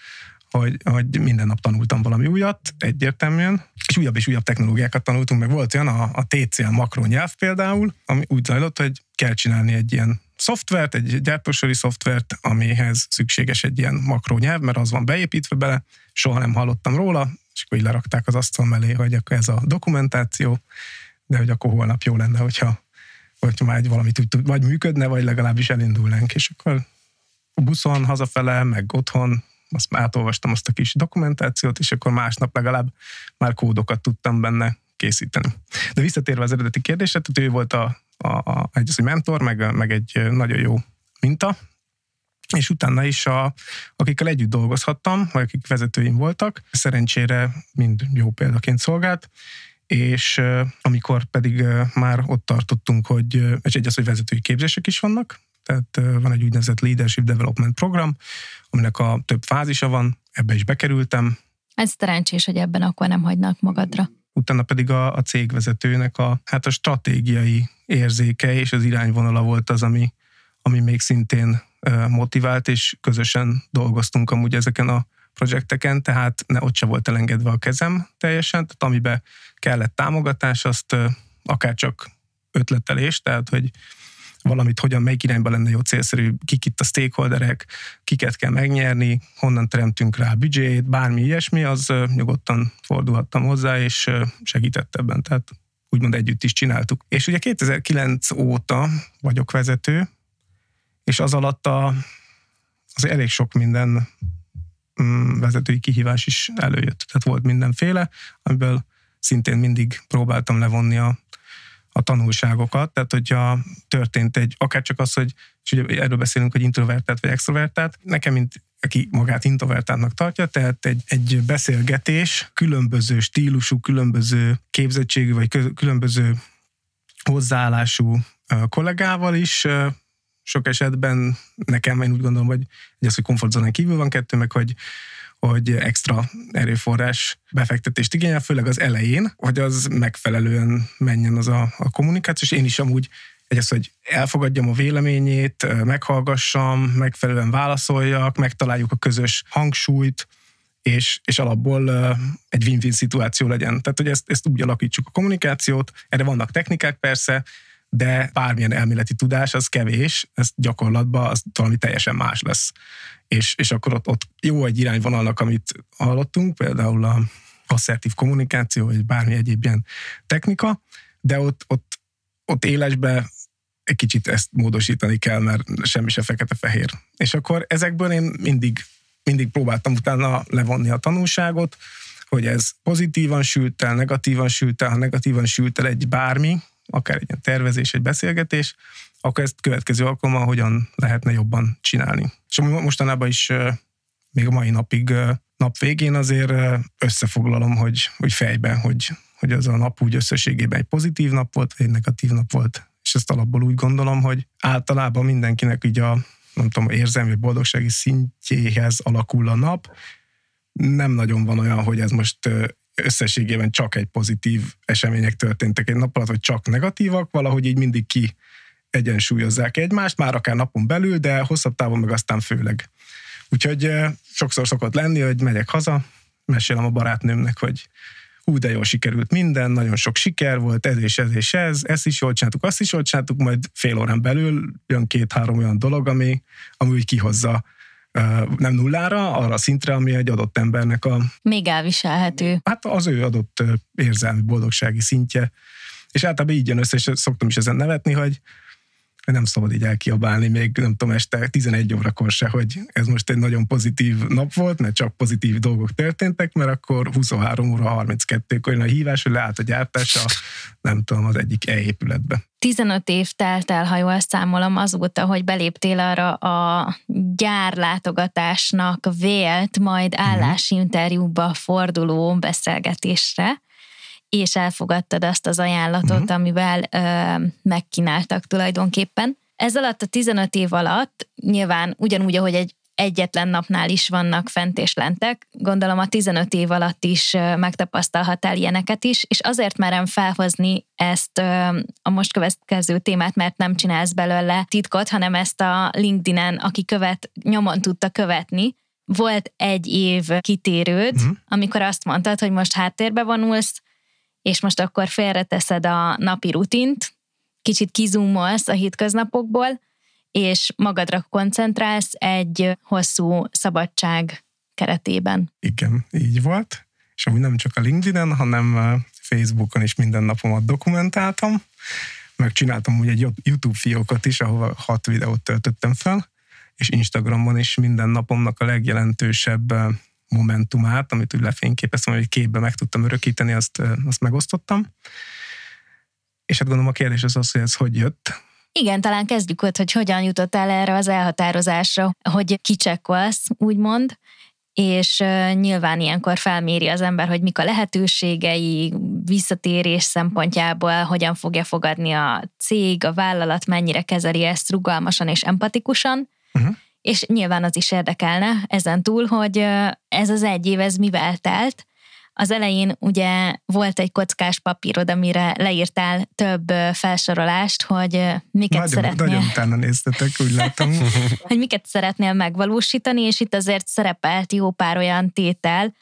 hogy, 0.49 0.78
hogy 0.84 1.20
minden 1.20 1.47
nap 1.47 1.59
tanultam 1.59 2.01
valami 2.01 2.28
újat, 2.28 2.59
egyértelműen, 2.78 3.66
és 3.88 3.97
újabb 3.97 4.16
és 4.16 4.28
újabb 4.28 4.43
technológiákat 4.43 5.03
tanultunk, 5.03 5.39
meg 5.39 5.49
volt 5.49 5.74
olyan 5.74 5.88
a, 5.88 6.09
a 6.14 6.26
TCL 6.28 6.70
makro 6.70 7.05
nyelv 7.05 7.36
például, 7.36 7.93
ami 8.05 8.24
úgy 8.28 8.45
zajlott, 8.45 8.78
hogy 8.78 9.01
kell 9.16 9.34
csinálni 9.34 9.74
egy 9.74 9.93
ilyen 9.93 10.22
szoftvert, 10.36 10.95
egy 10.95 11.21
gyártósori 11.21 11.73
szoftvert, 11.73 12.38
amihez 12.41 13.07
szükséges 13.09 13.63
egy 13.63 13.77
ilyen 13.77 13.93
makró 13.93 14.38
nyelv, 14.38 14.61
mert 14.61 14.77
az 14.77 14.91
van 14.91 15.05
beépítve 15.05 15.55
bele, 15.55 15.84
soha 16.13 16.39
nem 16.39 16.53
hallottam 16.53 16.95
róla, 16.95 17.29
és 17.53 17.63
akkor 17.63 17.77
így 17.77 17.84
lerakták 17.84 18.27
az 18.27 18.36
asztal 18.36 18.65
mellé, 18.65 18.93
hogy 18.93 19.13
akkor 19.13 19.38
ez 19.38 19.47
a 19.47 19.61
dokumentáció, 19.65 20.59
de 21.25 21.38
hogy 21.38 21.49
akkor 21.49 21.71
holnap 21.71 22.03
jó 22.03 22.15
lenne, 22.15 22.39
hogyha, 22.39 22.84
hogyha 23.39 23.65
már 23.65 23.77
egy 23.77 23.88
valamit 23.88 24.19
úgy 24.19 24.27
vagy 24.43 24.63
működne, 24.63 25.07
vagy 25.07 25.23
legalábbis 25.23 25.69
elindulnánk, 25.69 26.34
és 26.34 26.49
akkor 26.49 26.86
a 27.53 27.61
buszon, 27.61 28.05
hazafele, 28.05 28.63
meg 28.63 28.93
otthon, 28.93 29.43
azt 29.69 29.95
átolvastam 29.95 30.51
azt 30.51 30.67
a 30.67 30.71
kis 30.71 30.93
dokumentációt, 30.93 31.79
és 31.79 31.91
akkor 31.91 32.11
másnap 32.11 32.55
legalább 32.55 32.88
már 33.38 33.53
kódokat 33.53 34.01
tudtam 34.01 34.41
benne 34.41 34.77
készíteni. 34.95 35.53
De 35.93 36.01
visszatérve 36.01 36.43
az 36.43 36.51
eredeti 36.51 36.81
kérdésre, 36.81 37.19
tehát 37.19 37.49
ő 37.49 37.53
volt 37.53 37.73
a, 37.73 37.97
a, 38.24 38.38
a, 38.38 38.69
egy 38.74 38.89
az 38.89 38.99
egy 38.99 39.05
mentor, 39.05 39.41
meg, 39.41 39.76
meg 39.76 39.91
egy 39.91 40.32
nagyon 40.32 40.59
jó 40.59 40.76
minta, 41.19 41.57
és 42.57 42.69
utána 42.69 43.03
is, 43.03 43.26
a, 43.26 43.53
akikkel 43.95 44.28
együtt 44.28 44.49
dolgozhattam, 44.49 45.30
vagy 45.32 45.41
akik 45.41 45.67
vezetőim 45.67 46.17
voltak, 46.17 46.61
szerencsére 46.71 47.51
mind 47.74 48.05
jó 48.13 48.32
példaként 48.32 48.80
szolgált, 48.80 49.30
és 49.86 50.41
amikor 50.82 51.24
pedig 51.24 51.63
már 51.93 52.24
ott 52.26 52.45
tartottunk, 52.45 53.07
hogy, 53.07 53.43
és 53.61 53.74
egy 53.74 53.88
az, 53.88 53.95
hogy 53.95 54.05
vezetői 54.05 54.41
képzések 54.41 54.88
is 54.88 54.99
vannak, 54.99 55.39
tehát 55.63 56.19
van 56.21 56.32
egy 56.32 56.43
úgynevezett 56.43 56.80
Leadership 56.80 57.24
Development 57.24 57.74
program, 57.74 58.15
aminek 58.69 58.97
a 58.97 59.21
több 59.26 59.43
fázisa 59.43 59.88
van, 59.88 60.19
ebbe 60.32 60.53
is 60.53 60.65
bekerültem. 60.65 61.38
Ez 61.76 61.93
szerencsés, 61.97 62.45
hogy 62.45 62.55
ebben 62.55 62.82
akkor 62.82 63.07
nem 63.07 63.21
hagynak 63.21 63.59
magadra 63.59 64.09
utána 64.34 64.63
pedig 64.63 64.89
a, 64.89 65.15
a 65.15 65.21
cégvezetőnek 65.21 66.17
a, 66.17 66.41
hát 66.45 66.65
a 66.65 66.69
stratégiai 66.69 67.69
érzéke 67.94 68.54
és 68.54 68.74
az 68.74 68.84
irányvonala 68.84 69.41
volt 69.41 69.70
az, 69.70 69.84
ami, 69.84 70.14
ami 70.62 70.80
még 70.80 71.00
szintén 71.00 71.62
motivált, 72.08 72.68
és 72.68 72.98
közösen 73.02 73.64
dolgoztunk 73.70 74.32
amúgy 74.32 74.56
ezeken 74.56 74.89
a 74.89 75.06
projekteken, 75.34 76.02
tehát 76.02 76.44
ne, 76.48 76.62
ott 76.62 76.76
se 76.76 76.86
volt 76.86 77.08
elengedve 77.08 77.50
a 77.50 77.58
kezem 77.58 78.08
teljesen, 78.18 78.68
tehát 78.68 78.84
amiben 78.84 79.24
kellett 79.56 79.96
támogatás, 79.96 80.66
azt 80.66 80.96
akár 81.44 81.74
csak 81.74 82.10
ötletelés, 82.52 83.22
tehát 83.22 83.50
hogy 83.50 83.70
valamit 84.41 84.80
hogyan, 84.80 85.02
melyik 85.02 85.24
irányba 85.24 85.50
lenne 85.50 85.70
jó 85.70 85.80
célszerű, 85.80 86.32
kik 86.46 86.66
itt 86.66 86.80
a 86.80 86.84
stakeholderek, 86.84 87.68
kiket 88.04 88.36
kell 88.36 88.52
megnyerni, 88.52 89.22
honnan 89.36 89.68
teremtünk 89.68 90.18
rá 90.18 90.34
büdzsét, 90.34 90.89
bármi 90.89 91.22
ilyesmi, 91.22 91.64
az 91.64 91.94
nyugodtan 92.16 92.74
fordulhattam 92.82 93.44
hozzá, 93.44 93.80
és 93.80 94.10
segített 94.44 94.96
ebben, 94.96 95.22
tehát 95.22 95.52
úgymond 95.94 96.16
együtt 96.16 96.44
is 96.44 96.54
csináltuk. 96.54 97.06
És 97.08 97.28
ugye 97.28 97.38
2009 97.38 98.32
óta 98.32 98.89
vagyok 99.22 99.52
vezető, 99.52 100.10
és 101.04 101.20
az 101.20 101.34
alatt 101.34 101.68
a, 101.68 101.94
az 102.94 103.06
elég 103.06 103.30
sok 103.30 103.54
minden 103.54 104.08
mm, 105.02 105.39
vezetői 105.39 105.80
kihívás 105.80 106.26
is 106.26 106.50
előjött. 106.56 107.00
Tehát 107.00 107.24
volt 107.24 107.44
mindenféle, 107.44 108.10
amiből 108.44 108.86
szintén 109.20 109.58
mindig 109.58 110.02
próbáltam 110.08 110.60
levonni 110.60 110.98
a 110.98 111.18
a 111.96 112.02
tanulságokat, 112.02 112.94
tehát 112.94 113.12
hogyha 113.12 113.60
történt 113.88 114.38
egy, 114.38 114.56
akár 114.58 114.82
csak 114.82 115.00
az, 115.00 115.14
hogy, 115.14 115.34
és 115.64 115.72
ugye 115.72 116.02
erről 116.02 116.18
beszélünk, 116.18 116.52
hogy 116.52 116.62
introvertált 116.62 117.20
vagy 117.20 117.32
extrovertált, 117.32 118.00
nekem, 118.04 118.34
mint 118.34 118.64
aki 118.84 119.07
magát 119.11 119.43
introvertáltnak 119.43 120.13
tartja, 120.13 120.45
tehát 120.45 120.86
egy, 120.86 121.01
egy 121.05 121.41
beszélgetés 121.45 122.49
különböző 122.53 123.19
stílusú, 123.19 123.79
különböző 123.79 124.59
képzettségű, 124.69 125.34
vagy 125.34 125.73
különböző 125.73 126.36
hozzáállású 127.23 128.19
kollégával 128.69 129.36
is 129.36 129.67
sok 130.43 130.67
esetben 130.67 131.38
nekem, 131.55 132.01
én 132.01 132.11
úgy 132.11 132.21
gondolom, 132.21 132.47
hogy 132.47 132.61
az, 132.99 133.15
hogy 133.15 133.23
komfortzónán 133.23 133.71
kívül 133.71 133.95
van 133.95 134.09
kettő, 134.09 134.38
meg 134.38 134.51
hogy 134.51 134.73
hogy 135.47 135.71
extra 135.71 136.29
erőforrás 136.51 137.38
befektetést 137.51 138.13
igényel, 138.13 138.39
főleg 138.39 138.67
az 138.67 138.79
elején, 138.79 139.34
hogy 139.36 139.59
az 139.59 139.86
megfelelően 139.86 140.89
menjen 140.97 141.36
az 141.36 141.47
a, 141.47 141.73
a 141.77 141.89
kommunikáció, 141.89 142.47
és 142.51 142.57
én 142.57 142.65
is 142.65 142.79
amúgy 142.79 143.09
egy 143.54 143.60
az, 143.60 143.68
hogy 143.68 143.91
elfogadjam 144.04 144.70
a 144.70 144.74
véleményét, 144.74 145.84
meghallgassam, 145.84 146.82
megfelelően 146.82 147.51
válaszoljak, 147.51 148.38
megtaláljuk 148.38 148.91
a 148.91 148.95
közös 148.95 149.43
hangsúlyt, 149.49 150.28
és, 150.82 151.20
és 151.24 151.39
alapból 151.39 151.89
egy 152.49 152.68
win-win 152.68 152.91
szituáció 152.91 153.47
legyen. 153.47 153.82
Tehát, 153.82 153.97
hogy 153.97 154.08
ezt, 154.08 154.30
ezt 154.30 154.47
úgy 154.47 154.62
alakítsuk 154.62 155.08
a 155.08 155.12
kommunikációt, 155.12 155.91
erre 156.10 156.24
vannak 156.24 156.51
technikák 156.51 156.97
persze, 156.97 157.43
de 157.89 158.30
bármilyen 158.34 158.74
elméleti 158.74 159.14
tudás, 159.14 159.54
az 159.54 159.68
kevés, 159.68 160.30
ez 160.34 160.49
gyakorlatban 160.56 161.30
az 161.30 161.43
valami 161.54 161.78
teljesen 161.78 162.16
más 162.16 162.41
lesz 162.41 162.72
és, 163.34 163.56
és 163.58 163.72
akkor 163.72 163.93
ott, 163.93 164.08
ott 164.08 164.22
jó 164.41 164.66
egy 164.66 164.80
irányvonalnak, 164.80 165.39
amit 165.39 165.72
hallottunk, 165.97 166.56
például 166.56 167.04
a 167.04 167.20
asszertív 167.68 168.14
kommunikáció, 168.14 168.86
vagy 168.86 169.06
bármi 169.06 169.34
egyéb 169.34 169.64
ilyen 169.64 169.86
technika, 170.26 170.82
de 171.22 171.39
ott, 171.39 171.66
ott, 171.68 171.99
ott 172.45 172.66
élesbe 172.66 173.30
egy 173.84 173.95
kicsit 173.95 174.27
ezt 174.27 174.47
módosítani 174.51 175.17
kell, 175.17 175.39
mert 175.39 175.63
semmi 175.84 176.09
se 176.09 176.21
fekete-fehér. 176.21 176.89
És 177.17 177.34
akkor 177.34 177.65
ezekből 177.69 178.11
én 178.11 178.34
mindig, 178.41 178.79
mindig 179.23 179.47
próbáltam 179.47 179.93
utána 179.93 180.43
levonni 180.47 180.89
a 180.89 180.97
tanulságot, 180.97 181.77
hogy 182.29 182.45
ez 182.45 182.71
pozitívan 182.84 183.43
sült 183.43 183.81
el, 183.81 183.95
negatívan 183.95 184.47
sült 184.47 184.81
el, 184.81 184.89
ha 184.89 184.97
negatívan 184.97 185.45
sült 185.45 185.79
el 185.79 185.88
egy 185.88 186.07
bármi, 186.07 186.57
akár 186.86 187.17
egy 187.17 187.39
tervezés, 187.41 187.93
egy 187.93 188.01
beszélgetés, 188.01 188.75
akkor 189.21 189.43
ezt 189.43 189.61
következő 189.61 190.05
alkalommal 190.05 190.45
hogyan 190.45 190.89
lehetne 190.95 191.31
jobban 191.31 191.77
csinálni. 191.81 192.31
És 192.49 192.57
mostanában 192.59 193.27
is 193.27 193.51
még 194.29 194.47
a 194.47 194.51
mai 194.51 194.69
napig 194.69 195.13
nap 195.57 195.77
végén 195.77 196.15
azért 196.15 196.79
összefoglalom, 196.97 197.75
hogy, 197.75 198.09
hogy 198.17 198.34
fejben, 198.34 198.77
hogy, 198.77 199.09
hogy 199.39 199.51
az 199.51 199.67
a 199.67 199.77
nap 199.77 200.01
úgy 200.01 200.15
összességében 200.15 200.79
egy 200.79 200.86
pozitív 200.86 201.31
nap 201.31 201.53
volt, 201.53 201.73
egy 201.77 201.89
negatív 201.89 202.31
nap 202.31 202.51
volt. 202.51 202.93
És 203.14 203.20
ezt 203.20 203.32
alapból 203.32 203.64
úgy 203.64 203.76
gondolom, 203.76 204.22
hogy 204.22 204.47
általában 204.59 205.26
mindenkinek 205.26 205.84
így 205.84 205.99
a 205.99 206.18
nem 206.53 206.70
tudom, 206.70 206.89
érzelmi 206.89 207.36
boldogsági 207.36 207.89
szintjéhez 207.89 208.99
alakul 208.99 209.47
a 209.47 209.55
nap. 209.55 209.95
Nem 210.72 211.11
nagyon 211.11 211.45
van 211.45 211.59
olyan, 211.59 211.84
hogy 211.84 211.99
ez 211.99 212.11
most 212.11 212.49
összességében 212.95 213.72
csak 213.72 213.95
egy 213.95 214.05
pozitív 214.05 214.74
események 214.86 215.34
történtek 215.34 215.89
egy 215.89 215.95
nap 215.95 216.16
alatt, 216.16 216.30
hogy 216.30 216.39
csak 216.39 216.68
negatívak, 216.68 217.32
valahogy 217.32 217.66
így 217.66 217.78
mindig 217.78 218.05
ki 218.05 218.36
egyensúlyozzák 218.89 219.78
egymást, 219.78 220.18
már 220.18 220.36
akár 220.36 220.55
napon 220.55 220.88
belül, 220.88 221.18
de 221.18 221.39
hosszabb 221.39 221.76
távon 221.76 221.99
meg 221.99 222.11
aztán 222.11 222.39
főleg. 222.39 222.89
Úgyhogy 223.49 223.91
sokszor 224.32 224.68
szokott 224.68 224.93
lenni, 224.93 225.20
hogy 225.20 225.41
megyek 225.41 225.70
haza, 225.70 226.05
mesélem 226.45 226.86
a 226.86 226.89
barátnőmnek, 226.89 227.59
hogy 227.59 227.89
hú, 228.44 228.58
de 228.58 228.70
jól 228.70 228.84
sikerült 228.84 229.32
minden, 229.32 229.72
nagyon 229.72 229.96
sok 229.96 230.18
siker 230.18 230.60
volt, 230.60 230.86
ez 230.86 230.98
és 230.98 231.18
ez 231.18 231.36
és 231.36 231.54
ez, 231.54 231.82
ezt 231.84 232.06
is 232.06 232.22
jól 232.22 232.34
csináltuk, 232.34 232.64
azt 232.64 232.80
is 232.80 232.91
jól 232.91 233.02
csináltuk, 233.02 233.38
majd 233.38 233.60
fél 233.74 233.98
órán 233.98 234.22
belül 234.22 234.74
jön 234.88 235.08
két-három 235.08 235.58
olyan 235.58 235.80
dolog, 235.80 236.08
ami, 236.08 236.44
ami 236.78 236.91
úgy 236.91 237.06
kihozza 237.06 237.64
nem 238.58 238.74
nullára, 238.74 239.36
arra 239.38 239.54
a 239.54 239.58
szintre, 239.58 239.94
ami 239.94 240.16
egy 240.16 240.30
adott 240.30 240.58
embernek 240.58 241.06
a... 241.06 241.22
Még 241.41 241.68
elviselhető. 241.68 242.60
Hát 242.64 242.86
az 242.86 243.08
ő 243.08 243.24
adott 243.24 243.64
érzelmi 243.96 244.41
boldogsági 244.41 245.02
szintje, 245.02 245.52
És 246.12 246.24
általában 246.24 246.58
így 246.58 246.68
jön 246.68 246.78
össze, 246.78 246.98
és 246.98 247.10
szoktam 247.14 247.48
is 247.48 247.58
ezen 247.58 247.76
nevetni, 247.76 248.14
hogy 248.14 248.41
nem 249.32 249.45
szabad 249.45 249.74
így 249.74 249.84
elkiabálni 249.84 250.47
még, 250.47 250.78
nem 250.78 250.95
tudom, 250.95 251.15
este 251.15 251.47
11 251.47 251.93
órakor 251.93 252.32
se, 252.32 252.49
hogy 252.49 252.80
ez 252.88 253.07
most 253.07 253.30
egy 253.30 253.38
nagyon 253.38 253.67
pozitív 253.67 254.28
nap 254.28 254.53
volt, 254.53 254.80
mert 254.80 254.95
csak 254.95 255.15
pozitív 255.15 255.59
dolgok 255.59 255.91
történtek, 255.91 256.53
mert 256.53 256.69
akkor 256.69 257.09
23 257.13 257.71
óra 257.71 258.05
32-kor 258.07 258.74
jön 258.74 258.82
a 258.82 258.86
hívás, 258.86 259.24
hogy 259.24 259.32
leállt 259.32 259.59
a 259.59 259.63
gyártás 259.63 260.15
a, 260.15 260.26
nem 260.82 261.03
tudom, 261.03 261.26
az 261.26 261.38
egyik 261.38 261.69
e-épületbe. 261.69 262.43
15 262.59 263.09
év 263.09 263.32
telt 263.32 263.71
el, 263.71 263.86
ha 263.86 263.97
jól 263.97 264.19
számolom, 264.19 264.78
azóta, 264.78 265.26
hogy 265.26 265.43
beléptél 265.43 265.99
arra 265.99 266.34
a 266.34 266.95
gyárlátogatásnak 267.36 269.07
vélt, 269.19 269.80
majd 269.80 270.13
állásinterjúba 270.15 271.53
forduló 271.53 272.36
beszélgetésre, 272.36 273.61
és 274.34 274.55
elfogadtad 274.55 275.23
azt 275.23 275.47
az 275.47 275.59
ajánlatot, 275.59 276.11
uh-huh. 276.11 276.36
amivel 276.36 276.81
ö, 276.91 277.45
megkínáltak 277.61 278.45
tulajdonképpen. 278.45 279.38
Ez 279.55 279.75
alatt 279.75 280.01
a 280.01 280.05
15 280.05 280.55
év 280.55 280.73
alatt 280.73 281.29
nyilván 281.41 281.95
ugyanúgy, 281.97 282.36
ahogy 282.36 282.53
egy 282.53 282.75
egyetlen 282.95 283.47
napnál 283.47 283.89
is 283.89 284.09
vannak 284.09 284.49
fent 284.49 284.79
és 284.79 284.93
lentek, 284.93 285.47
gondolom 285.51 285.99
a 285.99 286.07
15 286.07 286.53
év 286.53 286.71
alatt 286.71 287.03
is 287.03 287.31
megtapasztalhattál 287.57 288.57
ilyeneket 288.57 289.03
is, 289.03 289.25
és 289.27 289.39
azért 289.39 289.77
merem 289.77 290.05
felhozni 290.05 290.86
ezt 290.95 291.38
a 292.01 292.09
most 292.09 292.34
következő 292.34 292.99
témát, 292.99 293.36
mert 293.36 293.57
nem 293.57 293.75
csinálsz 293.75 294.11
belőle 294.11 294.65
titkot, 294.67 295.09
hanem 295.09 295.36
ezt 295.36 295.61
a 295.61 295.91
LinkedIn-en, 295.93 296.55
aki 296.55 296.86
követ, 296.86 297.31
nyomon 297.43 297.81
tudta 297.81 298.09
követni, 298.09 298.75
volt 299.05 299.53
egy 299.55 299.88
év 299.88 300.27
kitérőd, 300.39 301.15
uh-huh. 301.15 301.38
amikor 301.47 301.81
azt 301.81 302.05
mondtad, 302.05 302.39
hogy 302.39 302.51
most 302.51 302.73
háttérbe 302.73 303.23
vonulsz, 303.23 303.81
és 304.44 304.62
most 304.62 304.80
akkor 304.80 305.08
félreteszed 305.08 305.86
a 305.86 306.18
napi 306.18 306.52
rutint, 306.52 307.14
kicsit 307.62 307.91
kizumolsz 307.91 308.68
a 308.68 308.74
hétköznapokból, 308.74 309.80
és 310.32 310.72
magadra 310.76 311.26
koncentrálsz 311.30 312.12
egy 312.14 312.78
hosszú 312.82 313.46
szabadság 313.52 314.44
keretében. 314.74 315.52
Igen, 315.60 316.06
így 316.12 316.41
volt. 316.41 316.88
És 317.16 317.26
amúgy 317.26 317.39
nem 317.39 317.58
csak 317.58 317.72
a 317.76 317.82
LinkedIn-en, 317.82 318.36
hanem 318.36 318.76
Facebookon 319.12 319.82
is 319.82 319.96
minden 319.96 320.24
napomat 320.24 320.66
dokumentáltam. 320.66 321.64
Megcsináltam 322.36 323.00
úgy 323.00 323.08
egy 323.08 323.28
YouTube 323.44 323.76
fiókot 323.78 324.26
is, 324.26 324.41
ahova 324.41 324.74
hat 324.78 325.06
videót 325.06 325.41
töltöttem 325.41 325.94
fel, 325.94 326.30
és 326.76 326.89
Instagramon 326.89 327.58
is 327.58 327.76
minden 327.76 328.10
napomnak 328.10 328.60
a 328.60 328.66
legjelentősebb 328.66 329.74
momentumát, 330.34 331.11
amit 331.11 331.36
úgy 331.36 331.41
lefényképeztem, 331.41 332.13
hogy 332.13 332.27
képbe 332.27 332.59
meg 332.59 332.73
tudtam 332.73 333.03
örökíteni, 333.03 333.53
azt, 333.53 333.81
azt 334.05 334.19
megosztottam. 334.19 334.86
És 336.45 336.57
hát 336.57 336.67
gondolom 336.67 336.89
a 336.89 336.93
kérdés 336.93 337.23
az 337.23 337.36
az, 337.36 337.51
hogy 337.51 337.61
ez 337.61 337.73
hogy 337.73 337.95
jött. 337.95 338.41
Igen, 338.71 339.01
talán 339.01 339.25
kezdjük 339.25 339.61
ott, 339.61 339.77
hogy 339.77 339.91
hogyan 339.91 340.21
jutottál 340.21 340.69
erre 340.69 340.93
az 340.93 341.07
elhatározásra, 341.07 342.11
hogy 342.29 342.61
kicsekkolsz, 342.61 343.45
úgymond, 343.57 344.17
és 344.73 345.23
nyilván 345.53 345.99
ilyenkor 345.99 346.38
felméri 346.38 346.88
az 346.88 347.01
ember, 347.01 347.27
hogy 347.27 347.41
mik 347.41 347.57
a 347.57 347.63
lehetőségei, 347.63 348.93
visszatérés 349.25 350.03
szempontjából, 350.03 351.03
hogyan 351.03 351.36
fogja 351.36 351.63
fogadni 351.63 352.11
a 352.11 352.43
cég, 352.57 353.05
a 353.05 353.13
vállalat, 353.13 353.65
mennyire 353.65 354.01
kezeli 354.01 354.43
ezt 354.43 354.71
rugalmasan 354.71 355.27
és 355.27 355.41
empatikusan, 355.41 356.29
uh-huh 356.53 356.75
és 357.04 357.26
nyilván 357.26 357.64
az 357.64 357.76
is 357.76 357.91
érdekelne 357.91 358.64
ezen 358.68 359.04
túl, 359.04 359.26
hogy 359.26 359.58
ez 360.08 360.30
az 360.30 360.43
egy 360.43 360.66
év, 360.66 360.80
ez 360.80 360.95
mivel 360.95 361.38
telt. 361.38 361.86
Az 362.34 362.51
elején 362.51 362.95
ugye 362.99 363.56
volt 363.66 363.99
egy 363.99 364.12
kockás 364.12 364.60
papírod, 364.60 365.10
amire 365.10 365.54
leírtál 365.58 366.30
több 366.36 366.72
felsorolást, 366.93 367.84
hogy 367.84 368.12
miket 368.51 368.80
nagyon, 368.80 368.88
szeretnél. 368.88 369.28
Nagyon 369.28 369.43
utána 369.43 369.76
néztetek, 369.76 370.30
úgy 370.39 370.51
látom. 370.51 370.97
hogy 371.47 371.58
miket 371.58 371.86
szeretnél 371.86 372.34
megvalósítani, 372.34 373.22
és 373.22 373.39
itt 373.39 373.54
azért 373.54 373.88
szerepelt 373.88 374.54
jó 374.54 374.72
pár 374.72 374.97
olyan 374.97 375.34
tétel, 375.34 375.93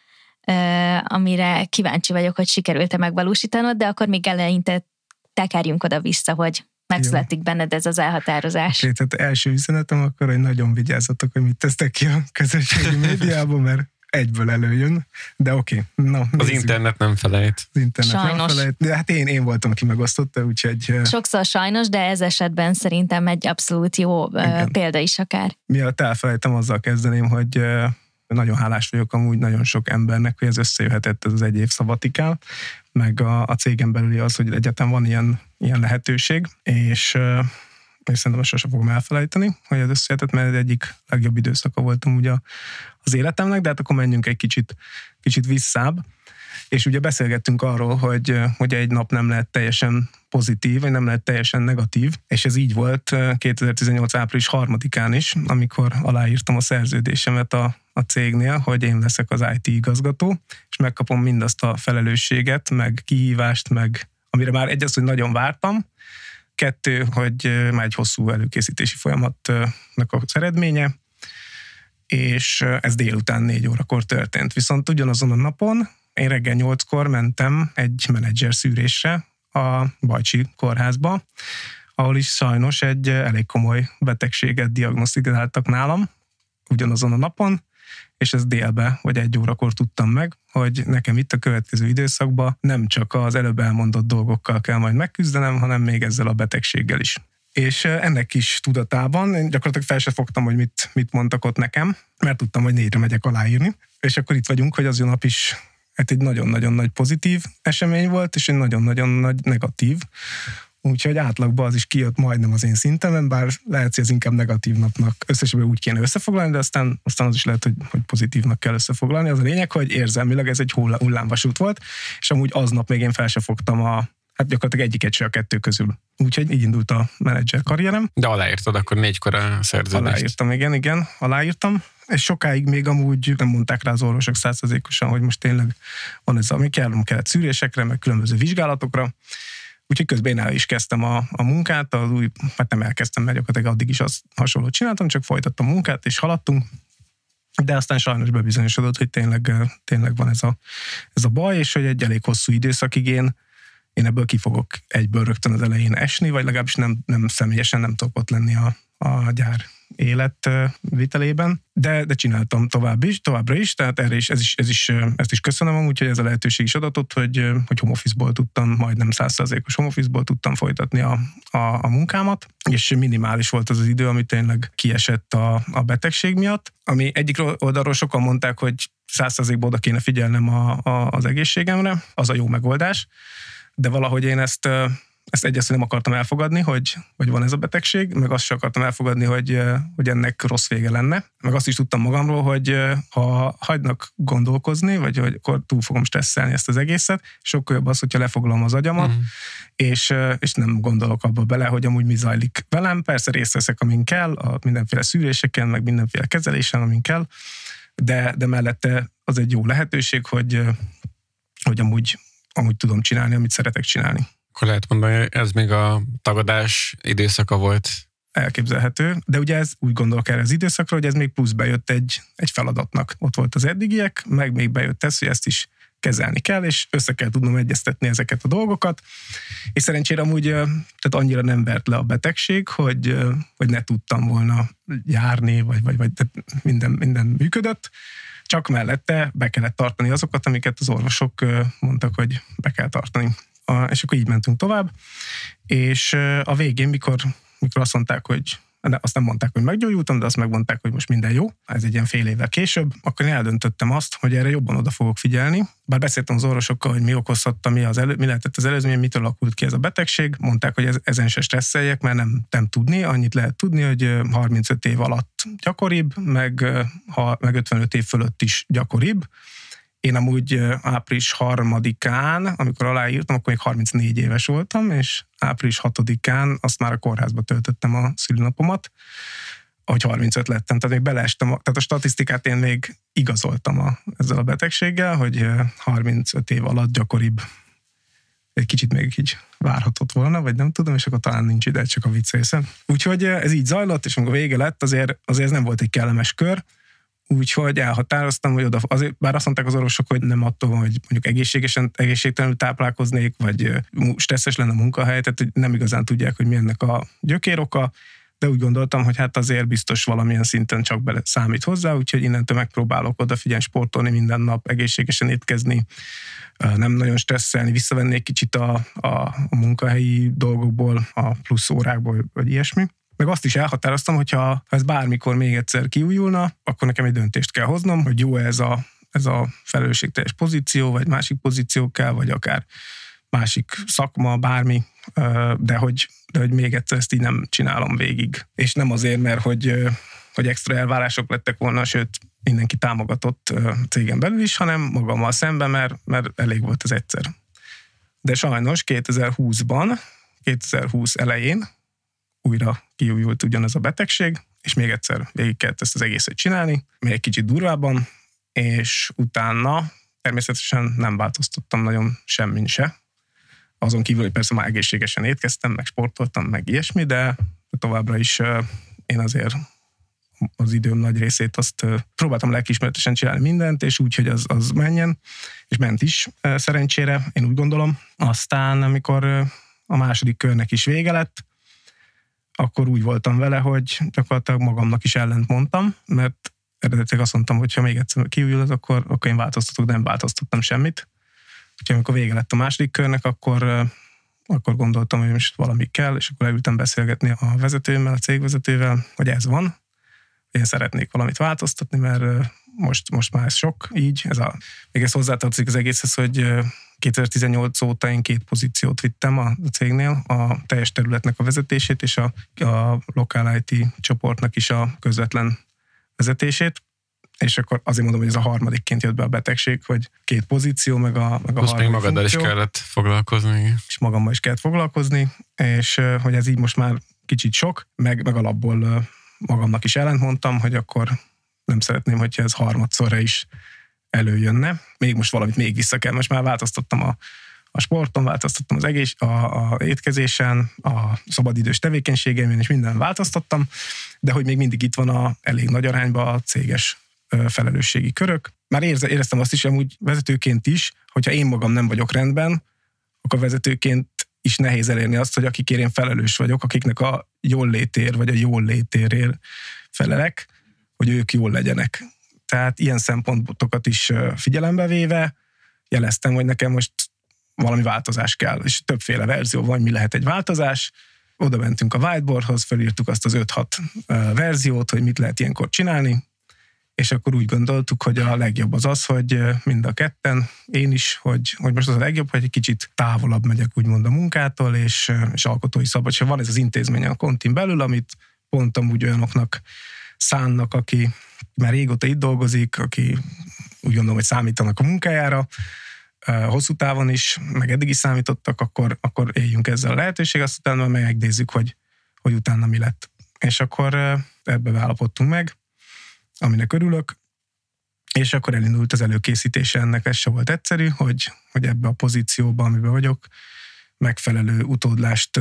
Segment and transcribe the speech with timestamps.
[1.03, 4.85] amire kíváncsi vagyok, hogy sikerült-e megvalósítanod, de akkor még eleinte
[5.33, 6.63] tekerjünk oda-vissza, hogy
[6.95, 7.43] megszületik Jó.
[7.43, 8.83] benned ez az elhatározás.
[8.83, 13.61] Okay, tehát első üzenetem akkor, hogy nagyon vigyázzatok, hogy mit tesztek ki a közösségi médiában,
[13.61, 13.81] mert
[14.11, 15.85] egyből előjön, de oké.
[15.95, 16.11] Okay.
[16.11, 17.67] Na, az internet nem felejt.
[17.73, 18.37] Az internet sajnos.
[18.37, 18.75] nem felejt.
[18.77, 20.99] De hát én, én voltam, aki megosztotta, úgyhogy...
[21.03, 24.71] Sokszor sajnos, de ez esetben szerintem egy abszolút jó Igen.
[24.71, 25.57] példa is akár.
[25.65, 27.61] Miatt elfelejtem, azzal kezdeném, hogy
[28.35, 32.39] nagyon hálás vagyok amúgy nagyon sok embernek, hogy ez összejöhetett ez az egy év szabatikál,
[32.91, 37.17] meg a, a cégen belüli az, hogy egyetem van ilyen, ilyen lehetőség, és
[38.11, 42.33] és szerintem sosem fogom elfelejteni, hogy ez összejöhetett, mert egyik legjobb időszaka voltam ugye
[43.03, 44.75] az életemnek, de hát akkor menjünk egy kicsit,
[45.21, 46.05] kicsit visszább.
[46.69, 51.23] És ugye beszélgettünk arról, hogy, hogy egy nap nem lehet teljesen pozitív, vagy nem lehet
[51.23, 54.15] teljesen negatív, és ez így volt 2018.
[54.15, 59.67] április harmadikán is, amikor aláírtam a szerződésemet a, a cégnél, hogy én leszek az IT
[59.67, 65.33] igazgató, és megkapom mindazt a felelősséget, meg kihívást, meg amire már egy az, hogy nagyon
[65.33, 65.85] vártam,
[66.55, 70.99] kettő, hogy már egy hosszú előkészítési folyamatnak az eredménye,
[72.05, 74.53] és ez délután négy órakor történt.
[74.53, 81.23] Viszont ugyanazon a napon én reggel nyolckor mentem egy menedzser szűrésre a Bajcsi kórházba,
[81.95, 86.09] ahol is sajnos egy elég komoly betegséget diagnosztikáltak nálam
[86.69, 87.63] ugyanazon a napon,
[88.21, 92.87] és ez délbe, vagy egy órakor tudtam meg, hogy nekem itt a következő időszakban nem
[92.87, 97.17] csak az előbb elmondott dolgokkal kell majd megküzdenem, hanem még ezzel a betegséggel is.
[97.51, 101.95] És ennek is tudatában én gyakorlatilag fel sem fogtam, hogy mit, mit mondtak ott nekem,
[102.19, 103.75] mert tudtam, hogy négyre megyek aláírni.
[103.99, 105.55] És akkor itt vagyunk, hogy az a nap is
[105.93, 109.97] hát egy nagyon-nagyon nagy pozitív esemény volt, és egy nagyon-nagyon nagy negatív.
[110.83, 114.75] Úgyhogy átlagban az is kijött majdnem az én szintemen, bár lehet, hogy ez inkább negatív
[114.75, 118.73] napnak összességében úgy kéne összefoglalni, de aztán, aztán az is lehet, hogy, hogy pozitívnak kell
[118.73, 119.29] összefoglalni.
[119.29, 121.79] Az a lényeg, hogy érzelmileg ez egy hullámvasút volt,
[122.19, 125.57] és amúgy aznap még én fel se fogtam a, hát gyakorlatilag egyiket se a kettő
[125.57, 125.99] közül.
[126.17, 128.09] Úgyhogy így indult a menedzser karrierem.
[128.13, 130.11] De aláírtad akkor négykor a szerződést?
[130.11, 131.83] Aláírtam, igen, igen, aláírtam.
[132.07, 135.75] És sokáig még amúgy nem mondták rá az orvosok százszerzékosan, hogy most tényleg
[136.23, 139.13] van ez, ami kell, kellett szűrésekre, meg különböző vizsgálatokra.
[139.91, 143.37] Úgyhogy közben én el is kezdtem a, a munkát, az új, hát nem elkezdtem, mert
[143.37, 146.65] gyakorlatilag addig is azt hasonlót csináltam, csak folytattam a munkát, és haladtunk.
[147.63, 149.51] De aztán sajnos bebizonyosodott, hogy tényleg,
[149.83, 150.57] tényleg van ez a,
[151.13, 153.35] ez a baj, és hogy egy elég hosszú időszakig én,
[153.93, 157.95] én ebből ki fogok egyből rögtön az elején esni, vagy legalábbis nem, nem személyesen nem
[157.95, 159.65] tudok ott lenni a, a gyár
[159.95, 164.91] életvitelében, de, de csináltam tovább is, továbbra is, tehát erre is, ez is, ez is,
[165.15, 168.69] ezt is köszönöm amúgy, hogy ez a lehetőség is adatott, hogy, hogy home office-ból tudtam,
[168.69, 171.19] majdnem százszerzékos home office-ból tudtam folytatni a,
[171.51, 176.35] a, a munkámat, és minimális volt az az idő, ami tényleg kiesett a, a betegség
[176.35, 182.03] miatt, ami egyik oldalról sokan mondták, hogy százszerzékból oda kéne figyelnem a, a, az egészségemre,
[182.13, 183.07] az a jó megoldás,
[183.75, 184.69] de valahogy én ezt
[185.31, 188.83] ezt egyrészt nem akartam elfogadni, hogy, hogy van ez a betegség, meg azt sem akartam
[188.83, 189.61] elfogadni, hogy,
[189.95, 191.25] hogy ennek rossz vége lenne.
[191.43, 192.77] Meg azt is tudtam magamról, hogy
[193.09, 197.99] ha hagynak gondolkozni, vagy hogy akkor túl fogom stresszelni ezt az egészet, sokkal jobb az,
[197.99, 199.19] hogyha lefoglalom az agyamat, mm.
[199.75, 203.01] és, és nem gondolok abba bele, hogy amúgy mi zajlik velem.
[203.01, 207.27] Persze részt veszek, amin kell, a mindenféle szűréseken, meg mindenféle kezelésen, amin kell,
[207.95, 210.61] de, de mellette az egy jó lehetőség, hogy,
[211.63, 212.19] hogy amúgy,
[212.53, 214.27] amúgy tudom csinálni, amit szeretek csinálni.
[214.53, 217.89] Akkor lehet mondani, hogy ez még a tagadás időszaka volt.
[218.31, 222.21] Elképzelhető, de ugye ez úgy gondolok erre az időszakra, hogy ez még plusz bejött egy,
[222.35, 223.15] egy feladatnak.
[223.17, 225.67] Ott volt az eddigiek, meg még bejött ez, hogy ezt is
[225.99, 229.01] kezelni kell, és össze kell tudnom egyeztetni ezeket a dolgokat.
[229.73, 233.17] És szerencsére amúgy tehát annyira nem vert le a betegség, hogy,
[233.55, 234.69] hogy ne tudtam volna
[235.05, 236.11] járni, vagy, vagy, vagy
[236.61, 237.89] minden, minden működött.
[238.43, 241.45] Csak mellette be kellett tartani azokat, amiket az orvosok
[241.79, 243.35] mondtak, hogy be kell tartani
[243.89, 244.91] és akkor így mentünk tovább,
[245.65, 246.13] és
[246.43, 247.15] a végén, mikor,
[247.59, 248.59] mikor azt mondták, hogy
[248.89, 251.47] de azt nem mondták, hogy meggyógyultam, de azt megmondták, hogy most minden jó.
[251.65, 252.93] Ez egy ilyen fél évvel később.
[253.01, 255.63] Akkor én eldöntöttem azt, hogy erre jobban oda fogok figyelni.
[255.85, 259.21] Bár beszéltem az orvosokkal, hogy mi okozhatta, mi, az elő, mi lehetett az előzmény, mitől
[259.21, 260.35] alakult ki ez a betegség.
[260.39, 263.03] Mondták, hogy ez, ezen se stresszeljek, mert nem, nem tudni.
[263.03, 266.65] Annyit lehet tudni, hogy 35 év alatt gyakoribb, meg,
[267.07, 269.25] ha, meg 55 év fölött is gyakoribb
[270.01, 276.79] én amúgy április harmadikán, amikor aláírtam, akkor még 34 éves voltam, és április hatodikán azt
[276.79, 278.91] már a kórházba töltöttem a szülinapomat,
[279.85, 284.43] ahogy 35 lettem, tehát még beleestem, tehát a statisztikát én még igazoltam a, ezzel a
[284.43, 285.45] betegséggel, hogy
[285.77, 287.41] 35 év alatt gyakoribb
[288.53, 292.05] egy kicsit még így várhatott volna, vagy nem tudom, és akkor talán nincs ide, csak
[292.05, 295.81] a vicc Úgyhogy ez így zajlott, és amikor vége lett, azért, azért ez nem volt
[295.81, 296.63] egy kellemes kör,
[297.31, 300.97] Úgyhogy elhatároztam, hogy oda, azért, bár azt mondták az orvosok, hogy nem attól van, hogy
[301.01, 303.71] mondjuk egészségesen, egészségtelenül táplálkoznék, vagy
[304.15, 307.91] stresszes lenne a munkahely, tehát hogy nem igazán tudják, hogy mi ennek a gyökéroka,
[308.37, 312.57] de úgy gondoltam, hogy hát azért biztos valamilyen szinten csak bele számít hozzá, úgyhogy innentől
[312.57, 315.85] megpróbálok odafigyelni, sportolni minden nap, egészségesen étkezni,
[316.75, 319.07] nem nagyon stresszelni, visszavennék kicsit a, a,
[319.49, 322.85] a munkahelyi dolgokból, a plusz órákból, vagy ilyesmi
[323.21, 327.51] meg azt is elhatároztam, hogyha ha ez bármikor még egyszer kiújulna, akkor nekem egy döntést
[327.51, 332.29] kell hoznom, hogy jó ez a, ez a felelősségteljes pozíció, vagy másik pozíció kell, vagy
[332.29, 332.65] akár
[333.29, 334.83] másik szakma, bármi,
[335.57, 338.45] de hogy, de hogy még egyszer ezt így nem csinálom végig.
[338.55, 339.87] És nem azért, mert hogy,
[340.33, 343.53] hogy extra elvárások lettek volna, sőt, mindenki támogatott
[343.89, 347.23] cégen belül is, hanem magammal szemben, mert, mert elég volt az egyszer.
[348.21, 349.99] De sajnos 2020-ban,
[350.43, 351.67] 2020 elején
[352.41, 357.11] újra kiújult ugyanez a betegség, és még egyszer végig kellett ezt az egészet csinálni, még
[357.11, 358.07] egy kicsit durvábban,
[358.51, 362.99] és utána természetesen nem változtattam nagyon semmin se.
[363.77, 367.37] Azon kívül, hogy persze már egészségesen étkeztem, meg sportoltam, meg ilyesmi, de
[367.79, 368.39] továbbra is
[369.05, 369.55] én azért
[370.55, 371.85] az időm nagy részét azt
[372.15, 375.19] próbáltam lelkismeretesen csinálni mindent, és úgy, hogy az, az menjen,
[375.67, 377.99] és ment is szerencsére, én úgy gondolom.
[378.15, 379.23] Aztán, amikor
[379.85, 381.45] a második körnek is vége lett,
[382.61, 387.73] akkor úgy voltam vele, hogy gyakorlatilag magamnak is ellent mondtam, mert eredetileg azt mondtam, hogy
[387.73, 391.07] ha még egyszer kiújul akkor, akkor én változtatok, de nem változtattam semmit.
[391.79, 393.87] Úgyhogy amikor vége lett a második körnek, akkor,
[394.45, 399.27] akkor gondoltam, hogy most valami kell, és akkor elültem beszélgetni a vezetőmmel, a cégvezetővel, hogy
[399.27, 399.75] ez van,
[400.51, 404.25] én szeretnék valamit változtatni, mert most, most már ez sok így.
[404.29, 404.57] Ez a,
[404.91, 406.47] még ez hozzátartozik az egészhez, hogy
[407.01, 412.33] 2018 óta én két pozíciót vittem a cégnél, a teljes területnek a vezetését és a,
[412.65, 415.57] a Local IT csoportnak is a közvetlen
[416.15, 416.81] vezetését,
[417.37, 420.97] és akkor azért mondom, hogy ez a harmadikként jött be a betegség, hogy két pozíció,
[420.97, 423.75] meg a, meg a Plusz még magaddal funkció, is kellett foglalkozni.
[423.87, 426.95] És magammal is kellett foglalkozni, és hogy ez így most már
[427.25, 431.09] kicsit sok, meg, meg alapból magamnak is ellentmondtam, hogy akkor
[431.65, 433.47] nem szeretném, hogyha ez harmadszorra is
[434.11, 434.81] előjönne.
[434.97, 437.17] Még most valamit még vissza kell, most már változtattam a,
[437.71, 443.67] a sporton, változtattam az egész, a, a étkezésen, a szabadidős tevékenységeimén, és minden változtattam,
[444.19, 446.99] de hogy még mindig itt van a elég nagy arányban a céges
[447.47, 448.53] felelősségi körök.
[448.67, 452.63] Már érze, éreztem azt is, amúgy vezetőként is, hogyha én magam nem vagyok rendben,
[453.21, 454.07] akkor vezetőként
[454.41, 458.33] is nehéz elérni azt, hogy akikért én felelős vagyok, akiknek a jól létér, vagy a
[458.33, 459.37] jól létérér
[459.91, 460.47] felelek,
[460.95, 462.03] hogy ők jól legyenek.
[462.51, 465.33] Tehát ilyen szempontokat is figyelembe véve
[465.89, 466.91] jeleztem, hogy nekem most
[467.55, 470.91] valami változás kell, és többféle verzió van, mi lehet egy változás.
[471.35, 473.65] Oda mentünk a whiteboardhoz, felírtuk azt az 5-6
[474.35, 476.23] verziót, hogy mit lehet ilyenkor csinálni,
[476.95, 481.17] és akkor úgy gondoltuk, hogy a legjobb az az, hogy mind a ketten, én is,
[481.21, 485.11] hogy, hogy most az a legjobb, hogy egy kicsit távolabb megyek úgymond a munkától, és,
[485.33, 486.27] és alkotói szabadság.
[486.27, 488.17] Van ez az intézmény a kontin belül, amit
[488.49, 489.61] pont amúgy olyanoknak
[490.21, 491.09] szánnak, aki
[491.53, 493.17] már régóta itt dolgozik, aki
[493.81, 495.47] úgy gondolom, hogy számítanak a munkájára,
[496.25, 500.87] hosszú távon is, meg eddig is számítottak, akkor, akkor éljünk ezzel a lehetőség, azt utána
[500.87, 501.75] megnézzük, hogy,
[502.21, 503.09] hogy utána mi lett.
[503.39, 503.93] És akkor
[504.43, 505.57] ebbe állapodtunk meg,
[506.37, 507.19] aminek örülök,
[508.13, 512.63] és akkor elindult az előkészítése ennek, ez se volt egyszerű, hogy, hogy ebbe a pozícióba,
[512.63, 513.27] amiben vagyok,
[513.97, 515.39] megfelelő utódlást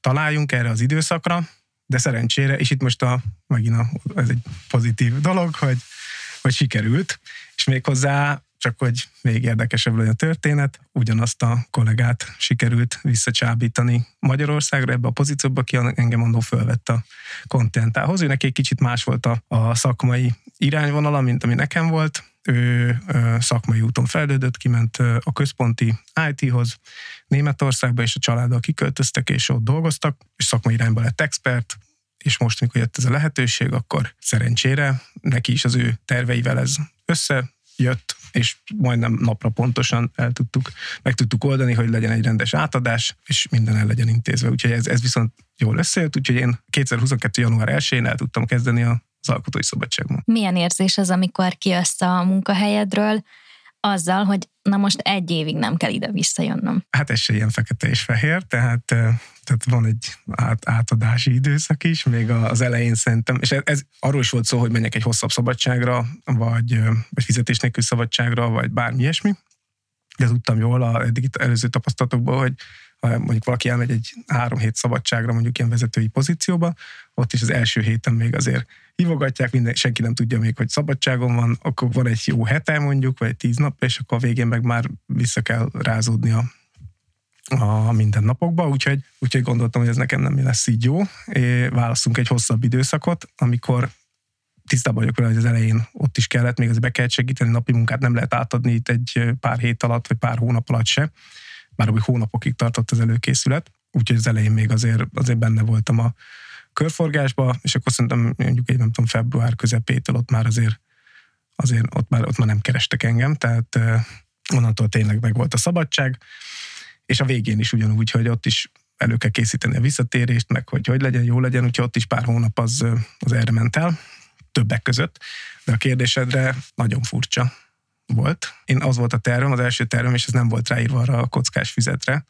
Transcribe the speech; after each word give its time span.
találjunk 0.00 0.52
erre 0.52 0.70
az 0.70 0.80
időszakra, 0.80 1.48
de 1.88 1.98
szerencsére, 1.98 2.56
és 2.56 2.70
itt 2.70 2.82
most 2.82 3.02
a, 3.02 3.20
megint 3.46 3.76
a, 3.76 3.88
ez 4.16 4.28
egy 4.28 4.38
pozitív 4.68 5.20
dolog, 5.20 5.54
hogy, 5.54 5.78
hogy 6.42 6.52
sikerült, 6.52 7.20
és 7.56 7.64
még 7.64 7.84
hozzá 7.84 8.42
csak 8.58 8.78
hogy 8.78 9.08
még 9.22 9.44
érdekesebb 9.44 9.94
legyen 9.94 10.12
a 10.12 10.16
történet, 10.16 10.80
ugyanazt 10.92 11.42
a 11.42 11.66
kollégát 11.70 12.34
sikerült 12.38 12.98
visszacsábítani 13.02 14.06
Magyarországra 14.18 14.92
ebbe 14.92 15.08
a 15.08 15.10
pozícióba, 15.10 15.62
ki 15.62 15.76
engem 15.76 16.18
mondó 16.18 16.40
fölvett 16.40 16.88
a 16.88 17.04
kontentához. 17.46 18.20
Ő 18.20 18.26
neki 18.26 18.46
egy 18.46 18.52
kicsit 18.52 18.80
más 18.80 19.04
volt 19.04 19.26
a, 19.26 19.42
a 19.48 19.74
szakmai 19.74 20.34
irányvonala, 20.58 21.20
mint 21.20 21.44
ami 21.44 21.54
nekem 21.54 21.88
volt. 21.88 22.24
Ő 22.42 22.98
szakmai 23.38 23.80
úton 23.80 24.06
fejlődött, 24.06 24.56
kiment 24.56 24.96
a 24.96 25.32
központi 25.32 25.98
IT-hoz 26.30 26.78
Németországba, 27.26 28.02
és 28.02 28.16
a 28.16 28.20
családdal 28.20 28.60
kiköltöztek, 28.60 29.30
és 29.30 29.48
ott 29.48 29.62
dolgoztak, 29.62 30.20
és 30.36 30.44
szakmai 30.44 30.74
irányba 30.74 31.00
lett 31.00 31.20
expert, 31.20 31.78
és 32.18 32.38
most, 32.38 32.60
mikor 32.60 32.80
jött 32.80 32.96
ez 32.98 33.04
a 33.04 33.10
lehetőség, 33.10 33.72
akkor 33.72 34.14
szerencsére 34.18 35.02
neki 35.20 35.52
is 35.52 35.64
az 35.64 35.74
ő 35.74 35.98
terveivel 36.04 36.58
ez 36.58 36.76
össze 37.04 37.50
jött, 37.76 38.16
és 38.32 38.56
majdnem 38.76 39.12
napra 39.12 39.48
pontosan 39.48 40.12
el 40.14 40.32
tudtuk, 40.32 40.72
meg 41.02 41.14
tudtuk 41.14 41.44
oldani, 41.44 41.72
hogy 41.72 41.88
legyen 41.88 42.10
egy 42.10 42.24
rendes 42.24 42.54
átadás, 42.54 43.16
és 43.26 43.46
minden 43.50 43.76
el 43.76 43.86
legyen 43.86 44.08
intézve. 44.08 44.48
Úgyhogy 44.48 44.72
ez, 44.72 44.86
ez 44.86 45.00
viszont 45.00 45.32
jól 45.56 45.78
összejött, 45.78 46.16
úgyhogy 46.16 46.36
én 46.36 46.58
2022. 46.70 47.42
január 47.42 47.68
1-én 47.70 48.06
el 48.06 48.16
tudtam 48.16 48.46
kezdeni 48.46 48.82
a 48.82 49.02
az 49.28 49.34
alkotói 49.34 49.62
szabadságban. 49.62 50.22
Milyen 50.24 50.56
érzés 50.56 50.98
az, 50.98 51.10
amikor 51.10 51.54
kijössz 51.54 52.00
a 52.00 52.24
munkahelyedről, 52.24 53.22
azzal, 53.80 54.24
hogy 54.24 54.48
na 54.62 54.76
most 54.76 54.98
egy 54.98 55.30
évig 55.30 55.56
nem 55.56 55.76
kell 55.76 55.90
ide 55.90 56.10
visszajönnöm. 56.10 56.84
Hát 56.90 57.10
ez 57.10 57.18
se 57.18 57.34
ilyen 57.34 57.50
fekete 57.50 57.88
és 57.88 58.00
fehér, 58.00 58.42
tehát, 58.42 58.84
tehát 58.84 59.64
van 59.64 59.84
egy 59.84 60.14
át, 60.30 60.68
átadási 60.68 61.34
időszak 61.34 61.84
is, 61.84 62.04
még 62.04 62.30
az 62.30 62.60
elején 62.60 62.94
szerintem, 62.94 63.38
és 63.40 63.52
ez, 63.52 63.60
ez 63.64 63.80
arról 63.98 64.20
is 64.20 64.30
volt 64.30 64.44
szó, 64.44 64.58
hogy 64.58 64.70
menjek 64.70 64.94
egy 64.94 65.02
hosszabb 65.02 65.30
szabadságra, 65.30 66.06
vagy, 66.24 66.78
vagy 67.10 67.24
fizetés 67.24 67.58
nélkül 67.58 67.82
szabadságra, 67.82 68.48
vagy 68.48 68.70
bármi 68.70 69.00
ilyesmi, 69.00 69.34
de 70.18 70.26
tudtam 70.26 70.58
jól 70.58 70.82
a 70.82 71.02
eddig 71.02 71.28
előző 71.38 71.68
tapasztalatokból, 71.68 72.38
hogy 72.38 72.52
ha 73.00 73.08
mondjuk 73.08 73.44
valaki 73.44 73.68
elmegy 73.68 73.90
egy 73.90 74.14
három 74.26 74.58
hét 74.58 74.74
szabadságra, 74.74 75.32
mondjuk 75.32 75.58
ilyen 75.58 75.70
vezetői 75.70 76.06
pozícióba, 76.06 76.74
ott 77.14 77.32
is 77.32 77.42
az 77.42 77.50
első 77.50 77.80
héten 77.80 78.14
még 78.14 78.34
azért 78.34 78.66
hívogatják, 79.02 79.52
minden, 79.52 79.74
senki 79.74 80.02
nem 80.02 80.14
tudja 80.14 80.38
még, 80.38 80.56
hogy 80.56 80.68
szabadságon 80.68 81.34
van, 81.34 81.58
akkor 81.62 81.92
van 81.92 82.06
egy 82.06 82.22
jó 82.24 82.44
hete 82.44 82.78
mondjuk, 82.78 83.18
vagy 83.18 83.36
tíz 83.36 83.56
nap, 83.56 83.82
és 83.82 83.98
akkor 83.98 84.18
a 84.18 84.20
végén 84.20 84.46
meg 84.46 84.62
már 84.62 84.84
vissza 85.06 85.40
kell 85.40 85.68
rázódni 85.72 86.30
a, 86.30 86.44
a 87.48 87.92
mindennapokba, 87.92 88.68
úgyhogy, 88.68 89.04
úgyhogy 89.18 89.42
gondoltam, 89.42 89.80
hogy 89.80 89.90
ez 89.90 89.96
nekem 89.96 90.20
nem 90.20 90.42
lesz 90.42 90.66
így 90.66 90.84
jó. 90.84 91.00
É, 91.26 91.68
válaszunk 91.68 92.18
egy 92.18 92.26
hosszabb 92.26 92.64
időszakot, 92.64 93.28
amikor 93.36 93.90
tisztában 94.66 95.00
vagyok 95.00 95.16
vele, 95.16 95.28
hogy 95.28 95.38
az 95.38 95.44
elején 95.44 95.88
ott 95.92 96.16
is 96.16 96.26
kellett, 96.26 96.58
még 96.58 96.68
az 96.68 96.78
be 96.78 96.90
kellett 96.90 97.10
segíteni, 97.10 97.50
napi 97.50 97.72
munkát 97.72 98.00
nem 98.00 98.14
lehet 98.14 98.34
átadni 98.34 98.72
itt 98.72 98.88
egy 98.88 99.22
pár 99.40 99.58
hét 99.58 99.82
alatt, 99.82 100.08
vagy 100.08 100.16
pár 100.16 100.38
hónap 100.38 100.70
alatt 100.70 100.86
se, 100.86 101.10
már 101.76 101.90
úgy 101.90 102.02
hónapokig 102.04 102.54
tartott 102.54 102.90
az 102.90 103.00
előkészület, 103.00 103.70
úgyhogy 103.90 104.16
az 104.16 104.26
elején 104.26 104.52
még 104.52 104.70
azért, 104.70 105.04
azért 105.14 105.38
benne 105.38 105.62
voltam 105.62 105.98
a, 105.98 106.14
körforgásba, 106.78 107.56
és 107.62 107.74
akkor 107.74 107.92
szerintem 107.92 108.34
mondjuk 108.36 108.70
egy 108.70 108.78
nem 108.78 108.86
tudom, 108.86 109.06
február 109.06 109.56
közepétől 109.56 110.16
ott 110.16 110.30
már 110.30 110.46
azért, 110.46 110.80
azért 111.56 111.94
ott 111.94 112.08
már, 112.08 112.26
ott 112.26 112.38
már 112.38 112.48
nem 112.48 112.60
kerestek 112.60 113.02
engem, 113.02 113.34
tehát 113.34 113.78
onnantól 114.54 114.88
tényleg 114.88 115.20
meg 115.20 115.34
volt 115.34 115.54
a 115.54 115.56
szabadság, 115.56 116.18
és 117.06 117.20
a 117.20 117.24
végén 117.24 117.58
is 117.58 117.72
ugyanúgy, 117.72 118.10
hogy 118.10 118.28
ott 118.28 118.46
is 118.46 118.70
elő 118.96 119.16
kell 119.16 119.30
készíteni 119.30 119.76
a 119.76 119.80
visszatérést, 119.80 120.52
meg 120.52 120.68
hogy 120.68 120.86
hogy 120.86 121.00
legyen, 121.00 121.24
jó 121.24 121.40
legyen, 121.40 121.64
úgyhogy 121.64 121.84
ott 121.84 121.96
is 121.96 122.06
pár 122.06 122.24
hónap 122.24 122.58
az, 122.58 122.84
az 123.18 123.32
erre 123.32 123.52
ment 123.52 123.76
el, 123.76 123.98
többek 124.52 124.82
között, 124.82 125.24
de 125.64 125.72
a 125.72 125.76
kérdésedre 125.76 126.56
nagyon 126.74 127.02
furcsa 127.02 127.52
volt. 128.06 128.54
Én 128.64 128.82
az 128.82 128.96
volt 128.96 129.12
a 129.12 129.18
tervem, 129.18 129.52
az 129.52 129.60
első 129.60 129.84
tervem, 129.84 130.14
és 130.14 130.26
ez 130.26 130.32
nem 130.32 130.48
volt 130.48 130.68
ráírva 130.68 131.00
arra 131.00 131.18
a 131.18 131.26
kockás 131.26 131.70
füzetre, 131.70 132.26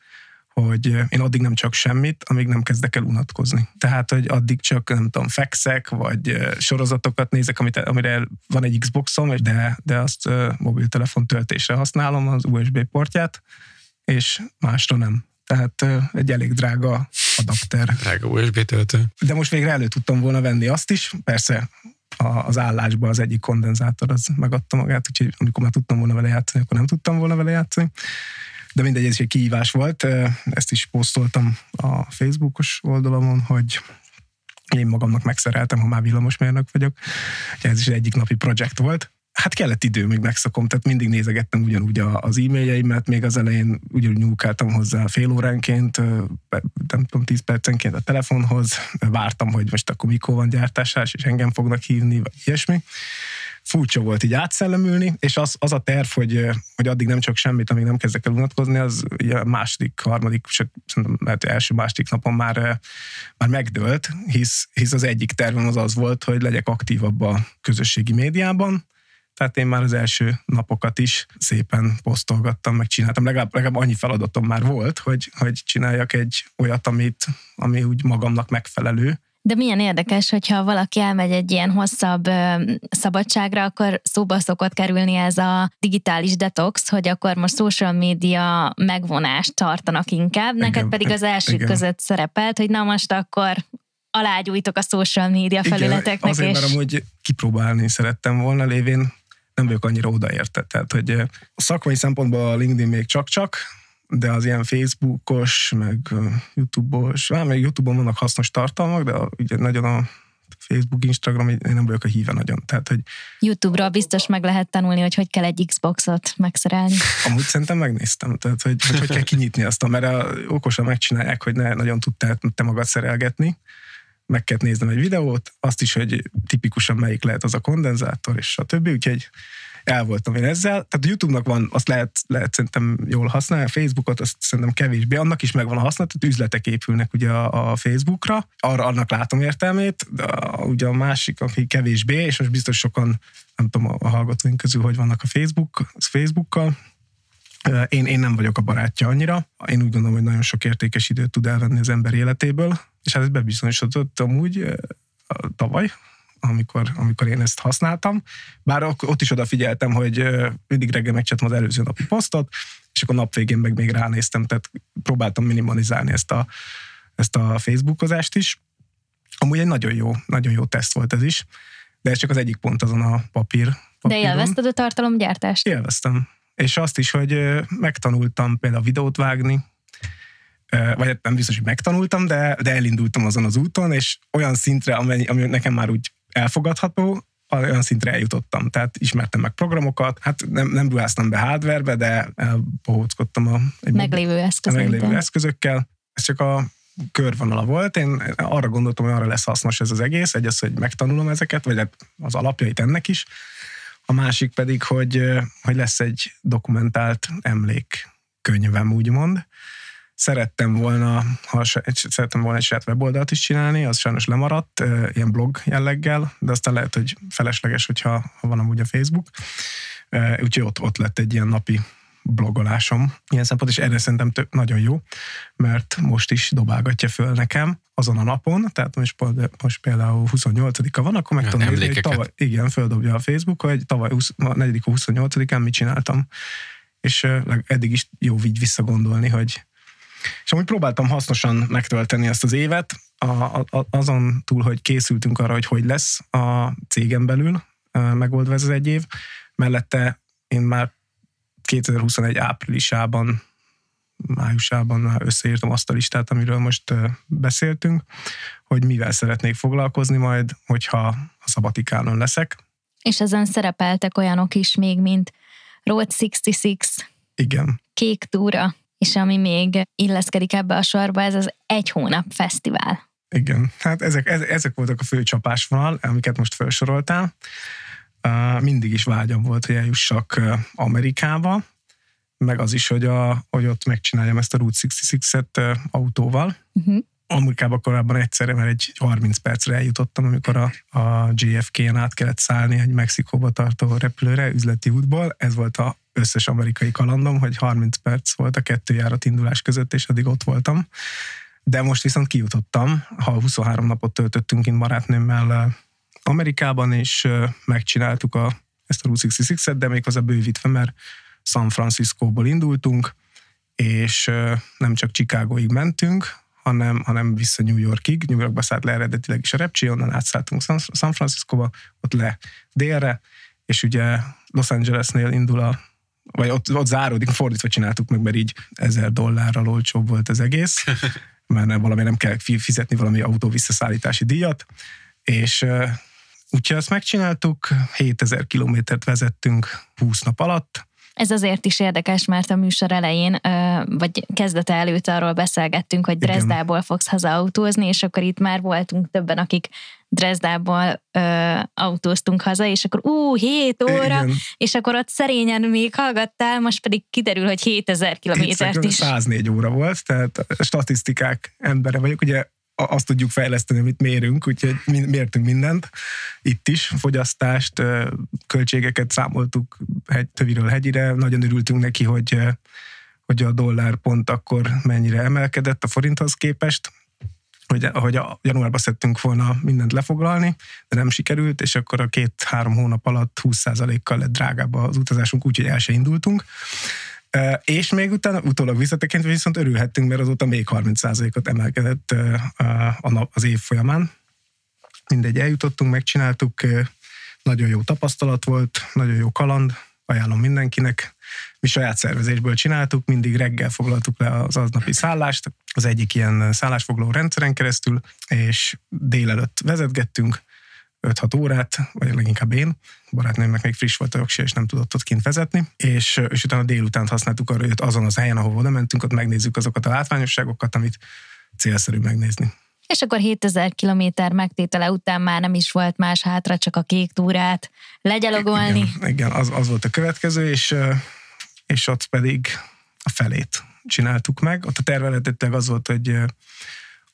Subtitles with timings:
[0.60, 3.68] hogy én addig nem csak semmit, amíg nem kezdek el unatkozni.
[3.78, 9.36] Tehát, hogy addig csak, nem tudom, fekszek, vagy sorozatokat nézek, amit, amire van egy Xboxom,
[9.36, 10.28] de, de azt
[10.58, 13.42] mobiltelefon töltésre használom, az USB portját,
[14.04, 15.24] és másra nem.
[15.44, 17.88] Tehát egy elég drága adapter.
[17.88, 19.04] Drága USB töltő.
[19.20, 21.68] De most végre elő tudtam volna venni azt is, persze
[22.44, 26.64] az állásba az egyik kondenzátor az megadta magát, úgyhogy amikor már tudtam volna vele játszani,
[26.64, 27.90] akkor nem tudtam volna vele játszani
[28.74, 30.06] de mindegy, ez egy kihívás volt.
[30.44, 33.80] Ezt is posztoltam a Facebookos oldalamon, hogy
[34.76, 36.96] én magamnak megszereltem, ha már villamosmérnök vagyok.
[37.62, 39.12] Ez is egyik napi projekt volt.
[39.32, 44.16] Hát kellett idő, még megszakom, tehát mindig nézegettem ugyanúgy az e-mailjeimet, még az elején ugyanúgy
[44.16, 45.96] nyúlkáltam hozzá fél óránként,
[46.88, 51.50] nem tudom, tíz percenként a telefonhoz, vártam, hogy most akkor mikor van gyártásás, és engem
[51.50, 52.82] fognak hívni, vagy ilyesmi
[53.68, 57.70] furcsa volt így átszellemülni, és az, az a terv, hogy, hogy addig nem csak semmit,
[57.70, 62.34] amíg nem kezdek el unatkozni, az ugye második, harmadik, sőt, szerintem lehet első, második napon
[62.34, 62.80] már,
[63.36, 68.12] már megdőlt, hisz, hisz az egyik tervem az az volt, hogy legyek aktívabb a közösségi
[68.12, 68.86] médiában,
[69.34, 73.24] tehát én már az első napokat is szépen posztolgattam, meg csináltam.
[73.24, 78.48] Legalább, legalább annyi feladatom már volt, hogy, hogy csináljak egy olyat, amit, ami úgy magamnak
[78.48, 82.54] megfelelő, de milyen érdekes, hogyha valaki elmegy egy ilyen hosszabb ö,
[82.90, 89.54] szabadságra, akkor szóba szokott kerülni ez a digitális detox, hogy akkor most social media megvonást
[89.54, 90.54] tartanak inkább.
[90.54, 91.66] Igen, Neked pedig az első igen.
[91.66, 93.56] között szerepelt, hogy na most akkor
[94.10, 96.18] alágyújtok a social media felületeknek.
[96.18, 96.60] Igen, azért, és...
[96.60, 99.12] mert amúgy kipróbálni szerettem volna, lévén
[99.54, 100.62] nem vagyok annyira odaérte.
[100.62, 101.10] Tehát, hogy
[101.54, 103.56] a szakmai szempontból a LinkedIn még csak-csak,
[104.08, 105.98] de az ilyen Facebookos, meg
[106.54, 110.08] YouTube-os, már még YouTube-on vannak hasznos tartalmak, de ugye nagyon a
[110.58, 112.62] Facebook, Instagram, én nem vagyok a híve nagyon.
[112.66, 113.00] Tehát, hogy
[113.40, 116.94] YouTube-ra biztos meg lehet tanulni, hogy hogy kell egy Xboxot megszerelni.
[117.24, 121.54] Amúgy szerintem megnéztem, tehát hogy hogy, hogy kell kinyitni azt, mert a, okosan megcsinálják, hogy
[121.54, 123.58] ne nagyon tudtál te magad szerelgetni,
[124.26, 128.58] meg kell néznem egy videót, azt is, hogy tipikusan melyik lehet az a kondenzátor, és
[128.58, 129.28] a többi, úgyhogy
[129.88, 130.70] el voltam én ezzel.
[130.70, 135.16] Tehát a YouTube-nak van, azt lehet, lehet szerintem jól használni, a Facebookot azt szerintem kevésbé,
[135.16, 139.40] annak is megvan a használat, tehát üzletek épülnek ugye a, a Facebookra, arra annak látom
[139.40, 143.20] értelmét, de a, ugye a másik, aki kevésbé, és most biztos sokan,
[143.56, 146.76] nem tudom a hallgatóink közül, hogy vannak a Facebook, Facebookkal,
[147.88, 149.48] én, én nem vagyok a barátja annyira.
[149.66, 153.22] Én úgy gondolom, hogy nagyon sok értékes időt tud elvenni az ember életéből, és hát
[153.22, 154.74] ez bebizonyosodott amúgy
[155.56, 155.90] tavaly,
[156.40, 158.22] amikor, amikor én ezt használtam.
[158.62, 160.24] Bár ott is odafigyeltem, hogy
[160.66, 162.48] mindig reggel megcsináltam az előző napi posztot,
[162.92, 164.70] és akkor nap végén meg még ránéztem, tehát
[165.02, 166.46] próbáltam minimalizálni ezt a,
[167.14, 168.60] ezt a Facebookozást is.
[169.38, 171.44] Amúgy egy nagyon jó, nagyon jó teszt volt ez is,
[172.00, 173.76] de ez csak az egyik pont azon a papír.
[174.00, 174.22] Papíron.
[174.22, 175.66] De élvezted a tartalomgyártást?
[175.66, 176.28] Élveztem.
[176.54, 179.64] És azt is, hogy megtanultam például videót vágni,
[180.96, 185.26] vagy nem biztos, hogy megtanultam, de, de elindultam azon az úton, és olyan szintre, ami,
[185.26, 188.68] ami nekem már úgy elfogadható, olyan szintre eljutottam.
[188.70, 194.48] Tehát ismertem meg programokat, hát nem, nem ruháztam be hardwarebe, de elbohóckodtam a, egy meglévő,
[194.62, 195.88] a meglévő eszközökkel.
[196.12, 196.64] Ez csak a
[197.12, 197.96] körvonala volt.
[197.96, 200.34] Én arra gondoltam, hogy arra lesz hasznos ez az egész.
[200.34, 203.26] Egy az, hogy megtanulom ezeket, vagy hát az alapjait ennek is.
[204.04, 205.22] A másik pedig, hogy,
[205.62, 209.46] hogy lesz egy dokumentált emlékkönyvem, úgymond,
[210.18, 215.60] szerettem volna, ha szerettem volna egy saját weboldalt is csinálni, az sajnos lemaradt, ilyen blog
[215.64, 219.30] jelleggel, de aztán lehet, hogy felesleges, hogyha ha van amúgy a Facebook.
[220.42, 221.80] Úgyhogy ott, ott lett egy ilyen napi
[222.22, 223.14] blogolásom.
[223.30, 225.02] Ilyen szempont, és erre szerintem tök, nagyon jó,
[225.56, 229.14] mert most is dobálgatja föl nekem azon a napon, tehát most,
[229.62, 233.86] most például 28-a van, akkor meg tudom nézni, hogy tavaly, igen, földobja a Facebook, hogy
[233.86, 236.28] tavaly 20, 4 28-án mit csináltam.
[237.00, 237.26] És
[237.66, 239.66] eddig is jó így visszagondolni, hogy
[240.44, 245.52] és amúgy próbáltam hasznosan megtölteni ezt az évet, a, a, azon túl, hogy készültünk arra,
[245.52, 247.62] hogy hogy lesz a cégem belül
[247.92, 249.06] megoldva ez az egy év.
[249.54, 250.92] Mellette én már
[251.62, 253.42] 2021 áprilisában,
[254.16, 256.94] májusában már összeírtam azt a listát, amiről most
[257.26, 258.02] beszéltünk,
[258.64, 261.06] hogy mivel szeretnék foglalkozni majd, hogyha
[261.38, 262.56] a szabatikánon leszek.
[263.02, 265.32] És ezen szerepeltek olyanok is még, mint
[265.82, 267.80] Road 66, Igen.
[267.94, 273.10] Kék túra, és ami még illeszkedik ebbe a sorba, ez az egy hónap fesztivál.
[273.28, 277.34] Igen, hát ezek, ezek voltak a fő csapásvonal, amiket most felsoroltál.
[278.60, 280.40] Mindig is vágyam volt, hogy eljussak
[280.74, 281.64] Amerikába,
[282.38, 286.56] meg az is, hogy, a, hogy ott megcsináljam ezt a Route 66-et uh, autóval.
[286.72, 286.98] Uh-huh.
[287.26, 292.78] Amerikában korábban egyszerre, mert egy 30 percre eljutottam, amikor a, a JFK-en át kellett szállni
[292.78, 295.34] egy Mexikóba tartó repülőre üzleti útból.
[295.38, 299.94] Ez volt a összes amerikai kalandom, hogy 30 perc volt a kettő járat indulás között,
[299.94, 300.88] és addig ott voltam.
[301.62, 305.76] De most viszont kijutottam, ha 23 napot töltöttünk kint barátnőmmel
[306.22, 307.28] Amerikában, és
[307.64, 310.92] megcsináltuk a, ezt a Route 66-et, de a bővítve, mert
[311.42, 313.14] San Franciscóból indultunk,
[313.74, 314.30] és
[314.78, 318.24] nem csak Chicagóig mentünk, hanem, hanem vissza New Yorkig.
[318.28, 320.62] New Yorkba szállt le eredetileg is a repcsi, onnan átszálltunk
[320.92, 322.38] San Franciscóba, ott le
[322.72, 323.20] délre,
[323.64, 325.80] és ugye Los Angelesnél indul a
[326.30, 330.84] vagy ott, ott záródik, fordítva csináltuk meg, mert így ezer dollárral olcsóbb volt az egész,
[331.46, 334.66] mert nem, valami nem kell fizetni valami autó visszaszállítási díjat,
[335.22, 335.66] és
[336.50, 340.87] úgyhogy azt megcsináltuk, 7000 kilométert vezettünk 20 nap alatt,
[341.18, 343.40] ez azért is érdekes, mert a műsor elején,
[343.84, 349.38] vagy kezdete előtt arról beszélgettünk, hogy Dresdából fogsz hazaautózni, és akkor itt már voltunk többen,
[349.38, 349.68] akik
[350.08, 354.32] Dresdából ö, autóztunk haza, és akkor ú, 7 óra, Igen.
[354.56, 358.94] és akkor ott szerényen még hallgattál, most pedig kiderül, hogy 7000 kilométert is.
[358.94, 362.44] 104 óra volt, tehát statisztikák embere vagyok, ugye
[362.86, 365.90] azt tudjuk fejleszteni, amit mérünk, úgyhogy mértünk mindent.
[366.42, 367.82] Itt is fogyasztást,
[368.46, 369.76] költségeket számoltuk
[370.06, 371.12] hegy, töviről hegyire.
[371.12, 372.38] Nagyon örültünk neki, hogy,
[373.26, 376.92] hogy a dollár pont akkor mennyire emelkedett a forinthoz képest,
[377.66, 380.56] hogy, ahogy a januárban szedtünk volna mindent lefoglalni,
[380.88, 385.66] de nem sikerült, és akkor a két-három hónap alatt 20%-kal lett drágább az utazásunk, úgyhogy
[385.66, 386.44] el se indultunk.
[387.64, 392.14] És még utána, utólag visszatekintve viszont örülhettünk, mert azóta még 30%-ot emelkedett
[393.30, 394.10] az év folyamán.
[395.10, 396.60] Mindegy, eljutottunk, megcsináltuk,
[397.42, 399.72] nagyon jó tapasztalat volt, nagyon jó kaland,
[400.04, 401.16] ajánlom mindenkinek.
[401.60, 407.10] Mi saját szervezésből csináltuk, mindig reggel foglaltuk le az aznapi szállást, az egyik ilyen szállásfoglaló
[407.10, 410.42] rendszeren keresztül, és délelőtt vezetgettünk,
[411.06, 412.78] 5-6 órát, vagy leginkább én.
[413.10, 416.62] Barátnőmnek még friss volt a jogsia, és nem tudott ott kint vezetni, és, és utána
[416.62, 420.74] délután használtuk arra, hogy azon az helyen, ahol oda mentünk, ott megnézzük azokat a látványosságokat,
[420.74, 420.98] amit
[421.56, 422.52] célszerű megnézni.
[422.86, 427.12] És akkor 7000 kilométer megtétele után már nem is volt más hátra, csak a kék
[427.12, 427.70] túrát
[428.00, 428.78] legyalogolni.
[428.78, 430.74] Igen, igen az, az volt a következő, és,
[431.66, 432.46] és ott pedig
[433.02, 434.66] a felét csináltuk meg.
[434.66, 436.16] Ott a terveletett az volt, hogy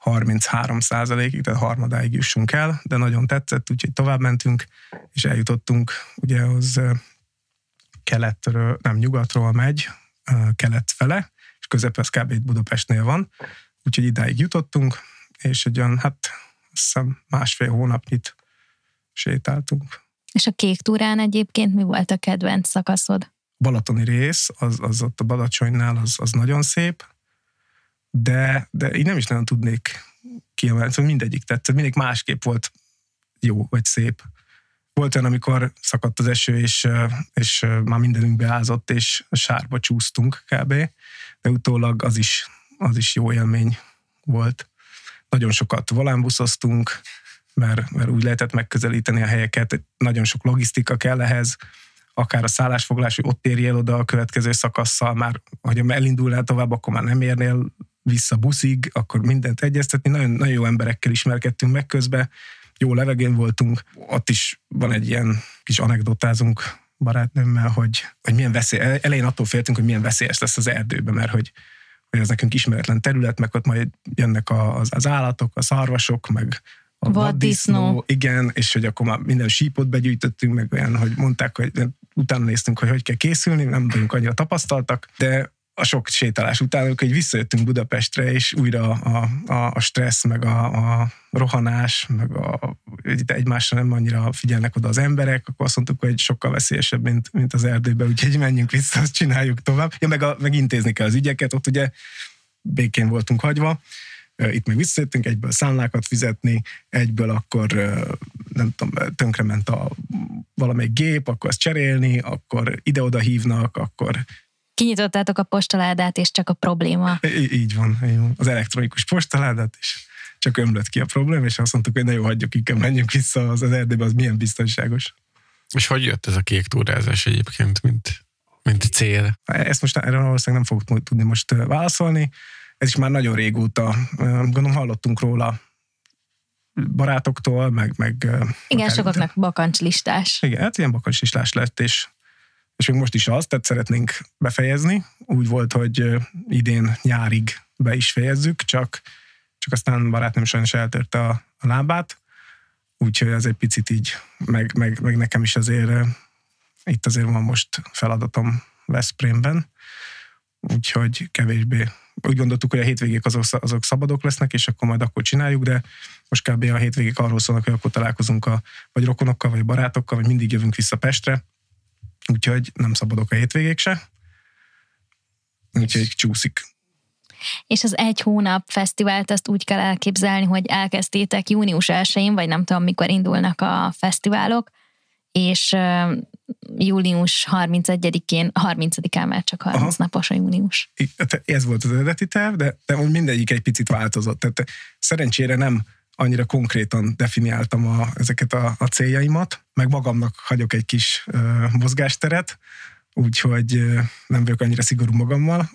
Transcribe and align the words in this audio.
33 0.05 0.81
százalékig, 0.81 1.43
tehát 1.43 1.61
harmadáig 1.61 2.13
jussunk 2.13 2.53
el, 2.53 2.81
de 2.83 2.97
nagyon 2.97 3.27
tetszett, 3.27 3.71
úgyhogy 3.71 3.93
tovább 3.93 4.21
mentünk, 4.21 4.65
és 5.13 5.25
eljutottunk, 5.25 5.93
ugye 6.15 6.43
az 6.43 6.81
keletről, 8.03 8.79
nem 8.83 8.97
nyugatról 8.97 9.53
megy, 9.53 9.89
kelet 10.57 10.91
fele, 10.91 11.33
és 11.59 11.67
közepes 11.67 12.11
kb. 12.11 12.35
Budapestnél 12.35 13.05
van, 13.05 13.31
úgyhogy 13.83 14.05
idáig 14.05 14.39
jutottunk, 14.39 14.99
és 15.39 15.67
egy 15.67 15.79
olyan, 15.79 15.99
hát 15.99 16.17
azt 16.73 16.83
hiszem 16.83 17.19
másfél 17.29 17.71
hónapnyit 17.71 18.35
sétáltunk. 19.13 20.03
És 20.33 20.47
a 20.47 20.53
kék 20.53 20.81
túrán 20.81 21.19
egyébként 21.19 21.75
mi 21.75 21.83
volt 21.83 22.11
a 22.11 22.17
kedvenc 22.17 22.69
szakaszod? 22.69 23.33
Balatoni 23.59 24.05
rész, 24.05 24.49
az, 24.59 24.79
az 24.81 25.03
ott 25.03 25.21
a 25.21 25.25
Balacsonynál, 25.25 25.97
az, 25.97 26.15
az 26.17 26.31
nagyon 26.31 26.63
szép, 26.63 27.14
de, 28.17 28.69
de 28.71 28.97
így 28.97 29.07
nem 29.07 29.17
is 29.17 29.27
nagyon 29.27 29.45
tudnék 29.45 30.05
kiemelni, 30.55 30.91
szóval 30.91 31.11
mindegyik 31.11 31.43
tetszett, 31.43 31.75
mindig 31.75 31.97
másképp 31.97 32.43
volt 32.43 32.73
jó 33.41 33.67
vagy 33.71 33.85
szép. 33.85 34.23
Volt 34.93 35.15
olyan, 35.15 35.27
amikor 35.27 35.73
szakadt 35.81 36.19
az 36.19 36.27
eső, 36.27 36.59
és, 36.59 36.89
és 37.33 37.67
már 37.85 37.99
mindenünk 37.99 38.37
beázott, 38.37 38.91
és 38.91 39.25
a 39.29 39.37
sárba 39.37 39.81
csúsztunk 39.81 40.45
kb. 40.47 40.75
De 41.41 41.51
utólag 41.51 42.03
az 42.03 42.17
is, 42.17 42.47
az 42.79 42.97
is 42.97 43.15
jó 43.15 43.33
élmény 43.33 43.79
volt. 44.25 44.71
Nagyon 45.29 45.51
sokat 45.51 45.91
volánbuszoztunk, 45.91 47.01
mert, 47.55 47.91
mert 47.91 48.09
úgy 48.09 48.23
lehetett 48.23 48.53
megközelíteni 48.53 49.23
a 49.23 49.27
helyeket, 49.27 49.81
nagyon 49.97 50.25
sok 50.25 50.45
logisztika 50.45 50.97
kell 50.97 51.21
ehhez, 51.21 51.57
akár 52.15 52.45
a 52.45 52.49
szállásfoglás, 52.49 53.17
hogy 53.17 53.27
ott 53.27 53.47
érjél 53.47 53.77
oda 53.77 53.97
a 53.97 54.05
következő 54.05 54.53
szakasszal, 54.53 55.15
már, 55.15 55.41
hogy 55.61 55.83
elindulnál 55.89 56.43
tovább, 56.43 56.71
akkor 56.71 56.93
már 56.93 57.03
nem 57.03 57.21
érnél 57.21 57.73
vissza 58.05 58.37
buszig, 58.37 58.91
akkor 58.93 59.21
mindent 59.21 59.61
egyeztetni. 59.61 60.11
Nagyon, 60.11 60.31
nagyon 60.31 60.55
jó 60.55 60.65
emberekkel 60.65 61.13
ismerkedtünk 61.13 61.73
meg 61.73 61.87
közben, 61.87 62.31
jó 62.79 62.95
levegén 62.95 63.35
voltunk. 63.35 63.83
Ott 63.95 64.31
is 64.31 64.61
van 64.69 64.93
egy 64.93 65.09
ilyen 65.09 65.37
kis 65.63 65.79
anekdotázunk 65.79 66.63
barátnőmmel, 66.99 67.69
hogy, 67.69 68.05
hogy 68.23 68.35
milyen 68.35 68.53
veszély, 68.53 68.81
elején 68.81 69.25
attól 69.25 69.47
féltünk, 69.47 69.77
hogy 69.77 69.87
milyen 69.87 70.03
veszélyes 70.03 70.39
lesz 70.39 70.57
az 70.57 70.69
erdőben, 70.69 71.15
mert 71.15 71.31
hogy, 71.31 71.53
hogy 72.11 72.21
az 72.21 72.29
nekünk 72.29 72.55
ismeretlen 72.55 73.01
terület, 73.01 73.41
meg 73.41 73.55
ott 73.55 73.67
majd 73.67 73.89
jönnek 74.15 74.51
az, 74.51 74.89
az 74.91 75.07
állatok, 75.07 75.57
a 75.57 75.63
szarvasok, 75.63 76.29
meg 76.29 76.63
a 76.99 77.11
vaddisznó, 77.11 78.05
igen, 78.07 78.51
és 78.55 78.73
hogy 78.73 78.85
akkor 78.85 79.07
már 79.07 79.19
minden 79.19 79.49
sípot 79.49 79.89
begyűjtöttünk, 79.89 80.55
meg 80.55 80.73
olyan, 80.73 80.97
hogy 80.97 81.13
mondták, 81.17 81.57
hogy 81.57 81.73
utána 82.15 82.45
néztünk, 82.45 82.79
hogy 82.79 82.89
hogy 82.89 83.03
kell 83.03 83.17
készülni, 83.17 83.65
nem 83.65 83.89
vagyunk 83.89 84.13
annyira 84.13 84.33
tapasztaltak, 84.33 85.09
de 85.19 85.53
a 85.75 85.85
sok 85.85 86.09
sétálás 86.09 86.61
után, 86.61 86.85
amikor 86.85 87.09
visszajöttünk 87.09 87.64
Budapestre, 87.64 88.33
és 88.33 88.53
újra 88.53 88.91
a, 88.93 89.29
a, 89.47 89.70
a 89.75 89.81
stressz, 89.81 90.25
meg 90.25 90.45
a, 90.45 90.64
a 91.01 91.12
rohanás, 91.31 92.07
meg 92.07 92.37
a, 92.37 92.77
egymásra 93.27 93.77
nem 93.77 93.93
annyira 93.93 94.33
figyelnek 94.33 94.77
oda 94.77 94.89
az 94.89 94.99
emberek, 94.99 95.49
akkor 95.49 95.66
azt 95.66 95.77
mondtuk, 95.77 96.01
hogy 96.01 96.18
sokkal 96.18 96.51
veszélyesebb, 96.51 97.03
mint, 97.03 97.33
mint 97.33 97.53
az 97.53 97.64
erdőben, 97.64 98.09
úgyhogy 98.09 98.39
menjünk 98.39 98.70
vissza, 98.70 99.01
azt 99.01 99.14
csináljuk 99.14 99.62
tovább. 99.62 99.93
Ja, 99.99 100.09
meg, 100.09 100.22
a, 100.22 100.37
meg 100.41 100.55
intézni 100.55 100.93
kell 100.93 101.07
az 101.07 101.14
ügyeket, 101.14 101.53
ott 101.53 101.66
ugye 101.66 101.91
békén 102.61 103.09
voltunk 103.09 103.41
hagyva, 103.41 103.81
itt 104.37 104.66
meg 104.66 104.77
visszajöttünk, 104.77 105.27
egyből 105.27 105.51
számlákat 105.51 106.07
fizetni, 106.07 106.62
egyből 106.89 107.31
akkor 107.31 107.66
nem 108.53 108.70
tudom, 108.77 109.14
tönkrement 109.14 109.68
a 109.68 109.91
valamelyik 110.55 110.93
gép, 110.93 111.29
akkor 111.29 111.51
azt 111.51 111.61
cserélni, 111.61 112.18
akkor 112.18 112.81
ide-oda 112.83 113.18
hívnak, 113.18 113.77
akkor 113.77 114.25
Kinyitottátok 114.75 115.39
a 115.39 115.43
postaládát, 115.43 116.18
és 116.18 116.31
csak 116.31 116.49
a 116.49 116.53
probléma. 116.53 117.18
Í- 117.22 117.53
így 117.53 117.75
van, 117.75 117.99
így 118.05 118.18
van. 118.18 118.33
Az 118.37 118.47
elektronikus 118.47 119.05
postaládát, 119.05 119.77
és 119.81 120.07
csak 120.39 120.57
ömlött 120.57 120.89
ki 120.89 121.01
a 121.01 121.05
probléma, 121.05 121.45
és 121.45 121.59
azt 121.59 121.72
mondtuk, 121.72 121.95
hogy 121.95 122.05
ne 122.05 122.12
jó, 122.12 122.25
hagyjuk, 122.25 122.55
inkább 122.55 122.79
menjünk 122.79 123.11
vissza 123.11 123.49
az, 123.49 123.62
az 123.62 123.72
erdőbe, 123.72 124.05
az 124.05 124.12
milyen 124.12 124.37
biztonságos. 124.37 125.14
És 125.75 125.87
hogy 125.87 126.05
jött 126.05 126.27
ez 126.27 126.37
a 126.37 126.41
kék 126.41 126.66
túrázás 126.66 127.27
egyébként, 127.27 127.83
mint, 127.83 128.25
mint 128.62 128.83
cél? 128.83 129.39
Ezt 129.45 129.81
most 129.81 129.97
erre 129.97 130.18
valószínűleg 130.18 130.66
nem 130.68 130.79
fogok 130.79 131.03
tudni 131.03 131.25
most 131.25 131.51
válaszolni. 131.51 132.31
Ez 132.77 132.89
is 132.89 132.97
már 132.97 133.11
nagyon 133.11 133.35
régóta, 133.35 133.95
gondolom 134.16 134.72
hallottunk 134.72 135.20
róla 135.20 135.61
barátoktól, 136.97 137.70
meg... 137.70 137.93
meg 137.97 138.27
Igen, 138.68 138.91
sokaknak 138.91 139.33
bakancslistás. 139.35 140.43
Igen, 140.43 140.61
hát 140.61 140.79
ilyen 140.79 140.91
bakancslistás 140.91 141.53
lett, 141.53 141.81
és 141.81 142.09
és 142.77 142.89
még 142.89 142.99
most 142.99 143.14
is 143.14 143.29
az, 143.29 143.47
tehát 143.47 143.64
szeretnénk 143.64 144.18
befejezni. 144.39 145.05
Úgy 145.18 145.49
volt, 145.49 145.72
hogy 145.72 146.14
idén 146.49 146.97
nyárig 147.03 147.61
be 147.77 147.95
is 147.95 148.12
fejezzük, 148.12 148.62
csak, 148.62 149.01
csak 149.59 149.72
aztán 149.72 150.11
barátnőm 150.11 150.45
sajnos 150.45 150.75
eltörte 150.75 151.18
a, 151.18 151.43
a 151.59 151.66
lábát, 151.66 152.18
úgyhogy 152.97 153.29
ez 153.29 153.47
egy 153.47 153.55
picit 153.55 153.91
így, 153.91 154.12
meg, 154.39 154.77
meg, 154.77 155.01
meg 155.01 155.16
nekem 155.16 155.43
is 155.43 155.57
azért 155.57 156.07
itt 156.85 157.07
azért 157.07 157.27
van 157.27 157.43
most 157.43 157.83
feladatom 157.93 158.62
Veszprémben, 158.87 159.66
úgyhogy 160.61 161.29
kevésbé 161.31 161.89
úgy 162.14 162.37
gondoltuk, 162.37 162.70
hogy 162.70 162.81
a 162.81 162.85
hétvégék 162.85 163.25
azok, 163.25 163.43
azok 163.51 163.85
szabadok 163.85 164.22
lesznek, 164.22 164.53
és 164.53 164.68
akkor 164.68 164.89
majd 164.89 165.03
akkor 165.03 165.22
csináljuk, 165.22 165.62
de 165.62 165.83
most 166.29 166.51
kb. 166.51 166.62
a 166.62 166.77
hétvégék 166.77 167.18
arról 167.18 167.39
szólnak, 167.39 167.64
hogy 167.64 167.75
akkor 167.75 167.91
találkozunk 167.91 168.47
a, 168.47 168.62
vagy 168.93 169.05
rokonokkal, 169.05 169.51
vagy 169.51 169.64
barátokkal, 169.64 170.18
vagy 170.18 170.27
mindig 170.27 170.53
jövünk 170.53 170.75
vissza 170.75 170.97
Pestre, 170.97 171.45
úgyhogy 172.33 172.70
nem 172.75 172.95
szabadok 172.95 173.31
a 173.31 173.35
hétvégék 173.35 173.79
se. 173.79 174.09
Úgyhogy 175.72 176.09
csúszik. 176.09 176.61
És 177.66 177.85
az 177.85 177.97
egy 177.97 178.20
hónap 178.20 178.70
fesztivált 178.70 179.31
azt 179.31 179.49
úgy 179.49 179.64
kell 179.64 179.79
elképzelni, 179.79 180.45
hogy 180.47 180.66
elkezdtétek 180.66 181.51
június 181.51 181.87
1-én, 181.89 182.35
vagy 182.35 182.49
nem 182.49 182.64
tudom, 182.64 182.83
mikor 182.83 183.11
indulnak 183.11 183.61
a 183.61 183.95
fesztiválok, 183.99 184.70
és 185.33 185.77
július 186.77 187.47
31-én, 187.51 188.51
30-án 188.61 189.29
már 189.29 189.45
csak 189.45 189.62
30 189.62 189.83
Aha. 189.83 189.95
napos 189.99 190.31
a 190.31 190.35
június. 190.35 190.93
Ez 191.45 191.64
volt 191.64 191.85
az 191.85 191.93
eredeti 191.93 192.27
terv, 192.27 192.55
de, 192.55 192.77
de 192.87 192.97
mindegyik 192.97 193.51
egy 193.51 193.61
picit 193.61 193.89
változott. 193.89 194.41
Tehát 194.41 194.64
szerencsére 194.99 195.57
nem 195.57 195.83
annyira 196.15 196.45
konkrétan 196.45 197.15
definiáltam 197.17 197.87
a, 197.87 198.09
ezeket 198.15 198.53
a, 198.53 198.75
a 198.79 198.87
céljaimat, 198.87 199.65
meg 199.75 199.89
magamnak 199.89 200.35
hagyok 200.37 200.73
egy 200.73 200.85
kis 200.85 201.25
uh, 201.33 201.73
mozgásteret, 201.73 202.59
úgyhogy 203.12 203.77
uh, 203.77 204.01
nem 204.27 204.45
vagyok 204.45 204.61
annyira 204.61 204.83
szigorú 204.83 205.12
magammal. 205.12 205.71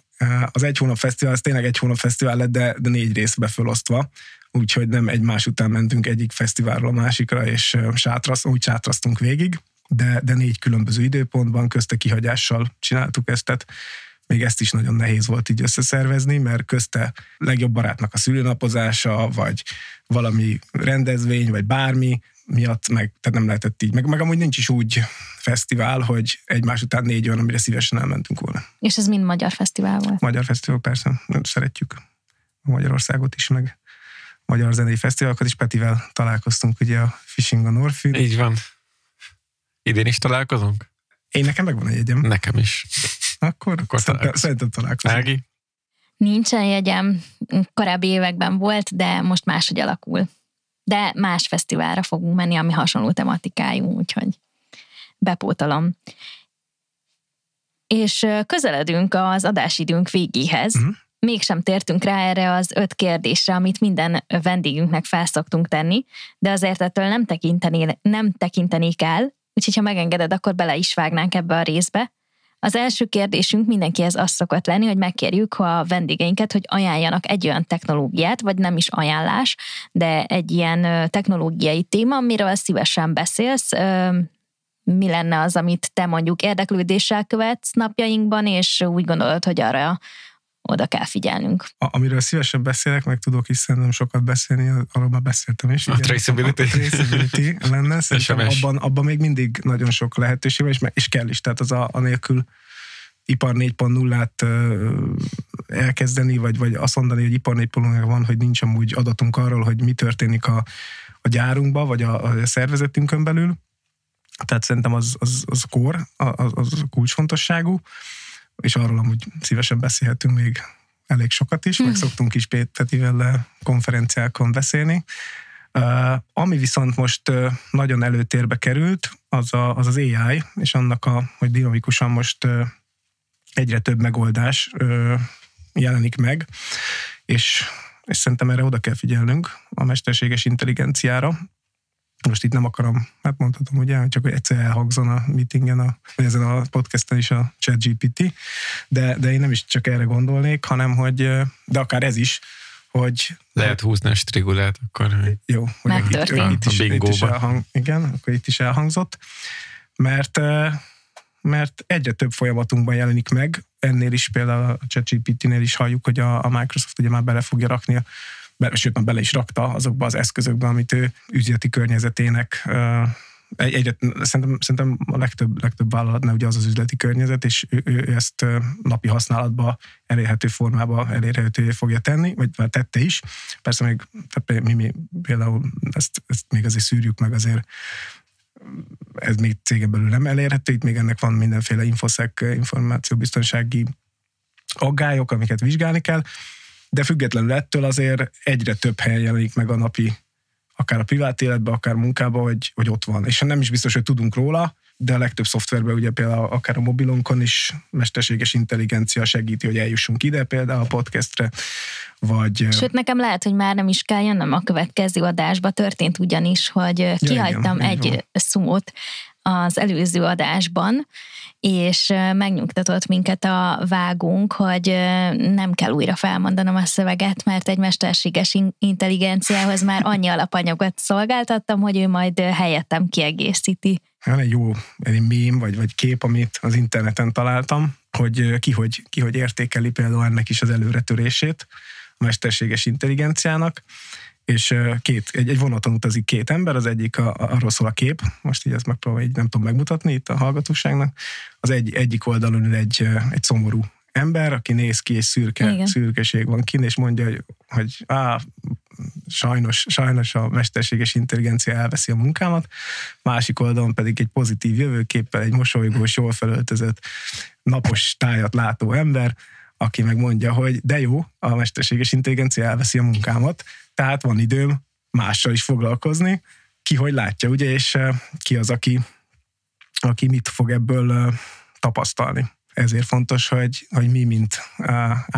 Az 0.52 0.64
egy 0.64 0.78
hónap 0.78 0.98
fesztivál, 0.98 1.34
az 1.34 1.42
tényleg 1.42 1.66
egy 1.66 1.78
hónap 1.78 1.98
fesztivál 1.98 2.36
lett, 2.36 2.50
de, 2.50 2.76
de 2.80 2.90
négy 2.90 3.14
részbe 3.14 3.48
fölosztva, 3.48 4.10
úgyhogy 4.52 4.88
nem 4.88 5.08
egymás 5.08 5.48
után 5.48 5.72
mentünk 5.72 6.06
egyik 6.06 6.32
fesztiválról 6.32 6.90
a 6.90 7.02
másikra, 7.02 7.46
és 7.46 7.78
sátrasz, 7.94 8.46
úgy 8.46 8.64
sátrasztunk 8.64 9.20
végig, 9.20 9.60
de, 9.88 10.22
de 10.24 10.34
négy 10.34 10.60
különböző 10.60 11.04
időpontban, 11.04 11.68
közte 11.68 11.96
kihagyással 11.96 12.76
csináltuk 12.80 13.30
ezt, 13.30 13.46
tehát 13.46 13.66
még 14.30 14.44
ezt 14.44 14.62
is 14.62 14.72
nagyon 14.72 14.96
nehéz 14.96 15.28
volt 15.28 15.50
így 15.50 15.62
összeszervezni, 15.62 16.38
mert 16.38 16.66
közte 16.66 17.14
legjobb 17.38 17.72
barátnak 17.72 18.14
a 18.14 18.18
szülőnapozása, 18.18 19.30
vagy 19.30 19.64
valami 20.08 20.60
rendezvény, 20.72 21.50
vagy 21.50 21.66
bármi 21.66 22.20
miatt, 22.46 22.88
meg, 22.88 23.14
tehát 23.20 23.38
nem 23.38 23.46
lehetett 23.46 23.84
így. 23.84 23.94
Meg, 23.94 24.08
meg 24.08 24.22
amúgy 24.22 24.38
nincs 24.38 24.58
is 24.58 24.70
úgy 24.70 25.02
fesztivál, 25.38 26.00
hogy 26.00 26.40
egymás 26.46 26.82
után 26.82 27.04
négy 27.04 27.28
olyan, 27.28 27.40
amire 27.40 27.58
szívesen 27.58 28.00
elmentünk 28.00 28.40
volna. 28.40 28.64
És 28.80 28.98
ez 28.98 29.08
mind 29.08 29.24
magyar 29.24 29.52
fesztivál 29.52 29.99
volt? 29.99 30.20
Magyar 30.20 30.45
fesztivál, 30.45 30.80
persze. 30.80 31.22
Szeretjük 31.41 31.94
a 32.62 32.72
Magyarországot 32.72 33.36
is, 33.36 33.48
meg 33.48 33.78
magyar 34.45 34.74
zenei 34.74 34.95
fesztiválokat 34.95 35.48
is. 35.48 35.56
Petivel 35.56 36.10
találkoztunk 36.14 36.80
ugye 36.80 36.99
a 36.99 37.20
Fishing 37.26 37.66
a 37.66 37.70
Norfin. 37.70 38.14
Így 38.14 38.36
van. 38.36 38.56
Idén 39.82 40.06
is 40.06 40.18
találkozunk? 40.18 40.91
Én 41.30 41.45
nekem 41.45 41.66
megvan 41.66 41.88
egy 41.88 41.95
jegyem. 41.95 42.20
Nekem 42.20 42.58
is. 42.58 42.86
Akkor, 43.40 43.80
Akkor 43.82 43.99
szerintem, 43.99 44.34
szerintem 44.34 44.70
találkozunk. 44.70 45.18
Ági? 45.18 45.40
Nincsen 46.18 46.64
jegyem, 46.64 47.24
korábbi 47.74 48.07
években 48.07 48.57
volt, 48.57 48.95
de 48.95 49.22
most 49.22 49.45
máshogy 49.45 49.80
alakul. 49.80 50.30
De 50.84 51.14
más 51.16 51.48
fesztiválra 51.48 52.03
fogunk 52.03 52.36
menni, 52.36 52.56
ami 52.56 52.72
hasonló 52.72 53.11
tematikájú, 53.11 53.86
úgyhogy 53.86 54.40
bepótolom. 55.18 55.91
És 57.88 58.28
közeledünk 58.45 59.14
az 59.14 59.45
adásidőnk 59.45 60.10
végéhez. 60.10 60.76
Uh-huh. 60.76 60.95
Mégsem 61.20 61.61
tértünk 61.61 62.03
rá 62.03 62.30
erre 62.30 62.52
az 62.52 62.72
öt 62.76 62.94
kérdésre, 62.94 63.56
amit 63.56 63.80
minden 63.80 64.24
vendégünknek 64.28 65.06
felszoktunk 65.06 65.68
tenni, 65.68 66.06
de 66.38 66.52
azért 66.52 66.82
ettől 66.82 67.07
nem, 67.07 67.26
tekinteni, 67.26 67.99
nem 68.02 68.32
tekintenék 68.32 69.02
el, 69.02 69.34
úgyhogy 69.53 69.76
ha 69.76 69.82
megengeded, 69.82 70.34
akkor 70.34 70.56
bele 70.56 70.76
is 70.76 70.94
vágnánk 70.94 71.36
ebbe 71.36 71.57
a 71.57 71.61
részbe. 71.61 72.11
Az 72.60 72.76
első 72.76 73.06
kérdésünk 73.06 73.68
mindenkihez 73.68 74.15
az 74.15 74.31
szokott 74.31 74.68
lenni, 74.68 74.86
hogy 74.86 74.98
megkérjük 74.98 75.53
a 75.53 75.86
vendégeinket, 75.88 76.52
hogy 76.52 76.65
ajánljanak 76.68 77.30
egy 77.30 77.48
olyan 77.48 77.65
technológiát, 77.68 78.41
vagy 78.41 78.57
nem 78.57 78.77
is 78.77 78.88
ajánlás, 78.88 79.56
de 79.91 80.23
egy 80.23 80.52
ilyen 80.52 81.10
technológiai 81.10 81.84
téma, 81.84 82.15
amiről 82.15 82.56
szívesen 82.56 83.14
beszélsz, 83.14 83.72
mi 84.84 85.07
lenne 85.07 85.40
az, 85.40 85.56
amit 85.56 85.91
te 85.94 86.06
mondjuk 86.06 86.41
érdeklődéssel 86.41 87.26
követsz 87.26 87.73
napjainkban, 87.73 88.48
és 88.48 88.81
úgy 88.81 89.06
gondolod, 89.06 89.45
hogy 89.45 89.61
arra 89.61 89.99
oda 90.70 90.88
kell 90.88 91.06
figyelnünk. 91.06 91.70
A, 91.78 91.88
amiről 91.91 92.20
szívesen 92.20 92.64
beszélek, 92.64 93.04
meg 93.04 93.20
tudok 93.20 93.50
is 93.50 93.58
szerintem 93.58 93.91
sokat 93.91 94.24
beszélni, 94.24 94.86
arról 94.91 95.10
már 95.10 95.22
beszéltem 95.22 95.72
is. 95.72 95.88
A 95.88 95.91
igen, 95.91 96.04
traceability. 96.04 96.62
A, 96.62 96.66
a 96.66 96.68
traceability 96.68 97.58
lenne, 97.70 98.02
szerintem 98.10 98.40
abban, 98.40 98.78
abban 98.78 99.06
még 99.06 99.20
mindig 99.20 99.60
nagyon 99.64 99.91
sok 99.91 100.18
lehetőség 100.18 100.66
van, 100.66 100.76
és, 100.76 100.82
és 100.94 101.08
kell 101.08 101.28
is, 101.28 101.41
tehát 101.41 101.60
az 101.60 101.72
a, 101.72 101.90
anélkül 101.91 102.44
ipar 103.26 103.56
4.0-át 103.56 104.46
elkezdeni, 105.68 106.38
vagy, 106.38 106.58
vagy 106.58 106.74
azt 106.74 106.96
mondani, 106.96 107.22
hogy 107.22 107.34
ipar 107.34 107.56
4.0 107.56 108.02
van, 108.06 108.26
hogy 108.26 108.38
nincs 108.38 108.62
amúgy 108.62 108.94
adatunk 108.96 109.38
arról, 109.38 109.64
hogy 109.64 109.84
mi 109.84 109.94
történik 109.94 110.46
a, 110.46 110.64
a 111.22 111.28
gyárunkba, 111.28 111.86
vagy 111.86 112.04
a, 112.04 112.24
a 112.24 112.46
szervezetünkön 112.46 113.24
belül. 113.24 113.54
Tehát 114.46 114.64
szerintem 114.64 114.94
az, 114.94 115.16
az, 115.20 115.44
az 115.46 115.64
kor, 115.70 116.08
az, 116.16 116.52
az 116.56 116.84
kulcsfontosságú 116.90 117.82
és 118.61 118.76
arról 118.76 118.98
amúgy 118.98 119.26
szívesen 119.41 119.80
beszélhetünk 119.80 120.36
még 120.36 120.61
elég 121.06 121.31
sokat 121.31 121.65
is, 121.65 121.77
meg 121.77 121.90
hm. 121.90 121.95
szoktunk 121.95 122.36
is 122.36 122.45
Pétetivel 122.45 123.48
konferenciákon 123.64 124.52
beszélni. 124.52 125.03
Uh, 125.73 126.14
ami 126.34 126.57
viszont 126.57 126.95
most 126.95 127.30
uh, 127.30 127.52
nagyon 127.72 128.03
előtérbe 128.03 128.56
került, 128.56 129.11
az, 129.30 129.53
a, 129.53 129.76
az 129.76 129.88
az 129.88 129.98
AI, 129.98 130.44
és 130.56 130.73
annak 130.73 131.06
a, 131.06 131.30
hogy 131.38 131.52
dinamikusan 131.52 132.11
most 132.11 132.45
uh, 132.45 132.68
egyre 133.53 133.80
több 133.80 134.02
megoldás 134.02 134.72
jelenik 135.73 136.15
meg, 136.15 136.48
és, 137.26 137.64
és 138.03 138.18
szerintem 138.18 138.49
erre 138.49 138.64
oda 138.64 138.80
kell 138.80 138.95
figyelnünk 138.95 139.57
a 139.69 139.84
mesterséges 139.84 140.45
intelligenciára, 140.45 141.40
most 142.28 142.44
itt 142.44 142.52
nem 142.52 142.66
akarom, 142.66 143.08
hát 143.24 143.38
mondhatom 143.38 143.78
ugye, 143.78 144.08
csak 144.08 144.24
hogy 144.24 144.32
egyszer 144.32 144.58
elhangzon 144.58 145.10
a 145.10 145.24
meetingen, 145.28 145.80
a, 145.80 145.98
vagy 146.16 146.26
ezen 146.26 146.41
a 146.41 146.62
podcasten 146.62 147.18
is 147.18 147.32
a 147.32 147.54
ChatGPT, 147.60 148.34
de, 148.88 149.18
de 149.18 149.32
én 149.32 149.40
nem 149.40 149.52
is 149.52 149.66
csak 149.66 149.88
erre 149.88 150.04
gondolnék, 150.04 150.66
hanem 150.66 150.96
hogy, 150.96 151.16
de 151.66 151.80
akár 151.80 152.04
ez 152.04 152.16
is, 152.16 152.40
hogy... 152.91 153.38
Lehet 153.54 153.82
húzni 153.82 154.10
a 154.10 154.16
strigulát, 154.16 154.80
akkor... 154.88 155.38
Jó, 155.46 155.68
hogy 155.82 155.94
itt, 156.10 156.30
itt, 156.30 156.66
is, 156.66 156.80
itt 156.80 157.08
is 157.08 157.22
elhang, 157.22 157.62
igen, 157.72 158.04
akkor 158.04 158.34
itt 158.34 158.48
is 158.48 158.60
elhangzott, 158.60 159.18
mert 159.96 160.40
mert 161.41 161.84
egyre 161.88 162.12
több 162.12 162.32
folyamatunkban 162.32 162.96
jelenik 162.96 163.30
meg, 163.30 163.64
ennél 163.80 164.12
is 164.12 164.30
például 164.30 164.78
a 164.82 164.88
ChatGPT-nél 164.88 165.62
is 165.62 165.76
halljuk, 165.76 166.06
hogy 166.06 166.20
a, 166.20 166.44
a 166.44 166.50
Microsoft 166.50 167.00
ugye 167.00 167.10
már 167.10 167.24
bele 167.24 167.41
fogja 167.41 167.68
rakni 167.68 167.96
a 167.96 168.04
be, 168.60 168.76
sőt, 168.76 168.94
már 168.94 169.03
bele 169.03 169.19
is 169.19 169.34
rakta 169.34 169.64
azokba 169.64 170.06
az 170.06 170.15
eszközökbe, 170.15 170.68
amit 170.68 170.91
ő 170.91 171.11
üzleti 171.31 171.69
környezetének 171.69 172.68
egy, 173.56 173.73
egyre, 173.73 173.95
szerintem, 174.22 174.57
szerintem 174.60 174.98
a 175.06 175.18
legtöbb, 175.18 175.61
legtöbb 175.61 175.91
vállalatnál 175.91 176.34
ugye 176.34 176.48
az 176.48 176.56
az 176.56 176.65
üzleti 176.65 176.95
környezet, 176.95 177.45
és 177.45 177.65
ő, 177.69 177.81
ő 177.86 178.14
ezt 178.15 178.45
napi 178.81 179.07
használatba 179.07 179.77
elérhető 180.06 180.48
formába 180.48 181.07
elérhető 181.11 181.72
fogja 181.72 181.99
tenni, 181.99 182.34
vagy 182.36 182.49
már 182.57 182.69
tette 182.69 182.99
is. 182.99 183.22
Persze 183.61 183.86
még 183.86 184.02
tehát 184.30 184.64
mi, 184.64 184.73
mi 184.73 184.94
például 185.22 185.72
ezt, 185.91 186.23
ezt 186.27 186.45
még 186.49 186.65
azért 186.65 186.84
szűrjük 186.84 187.19
meg 187.19 187.34
azért 187.34 187.68
ez 189.15 189.36
még 189.36 189.57
cégen 189.64 189.91
belül 189.91 190.10
nem 190.10 190.27
elérhető, 190.27 190.73
itt 190.73 190.84
még 190.84 190.95
ennek 190.95 191.19
van 191.19 191.34
mindenféle 191.34 191.84
infoszek, 191.84 192.45
információbiztonsági 192.56 193.86
aggályok, 194.68 195.31
amiket 195.31 195.60
vizsgálni 195.60 195.99
kell, 195.99 196.22
de 196.90 197.03
függetlenül 197.03 197.52
ettől 197.52 197.84
azért 197.84 198.30
egyre 198.44 198.74
több 198.74 198.99
helyen 198.99 199.20
jelenik 199.20 199.56
meg 199.56 199.70
a 199.70 199.76
napi, 199.76 200.14
akár 200.76 200.99
a 200.99 201.03
privát 201.03 201.41
életben, 201.41 201.74
akár 201.74 201.94
munkában, 201.94 202.41
hogy, 202.41 202.72
hogy 202.76 202.90
ott 202.90 203.03
van. 203.03 203.26
És 203.26 203.40
nem 203.40 203.61
is 203.61 203.70
biztos, 203.70 203.94
hogy 203.94 204.03
tudunk 204.03 204.36
róla, 204.36 204.76
de 204.98 205.14
a 205.14 205.18
legtöbb 205.18 205.45
szoftverben 205.45 205.95
ugye 205.95 206.10
például 206.10 206.45
akár 206.45 206.78
a 206.78 206.82
mobilunkon 206.82 207.41
is 207.41 207.74
mesterséges 207.90 208.53
intelligencia 208.53 209.26
segíti, 209.26 209.66
hogy 209.66 209.78
eljussunk 209.78 210.24
ide 210.24 210.44
például 210.44 210.82
a 210.82 210.86
podcastre, 210.86 211.49
vagy... 212.20 212.68
Sőt, 212.72 212.91
nekem 212.91 213.18
lehet, 213.18 213.44
hogy 213.44 213.53
már 213.53 213.76
nem 213.76 213.88
is 213.88 214.02
kell 214.02 214.24
jönnöm 214.24 214.53
a 214.53 214.61
következő 214.61 215.22
adásba. 215.22 215.72
Történt 215.72 216.20
ugyanis, 216.20 216.70
hogy 216.70 216.99
ja, 216.99 217.16
kihagytam 217.16 217.76
igen, 217.76 217.90
egy 217.90 218.26
szót 218.32 218.91
az 219.41 219.80
előző 219.80 220.24
adásban, 220.24 221.07
és 221.60 222.14
megnyugtatott 222.34 223.07
minket 223.07 223.44
a 223.44 223.84
vágunk, 223.88 224.53
hogy 224.53 224.88
nem 225.38 225.72
kell 225.74 225.91
újra 225.91 226.16
felmondanom 226.16 226.76
a 226.76 226.86
szöveget, 226.86 227.44
mert 227.44 227.70
egy 227.70 227.78
mesterséges 227.78 228.57
intelligenciához 228.80 229.82
már 229.82 230.02
annyi 230.03 230.28
alapanyagot 230.28 230.99
szolgáltattam, 230.99 231.82
hogy 231.82 231.98
ő 231.98 232.07
majd 232.07 232.40
helyettem 232.40 233.07
kiegészíti. 233.07 234.02
Van 234.26 234.40
egy 234.40 234.49
jó 234.49 234.72
egy 234.98 235.28
mém, 235.28 235.60
vagy, 235.60 235.76
vagy 235.76 235.95
kép, 235.95 236.24
amit 236.24 236.60
az 236.61 236.76
interneten 236.76 237.34
találtam, 237.34 237.95
hogy 238.18 238.60
ki 238.60 238.72
hogy, 238.72 239.03
ki 239.10 239.22
hogy 239.22 239.36
értékeli 239.36 239.90
például 239.90 240.26
ennek 240.26 240.49
is 240.49 240.61
az 240.61 240.70
előretörését 240.70 241.68
a 242.18 242.24
mesterséges 242.24 242.86
intelligenciának, 242.86 243.84
és 244.50 244.76
két, 245.02 245.30
egy, 245.32 245.50
egy 245.50 245.60
vonaton 245.60 245.94
utazik 245.94 246.26
két 246.26 246.50
ember, 246.50 246.76
az 246.76 246.86
egyik 246.86 247.18
a, 247.18 247.34
arról 247.34 247.70
szól 247.70 247.88
a 247.88 247.92
kép, 247.92 248.22
most 248.42 248.66
így 248.66 248.74
ezt 248.74 248.86
megpróbálom, 248.86 249.28
így 249.28 249.36
nem 249.36 249.48
tudom 249.48 249.66
megmutatni 249.66 250.14
itt 250.14 250.30
a 250.30 250.38
hallgatóságnak, 250.38 251.18
az 251.60 251.70
egy, 251.70 251.94
egyik 251.94 252.28
oldalon 252.28 252.66
ül 252.66 252.76
egy, 252.76 253.08
egy 253.30 253.44
szomorú 253.44 253.86
ember, 254.12 254.54
aki 254.54 254.74
néz 254.74 255.00
ki, 255.00 255.14
és 255.14 255.26
szürke, 255.26 255.72
Igen. 255.72 255.86
szürkeség 255.86 256.46
van 256.46 256.62
kint, 256.62 256.84
és 256.84 256.96
mondja, 256.96 257.26
hogy, 257.26 257.44
hogy 257.68 258.04
á, 258.08 258.40
sajnos, 259.28 259.86
sajnos 259.90 260.36
a 260.36 260.50
mesterséges 260.50 261.16
intelligencia 261.16 261.74
elveszi 261.74 262.12
a 262.12 262.16
munkámat, 262.16 262.68
másik 263.24 263.60
oldalon 263.60 263.94
pedig 263.94 264.20
egy 264.20 264.28
pozitív 264.28 264.80
jövőképpel, 264.80 265.42
egy 265.42 265.54
mosolygós, 265.54 266.18
jól 266.18 266.32
felöltözött, 266.32 267.00
napos 267.64 268.16
tájat 268.18 268.54
látó 268.54 268.94
ember, 268.94 269.36
aki 269.81 270.01
megmondja, 270.01 270.53
hogy 270.53 270.80
de 270.84 270.99
jó, 270.99 271.26
a 271.39 271.56
mesterséges 271.56 272.11
intelligencia 272.11 272.64
elveszi 272.64 272.97
a 272.97 273.03
munkámat, 273.03 273.64
tehát 273.93 274.22
van 274.22 274.39
időm 274.39 274.81
mással 275.11 275.51
is 275.51 275.64
foglalkozni, 275.64 276.41
ki 276.84 276.95
hogy 276.95 277.14
látja, 277.14 277.49
ugye, 277.49 277.65
és 277.65 277.97
ki 278.38 278.56
az, 278.56 278.69
aki, 278.69 278.99
aki 279.99 280.27
mit 280.27 280.47
fog 280.47 280.72
ebből 280.72 281.34
tapasztalni. 281.80 282.51
Ezért 282.73 283.06
fontos, 283.06 283.47
hogy, 283.47 283.88
hogy 283.89 284.10
mi, 284.10 284.23
mint 284.23 284.60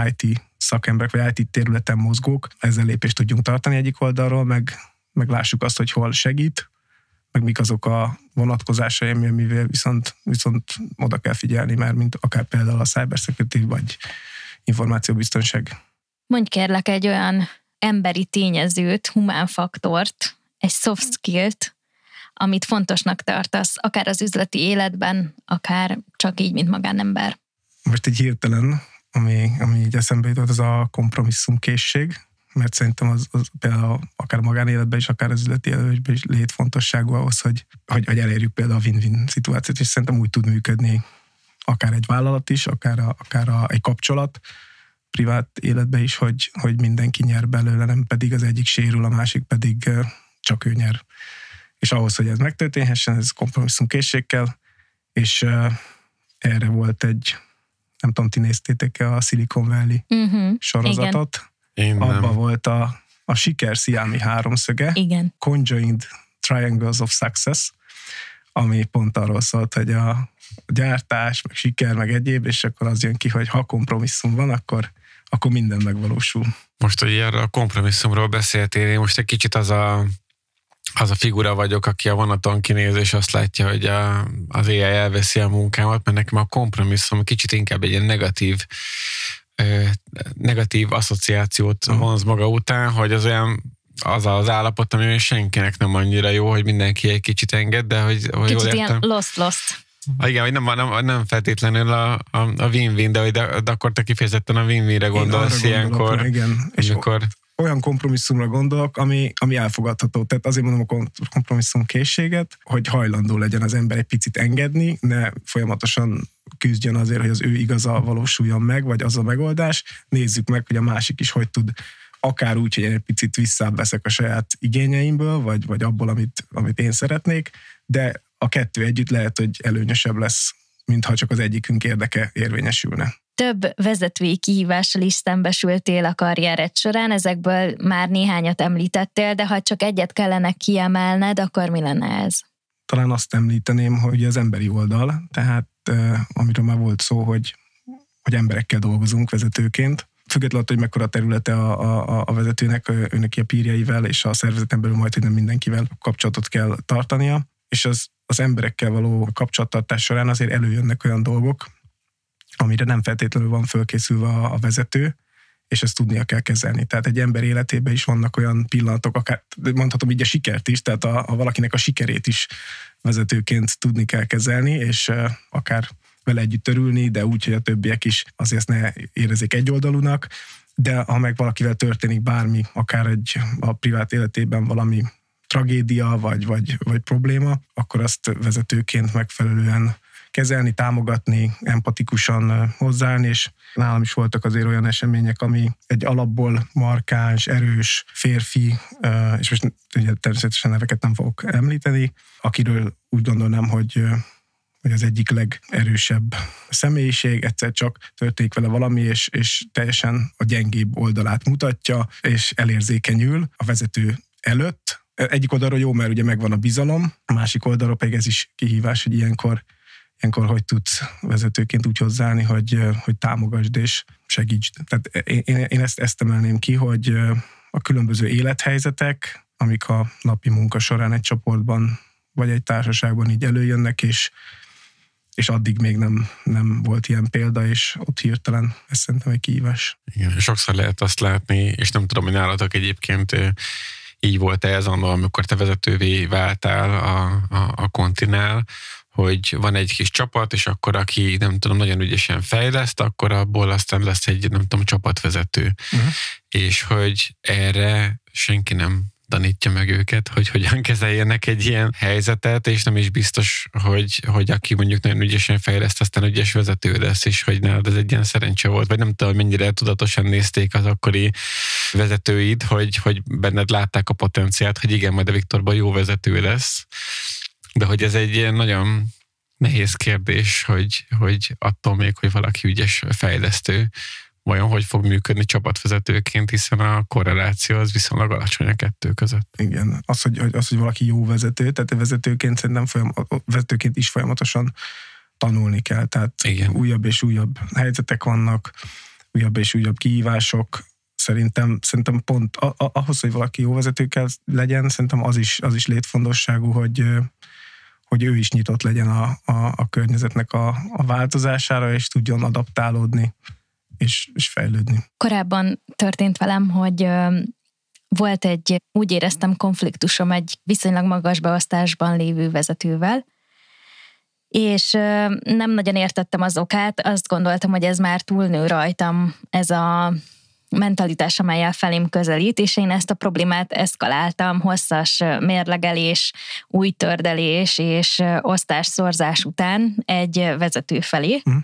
IT 0.05 0.41
szakemberek, 0.57 1.11
vagy 1.11 1.39
IT 1.39 1.49
területen 1.49 1.97
mozgók, 1.97 2.47
ezzel 2.59 2.85
lépést 2.85 3.15
tudjunk 3.15 3.41
tartani 3.41 3.75
egyik 3.75 4.01
oldalról, 4.01 4.43
meg, 4.43 4.73
meg 5.11 5.29
lássuk 5.29 5.63
azt, 5.63 5.77
hogy 5.77 5.91
hol 5.91 6.11
segít, 6.11 6.70
meg 7.31 7.43
mik 7.43 7.59
azok 7.59 7.85
a 7.85 8.19
vonatkozásai, 8.33 9.09
amivel 9.09 9.65
viszont, 9.65 10.15
viszont 10.23 10.75
oda 10.95 11.17
kell 11.17 11.33
figyelni, 11.33 11.75
mert 11.75 11.95
mint 11.95 12.17
akár 12.19 12.43
például 12.43 12.79
a 12.79 12.85
cybersecurity, 12.85 13.65
vagy 13.65 13.97
információbiztonság. 14.63 15.81
Mondj 16.27 16.49
kérlek 16.49 16.87
egy 16.87 17.07
olyan 17.07 17.47
emberi 17.79 18.25
tényezőt, 18.25 19.07
humán 19.07 19.47
faktort, 19.47 20.37
egy 20.57 20.71
soft 20.71 21.11
skillt, 21.13 21.75
amit 22.33 22.65
fontosnak 22.65 23.21
tartasz, 23.21 23.75
akár 23.77 24.07
az 24.07 24.21
üzleti 24.21 24.59
életben, 24.59 25.35
akár 25.45 25.99
csak 26.15 26.39
így, 26.39 26.53
mint 26.53 26.69
magánember? 26.69 27.39
Most 27.83 28.07
egy 28.07 28.17
hirtelen, 28.17 28.81
ami, 29.11 29.51
ami 29.59 29.79
így 29.79 29.95
eszembe 29.95 30.27
jutott, 30.27 30.49
az 30.49 30.59
a 30.59 30.87
kompromisszumkészség, 30.91 32.19
mert 32.53 32.73
szerintem 32.73 33.09
az, 33.09 33.27
az 33.31 33.47
például 33.59 33.99
akár 34.15 34.39
magánéletben 34.39 34.99
is, 34.99 35.09
akár 35.09 35.31
az 35.31 35.39
üzleti 35.39 35.69
életben 35.69 36.13
is 36.13 36.23
létfontosságú 36.23 37.13
ahhoz, 37.13 37.39
hogy, 37.39 37.65
hogy, 37.85 38.05
hogy 38.05 38.19
elérjük 38.19 38.53
például 38.53 38.79
a 38.79 38.83
win-win 38.85 39.27
szituációt, 39.27 39.79
és 39.79 39.87
szerintem 39.87 40.19
úgy 40.19 40.29
tud 40.29 40.45
működni 40.45 41.03
akár 41.59 41.93
egy 41.93 42.05
vállalat 42.05 42.49
is, 42.49 42.67
akár, 42.67 42.99
a, 42.99 43.15
akár 43.19 43.49
a, 43.49 43.65
egy 43.67 43.81
kapcsolat, 43.81 44.39
privát 45.11 45.59
életbe 45.61 45.99
is, 45.99 46.15
hogy, 46.15 46.51
hogy 46.61 46.79
mindenki 46.79 47.23
nyer 47.23 47.47
belőle, 47.47 47.85
nem 47.85 48.05
pedig 48.07 48.33
az 48.33 48.43
egyik 48.43 48.65
sérül, 48.65 49.05
a 49.05 49.09
másik 49.09 49.43
pedig 49.43 49.89
csak 50.39 50.65
ő 50.65 50.73
nyer. 50.73 51.05
És 51.77 51.91
ahhoz, 51.91 52.15
hogy 52.15 52.27
ez 52.27 52.37
megtörténhessen, 52.37 53.17
ez 53.17 53.29
kompromisszumkészség 53.29 54.25
kell, 54.25 54.47
és 55.13 55.45
erre 56.37 56.67
volt 56.67 57.03
egy, 57.03 57.35
nem 57.99 58.11
tudom, 58.11 58.29
ti 58.29 58.39
néztétek-e 58.39 59.13
a 59.13 59.21
Silicon 59.21 59.67
Valley 59.67 59.97
uh-huh, 60.07 60.55
sorozatot? 60.59 61.35
Igen. 61.35 61.50
Én 61.73 62.01
Abba 62.01 62.31
volt 62.31 62.67
a, 62.67 63.03
a 63.25 63.35
siker 63.35 63.77
sziámi 63.77 64.19
háromszöge, 64.19 64.91
igen. 64.93 65.33
Conjoined 65.37 66.07
Triangles 66.39 66.99
of 66.99 67.11
Success, 67.11 67.71
ami 68.51 68.83
pont 68.83 69.17
arról 69.17 69.41
szólt, 69.41 69.73
hogy 69.73 69.91
a 69.91 70.29
gyártás, 70.67 71.41
meg 71.41 71.55
siker, 71.55 71.95
meg 71.95 72.13
egyéb, 72.13 72.45
és 72.45 72.63
akkor 72.63 72.87
az 72.87 73.03
jön 73.03 73.15
ki, 73.15 73.29
hogy 73.29 73.47
ha 73.47 73.63
kompromisszum 73.63 74.35
van, 74.35 74.49
akkor, 74.49 74.91
akkor 75.25 75.51
minden 75.51 75.81
megvalósul. 75.83 76.45
Most, 76.77 76.99
hogy 76.99 77.13
erről 77.13 77.41
a 77.41 77.47
kompromisszumról 77.47 78.27
beszéltél, 78.27 78.87
én 78.87 78.99
most 78.99 79.17
egy 79.17 79.25
kicsit 79.25 79.55
az 79.55 79.69
a, 79.69 80.05
az 80.93 81.11
a 81.11 81.15
figura 81.15 81.55
vagyok, 81.55 81.85
aki 81.85 82.09
a 82.09 82.15
vonaton 82.15 82.61
kinéz, 82.61 82.95
és 82.95 83.13
azt 83.13 83.31
látja, 83.31 83.69
hogy 83.69 83.85
a, 83.85 84.27
az 84.47 84.67
AI 84.67 84.81
elveszi 84.81 85.39
a 85.39 85.47
munkámat, 85.47 86.05
mert 86.05 86.17
nekem 86.17 86.37
a 86.37 86.45
kompromisszum 86.45 87.23
kicsit 87.23 87.51
inkább 87.51 87.83
egy 87.83 87.89
ilyen 87.89 88.05
negatív 88.05 88.65
negatív 90.33 90.91
asszociációt 90.93 91.85
uh-huh. 91.87 92.03
vonz 92.03 92.23
maga 92.23 92.47
után, 92.47 92.91
hogy 92.91 93.11
az 93.11 93.25
olyan 93.25 93.63
az 94.03 94.25
az 94.25 94.49
állapot, 94.49 94.93
ami 94.93 95.17
senkinek 95.17 95.77
nem 95.77 95.95
annyira 95.95 96.29
jó, 96.29 96.49
hogy 96.49 96.63
mindenki 96.63 97.09
egy 97.09 97.21
kicsit 97.21 97.53
enged, 97.53 97.85
de 97.85 98.01
hogy, 98.01 98.29
hogy 98.31 98.47
kicsit 98.47 98.63
jól 98.63 98.73
ilyen 98.73 98.97
lost-lost. 98.99 99.79
Ah, 100.17 100.29
igen, 100.29 100.43
hogy 100.43 100.51
nem, 100.51 100.63
nem, 100.63 101.05
nem 101.05 101.25
feltétlenül 101.25 101.91
a, 101.91 102.13
a, 102.13 102.37
a 102.57 102.67
win-win, 102.67 103.11
de, 103.11 103.31
de, 103.31 103.61
de 103.61 103.71
akkor 103.71 103.91
te 103.91 104.03
kifejezetten 104.03 104.55
a 104.55 104.63
win-winre 104.63 105.07
gondolsz 105.07 105.63
ilyenkor. 105.63 106.25
Igen, 106.25 106.71
és 106.75 106.89
amikor... 106.89 107.21
olyan 107.61 107.79
kompromisszumra 107.79 108.47
gondolok, 108.47 108.97
ami, 108.97 109.33
ami 109.35 109.55
elfogadható. 109.55 110.23
Tehát 110.23 110.45
azért 110.45 110.65
mondom 110.65 110.85
a 110.89 111.29
kompromisszum 111.29 111.85
készséget, 111.85 112.57
hogy 112.63 112.87
hajlandó 112.87 113.37
legyen 113.37 113.61
az 113.61 113.73
ember 113.73 113.97
egy 113.97 114.03
picit 114.03 114.37
engedni, 114.37 114.97
ne 115.01 115.29
folyamatosan 115.45 116.29
küzdjön 116.57 116.95
azért, 116.95 117.21
hogy 117.21 117.29
az 117.29 117.41
ő 117.41 117.55
igaza 117.55 117.99
valósuljon 117.99 118.61
meg, 118.61 118.83
vagy 118.83 119.01
az 119.01 119.17
a 119.17 119.23
megoldás. 119.23 119.83
Nézzük 120.09 120.49
meg, 120.49 120.67
hogy 120.67 120.77
a 120.77 120.81
másik 120.81 121.19
is 121.19 121.31
hogy 121.31 121.49
tud 121.49 121.71
akár 122.19 122.57
úgy, 122.57 122.75
hogy 122.75 122.83
én 122.83 122.91
egy 122.91 122.99
picit 122.99 123.35
visszaveszek 123.35 124.05
a 124.05 124.09
saját 124.09 124.47
igényeimből, 124.59 125.39
vagy, 125.39 125.65
vagy 125.65 125.83
abból, 125.83 126.09
amit, 126.09 126.47
amit 126.49 126.79
én 126.79 126.91
szeretnék, 126.91 127.49
de 127.85 128.23
a 128.37 128.49
kettő 128.49 128.85
együtt 128.85 129.09
lehet, 129.09 129.37
hogy 129.37 129.59
előnyösebb 129.63 130.15
lesz, 130.15 130.55
mintha 130.85 131.15
csak 131.15 131.31
az 131.31 131.39
egyikünk 131.39 131.83
érdeke 131.83 132.29
érvényesülne. 132.33 133.13
Több 133.35 133.83
vezetői 133.83 134.37
kihívással 134.37 135.01
is 135.01 135.13
szembesültél 135.13 136.05
a 136.05 136.15
karriered 136.15 136.75
során, 136.75 137.11
ezekből 137.11 137.75
már 137.83 138.09
néhányat 138.09 138.61
említettél, 138.61 139.33
de 139.33 139.47
ha 139.47 139.61
csak 139.61 139.83
egyet 139.83 140.13
kellene 140.13 140.51
kiemelned, 140.51 141.39
akkor 141.39 141.69
mi 141.69 141.81
lenne 141.81 142.07
ez? 142.07 142.39
Talán 142.85 143.11
azt 143.11 143.33
említeném, 143.33 143.97
hogy 143.97 144.25
az 144.25 144.37
emberi 144.37 144.69
oldal, 144.69 145.23
tehát 145.31 145.67
amiről 146.33 146.65
már 146.65 146.77
volt 146.77 147.01
szó, 147.01 147.23
hogy, 147.23 147.55
hogy 148.21 148.33
emberekkel 148.35 148.79
dolgozunk 148.79 149.29
vezetőként, 149.29 150.09
függetlenül, 150.31 150.67
hogy 150.67 150.79
mekkora 150.79 151.07
területe 151.07 151.53
a, 151.53 152.09
a, 152.19 152.23
a 152.25 152.33
vezetőnek, 152.33 152.89
őnek 152.89 153.33
a 153.37 153.43
pírjeivel 153.43 154.05
és 154.05 154.25
a 154.25 154.33
szervezeten 154.33 154.81
belül 154.81 154.97
majd, 154.97 155.13
hogy 155.13 155.23
nem 155.23 155.33
mindenkivel 155.33 155.87
kapcsolatot 155.99 156.47
kell 156.47 156.77
tartania, 156.85 157.45
és 157.71 157.85
az, 157.85 158.07
az 158.25 158.39
emberekkel 158.39 158.89
való 158.89 159.29
kapcsolattartás 159.33 160.03
során 160.03 160.29
azért 160.29 160.51
előjönnek 160.51 161.03
olyan 161.03 161.23
dolgok, 161.23 161.71
amire 162.55 162.85
nem 162.85 163.01
feltétlenül 163.01 163.49
van 163.49 163.63
fölkészülve 163.63 164.27
a, 164.27 164.53
a 164.53 164.57
vezető, 164.57 165.15
és 165.67 165.83
ezt 165.83 165.95
tudnia 165.95 166.23
kell 166.23 166.39
kezelni. 166.39 166.85
Tehát 166.85 167.07
egy 167.07 167.19
ember 167.19 167.43
életében 167.43 167.93
is 167.93 168.03
vannak 168.03 168.37
olyan 168.37 168.65
pillanatok, 168.67 169.15
akár 169.15 169.43
mondhatom 169.75 170.09
így 170.09 170.21
a 170.21 170.25
sikert 170.25 170.67
is, 170.67 170.81
tehát 170.81 171.03
a, 171.03 171.25
a 171.27 171.35
valakinek 171.35 171.73
a 171.73 171.77
sikerét 171.77 172.27
is 172.27 172.47
vezetőként 173.01 173.79
tudni 173.79 174.05
kell 174.05 174.25
kezelni, 174.25 174.71
és 174.71 175.07
uh, 175.07 175.29
akár 175.49 175.89
vele 176.23 176.41
együtt 176.41 176.67
örülni, 176.67 177.09
de 177.09 177.25
úgy, 177.25 177.43
hogy 177.43 177.53
a 177.53 177.59
többiek 177.59 178.05
is 178.05 178.23
azért 178.35 178.67
ne 178.67 178.93
érezzék 179.13 179.53
egyoldalúnak, 179.53 180.27
de 180.75 180.95
ha 180.95 181.17
meg 181.17 181.35
valakivel 181.35 181.73
történik 181.73 182.21
bármi, 182.21 182.61
akár 182.73 183.05
egy 183.05 183.39
a 183.59 183.73
privát 183.73 184.13
életében 184.13 184.65
valami 184.65 185.03
tragédia 185.51 186.17
vagy, 186.19 186.45
vagy, 186.45 186.77
vagy 186.79 186.99
probléma, 186.99 187.59
akkor 187.73 188.01
azt 188.01 188.31
vezetőként 188.41 189.13
megfelelően 189.13 189.95
kezelni, 190.29 190.71
támogatni, 190.71 191.51
empatikusan 191.59 192.73
hozzáállni, 192.77 193.27
és 193.27 193.51
nálam 193.73 194.01
is 194.01 194.13
voltak 194.13 194.45
azért 194.45 194.65
olyan 194.65 194.85
események, 194.85 195.41
ami 195.41 195.71
egy 195.87 196.05
alapból 196.05 196.67
markáns, 196.73 197.47
erős 197.47 198.03
férfi, 198.13 198.73
és 199.39 199.49
most 199.49 199.73
ugye 199.95 200.13
természetesen 200.13 200.71
neveket 200.71 201.01
nem 201.01 201.13
fogok 201.13 201.43
említeni, 201.45 202.13
akiről 202.41 202.97
úgy 203.09 203.21
gondolnám, 203.21 203.67
hogy 203.67 204.03
hogy 204.81 204.91
az 204.91 205.03
egyik 205.03 205.29
legerősebb 205.29 206.35
személyiség, 206.69 207.43
egyszer 207.43 207.71
csak 207.71 207.97
történik 208.15 208.53
vele 208.53 208.67
valami, 208.67 209.01
és, 209.01 209.27
és 209.31 209.65
teljesen 209.71 210.31
a 210.37 210.43
gyengébb 210.43 210.97
oldalát 210.97 211.49
mutatja, 211.49 212.07
és 212.21 212.51
elérzékenyül 212.55 213.47
a 213.55 213.65
vezető 213.65 214.17
előtt. 214.39 215.00
Egyik 215.29 215.53
oldalról 215.53 215.79
jó, 215.79 215.93
mert 215.93 216.09
ugye 216.09 216.23
megvan 216.23 216.51
a 216.51 216.55
bizalom, 216.55 217.13
a 217.25 217.33
másik 217.33 217.65
oldalról 217.65 217.95
pedig 217.95 218.13
ez 218.13 218.27
is 218.27 218.51
kihívás, 218.55 219.03
hogy 219.03 219.13
ilyenkor 219.13 219.63
ilyenkor 220.21 220.45
hogy 220.45 220.65
tudsz 220.65 221.01
vezetőként 221.21 221.85
úgy 221.85 221.97
hozzáállni, 221.97 222.43
hogy, 222.43 222.79
hogy 223.03 223.17
támogasd 223.17 223.75
és 223.75 224.03
segítsd. 224.25 224.73
Tehát 224.85 225.27
én, 225.27 225.55
én 225.55 225.81
ezt, 225.81 225.99
ezt 225.99 226.21
emelném 226.21 226.59
ki, 226.59 226.73
hogy 226.73 227.13
a 227.69 227.81
különböző 227.81 228.27
élethelyzetek, 228.27 229.47
amik 229.57 229.87
a 229.87 230.11
napi 230.21 230.49
munka 230.49 230.79
során 230.79 231.13
egy 231.13 231.21
csoportban 231.21 231.99
vagy 232.31 232.49
egy 232.49 232.63
társaságban 232.63 233.29
így 233.29 233.43
előjönnek, 233.43 234.01
és 234.01 234.31
és 235.33 235.49
addig 235.49 235.81
még 235.81 235.97
nem, 235.97 236.27
nem 236.43 236.81
volt 236.83 237.07
ilyen 237.07 237.27
példa, 237.29 237.67
és 237.67 237.97
ott 237.99 238.19
hirtelen 238.19 238.75
ez 238.87 238.97
szerintem 238.97 239.31
egy 239.31 239.39
kihívás. 239.39 239.99
Igen, 240.13 240.39
sokszor 240.39 240.75
lehet 240.75 241.01
azt 241.01 241.19
látni, 241.19 241.59
és 241.59 241.91
nem 241.91 242.07
tudom, 242.07 242.23
hogy 242.23 242.33
nálatok 242.33 242.73
egyébként 242.73 243.35
így 244.23 244.37
volt 244.37 244.65
ez 244.65 244.85
annól, 244.85 245.09
amikor 245.09 245.45
te 245.45 245.55
vezetővé 245.55 246.25
váltál 246.25 246.89
a, 246.89 247.55
a, 247.55 247.73
a 247.75 247.89
kontinál, 247.89 248.65
hogy 249.09 249.55
van 249.57 249.75
egy 249.75 249.93
kis 249.93 250.09
csapat, 250.09 250.53
és 250.53 250.67
akkor 250.67 250.95
aki 250.95 251.35
nem 251.39 251.59
tudom, 251.59 251.77
nagyon 251.77 252.01
ügyesen 252.01 252.41
fejleszt, 252.41 252.99
akkor 252.99 253.31
abból 253.31 253.71
aztán 253.71 254.01
lesz 254.01 254.27
egy, 254.27 254.49
nem 254.49 254.61
tudom, 254.61 254.85
csapatvezető. 254.85 255.73
Uh-huh. 255.91 256.09
És 256.49 256.81
hogy 256.81 257.35
erre 257.41 258.21
senki 258.31 258.73
nem 258.73 259.03
tanítja 259.31 259.71
meg 259.71 259.89
őket, 259.89 260.27
hogy 260.27 260.47
hogyan 260.47 260.81
kezeljenek 260.81 261.47
egy 261.47 261.65
ilyen 261.65 261.93
helyzetet, 261.97 262.67
és 262.67 262.83
nem 262.83 262.97
is 262.97 263.09
biztos, 263.09 263.67
hogy, 263.83 264.23
hogy 264.27 264.51
aki 264.51 264.73
mondjuk 264.73 265.01
nagyon 265.01 265.21
ügyesen 265.21 265.59
fejleszt, 265.59 266.01
aztán 266.01 266.23
ügyes 266.23 266.51
vezető 266.51 266.93
lesz, 266.97 267.25
és 267.25 267.43
hogy 267.43 267.61
nálad 267.61 267.87
ez 267.87 267.95
egy 267.95 268.11
ilyen 268.11 268.23
szerencse 268.23 268.67
volt, 268.67 268.87
vagy 268.87 268.97
nem 268.97 269.13
tudom, 269.13 269.35
mennyire 269.35 269.71
tudatosan 269.71 270.25
nézték 270.25 270.73
az 270.75 270.85
akkori 270.85 271.31
vezetőid, 271.91 272.63
hogy, 272.63 272.95
hogy 272.95 273.21
benned 273.23 273.69
látták 273.69 274.09
a 274.09 274.13
potenciált, 274.13 274.77
hogy 274.77 274.91
igen, 274.91 275.13
majd 275.13 275.29
a 275.29 275.31
Viktorban 275.31 275.75
jó 275.75 275.91
vezető 275.91 276.41
lesz, 276.41 276.85
de 277.73 277.85
hogy 277.85 278.03
ez 278.03 278.15
egy 278.15 278.35
ilyen 278.35 278.53
nagyon 278.53 279.05
nehéz 279.57 279.93
kérdés, 279.93 280.63
hogy, 280.63 281.05
hogy 281.19 281.55
attól 281.57 281.95
még, 281.95 282.17
hogy 282.17 282.31
valaki 282.31 282.67
ügyes 282.67 283.03
fejlesztő, 283.09 283.89
vajon 284.43 284.69
hogy 284.69 284.83
fog 284.83 285.05
működni 285.05 285.45
csapatvezetőként, 285.45 286.49
hiszen 286.49 286.79
a 286.79 287.03
korreláció 287.03 287.77
az 287.77 287.91
viszonylag 287.91 288.31
alacsony 288.31 288.67
a 288.67 288.73
kettő 288.73 289.11
között. 289.11 289.55
Igen, 289.57 290.03
az, 290.05 290.21
hogy, 290.21 290.39
az, 290.51 290.67
hogy 290.67 290.77
valaki 290.77 291.05
jó 291.05 291.25
vezető, 291.25 291.71
tehát 291.71 291.91
a 291.91 291.95
vezetőként 291.95 292.57
szerintem 292.57 292.85
folyam, 292.85 293.13
vezetőként 293.45 293.97
is 293.97 294.09
folyamatosan 294.09 294.73
tanulni 295.37 295.81
kell, 295.81 296.05
tehát 296.05 296.33
Igen. 296.43 296.69
újabb 296.69 297.05
és 297.05 297.23
újabb 297.23 297.59
helyzetek 297.75 298.23
vannak, 298.23 298.73
újabb 299.31 299.57
és 299.57 299.73
újabb 299.73 299.97
kihívások, 299.97 300.83
szerintem, 301.15 301.79
szerintem 301.81 302.21
pont 302.23 302.57
ahhoz, 302.77 303.19
hogy 303.19 303.31
valaki 303.31 303.61
jó 303.61 303.73
vezető 303.73 304.05
kell 304.05 304.27
legyen, 304.45 304.89
szerintem 304.89 305.23
az 305.23 305.37
is, 305.37 305.59
az 305.59 305.75
is 305.75 305.87
létfontosságú, 305.87 306.71
hogy, 306.71 307.03
hogy 308.03 308.23
ő 308.23 308.37
is 308.37 308.51
nyitott 308.51 308.81
legyen 308.81 309.07
a, 309.07 309.39
a, 309.45 309.73
a 309.75 309.87
környezetnek 309.89 310.53
a, 310.53 310.67
a 310.91 311.05
változására, 311.05 311.93
és 311.93 312.07
tudjon 312.07 312.43
adaptálódni 312.43 313.33
és, 314.01 314.29
és 314.33 314.49
fejlődni. 314.49 315.03
Korábban 315.17 315.81
történt 315.95 316.37
velem, 316.37 316.69
hogy 316.69 317.07
volt 318.07 318.45
egy, 318.45 318.81
úgy 318.91 319.11
éreztem, 319.11 319.55
konfliktusom 319.55 320.31
egy 320.31 320.59
viszonylag 320.63 321.05
magas 321.05 321.39
beosztásban 321.39 322.17
lévő 322.17 322.49
vezetővel, 322.49 323.25
és 324.47 324.91
nem 325.43 325.71
nagyon 325.71 325.95
értettem 325.95 326.41
az 326.41 326.57
okát, 326.57 326.99
azt 327.07 327.27
gondoltam, 327.27 327.71
hogy 327.71 327.83
ez 327.83 327.97
már 327.97 328.21
túlnő 328.21 328.67
rajtam, 328.67 329.35
ez 329.49 329.69
a 329.69 330.13
mentalitás, 330.69 331.39
amelyel 331.39 331.71
felém 331.71 332.09
közelít, 332.09 332.59
és 332.59 332.77
én 332.77 332.91
ezt 332.91 333.09
a 333.09 333.13
problémát 333.13 333.71
eszkaláltam, 333.71 334.59
hosszas 334.59 335.23
mérlegelés, 335.39 336.33
új 336.67 336.89
tördelés 336.89 337.77
és 337.77 338.21
osztásszorzás 338.41 339.45
után 339.45 339.95
egy 340.05 340.53
vezető 340.57 340.99
felé. 340.99 341.41
Uh-huh 341.45 341.63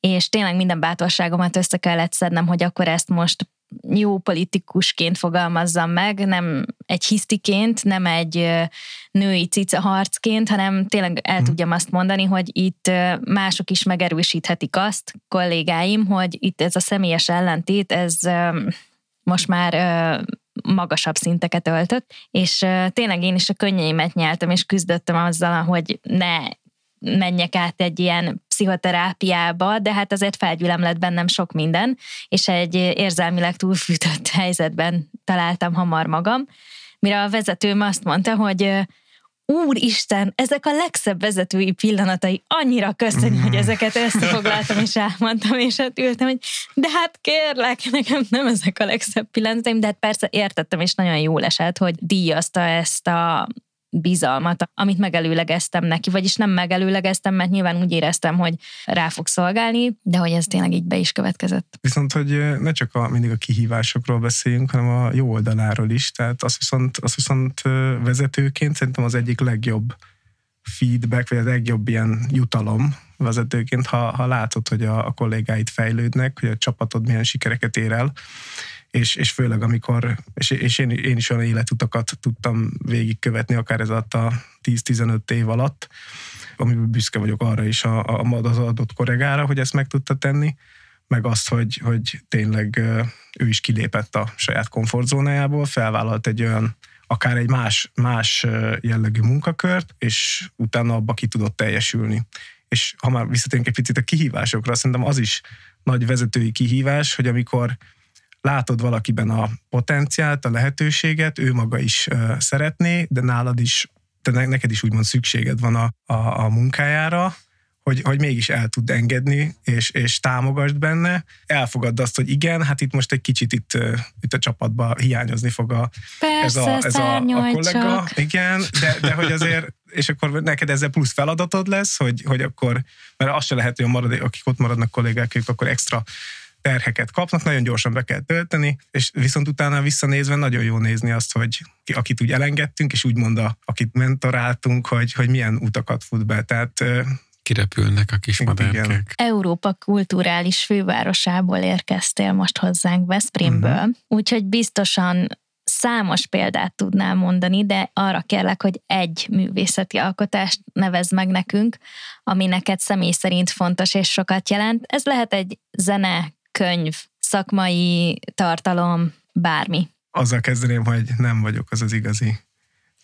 és 0.00 0.28
tényleg 0.28 0.56
minden 0.56 0.80
bátorságomat 0.80 1.56
össze 1.56 1.76
kellett 1.76 2.12
szednem, 2.12 2.46
hogy 2.46 2.62
akkor 2.62 2.88
ezt 2.88 3.08
most 3.08 3.48
jó 3.88 4.18
politikusként 4.18 5.18
fogalmazzam 5.18 5.90
meg, 5.90 6.26
nem 6.26 6.66
egy 6.86 7.04
hisztiként, 7.04 7.84
nem 7.84 8.06
egy 8.06 8.50
női 9.10 9.46
cica 9.46 9.80
harcként, 9.80 10.48
hanem 10.48 10.86
tényleg 10.86 11.20
el 11.22 11.36
mhm. 11.36 11.44
tudjam 11.44 11.70
azt 11.70 11.90
mondani, 11.90 12.24
hogy 12.24 12.50
itt 12.52 12.90
mások 13.20 13.70
is 13.70 13.82
megerősíthetik 13.82 14.76
azt, 14.76 15.14
kollégáim, 15.28 16.06
hogy 16.06 16.36
itt 16.38 16.60
ez 16.60 16.76
a 16.76 16.80
személyes 16.80 17.28
ellentét, 17.28 17.92
ez 17.92 18.18
most 19.22 19.48
már 19.48 19.74
magasabb 20.62 21.16
szinteket 21.16 21.68
öltött, 21.68 22.14
és 22.30 22.58
tényleg 22.92 23.22
én 23.22 23.34
is 23.34 23.48
a 23.48 23.54
könnyeimet 23.54 24.14
nyeltem, 24.14 24.50
és 24.50 24.64
küzdöttem 24.64 25.16
azzal, 25.16 25.62
hogy 25.62 25.98
ne 26.02 26.38
menjek 27.00 27.54
át 27.54 27.80
egy 27.80 27.98
ilyen 27.98 28.42
pszichoterápiába, 28.60 29.78
de 29.78 29.92
hát 29.92 30.12
azért 30.12 30.36
felgyűlem 30.36 30.80
lett 30.80 30.98
bennem 30.98 31.26
sok 31.26 31.52
minden, 31.52 31.98
és 32.28 32.48
egy 32.48 32.74
érzelmileg 32.74 33.56
túlfűtött 33.56 34.28
helyzetben 34.40 35.10
találtam 35.24 35.74
hamar 35.74 36.06
magam, 36.06 36.46
mire 36.98 37.22
a 37.22 37.28
vezetőm 37.28 37.80
azt 37.80 38.04
mondta, 38.04 38.36
hogy 38.36 38.86
Úristen, 39.44 40.32
ezek 40.36 40.66
a 40.66 40.72
legszebb 40.72 41.20
vezetői 41.20 41.72
pillanatai, 41.72 42.42
annyira 42.46 42.92
köszönjük, 42.92 43.40
mm. 43.40 43.42
hogy 43.42 43.54
ezeket 43.54 43.96
összefoglaltam 43.96 44.78
és 44.78 44.96
elmondtam, 44.96 45.58
és 45.58 45.76
hát 45.76 45.98
ültem, 45.98 46.28
hogy 46.28 46.38
de 46.74 46.88
hát 46.88 47.18
kérlek, 47.20 47.78
nekem 47.90 48.22
nem 48.28 48.46
ezek 48.46 48.78
a 48.78 48.84
legszebb 48.84 49.30
pillanataim, 49.30 49.80
de 49.80 49.86
hát 49.86 49.96
persze 50.00 50.28
értettem, 50.30 50.80
és 50.80 50.94
nagyon 50.94 51.18
jól 51.18 51.44
esett, 51.44 51.78
hogy 51.78 51.94
díjazta 51.98 52.60
ezt 52.60 53.06
a 53.06 53.48
bizalmat, 53.90 54.70
amit 54.74 54.98
megelőlegeztem 54.98 55.84
neki, 55.84 56.10
vagyis 56.10 56.36
nem 56.36 56.50
megelőlegeztem, 56.50 57.34
mert 57.34 57.50
nyilván 57.50 57.76
úgy 57.76 57.92
éreztem, 57.92 58.38
hogy 58.38 58.54
rá 58.84 59.08
fog 59.08 59.26
szolgálni, 59.26 59.98
de 60.02 60.18
hogy 60.18 60.30
ez 60.30 60.46
tényleg 60.46 60.72
így 60.72 60.84
be 60.84 60.96
is 60.96 61.12
következett. 61.12 61.78
Viszont, 61.80 62.12
hogy 62.12 62.60
ne 62.60 62.72
csak 62.72 62.94
a, 62.94 63.08
mindig 63.08 63.30
a 63.30 63.36
kihívásokról 63.36 64.18
beszéljünk, 64.18 64.70
hanem 64.70 64.88
a 64.88 65.10
jó 65.12 65.30
oldaláról 65.30 65.90
is, 65.90 66.10
tehát 66.10 66.42
az 66.42 66.56
viszont, 66.58 66.96
az 66.96 67.14
viszont 67.14 67.60
vezetőként 68.02 68.76
szerintem 68.76 69.04
az 69.04 69.14
egyik 69.14 69.40
legjobb 69.40 69.94
feedback, 70.62 71.28
vagy 71.28 71.38
a 71.38 71.42
legjobb 71.42 71.88
ilyen 71.88 72.26
jutalom 72.30 72.94
vezetőként, 73.16 73.86
ha, 73.86 74.10
ha 74.10 74.26
látod, 74.26 74.68
hogy 74.68 74.84
a, 74.84 75.06
a 75.06 75.10
kollégáid 75.10 75.68
fejlődnek, 75.68 76.38
hogy 76.40 76.48
a 76.48 76.56
csapatod 76.56 77.06
milyen 77.06 77.24
sikereket 77.24 77.76
ér 77.76 77.92
el, 77.92 78.12
és, 78.90 79.14
és 79.14 79.30
főleg 79.30 79.62
amikor, 79.62 80.18
és, 80.34 80.50
és 80.50 80.78
én, 80.78 80.90
én 80.90 81.16
is 81.16 81.30
olyan 81.30 81.44
életutakat 81.44 82.12
tudtam 82.20 82.70
végigkövetni, 82.84 83.54
akár 83.54 83.80
ez 83.80 83.88
alatt 83.88 84.14
a 84.14 84.32
10-15 84.62 85.30
év 85.30 85.48
alatt, 85.48 85.88
amiből 86.56 86.86
büszke 86.86 87.18
vagyok 87.18 87.42
arra 87.42 87.64
is 87.64 87.84
a, 87.84 88.04
a, 88.04 88.38
az 88.42 88.58
adott 88.58 88.92
korregára, 88.92 89.46
hogy 89.46 89.58
ezt 89.58 89.72
meg 89.72 89.86
tudta 89.86 90.14
tenni, 90.14 90.54
meg 91.06 91.26
azt, 91.26 91.48
hogy, 91.48 91.80
hogy 91.84 92.20
tényleg 92.28 92.78
ő 93.38 93.48
is 93.48 93.60
kilépett 93.60 94.16
a 94.16 94.32
saját 94.36 94.68
komfortzónájából, 94.68 95.64
felvállalt 95.64 96.26
egy 96.26 96.42
olyan 96.42 96.76
akár 97.06 97.36
egy 97.36 97.48
más, 97.48 97.90
más 97.94 98.46
jellegű 98.80 99.20
munkakört, 99.20 99.94
és 99.98 100.48
utána 100.56 100.94
abba 100.94 101.14
ki 101.14 101.26
tudott 101.26 101.56
teljesülni. 101.56 102.26
És 102.68 102.94
ha 102.98 103.10
már 103.10 103.28
visszatérünk 103.28 103.68
egy 103.68 103.74
picit 103.74 103.98
a 103.98 104.02
kihívásokra, 104.02 104.74
szerintem 104.74 105.06
az 105.06 105.18
is 105.18 105.40
nagy 105.82 106.06
vezetői 106.06 106.52
kihívás, 106.52 107.14
hogy 107.14 107.26
amikor 107.26 107.76
látod 108.40 108.80
valakiben 108.80 109.30
a 109.30 109.48
potenciált, 109.68 110.44
a 110.44 110.50
lehetőséget, 110.50 111.38
ő 111.38 111.52
maga 111.52 111.78
is 111.78 112.08
szeretné, 112.38 113.06
de 113.10 113.20
nálad 113.20 113.60
is, 113.60 113.90
de 114.22 114.46
neked 114.46 114.70
is 114.70 114.82
úgymond 114.82 115.04
szükséged 115.04 115.60
van 115.60 115.74
a, 115.74 115.92
a, 116.04 116.44
a 116.44 116.48
munkájára, 116.48 117.34
hogy, 117.82 118.00
hogy 118.02 118.20
mégis 118.20 118.48
el 118.48 118.68
tud 118.68 118.90
engedni, 118.90 119.56
és, 119.64 119.90
és 119.90 120.20
támogasd 120.20 120.78
benne. 120.78 121.24
Elfogadd 121.46 122.00
azt, 122.00 122.16
hogy 122.16 122.30
igen, 122.30 122.62
hát 122.62 122.80
itt 122.80 122.92
most 122.92 123.12
egy 123.12 123.20
kicsit 123.20 123.52
itt, 123.52 123.78
itt 124.20 124.34
a 124.34 124.38
csapatban 124.38 124.98
hiányozni 124.98 125.50
fog 125.50 125.72
a, 125.72 125.90
Persze, 126.18 126.60
ez, 126.60 126.66
a, 126.66 126.86
ez 126.86 126.94
a, 126.94 127.16
a 127.16 127.52
kollega. 127.52 127.62
Csak. 127.72 128.12
Igen, 128.16 128.64
de, 128.80 128.96
de 129.00 129.12
hogy 129.12 129.32
azért, 129.32 129.74
és 129.90 130.08
akkor 130.08 130.42
neked 130.42 130.70
ezzel 130.70 130.88
plusz 130.88 131.12
feladatod 131.12 131.66
lesz, 131.66 131.96
hogy, 131.96 132.22
hogy 132.26 132.40
akkor, 132.40 132.84
mert 133.16 133.36
az 133.36 133.44
se 133.44 133.54
lehet, 133.54 133.76
hogy 133.76 133.84
a 133.84 133.88
maradék, 133.88 134.22
akik 134.22 134.46
ott 134.46 134.58
maradnak 134.58 134.90
kollégák, 134.90 135.34
ők 135.34 135.48
akkor 135.48 135.68
extra 135.68 136.02
terheket 136.60 137.10
kapnak, 137.10 137.42
nagyon 137.42 137.62
gyorsan 137.62 137.92
be 137.92 138.02
kell 138.02 138.20
tölteni, 138.20 138.78
és 138.90 139.10
viszont 139.14 139.48
utána 139.48 139.82
visszanézve 139.82 140.34
nagyon 140.34 140.62
jó 140.62 140.78
nézni 140.78 141.10
azt, 141.10 141.32
hogy 141.32 141.60
akit 141.94 142.20
úgy 142.22 142.32
elengedtünk, 142.32 142.92
és 142.92 143.04
úgy 143.04 143.16
mondta, 143.16 143.58
akit 143.64 143.92
mentoráltunk, 143.92 144.86
hogy, 144.86 145.12
hogy 145.12 145.28
milyen 145.28 145.56
utakat 145.56 146.04
fut 146.04 146.26
be. 146.26 146.42
Tehát 146.42 146.84
kirepülnek 147.42 148.12
a 148.12 148.16
kis 148.16 148.42
madárkák. 148.42 149.12
Európa 149.16 149.74
kulturális 149.74 150.64
fővárosából 150.64 151.58
érkeztél 151.58 152.32
most 152.32 152.58
hozzánk 152.58 153.06
Veszprémből, 153.06 153.70
uh-huh. 153.70 153.94
úgyhogy 154.08 154.44
biztosan 154.44 155.26
számos 155.64 156.26
példát 156.26 156.74
tudnál 156.74 157.14
mondani, 157.14 157.66
de 157.66 157.90
arra 157.92 158.20
kérlek, 158.20 158.62
hogy 158.62 158.82
egy 158.86 159.26
művészeti 159.30 159.96
alkotást 159.96 160.60
nevezd 160.72 161.12
meg 161.12 161.28
nekünk, 161.28 161.76
ami 162.22 162.46
neked 162.46 162.78
személy 162.78 163.12
szerint 163.12 163.50
fontos 163.50 163.94
és 163.94 164.10
sokat 164.10 164.50
jelent. 164.50 164.84
Ez 164.86 165.04
lehet 165.04 165.32
egy 165.32 165.58
zene, 165.78 166.32
könyv, 166.52 166.96
szakmai 167.18 168.18
tartalom, 168.34 169.14
bármi? 169.32 169.88
Azzal 170.10 170.40
kezdeném, 170.40 170.84
hogy 170.84 171.10
nem 171.16 171.40
vagyok 171.40 171.70
az 171.70 171.82
az 171.82 171.92
igazi 171.92 172.38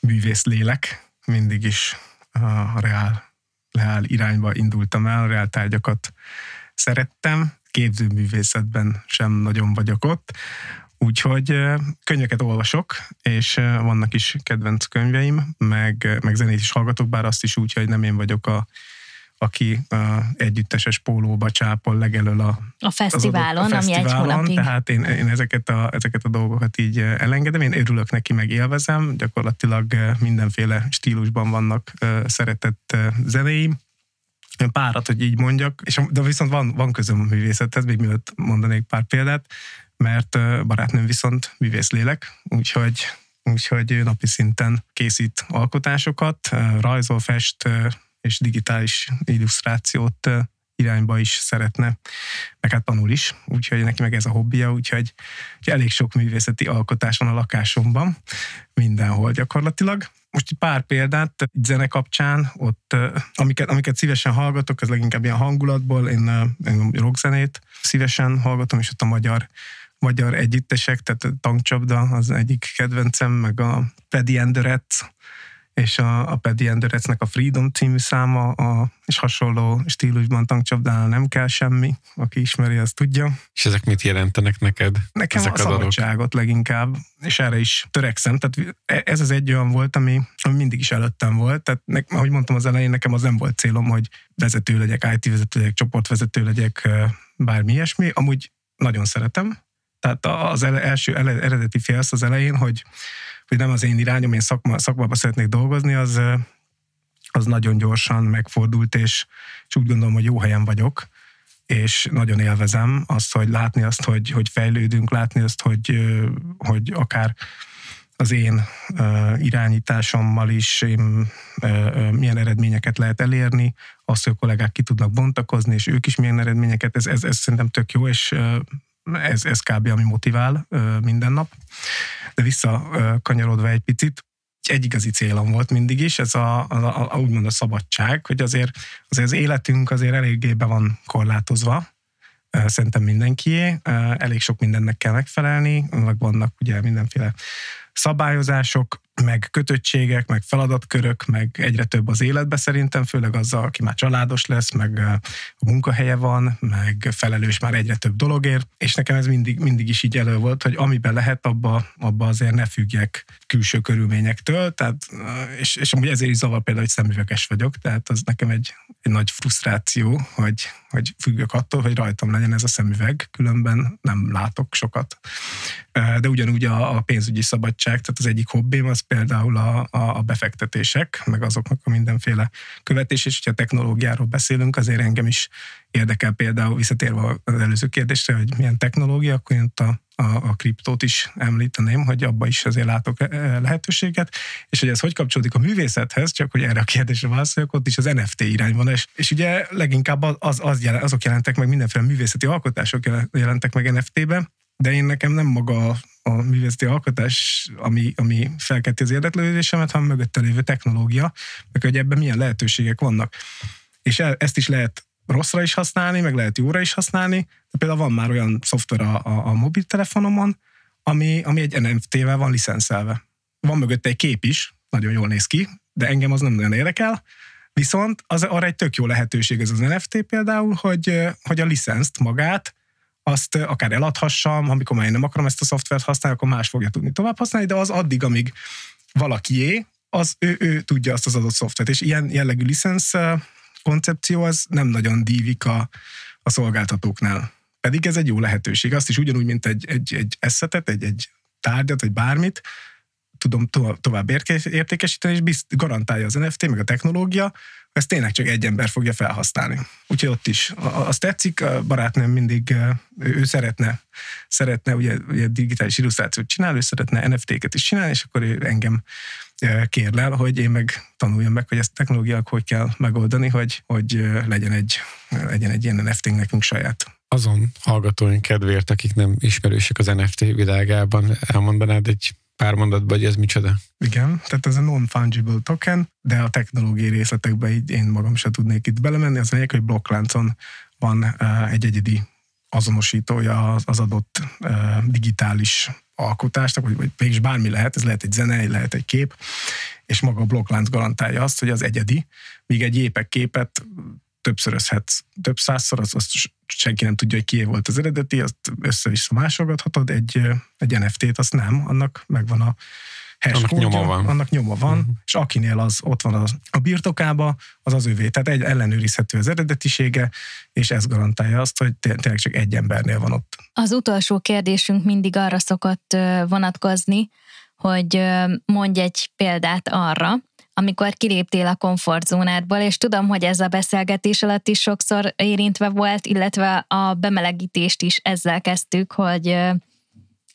művész 0.00 0.44
lélek. 0.44 1.10
Mindig 1.26 1.64
is 1.64 1.96
a 2.32 2.80
reál, 2.80 3.34
reál 3.70 4.04
irányba 4.04 4.54
indultam 4.54 5.06
el, 5.06 5.22
a 5.22 5.26
reál 5.26 5.46
tárgyakat 5.46 6.12
szerettem. 6.74 7.52
Képzőművészetben 7.70 9.02
sem 9.06 9.32
nagyon 9.32 9.74
vagyok 9.74 10.04
ott. 10.04 10.32
Úgyhogy 10.98 11.62
könyveket 12.04 12.42
olvasok, 12.42 12.96
és 13.22 13.54
vannak 13.54 14.14
is 14.14 14.36
kedvenc 14.42 14.84
könyveim, 14.84 15.54
meg, 15.58 16.18
meg 16.22 16.34
zenét 16.34 16.60
is 16.60 16.70
hallgatok, 16.70 17.08
bár 17.08 17.24
azt 17.24 17.42
is 17.42 17.56
úgy, 17.56 17.72
hogy 17.72 17.88
nem 17.88 18.02
én 18.02 18.16
vagyok 18.16 18.46
a 18.46 18.66
aki 19.38 19.78
uh, 19.90 20.24
együtteses 20.36 20.98
pólóba 20.98 21.50
csápol 21.50 21.98
legelől 21.98 22.40
a, 22.40 22.58
a 22.78 22.90
fesztiválon, 22.90 23.64
adott, 23.64 23.72
a 23.72 23.74
fesztiválon, 23.74 24.04
ami 24.04 24.10
egy 24.10 24.18
hónapig. 24.18 24.56
Tehát 24.56 24.88
én, 24.88 25.04
én 25.04 25.28
ezeket, 25.28 25.68
a, 25.68 25.90
ezeket 25.92 26.24
a 26.24 26.28
dolgokat 26.28 26.78
így 26.78 26.98
elengedem, 26.98 27.60
én 27.60 27.78
örülök 27.78 28.10
neki, 28.10 28.32
meg 28.32 28.50
élvezem, 28.50 29.16
gyakorlatilag 29.16 29.94
mindenféle 30.18 30.86
stílusban 30.90 31.50
vannak 31.50 31.92
szeretett 32.26 32.96
zenéim, 33.24 33.78
párat, 34.72 35.06
hogy 35.06 35.22
így 35.22 35.38
mondjak, 35.38 35.82
és, 35.84 36.00
de 36.10 36.22
viszont 36.22 36.50
van, 36.50 36.74
van 36.74 36.92
közöm 36.92 37.20
a 37.20 37.24
művészethez, 37.24 37.84
még 37.84 37.98
mielőtt 37.98 38.32
mondanék 38.36 38.82
pár 38.82 39.02
példát, 39.02 39.46
mert 39.96 40.38
barátnőm 40.66 41.06
viszont 41.06 41.54
művész 41.58 41.90
lélek, 41.90 42.40
úgyhogy 42.42 43.06
úgyhogy 43.50 44.00
napi 44.04 44.26
szinten 44.26 44.84
készít 44.92 45.44
alkotásokat, 45.48 46.48
rajzol, 46.80 47.18
fest, 47.18 47.68
és 48.26 48.40
digitális 48.40 49.08
illusztrációt 49.24 50.28
irányba 50.76 51.18
is 51.18 51.30
szeretne, 51.30 51.98
meg 52.60 52.72
hát 52.72 52.84
tanul 52.84 53.10
is, 53.10 53.34
úgyhogy 53.46 53.84
neki 53.84 54.02
meg 54.02 54.14
ez 54.14 54.26
a 54.26 54.30
hobbija, 54.30 54.72
úgyhogy, 54.72 55.14
úgyhogy 55.58 55.74
elég 55.74 55.90
sok 55.90 56.14
művészeti 56.14 56.64
alkotás 56.64 57.16
van 57.16 57.28
a 57.28 57.34
lakásomban, 57.34 58.16
mindenhol 58.74 59.32
gyakorlatilag. 59.32 60.04
Most 60.30 60.50
egy 60.50 60.58
pár 60.58 60.82
példát 60.82 61.50
zene 61.62 61.86
kapcsán, 61.86 62.50
ott, 62.54 62.96
amiket, 63.34 63.70
amiket 63.70 63.96
szívesen 63.96 64.32
hallgatok, 64.32 64.82
ez 64.82 64.88
leginkább 64.88 65.24
ilyen 65.24 65.36
hangulatból, 65.36 66.08
én, 66.08 66.56
én 66.66 66.90
rockzenét 66.90 67.60
szívesen 67.82 68.40
hallgatom, 68.40 68.78
és 68.78 68.90
ott 68.90 69.02
a 69.02 69.04
magyar 69.04 69.48
magyar 69.98 70.34
együttesek, 70.34 71.00
tehát 71.00 71.24
a 71.24 71.38
tankcsapda 71.40 72.00
az 72.00 72.30
egyik 72.30 72.72
kedvencem, 72.76 73.32
meg 73.32 73.60
a 73.60 73.84
Paddy 74.08 74.38
Enderet, 74.38 75.14
és 75.80 75.98
a, 75.98 76.32
a 76.32 76.36
Paddy 76.36 76.68
Enderecnek 76.68 77.22
a 77.22 77.26
Freedom 77.26 77.70
című 77.70 77.98
száma, 77.98 78.48
a, 78.48 78.90
és 79.04 79.18
hasonló 79.18 79.82
stílusban 79.86 80.46
tankcsapdánál 80.46 81.08
nem 81.08 81.26
kell 81.26 81.46
semmi, 81.46 81.94
aki 82.14 82.40
ismeri, 82.40 82.76
az 82.76 82.92
tudja. 82.92 83.38
És 83.52 83.64
ezek 83.64 83.84
mit 83.84 84.02
jelentenek 84.02 84.58
neked? 84.58 84.96
Nekem 85.12 85.40
ezek 85.40 85.52
a 85.52 85.56
szabadságot 85.56 86.34
leginkább, 86.34 86.96
és 87.20 87.38
erre 87.38 87.58
is 87.58 87.86
törekszem. 87.90 88.38
Tehát 88.38 88.76
ez 88.84 89.20
az 89.20 89.30
egy 89.30 89.52
olyan 89.52 89.70
volt, 89.70 89.96
ami, 89.96 90.20
ami 90.42 90.54
mindig 90.54 90.78
is 90.78 90.90
előttem 90.90 91.36
volt. 91.36 91.62
Tehát 91.62 91.82
ne, 91.84 92.00
ahogy 92.08 92.30
mondtam 92.30 92.56
az 92.56 92.66
elején, 92.66 92.90
nekem 92.90 93.12
az 93.12 93.22
nem 93.22 93.36
volt 93.36 93.58
célom, 93.58 93.84
hogy 93.84 94.08
vezető 94.34 94.78
legyek, 94.78 95.08
IT 95.14 95.30
vezető 95.30 95.60
legyek, 95.60 95.74
csoportvezető 95.74 96.44
legyek, 96.44 96.88
bármi 97.36 97.72
ilyesmi. 97.72 98.10
Amúgy 98.14 98.52
nagyon 98.76 99.04
szeretem. 99.04 99.58
Tehát 99.98 100.26
az 100.26 100.62
első 100.62 101.16
eredeti 101.16 101.78
félsz 101.78 102.12
az 102.12 102.22
elején, 102.22 102.56
hogy 102.56 102.84
hogy 103.48 103.58
nem 103.58 103.70
az 103.70 103.82
én 103.82 103.98
irányom, 103.98 104.32
én 104.32 104.40
szakma, 104.40 104.78
szakmában 104.78 105.16
szeretnék 105.16 105.46
dolgozni, 105.46 105.94
az, 105.94 106.20
az 107.28 107.44
nagyon 107.44 107.78
gyorsan 107.78 108.24
megfordult, 108.24 108.94
és, 108.94 109.26
és 109.68 109.76
úgy 109.76 109.86
gondolom, 109.86 110.14
hogy 110.14 110.24
jó 110.24 110.40
helyen 110.40 110.64
vagyok, 110.64 111.08
és 111.66 112.08
nagyon 112.10 112.40
élvezem 112.40 113.04
azt, 113.06 113.32
hogy 113.32 113.48
látni 113.48 113.82
azt, 113.82 114.04
hogy, 114.04 114.30
hogy 114.30 114.48
fejlődünk, 114.48 115.10
látni 115.10 115.40
azt, 115.40 115.62
hogy, 115.62 116.06
hogy 116.58 116.92
akár 116.94 117.34
az 118.16 118.30
én 118.30 118.64
irányításommal 119.36 120.48
is 120.48 120.82
én, 120.82 121.26
milyen 122.10 122.36
eredményeket 122.36 122.98
lehet 122.98 123.20
elérni, 123.20 123.74
azt, 124.04 124.24
hogy 124.24 124.32
a 124.32 124.38
kollégák 124.38 124.72
ki 124.72 124.82
tudnak 124.82 125.10
bontakozni, 125.10 125.74
és 125.74 125.86
ők 125.86 126.06
is 126.06 126.14
milyen 126.14 126.38
eredményeket, 126.38 126.96
ez, 126.96 127.06
ez, 127.06 127.24
ez 127.24 127.36
szerintem 127.36 127.68
tök 127.68 127.92
jó, 127.92 128.08
és 128.08 128.34
ez, 129.12 129.44
ez 129.44 129.60
kb. 129.60 129.86
ami 129.86 130.02
motivál 130.02 130.66
minden 131.02 131.32
nap. 131.32 131.52
De 132.34 132.42
visszakanyarodva 132.42 133.68
egy 133.68 133.80
picit, 133.80 134.24
egy 134.68 134.84
igazi 134.84 135.10
célom 135.10 135.50
volt 135.50 135.70
mindig 135.70 136.00
is, 136.00 136.18
ez 136.18 136.34
a, 136.34 136.68
a, 136.68 137.12
a 137.12 137.18
úgymond 137.18 137.46
a 137.46 137.50
szabadság, 137.50 138.26
hogy 138.26 138.40
azért, 138.40 138.70
azért 139.08 139.26
az 139.26 139.32
életünk 139.32 139.90
azért 139.90 140.14
eléggé 140.14 140.52
be 140.52 140.64
van 140.64 140.98
korlátozva, 141.06 141.86
szerintem 142.50 143.02
mindenkié, 143.02 143.78
elég 144.16 144.40
sok 144.40 144.60
mindennek 144.60 144.96
kell 144.96 145.12
megfelelni, 145.12 145.88
meg 145.90 146.18
vannak 146.18 146.54
ugye 146.60 146.80
mindenféle 146.80 147.34
szabályozások, 147.92 149.00
meg 149.24 149.48
kötöttségek, 149.50 150.28
meg 150.28 150.42
feladatkörök, 150.42 151.24
meg 151.24 151.56
egyre 151.58 151.84
több 151.84 152.08
az 152.08 152.20
életbe 152.20 152.56
szerintem, 152.56 153.04
főleg 153.04 153.36
azzal, 153.36 153.64
aki 153.64 153.82
már 153.82 153.94
családos 153.94 154.46
lesz, 154.46 154.72
meg 154.72 154.98
a 154.98 155.20
munkahelye 155.66 156.14
van, 156.14 156.56
meg 156.60 157.08
felelős 157.10 157.58
már 157.58 157.74
egyre 157.74 157.96
több 157.96 158.16
dologért, 158.16 158.68
és 158.78 158.94
nekem 158.94 159.16
ez 159.16 159.26
mindig, 159.26 159.58
mindig 159.58 159.88
is 159.88 160.02
így 160.02 160.16
elő 160.16 160.36
volt, 160.36 160.62
hogy 160.62 160.74
amiben 160.76 161.14
lehet, 161.14 161.46
abba, 161.46 161.86
abba 161.96 162.26
azért 162.26 162.54
ne 162.54 162.66
függjek 162.66 163.24
külső 163.46 163.80
körülményektől, 163.80 164.74
tehát, 164.74 165.06
és, 165.58 165.76
és 165.76 165.92
amúgy 165.92 166.08
ezért 166.08 166.30
is 166.30 166.36
zavar 166.36 166.62
például, 166.62 166.86
hogy 166.86 167.04
szemüveges 167.04 167.46
vagyok, 167.46 167.76
tehát 167.76 168.08
az 168.08 168.22
nekem 168.24 168.50
egy, 168.50 168.74
egy 169.00 169.12
nagy 169.12 169.30
frusztráció, 169.30 170.20
hogy, 170.34 170.68
hogy 170.88 171.14
függök 171.18 171.52
attól, 171.52 171.82
hogy 171.82 171.96
rajtam 171.96 172.30
legyen 172.30 172.52
ez 172.52 172.62
a 172.62 172.68
szemüveg, 172.68 173.28
különben 173.30 173.98
nem 174.02 174.32
látok 174.32 174.74
sokat. 174.74 175.18
De 176.20 176.28
ugyanúgy 176.28 176.64
a, 176.64 176.96
a 176.96 177.00
pénzügyi 177.00 177.42
szabadság, 177.42 178.00
tehát 178.00 178.18
az 178.18 178.26
egyik 178.26 178.48
hobbim 178.48 178.86
az 178.86 179.00
például 179.00 179.56
a, 179.56 179.86
a, 179.90 180.16
a 180.16 180.22
befektetések, 180.22 181.22
meg 181.24 181.42
azoknak 181.42 181.80
a 181.84 181.90
mindenféle 181.90 182.50
követés, 182.82 183.26
és 183.26 183.34
hogyha 183.34 183.62
technológiáról 183.62 184.26
beszélünk, 184.26 184.76
azért 184.76 185.00
engem 185.00 185.26
is 185.26 185.48
érdekel 185.90 186.32
például, 186.32 186.76
visszatérve 186.76 187.36
az 187.44 187.60
előző 187.60 187.86
kérdésre, 187.86 188.34
hogy 188.34 188.56
milyen 188.56 188.78
technológia, 188.78 189.34
akkor 189.34 189.56
én 189.56 189.72
a, 189.74 189.82
a, 190.22 190.48
a 190.48 190.54
kriptót 190.54 191.02
is 191.02 191.32
említeném, 191.34 192.04
hogy 192.04 192.24
abba 192.24 192.46
is 192.46 192.64
azért 192.64 192.86
látok 192.86 193.18
lehetőséget, 193.62 194.34
és 194.68 194.80
hogy 194.80 194.88
ez 194.88 195.00
hogy 195.00 195.14
kapcsolódik 195.14 195.54
a 195.54 195.58
művészethez, 195.58 196.32
csak 196.32 196.52
hogy 196.52 196.62
erre 196.62 196.80
a 196.80 196.84
kérdésre 196.84 197.28
válaszoljak, 197.28 197.72
ott 197.72 197.86
is 197.86 197.98
az 197.98 198.04
NFT 198.04 198.40
irány 198.40 198.74
van, 198.74 198.88
és, 198.88 199.06
és 199.14 199.30
ugye 199.30 199.66
leginkább 199.70 200.22
az, 200.38 200.58
az 200.62 200.82
jelen, 200.82 201.02
azok 201.02 201.24
jelentek 201.24 201.56
meg, 201.56 201.68
mindenféle 201.68 202.04
művészeti 202.04 202.46
alkotások 202.46 203.04
jelentek 203.32 203.74
meg 203.74 203.92
NFT-be, 203.92 204.54
de 204.76 204.92
én 204.92 205.04
nekem 205.04 205.32
nem 205.32 205.46
maga 205.46 205.96
a 206.22 206.30
művészeti 206.30 206.84
alkotás, 206.84 207.68
ami, 207.76 208.12
ami 208.16 208.50
felkelti 208.58 209.02
az 209.02 209.10
érdeklődésemet, 209.10 209.90
hanem 209.90 210.06
mögötte 210.06 210.40
lévő 210.40 210.62
technológia, 210.62 211.32
meg 211.72 211.82
hogy 211.82 211.98
ebben 211.98 212.18
milyen 212.18 212.38
lehetőségek 212.38 213.00
vannak. 213.00 213.34
És 214.02 214.18
e, 214.18 214.34
ezt 214.38 214.56
is 214.56 214.68
lehet 214.68 215.06
rosszra 215.26 215.62
is 215.62 215.74
használni, 215.74 216.20
meg 216.20 216.34
lehet 216.34 216.58
jóra 216.58 216.80
is 216.80 216.92
használni. 216.92 217.48
De 217.70 217.78
például 217.78 218.00
van 218.00 218.12
már 218.12 218.30
olyan 218.30 218.58
szoftver 218.62 219.00
a, 219.00 219.22
a, 219.24 219.46
a 219.46 219.52
mobiltelefonomon, 219.52 220.58
ami, 221.02 221.42
ami 221.42 221.60
egy 221.60 221.80
NFT-vel 221.80 222.36
van 222.36 222.50
licenszelve. 222.50 223.24
Van 223.60 223.78
mögötte 223.78 224.08
egy 224.08 224.16
kép 224.16 224.44
is, 224.44 224.74
nagyon 224.88 225.12
jól 225.12 225.26
néz 225.26 225.46
ki, 225.46 225.68
de 225.92 226.06
engem 226.06 226.32
az 226.32 226.40
nem 226.40 226.52
nagyon 226.52 226.72
érdekel. 226.72 227.22
Viszont 227.72 228.22
az 228.26 228.42
arra 228.42 228.66
egy 228.66 228.74
tök 228.74 228.96
jó 228.96 229.06
lehetőség 229.06 229.60
ez 229.60 229.70
az 229.70 229.78
NFT 229.78 230.22
például, 230.22 230.74
hogy, 230.80 231.28
hogy 231.42 231.60
a 231.60 231.64
licenszt 231.64 232.18
magát 232.18 232.74
azt 233.30 233.54
akár 233.54 233.92
eladhassam, 233.92 234.70
amikor 234.70 234.96
már 234.96 235.06
én 235.06 235.12
nem 235.12 235.22
akarom 235.22 235.46
ezt 235.46 235.60
a 235.60 235.64
szoftvert 235.64 236.02
használni, 236.02 236.38
akkor 236.38 236.56
más 236.56 236.68
fogja 236.68 236.88
tudni 236.88 237.12
tovább 237.12 237.38
használni, 237.38 237.68
de 237.68 237.74
az 237.74 237.90
addig, 237.90 238.22
amíg 238.22 238.52
valakié, 239.12 239.86
az 240.10 240.36
ő, 240.38 240.56
ő 240.60 240.80
tudja 240.80 241.12
azt 241.12 241.26
az 241.26 241.34
adott 241.34 241.52
szoftvert. 241.52 241.88
És 241.88 242.00
ilyen 242.00 242.30
jellegű 242.30 242.64
licensz 242.64 243.12
koncepció 243.82 244.42
az 244.42 244.66
nem 244.68 244.86
nagyon 244.86 245.24
dívik 245.24 245.64
a, 245.64 245.88
a 246.42 246.50
szolgáltatóknál. 246.50 247.52
Pedig 247.80 248.06
ez 248.06 248.16
egy 248.16 248.26
jó 248.26 248.40
lehetőség. 248.40 248.94
Azt 248.94 249.08
is 249.08 249.18
ugyanúgy, 249.18 249.44
mint 249.44 249.66
egy, 249.66 249.84
egy, 249.88 250.14
egy 250.14 250.36
eszetet, 250.40 250.88
egy, 250.88 251.04
egy 251.04 251.30
tárgyat, 251.60 252.00
vagy 252.00 252.12
bármit, 252.12 252.60
tudom 253.38 253.66
tovább 254.00 254.30
értékesíteni, 254.64 255.34
és 255.34 255.40
bizt, 255.40 255.76
garantálja 255.76 256.26
az 256.26 256.34
NFT, 256.34 256.68
meg 256.68 256.78
a 256.78 256.84
technológia, 256.84 257.52
ezt 257.96 258.08
tényleg 258.08 258.32
csak 258.32 258.46
egy 258.46 258.64
ember 258.64 258.88
fogja 258.88 259.12
felhasználni. 259.12 259.78
Úgyhogy 260.06 260.28
ott 260.28 260.46
is. 260.46 260.72
Azt 260.80 261.20
tetszik, 261.20 261.60
a 261.60 261.82
barátnőm 261.82 262.30
mindig, 262.30 262.74
ő 263.18 263.44
szeretne, 263.44 264.00
szeretne 264.48 264.94
ugye, 264.94 265.16
ugye 265.28 265.46
digitális 265.46 265.98
illusztrációt 265.98 266.46
csinálni, 266.46 266.76
ő 266.76 266.80
szeretne 266.80 267.28
NFT-ket 267.28 267.74
is 267.74 267.82
csinálni, 267.82 268.10
és 268.10 268.22
akkor 268.22 268.42
ő 268.42 268.66
engem 268.66 269.02
kérlel, 269.88 270.30
hogy 270.30 270.58
én 270.58 270.70
meg 270.70 270.92
tanuljam 271.16 271.52
meg, 271.52 271.68
hogy 271.68 271.78
ezt 271.78 271.92
technológiák 271.92 272.48
hogy 272.48 272.64
kell 272.64 272.88
megoldani, 272.96 273.48
hogy, 273.48 273.82
hogy 273.86 274.12
legyen 274.46 274.72
egy, 274.72 274.96
legyen 275.28 275.70
egy 275.70 275.84
ilyen 275.84 275.96
NFT 275.96 276.30
nekünk 276.30 276.62
saját. 276.62 277.06
Azon 277.28 277.72
hallgatóink 277.80 278.42
kedvéért, 278.42 278.90
akik 278.90 279.14
nem 279.14 279.34
ismerősek 279.38 279.98
az 279.98 280.06
NFT 280.06 280.40
világában, 280.40 281.36
elmondanád 281.40 282.08
egy 282.08 282.34
pár 282.56 282.74
mondatban, 282.74 283.18
hogy 283.18 283.26
ez 283.26 283.36
micsoda? 283.36 283.74
Igen, 283.98 284.40
tehát 284.46 284.66
ez 284.66 284.76
a 284.76 284.80
non-fungible 284.80 285.58
token, 285.62 286.08
de 286.20 286.38
a 286.40 286.48
technológiai 286.48 287.08
részletekbe 287.08 287.70
így 287.70 287.90
én 287.90 288.04
magam 288.04 288.34
sem 288.34 288.52
tudnék 288.52 288.86
itt 288.86 289.00
belemenni. 289.00 289.38
Az 289.38 289.50
lényeg, 289.50 289.70
hogy 289.70 289.82
blokkláncon 289.82 290.56
van 290.98 291.36
egy 291.70 291.84
egyedi 291.84 292.22
azonosítója 292.68 293.74
az 293.74 294.00
adott 294.00 294.40
digitális 295.04 295.90
alkotásnak, 296.14 296.84
vagy, 296.84 296.96
vagy 296.96 297.10
mégis 297.18 297.38
bármi 297.38 297.68
lehet, 297.68 297.96
ez 297.96 298.04
lehet 298.04 298.22
egy 298.22 298.32
zene, 298.32 298.66
lehet 298.66 298.94
egy 298.94 299.04
kép, 299.04 299.36
és 300.06 300.20
maga 300.20 300.40
a 300.40 300.44
blokklánc 300.44 300.88
garantálja 300.88 301.42
azt, 301.42 301.58
hogy 301.58 301.70
az 301.70 301.82
egyedi, 301.82 302.26
míg 302.66 302.82
egy 302.82 302.96
épek 302.96 303.28
képet 303.28 303.86
többszörözhetsz, 304.46 305.20
több 305.42 305.58
százszor, 305.58 306.00
az, 306.00 306.14
azt 306.14 306.30
senki 306.66 307.04
nem 307.04 307.14
tudja, 307.14 307.38
hogy 307.38 307.46
kié 307.46 307.64
volt 307.64 307.88
az 307.88 307.98
eredeti, 307.98 308.40
azt 308.40 308.72
össze-vissza 308.80 309.34
másolgathatod, 309.34 310.10
egy, 310.10 310.40
egy 310.76 310.98
NFT-t 310.98 311.38
azt 311.38 311.52
nem, 311.52 311.84
annak 311.86 312.24
megvan 312.26 312.60
a 312.60 312.74
hash 313.38 313.56
annak 313.56 313.70
nyoma 313.70 314.04
van. 314.04 314.26
Annak 314.26 314.48
nyoma 314.48 314.74
van, 314.74 314.98
uh-huh. 314.98 315.14
és 315.24 315.34
akinél 315.34 315.78
az 315.78 315.98
ott 316.02 316.22
van 316.22 316.34
az, 316.34 316.54
a 316.70 316.78
birtokába, 316.78 317.56
az 317.82 317.92
az 317.92 318.06
övé. 318.06 318.28
Tehát 318.28 318.48
egy 318.48 318.62
ellenőrizhető 318.62 319.38
az 319.38 319.48
eredetisége, 319.48 320.30
és 320.72 320.90
ez 320.90 321.06
garantálja 321.06 321.60
azt, 321.60 321.78
hogy 321.78 321.94
tényleg 321.96 322.38
csak 322.38 322.54
egy 322.54 322.74
embernél 322.74 323.18
van 323.18 323.32
ott. 323.32 323.56
Az 323.72 323.92
utolsó 323.92 324.40
kérdésünk 324.40 325.04
mindig 325.04 325.36
arra 325.36 325.58
szokott 325.58 326.16
vonatkozni, 326.48 327.28
hogy 327.76 328.22
mondj 328.64 329.00
egy 329.00 329.30
példát 329.36 329.88
arra, 329.88 330.34
amikor 330.78 331.12
kiléptél 331.12 331.66
a 331.66 331.76
komfortzónádból, 331.76 332.78
és 332.78 332.98
tudom, 332.98 333.28
hogy 333.28 333.44
ez 333.44 333.60
a 333.60 333.68
beszélgetés 333.68 334.42
alatt 334.42 334.68
is 334.68 334.80
sokszor 334.80 335.32
érintve 335.36 335.88
volt, 335.88 336.26
illetve 336.26 336.84
a 336.88 337.14
bemelegítést 337.14 338.02
is 338.02 338.20
ezzel 338.22 338.60
kezdtük, 338.60 339.12
hogy 339.12 339.48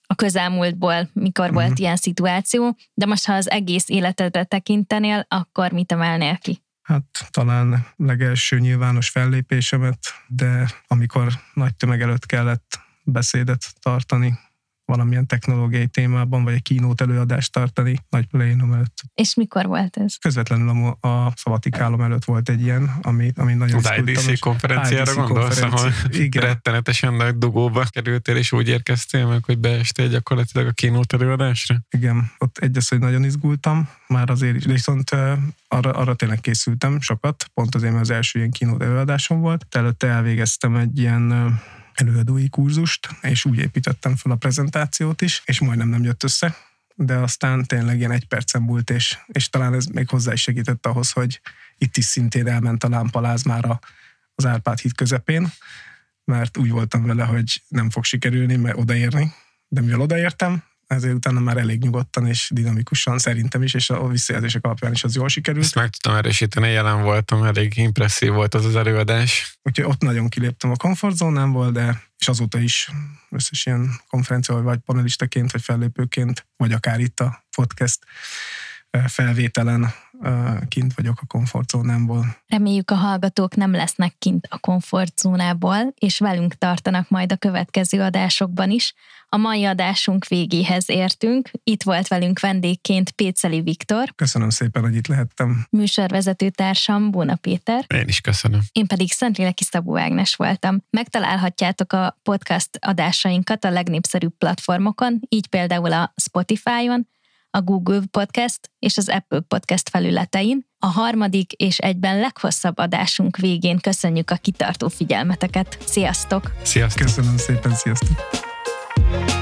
a 0.07 0.15
közelmúltból 0.15 1.09
mikor 1.13 1.45
uh-huh. 1.45 1.63
volt 1.63 1.79
ilyen 1.79 1.95
szituáció, 1.95 2.77
de 2.93 3.05
most 3.05 3.25
ha 3.25 3.33
az 3.33 3.49
egész 3.49 3.89
életedre 3.89 4.43
tekintenél, 4.43 5.25
akkor 5.27 5.71
mit 5.71 5.91
emelnél 5.91 6.37
ki? 6.37 6.61
Hát 6.81 7.27
talán 7.29 7.85
legelső 7.95 8.59
nyilvános 8.59 9.09
fellépésemet, 9.09 9.99
de 10.27 10.65
amikor 10.87 11.33
nagy 11.53 11.75
tömeg 11.75 12.01
előtt 12.01 12.25
kellett 12.25 12.79
beszédet 13.03 13.65
tartani, 13.79 14.39
valamilyen 14.91 15.27
technológiai 15.27 15.87
témában, 15.87 16.43
vagy 16.43 16.53
egy 16.53 16.61
kínót 16.61 17.01
előadást 17.01 17.51
tartani 17.51 17.97
nagy 18.09 18.25
plénum 18.25 18.73
előtt. 18.73 19.01
És 19.13 19.35
mikor 19.35 19.65
volt 19.65 19.97
ez? 19.97 20.15
Közvetlenül 20.15 20.95
a, 21.01 21.07
a 21.07 21.33
szavatikálom 21.35 22.01
előtt 22.01 22.25
volt 22.25 22.49
egy 22.49 22.61
ilyen, 22.61 22.91
ami, 23.01 23.31
ami 23.35 23.53
nagyon 23.53 23.77
Az 23.77 23.91
IDC 23.97 24.39
konferenciára 24.39 25.13
gondolsz, 25.13 25.61
ahol 25.61 25.91
igen. 26.09 26.43
rettenetesen 26.43 27.13
nagy 27.13 27.37
dugóba 27.37 27.85
kerültél, 27.89 28.35
és 28.35 28.51
úgy 28.51 28.67
érkeztél 28.67 29.27
meg, 29.27 29.43
hogy 29.43 29.57
beestél 29.57 30.07
gyakorlatilag 30.07 30.67
a 30.67 30.71
kínót 30.71 31.13
előadásra? 31.13 31.75
Igen, 31.89 32.31
ott 32.37 32.57
egy 32.57 32.77
az, 32.77 32.87
hogy 32.87 32.99
nagyon 32.99 33.23
izgultam, 33.23 33.89
már 34.07 34.29
azért 34.29 34.55
is, 34.55 34.65
viszont 34.65 35.11
arra, 35.67 35.91
arra 35.91 36.13
tényleg 36.15 36.41
készültem 36.41 37.01
sokat, 37.01 37.45
pont 37.53 37.75
azért, 37.75 37.91
mert 37.91 38.03
az 38.03 38.11
első 38.11 38.39
ilyen 38.39 38.51
kínót 38.51 38.81
előadásom 38.81 39.39
volt. 39.39 39.65
Előtte 39.69 40.07
elvégeztem 40.07 40.75
egy 40.75 40.99
ilyen 40.99 41.59
előadói 41.93 42.49
kurzust, 42.49 43.09
és 43.21 43.45
úgy 43.45 43.57
építettem 43.57 44.15
fel 44.15 44.31
a 44.31 44.35
prezentációt 44.35 45.21
is, 45.21 45.41
és 45.45 45.59
majdnem 45.59 45.89
nem 45.89 46.03
jött 46.03 46.23
össze, 46.23 46.55
de 46.95 47.15
aztán 47.15 47.65
tényleg 47.65 47.97
ilyen 47.97 48.11
egy 48.11 48.27
percen 48.27 48.61
múlt, 48.61 48.89
és, 48.89 49.17
és 49.27 49.49
talán 49.49 49.73
ez 49.73 49.85
még 49.85 50.09
hozzá 50.09 50.33
is 50.33 50.41
segített 50.41 50.85
ahhoz, 50.85 51.11
hogy 51.11 51.41
itt 51.77 51.97
is 51.97 52.05
szintén 52.05 52.47
elment 52.47 52.83
a 52.83 52.89
lámpaláz 52.89 53.43
már 53.43 53.79
az 54.35 54.45
Árpád 54.45 54.79
híd 54.79 54.95
közepén, 54.95 55.51
mert 56.25 56.57
úgy 56.57 56.69
voltam 56.69 57.05
vele, 57.05 57.23
hogy 57.23 57.61
nem 57.67 57.89
fog 57.89 58.03
sikerülni, 58.03 58.55
mert 58.55 58.77
odaérni, 58.77 59.33
de 59.67 59.81
mivel 59.81 60.01
odaértem, 60.01 60.63
ezért 60.91 61.13
utána 61.13 61.39
már 61.39 61.57
elég 61.57 61.81
nyugodtan 61.81 62.27
és 62.27 62.49
dinamikusan 62.53 63.17
szerintem 63.17 63.63
is, 63.63 63.73
és 63.73 63.89
a 63.89 64.07
visszajelzések 64.07 64.65
alapján 64.65 64.91
is 64.91 65.03
az 65.03 65.15
jól 65.15 65.27
sikerült. 65.27 65.63
Ezt 65.63 65.75
meg 65.75 65.89
tudtam 65.89 66.15
erősíteni, 66.15 66.71
jelen 66.71 67.01
voltam, 67.01 67.43
elég 67.43 67.77
impresszív 67.77 68.31
volt 68.31 68.53
az 68.53 68.65
az 68.65 68.75
előadás. 68.75 69.57
Úgyhogy 69.63 69.85
ott 69.85 70.01
nagyon 70.01 70.29
kiléptem 70.29 70.71
a 70.71 70.75
komfortzónámból, 70.75 71.71
de 71.71 72.03
és 72.17 72.27
azóta 72.27 72.59
is 72.59 72.91
összes 73.29 73.65
ilyen 73.65 73.89
konferencia, 74.07 74.55
vagy 74.55 74.79
panelistaként, 74.79 75.51
vagy 75.51 75.61
fellépőként, 75.61 76.47
vagy 76.57 76.71
akár 76.71 76.99
itt 76.99 77.19
a 77.19 77.45
podcast 77.55 77.99
felvételen 79.07 79.93
kint 80.67 80.93
vagyok 80.93 81.19
a 81.21 81.25
komfortzónámból. 81.25 82.37
Reméljük 82.47 82.91
a 82.91 82.95
hallgatók 82.95 83.55
nem 83.55 83.71
lesznek 83.71 84.15
kint 84.17 84.47
a 84.49 84.57
komfortzónából, 84.57 85.93
és 85.95 86.19
velünk 86.19 86.53
tartanak 86.53 87.09
majd 87.09 87.31
a 87.31 87.35
következő 87.35 88.01
adásokban 88.01 88.69
is. 88.69 88.93
A 89.33 89.37
mai 89.37 89.65
adásunk 89.65 90.27
végéhez 90.27 90.89
értünk. 90.89 91.51
Itt 91.63 91.83
volt 91.83 92.07
velünk 92.07 92.39
vendégként 92.39 93.11
Péceli 93.11 93.61
Viktor. 93.61 94.13
Köszönöm 94.15 94.49
szépen, 94.49 94.81
hogy 94.81 94.95
itt 94.95 95.07
lehettem. 95.07 95.65
Műsorvezető 95.69 96.49
társam 96.49 97.11
Bóna 97.11 97.35
Péter. 97.35 97.85
Én 97.87 98.07
is 98.07 98.21
köszönöm. 98.21 98.59
Én 98.71 98.87
pedig 98.87 99.11
Szentléleki 99.11 99.63
Szabó 99.63 99.97
Ágnes 99.97 100.35
voltam. 100.35 100.83
Megtalálhatjátok 100.89 101.93
a 101.93 102.19
podcast 102.23 102.69
adásainkat 102.79 103.65
a 103.65 103.69
legnépszerűbb 103.69 104.33
platformokon, 104.37 105.19
így 105.29 105.47
például 105.47 105.93
a 105.93 106.13
Spotify-on, 106.15 107.07
a 107.51 107.61
Google 107.61 108.01
Podcast 108.11 108.59
és 108.79 108.97
az 108.97 109.09
Apple 109.09 109.39
Podcast 109.39 109.89
felületein. 109.89 110.65
A 110.79 110.87
harmadik 110.87 111.51
és 111.51 111.77
egyben 111.77 112.19
leghosszabb 112.19 112.77
adásunk 112.77 113.37
végén 113.37 113.79
köszönjük 113.79 114.31
a 114.31 114.35
kitartó 114.35 114.87
figyelmeteket. 114.87 115.77
Sziasztok! 115.85 116.51
Sziasztok! 116.63 117.05
Köszönöm 117.05 117.37
szépen, 117.37 117.75
sziasztok! 117.75 119.40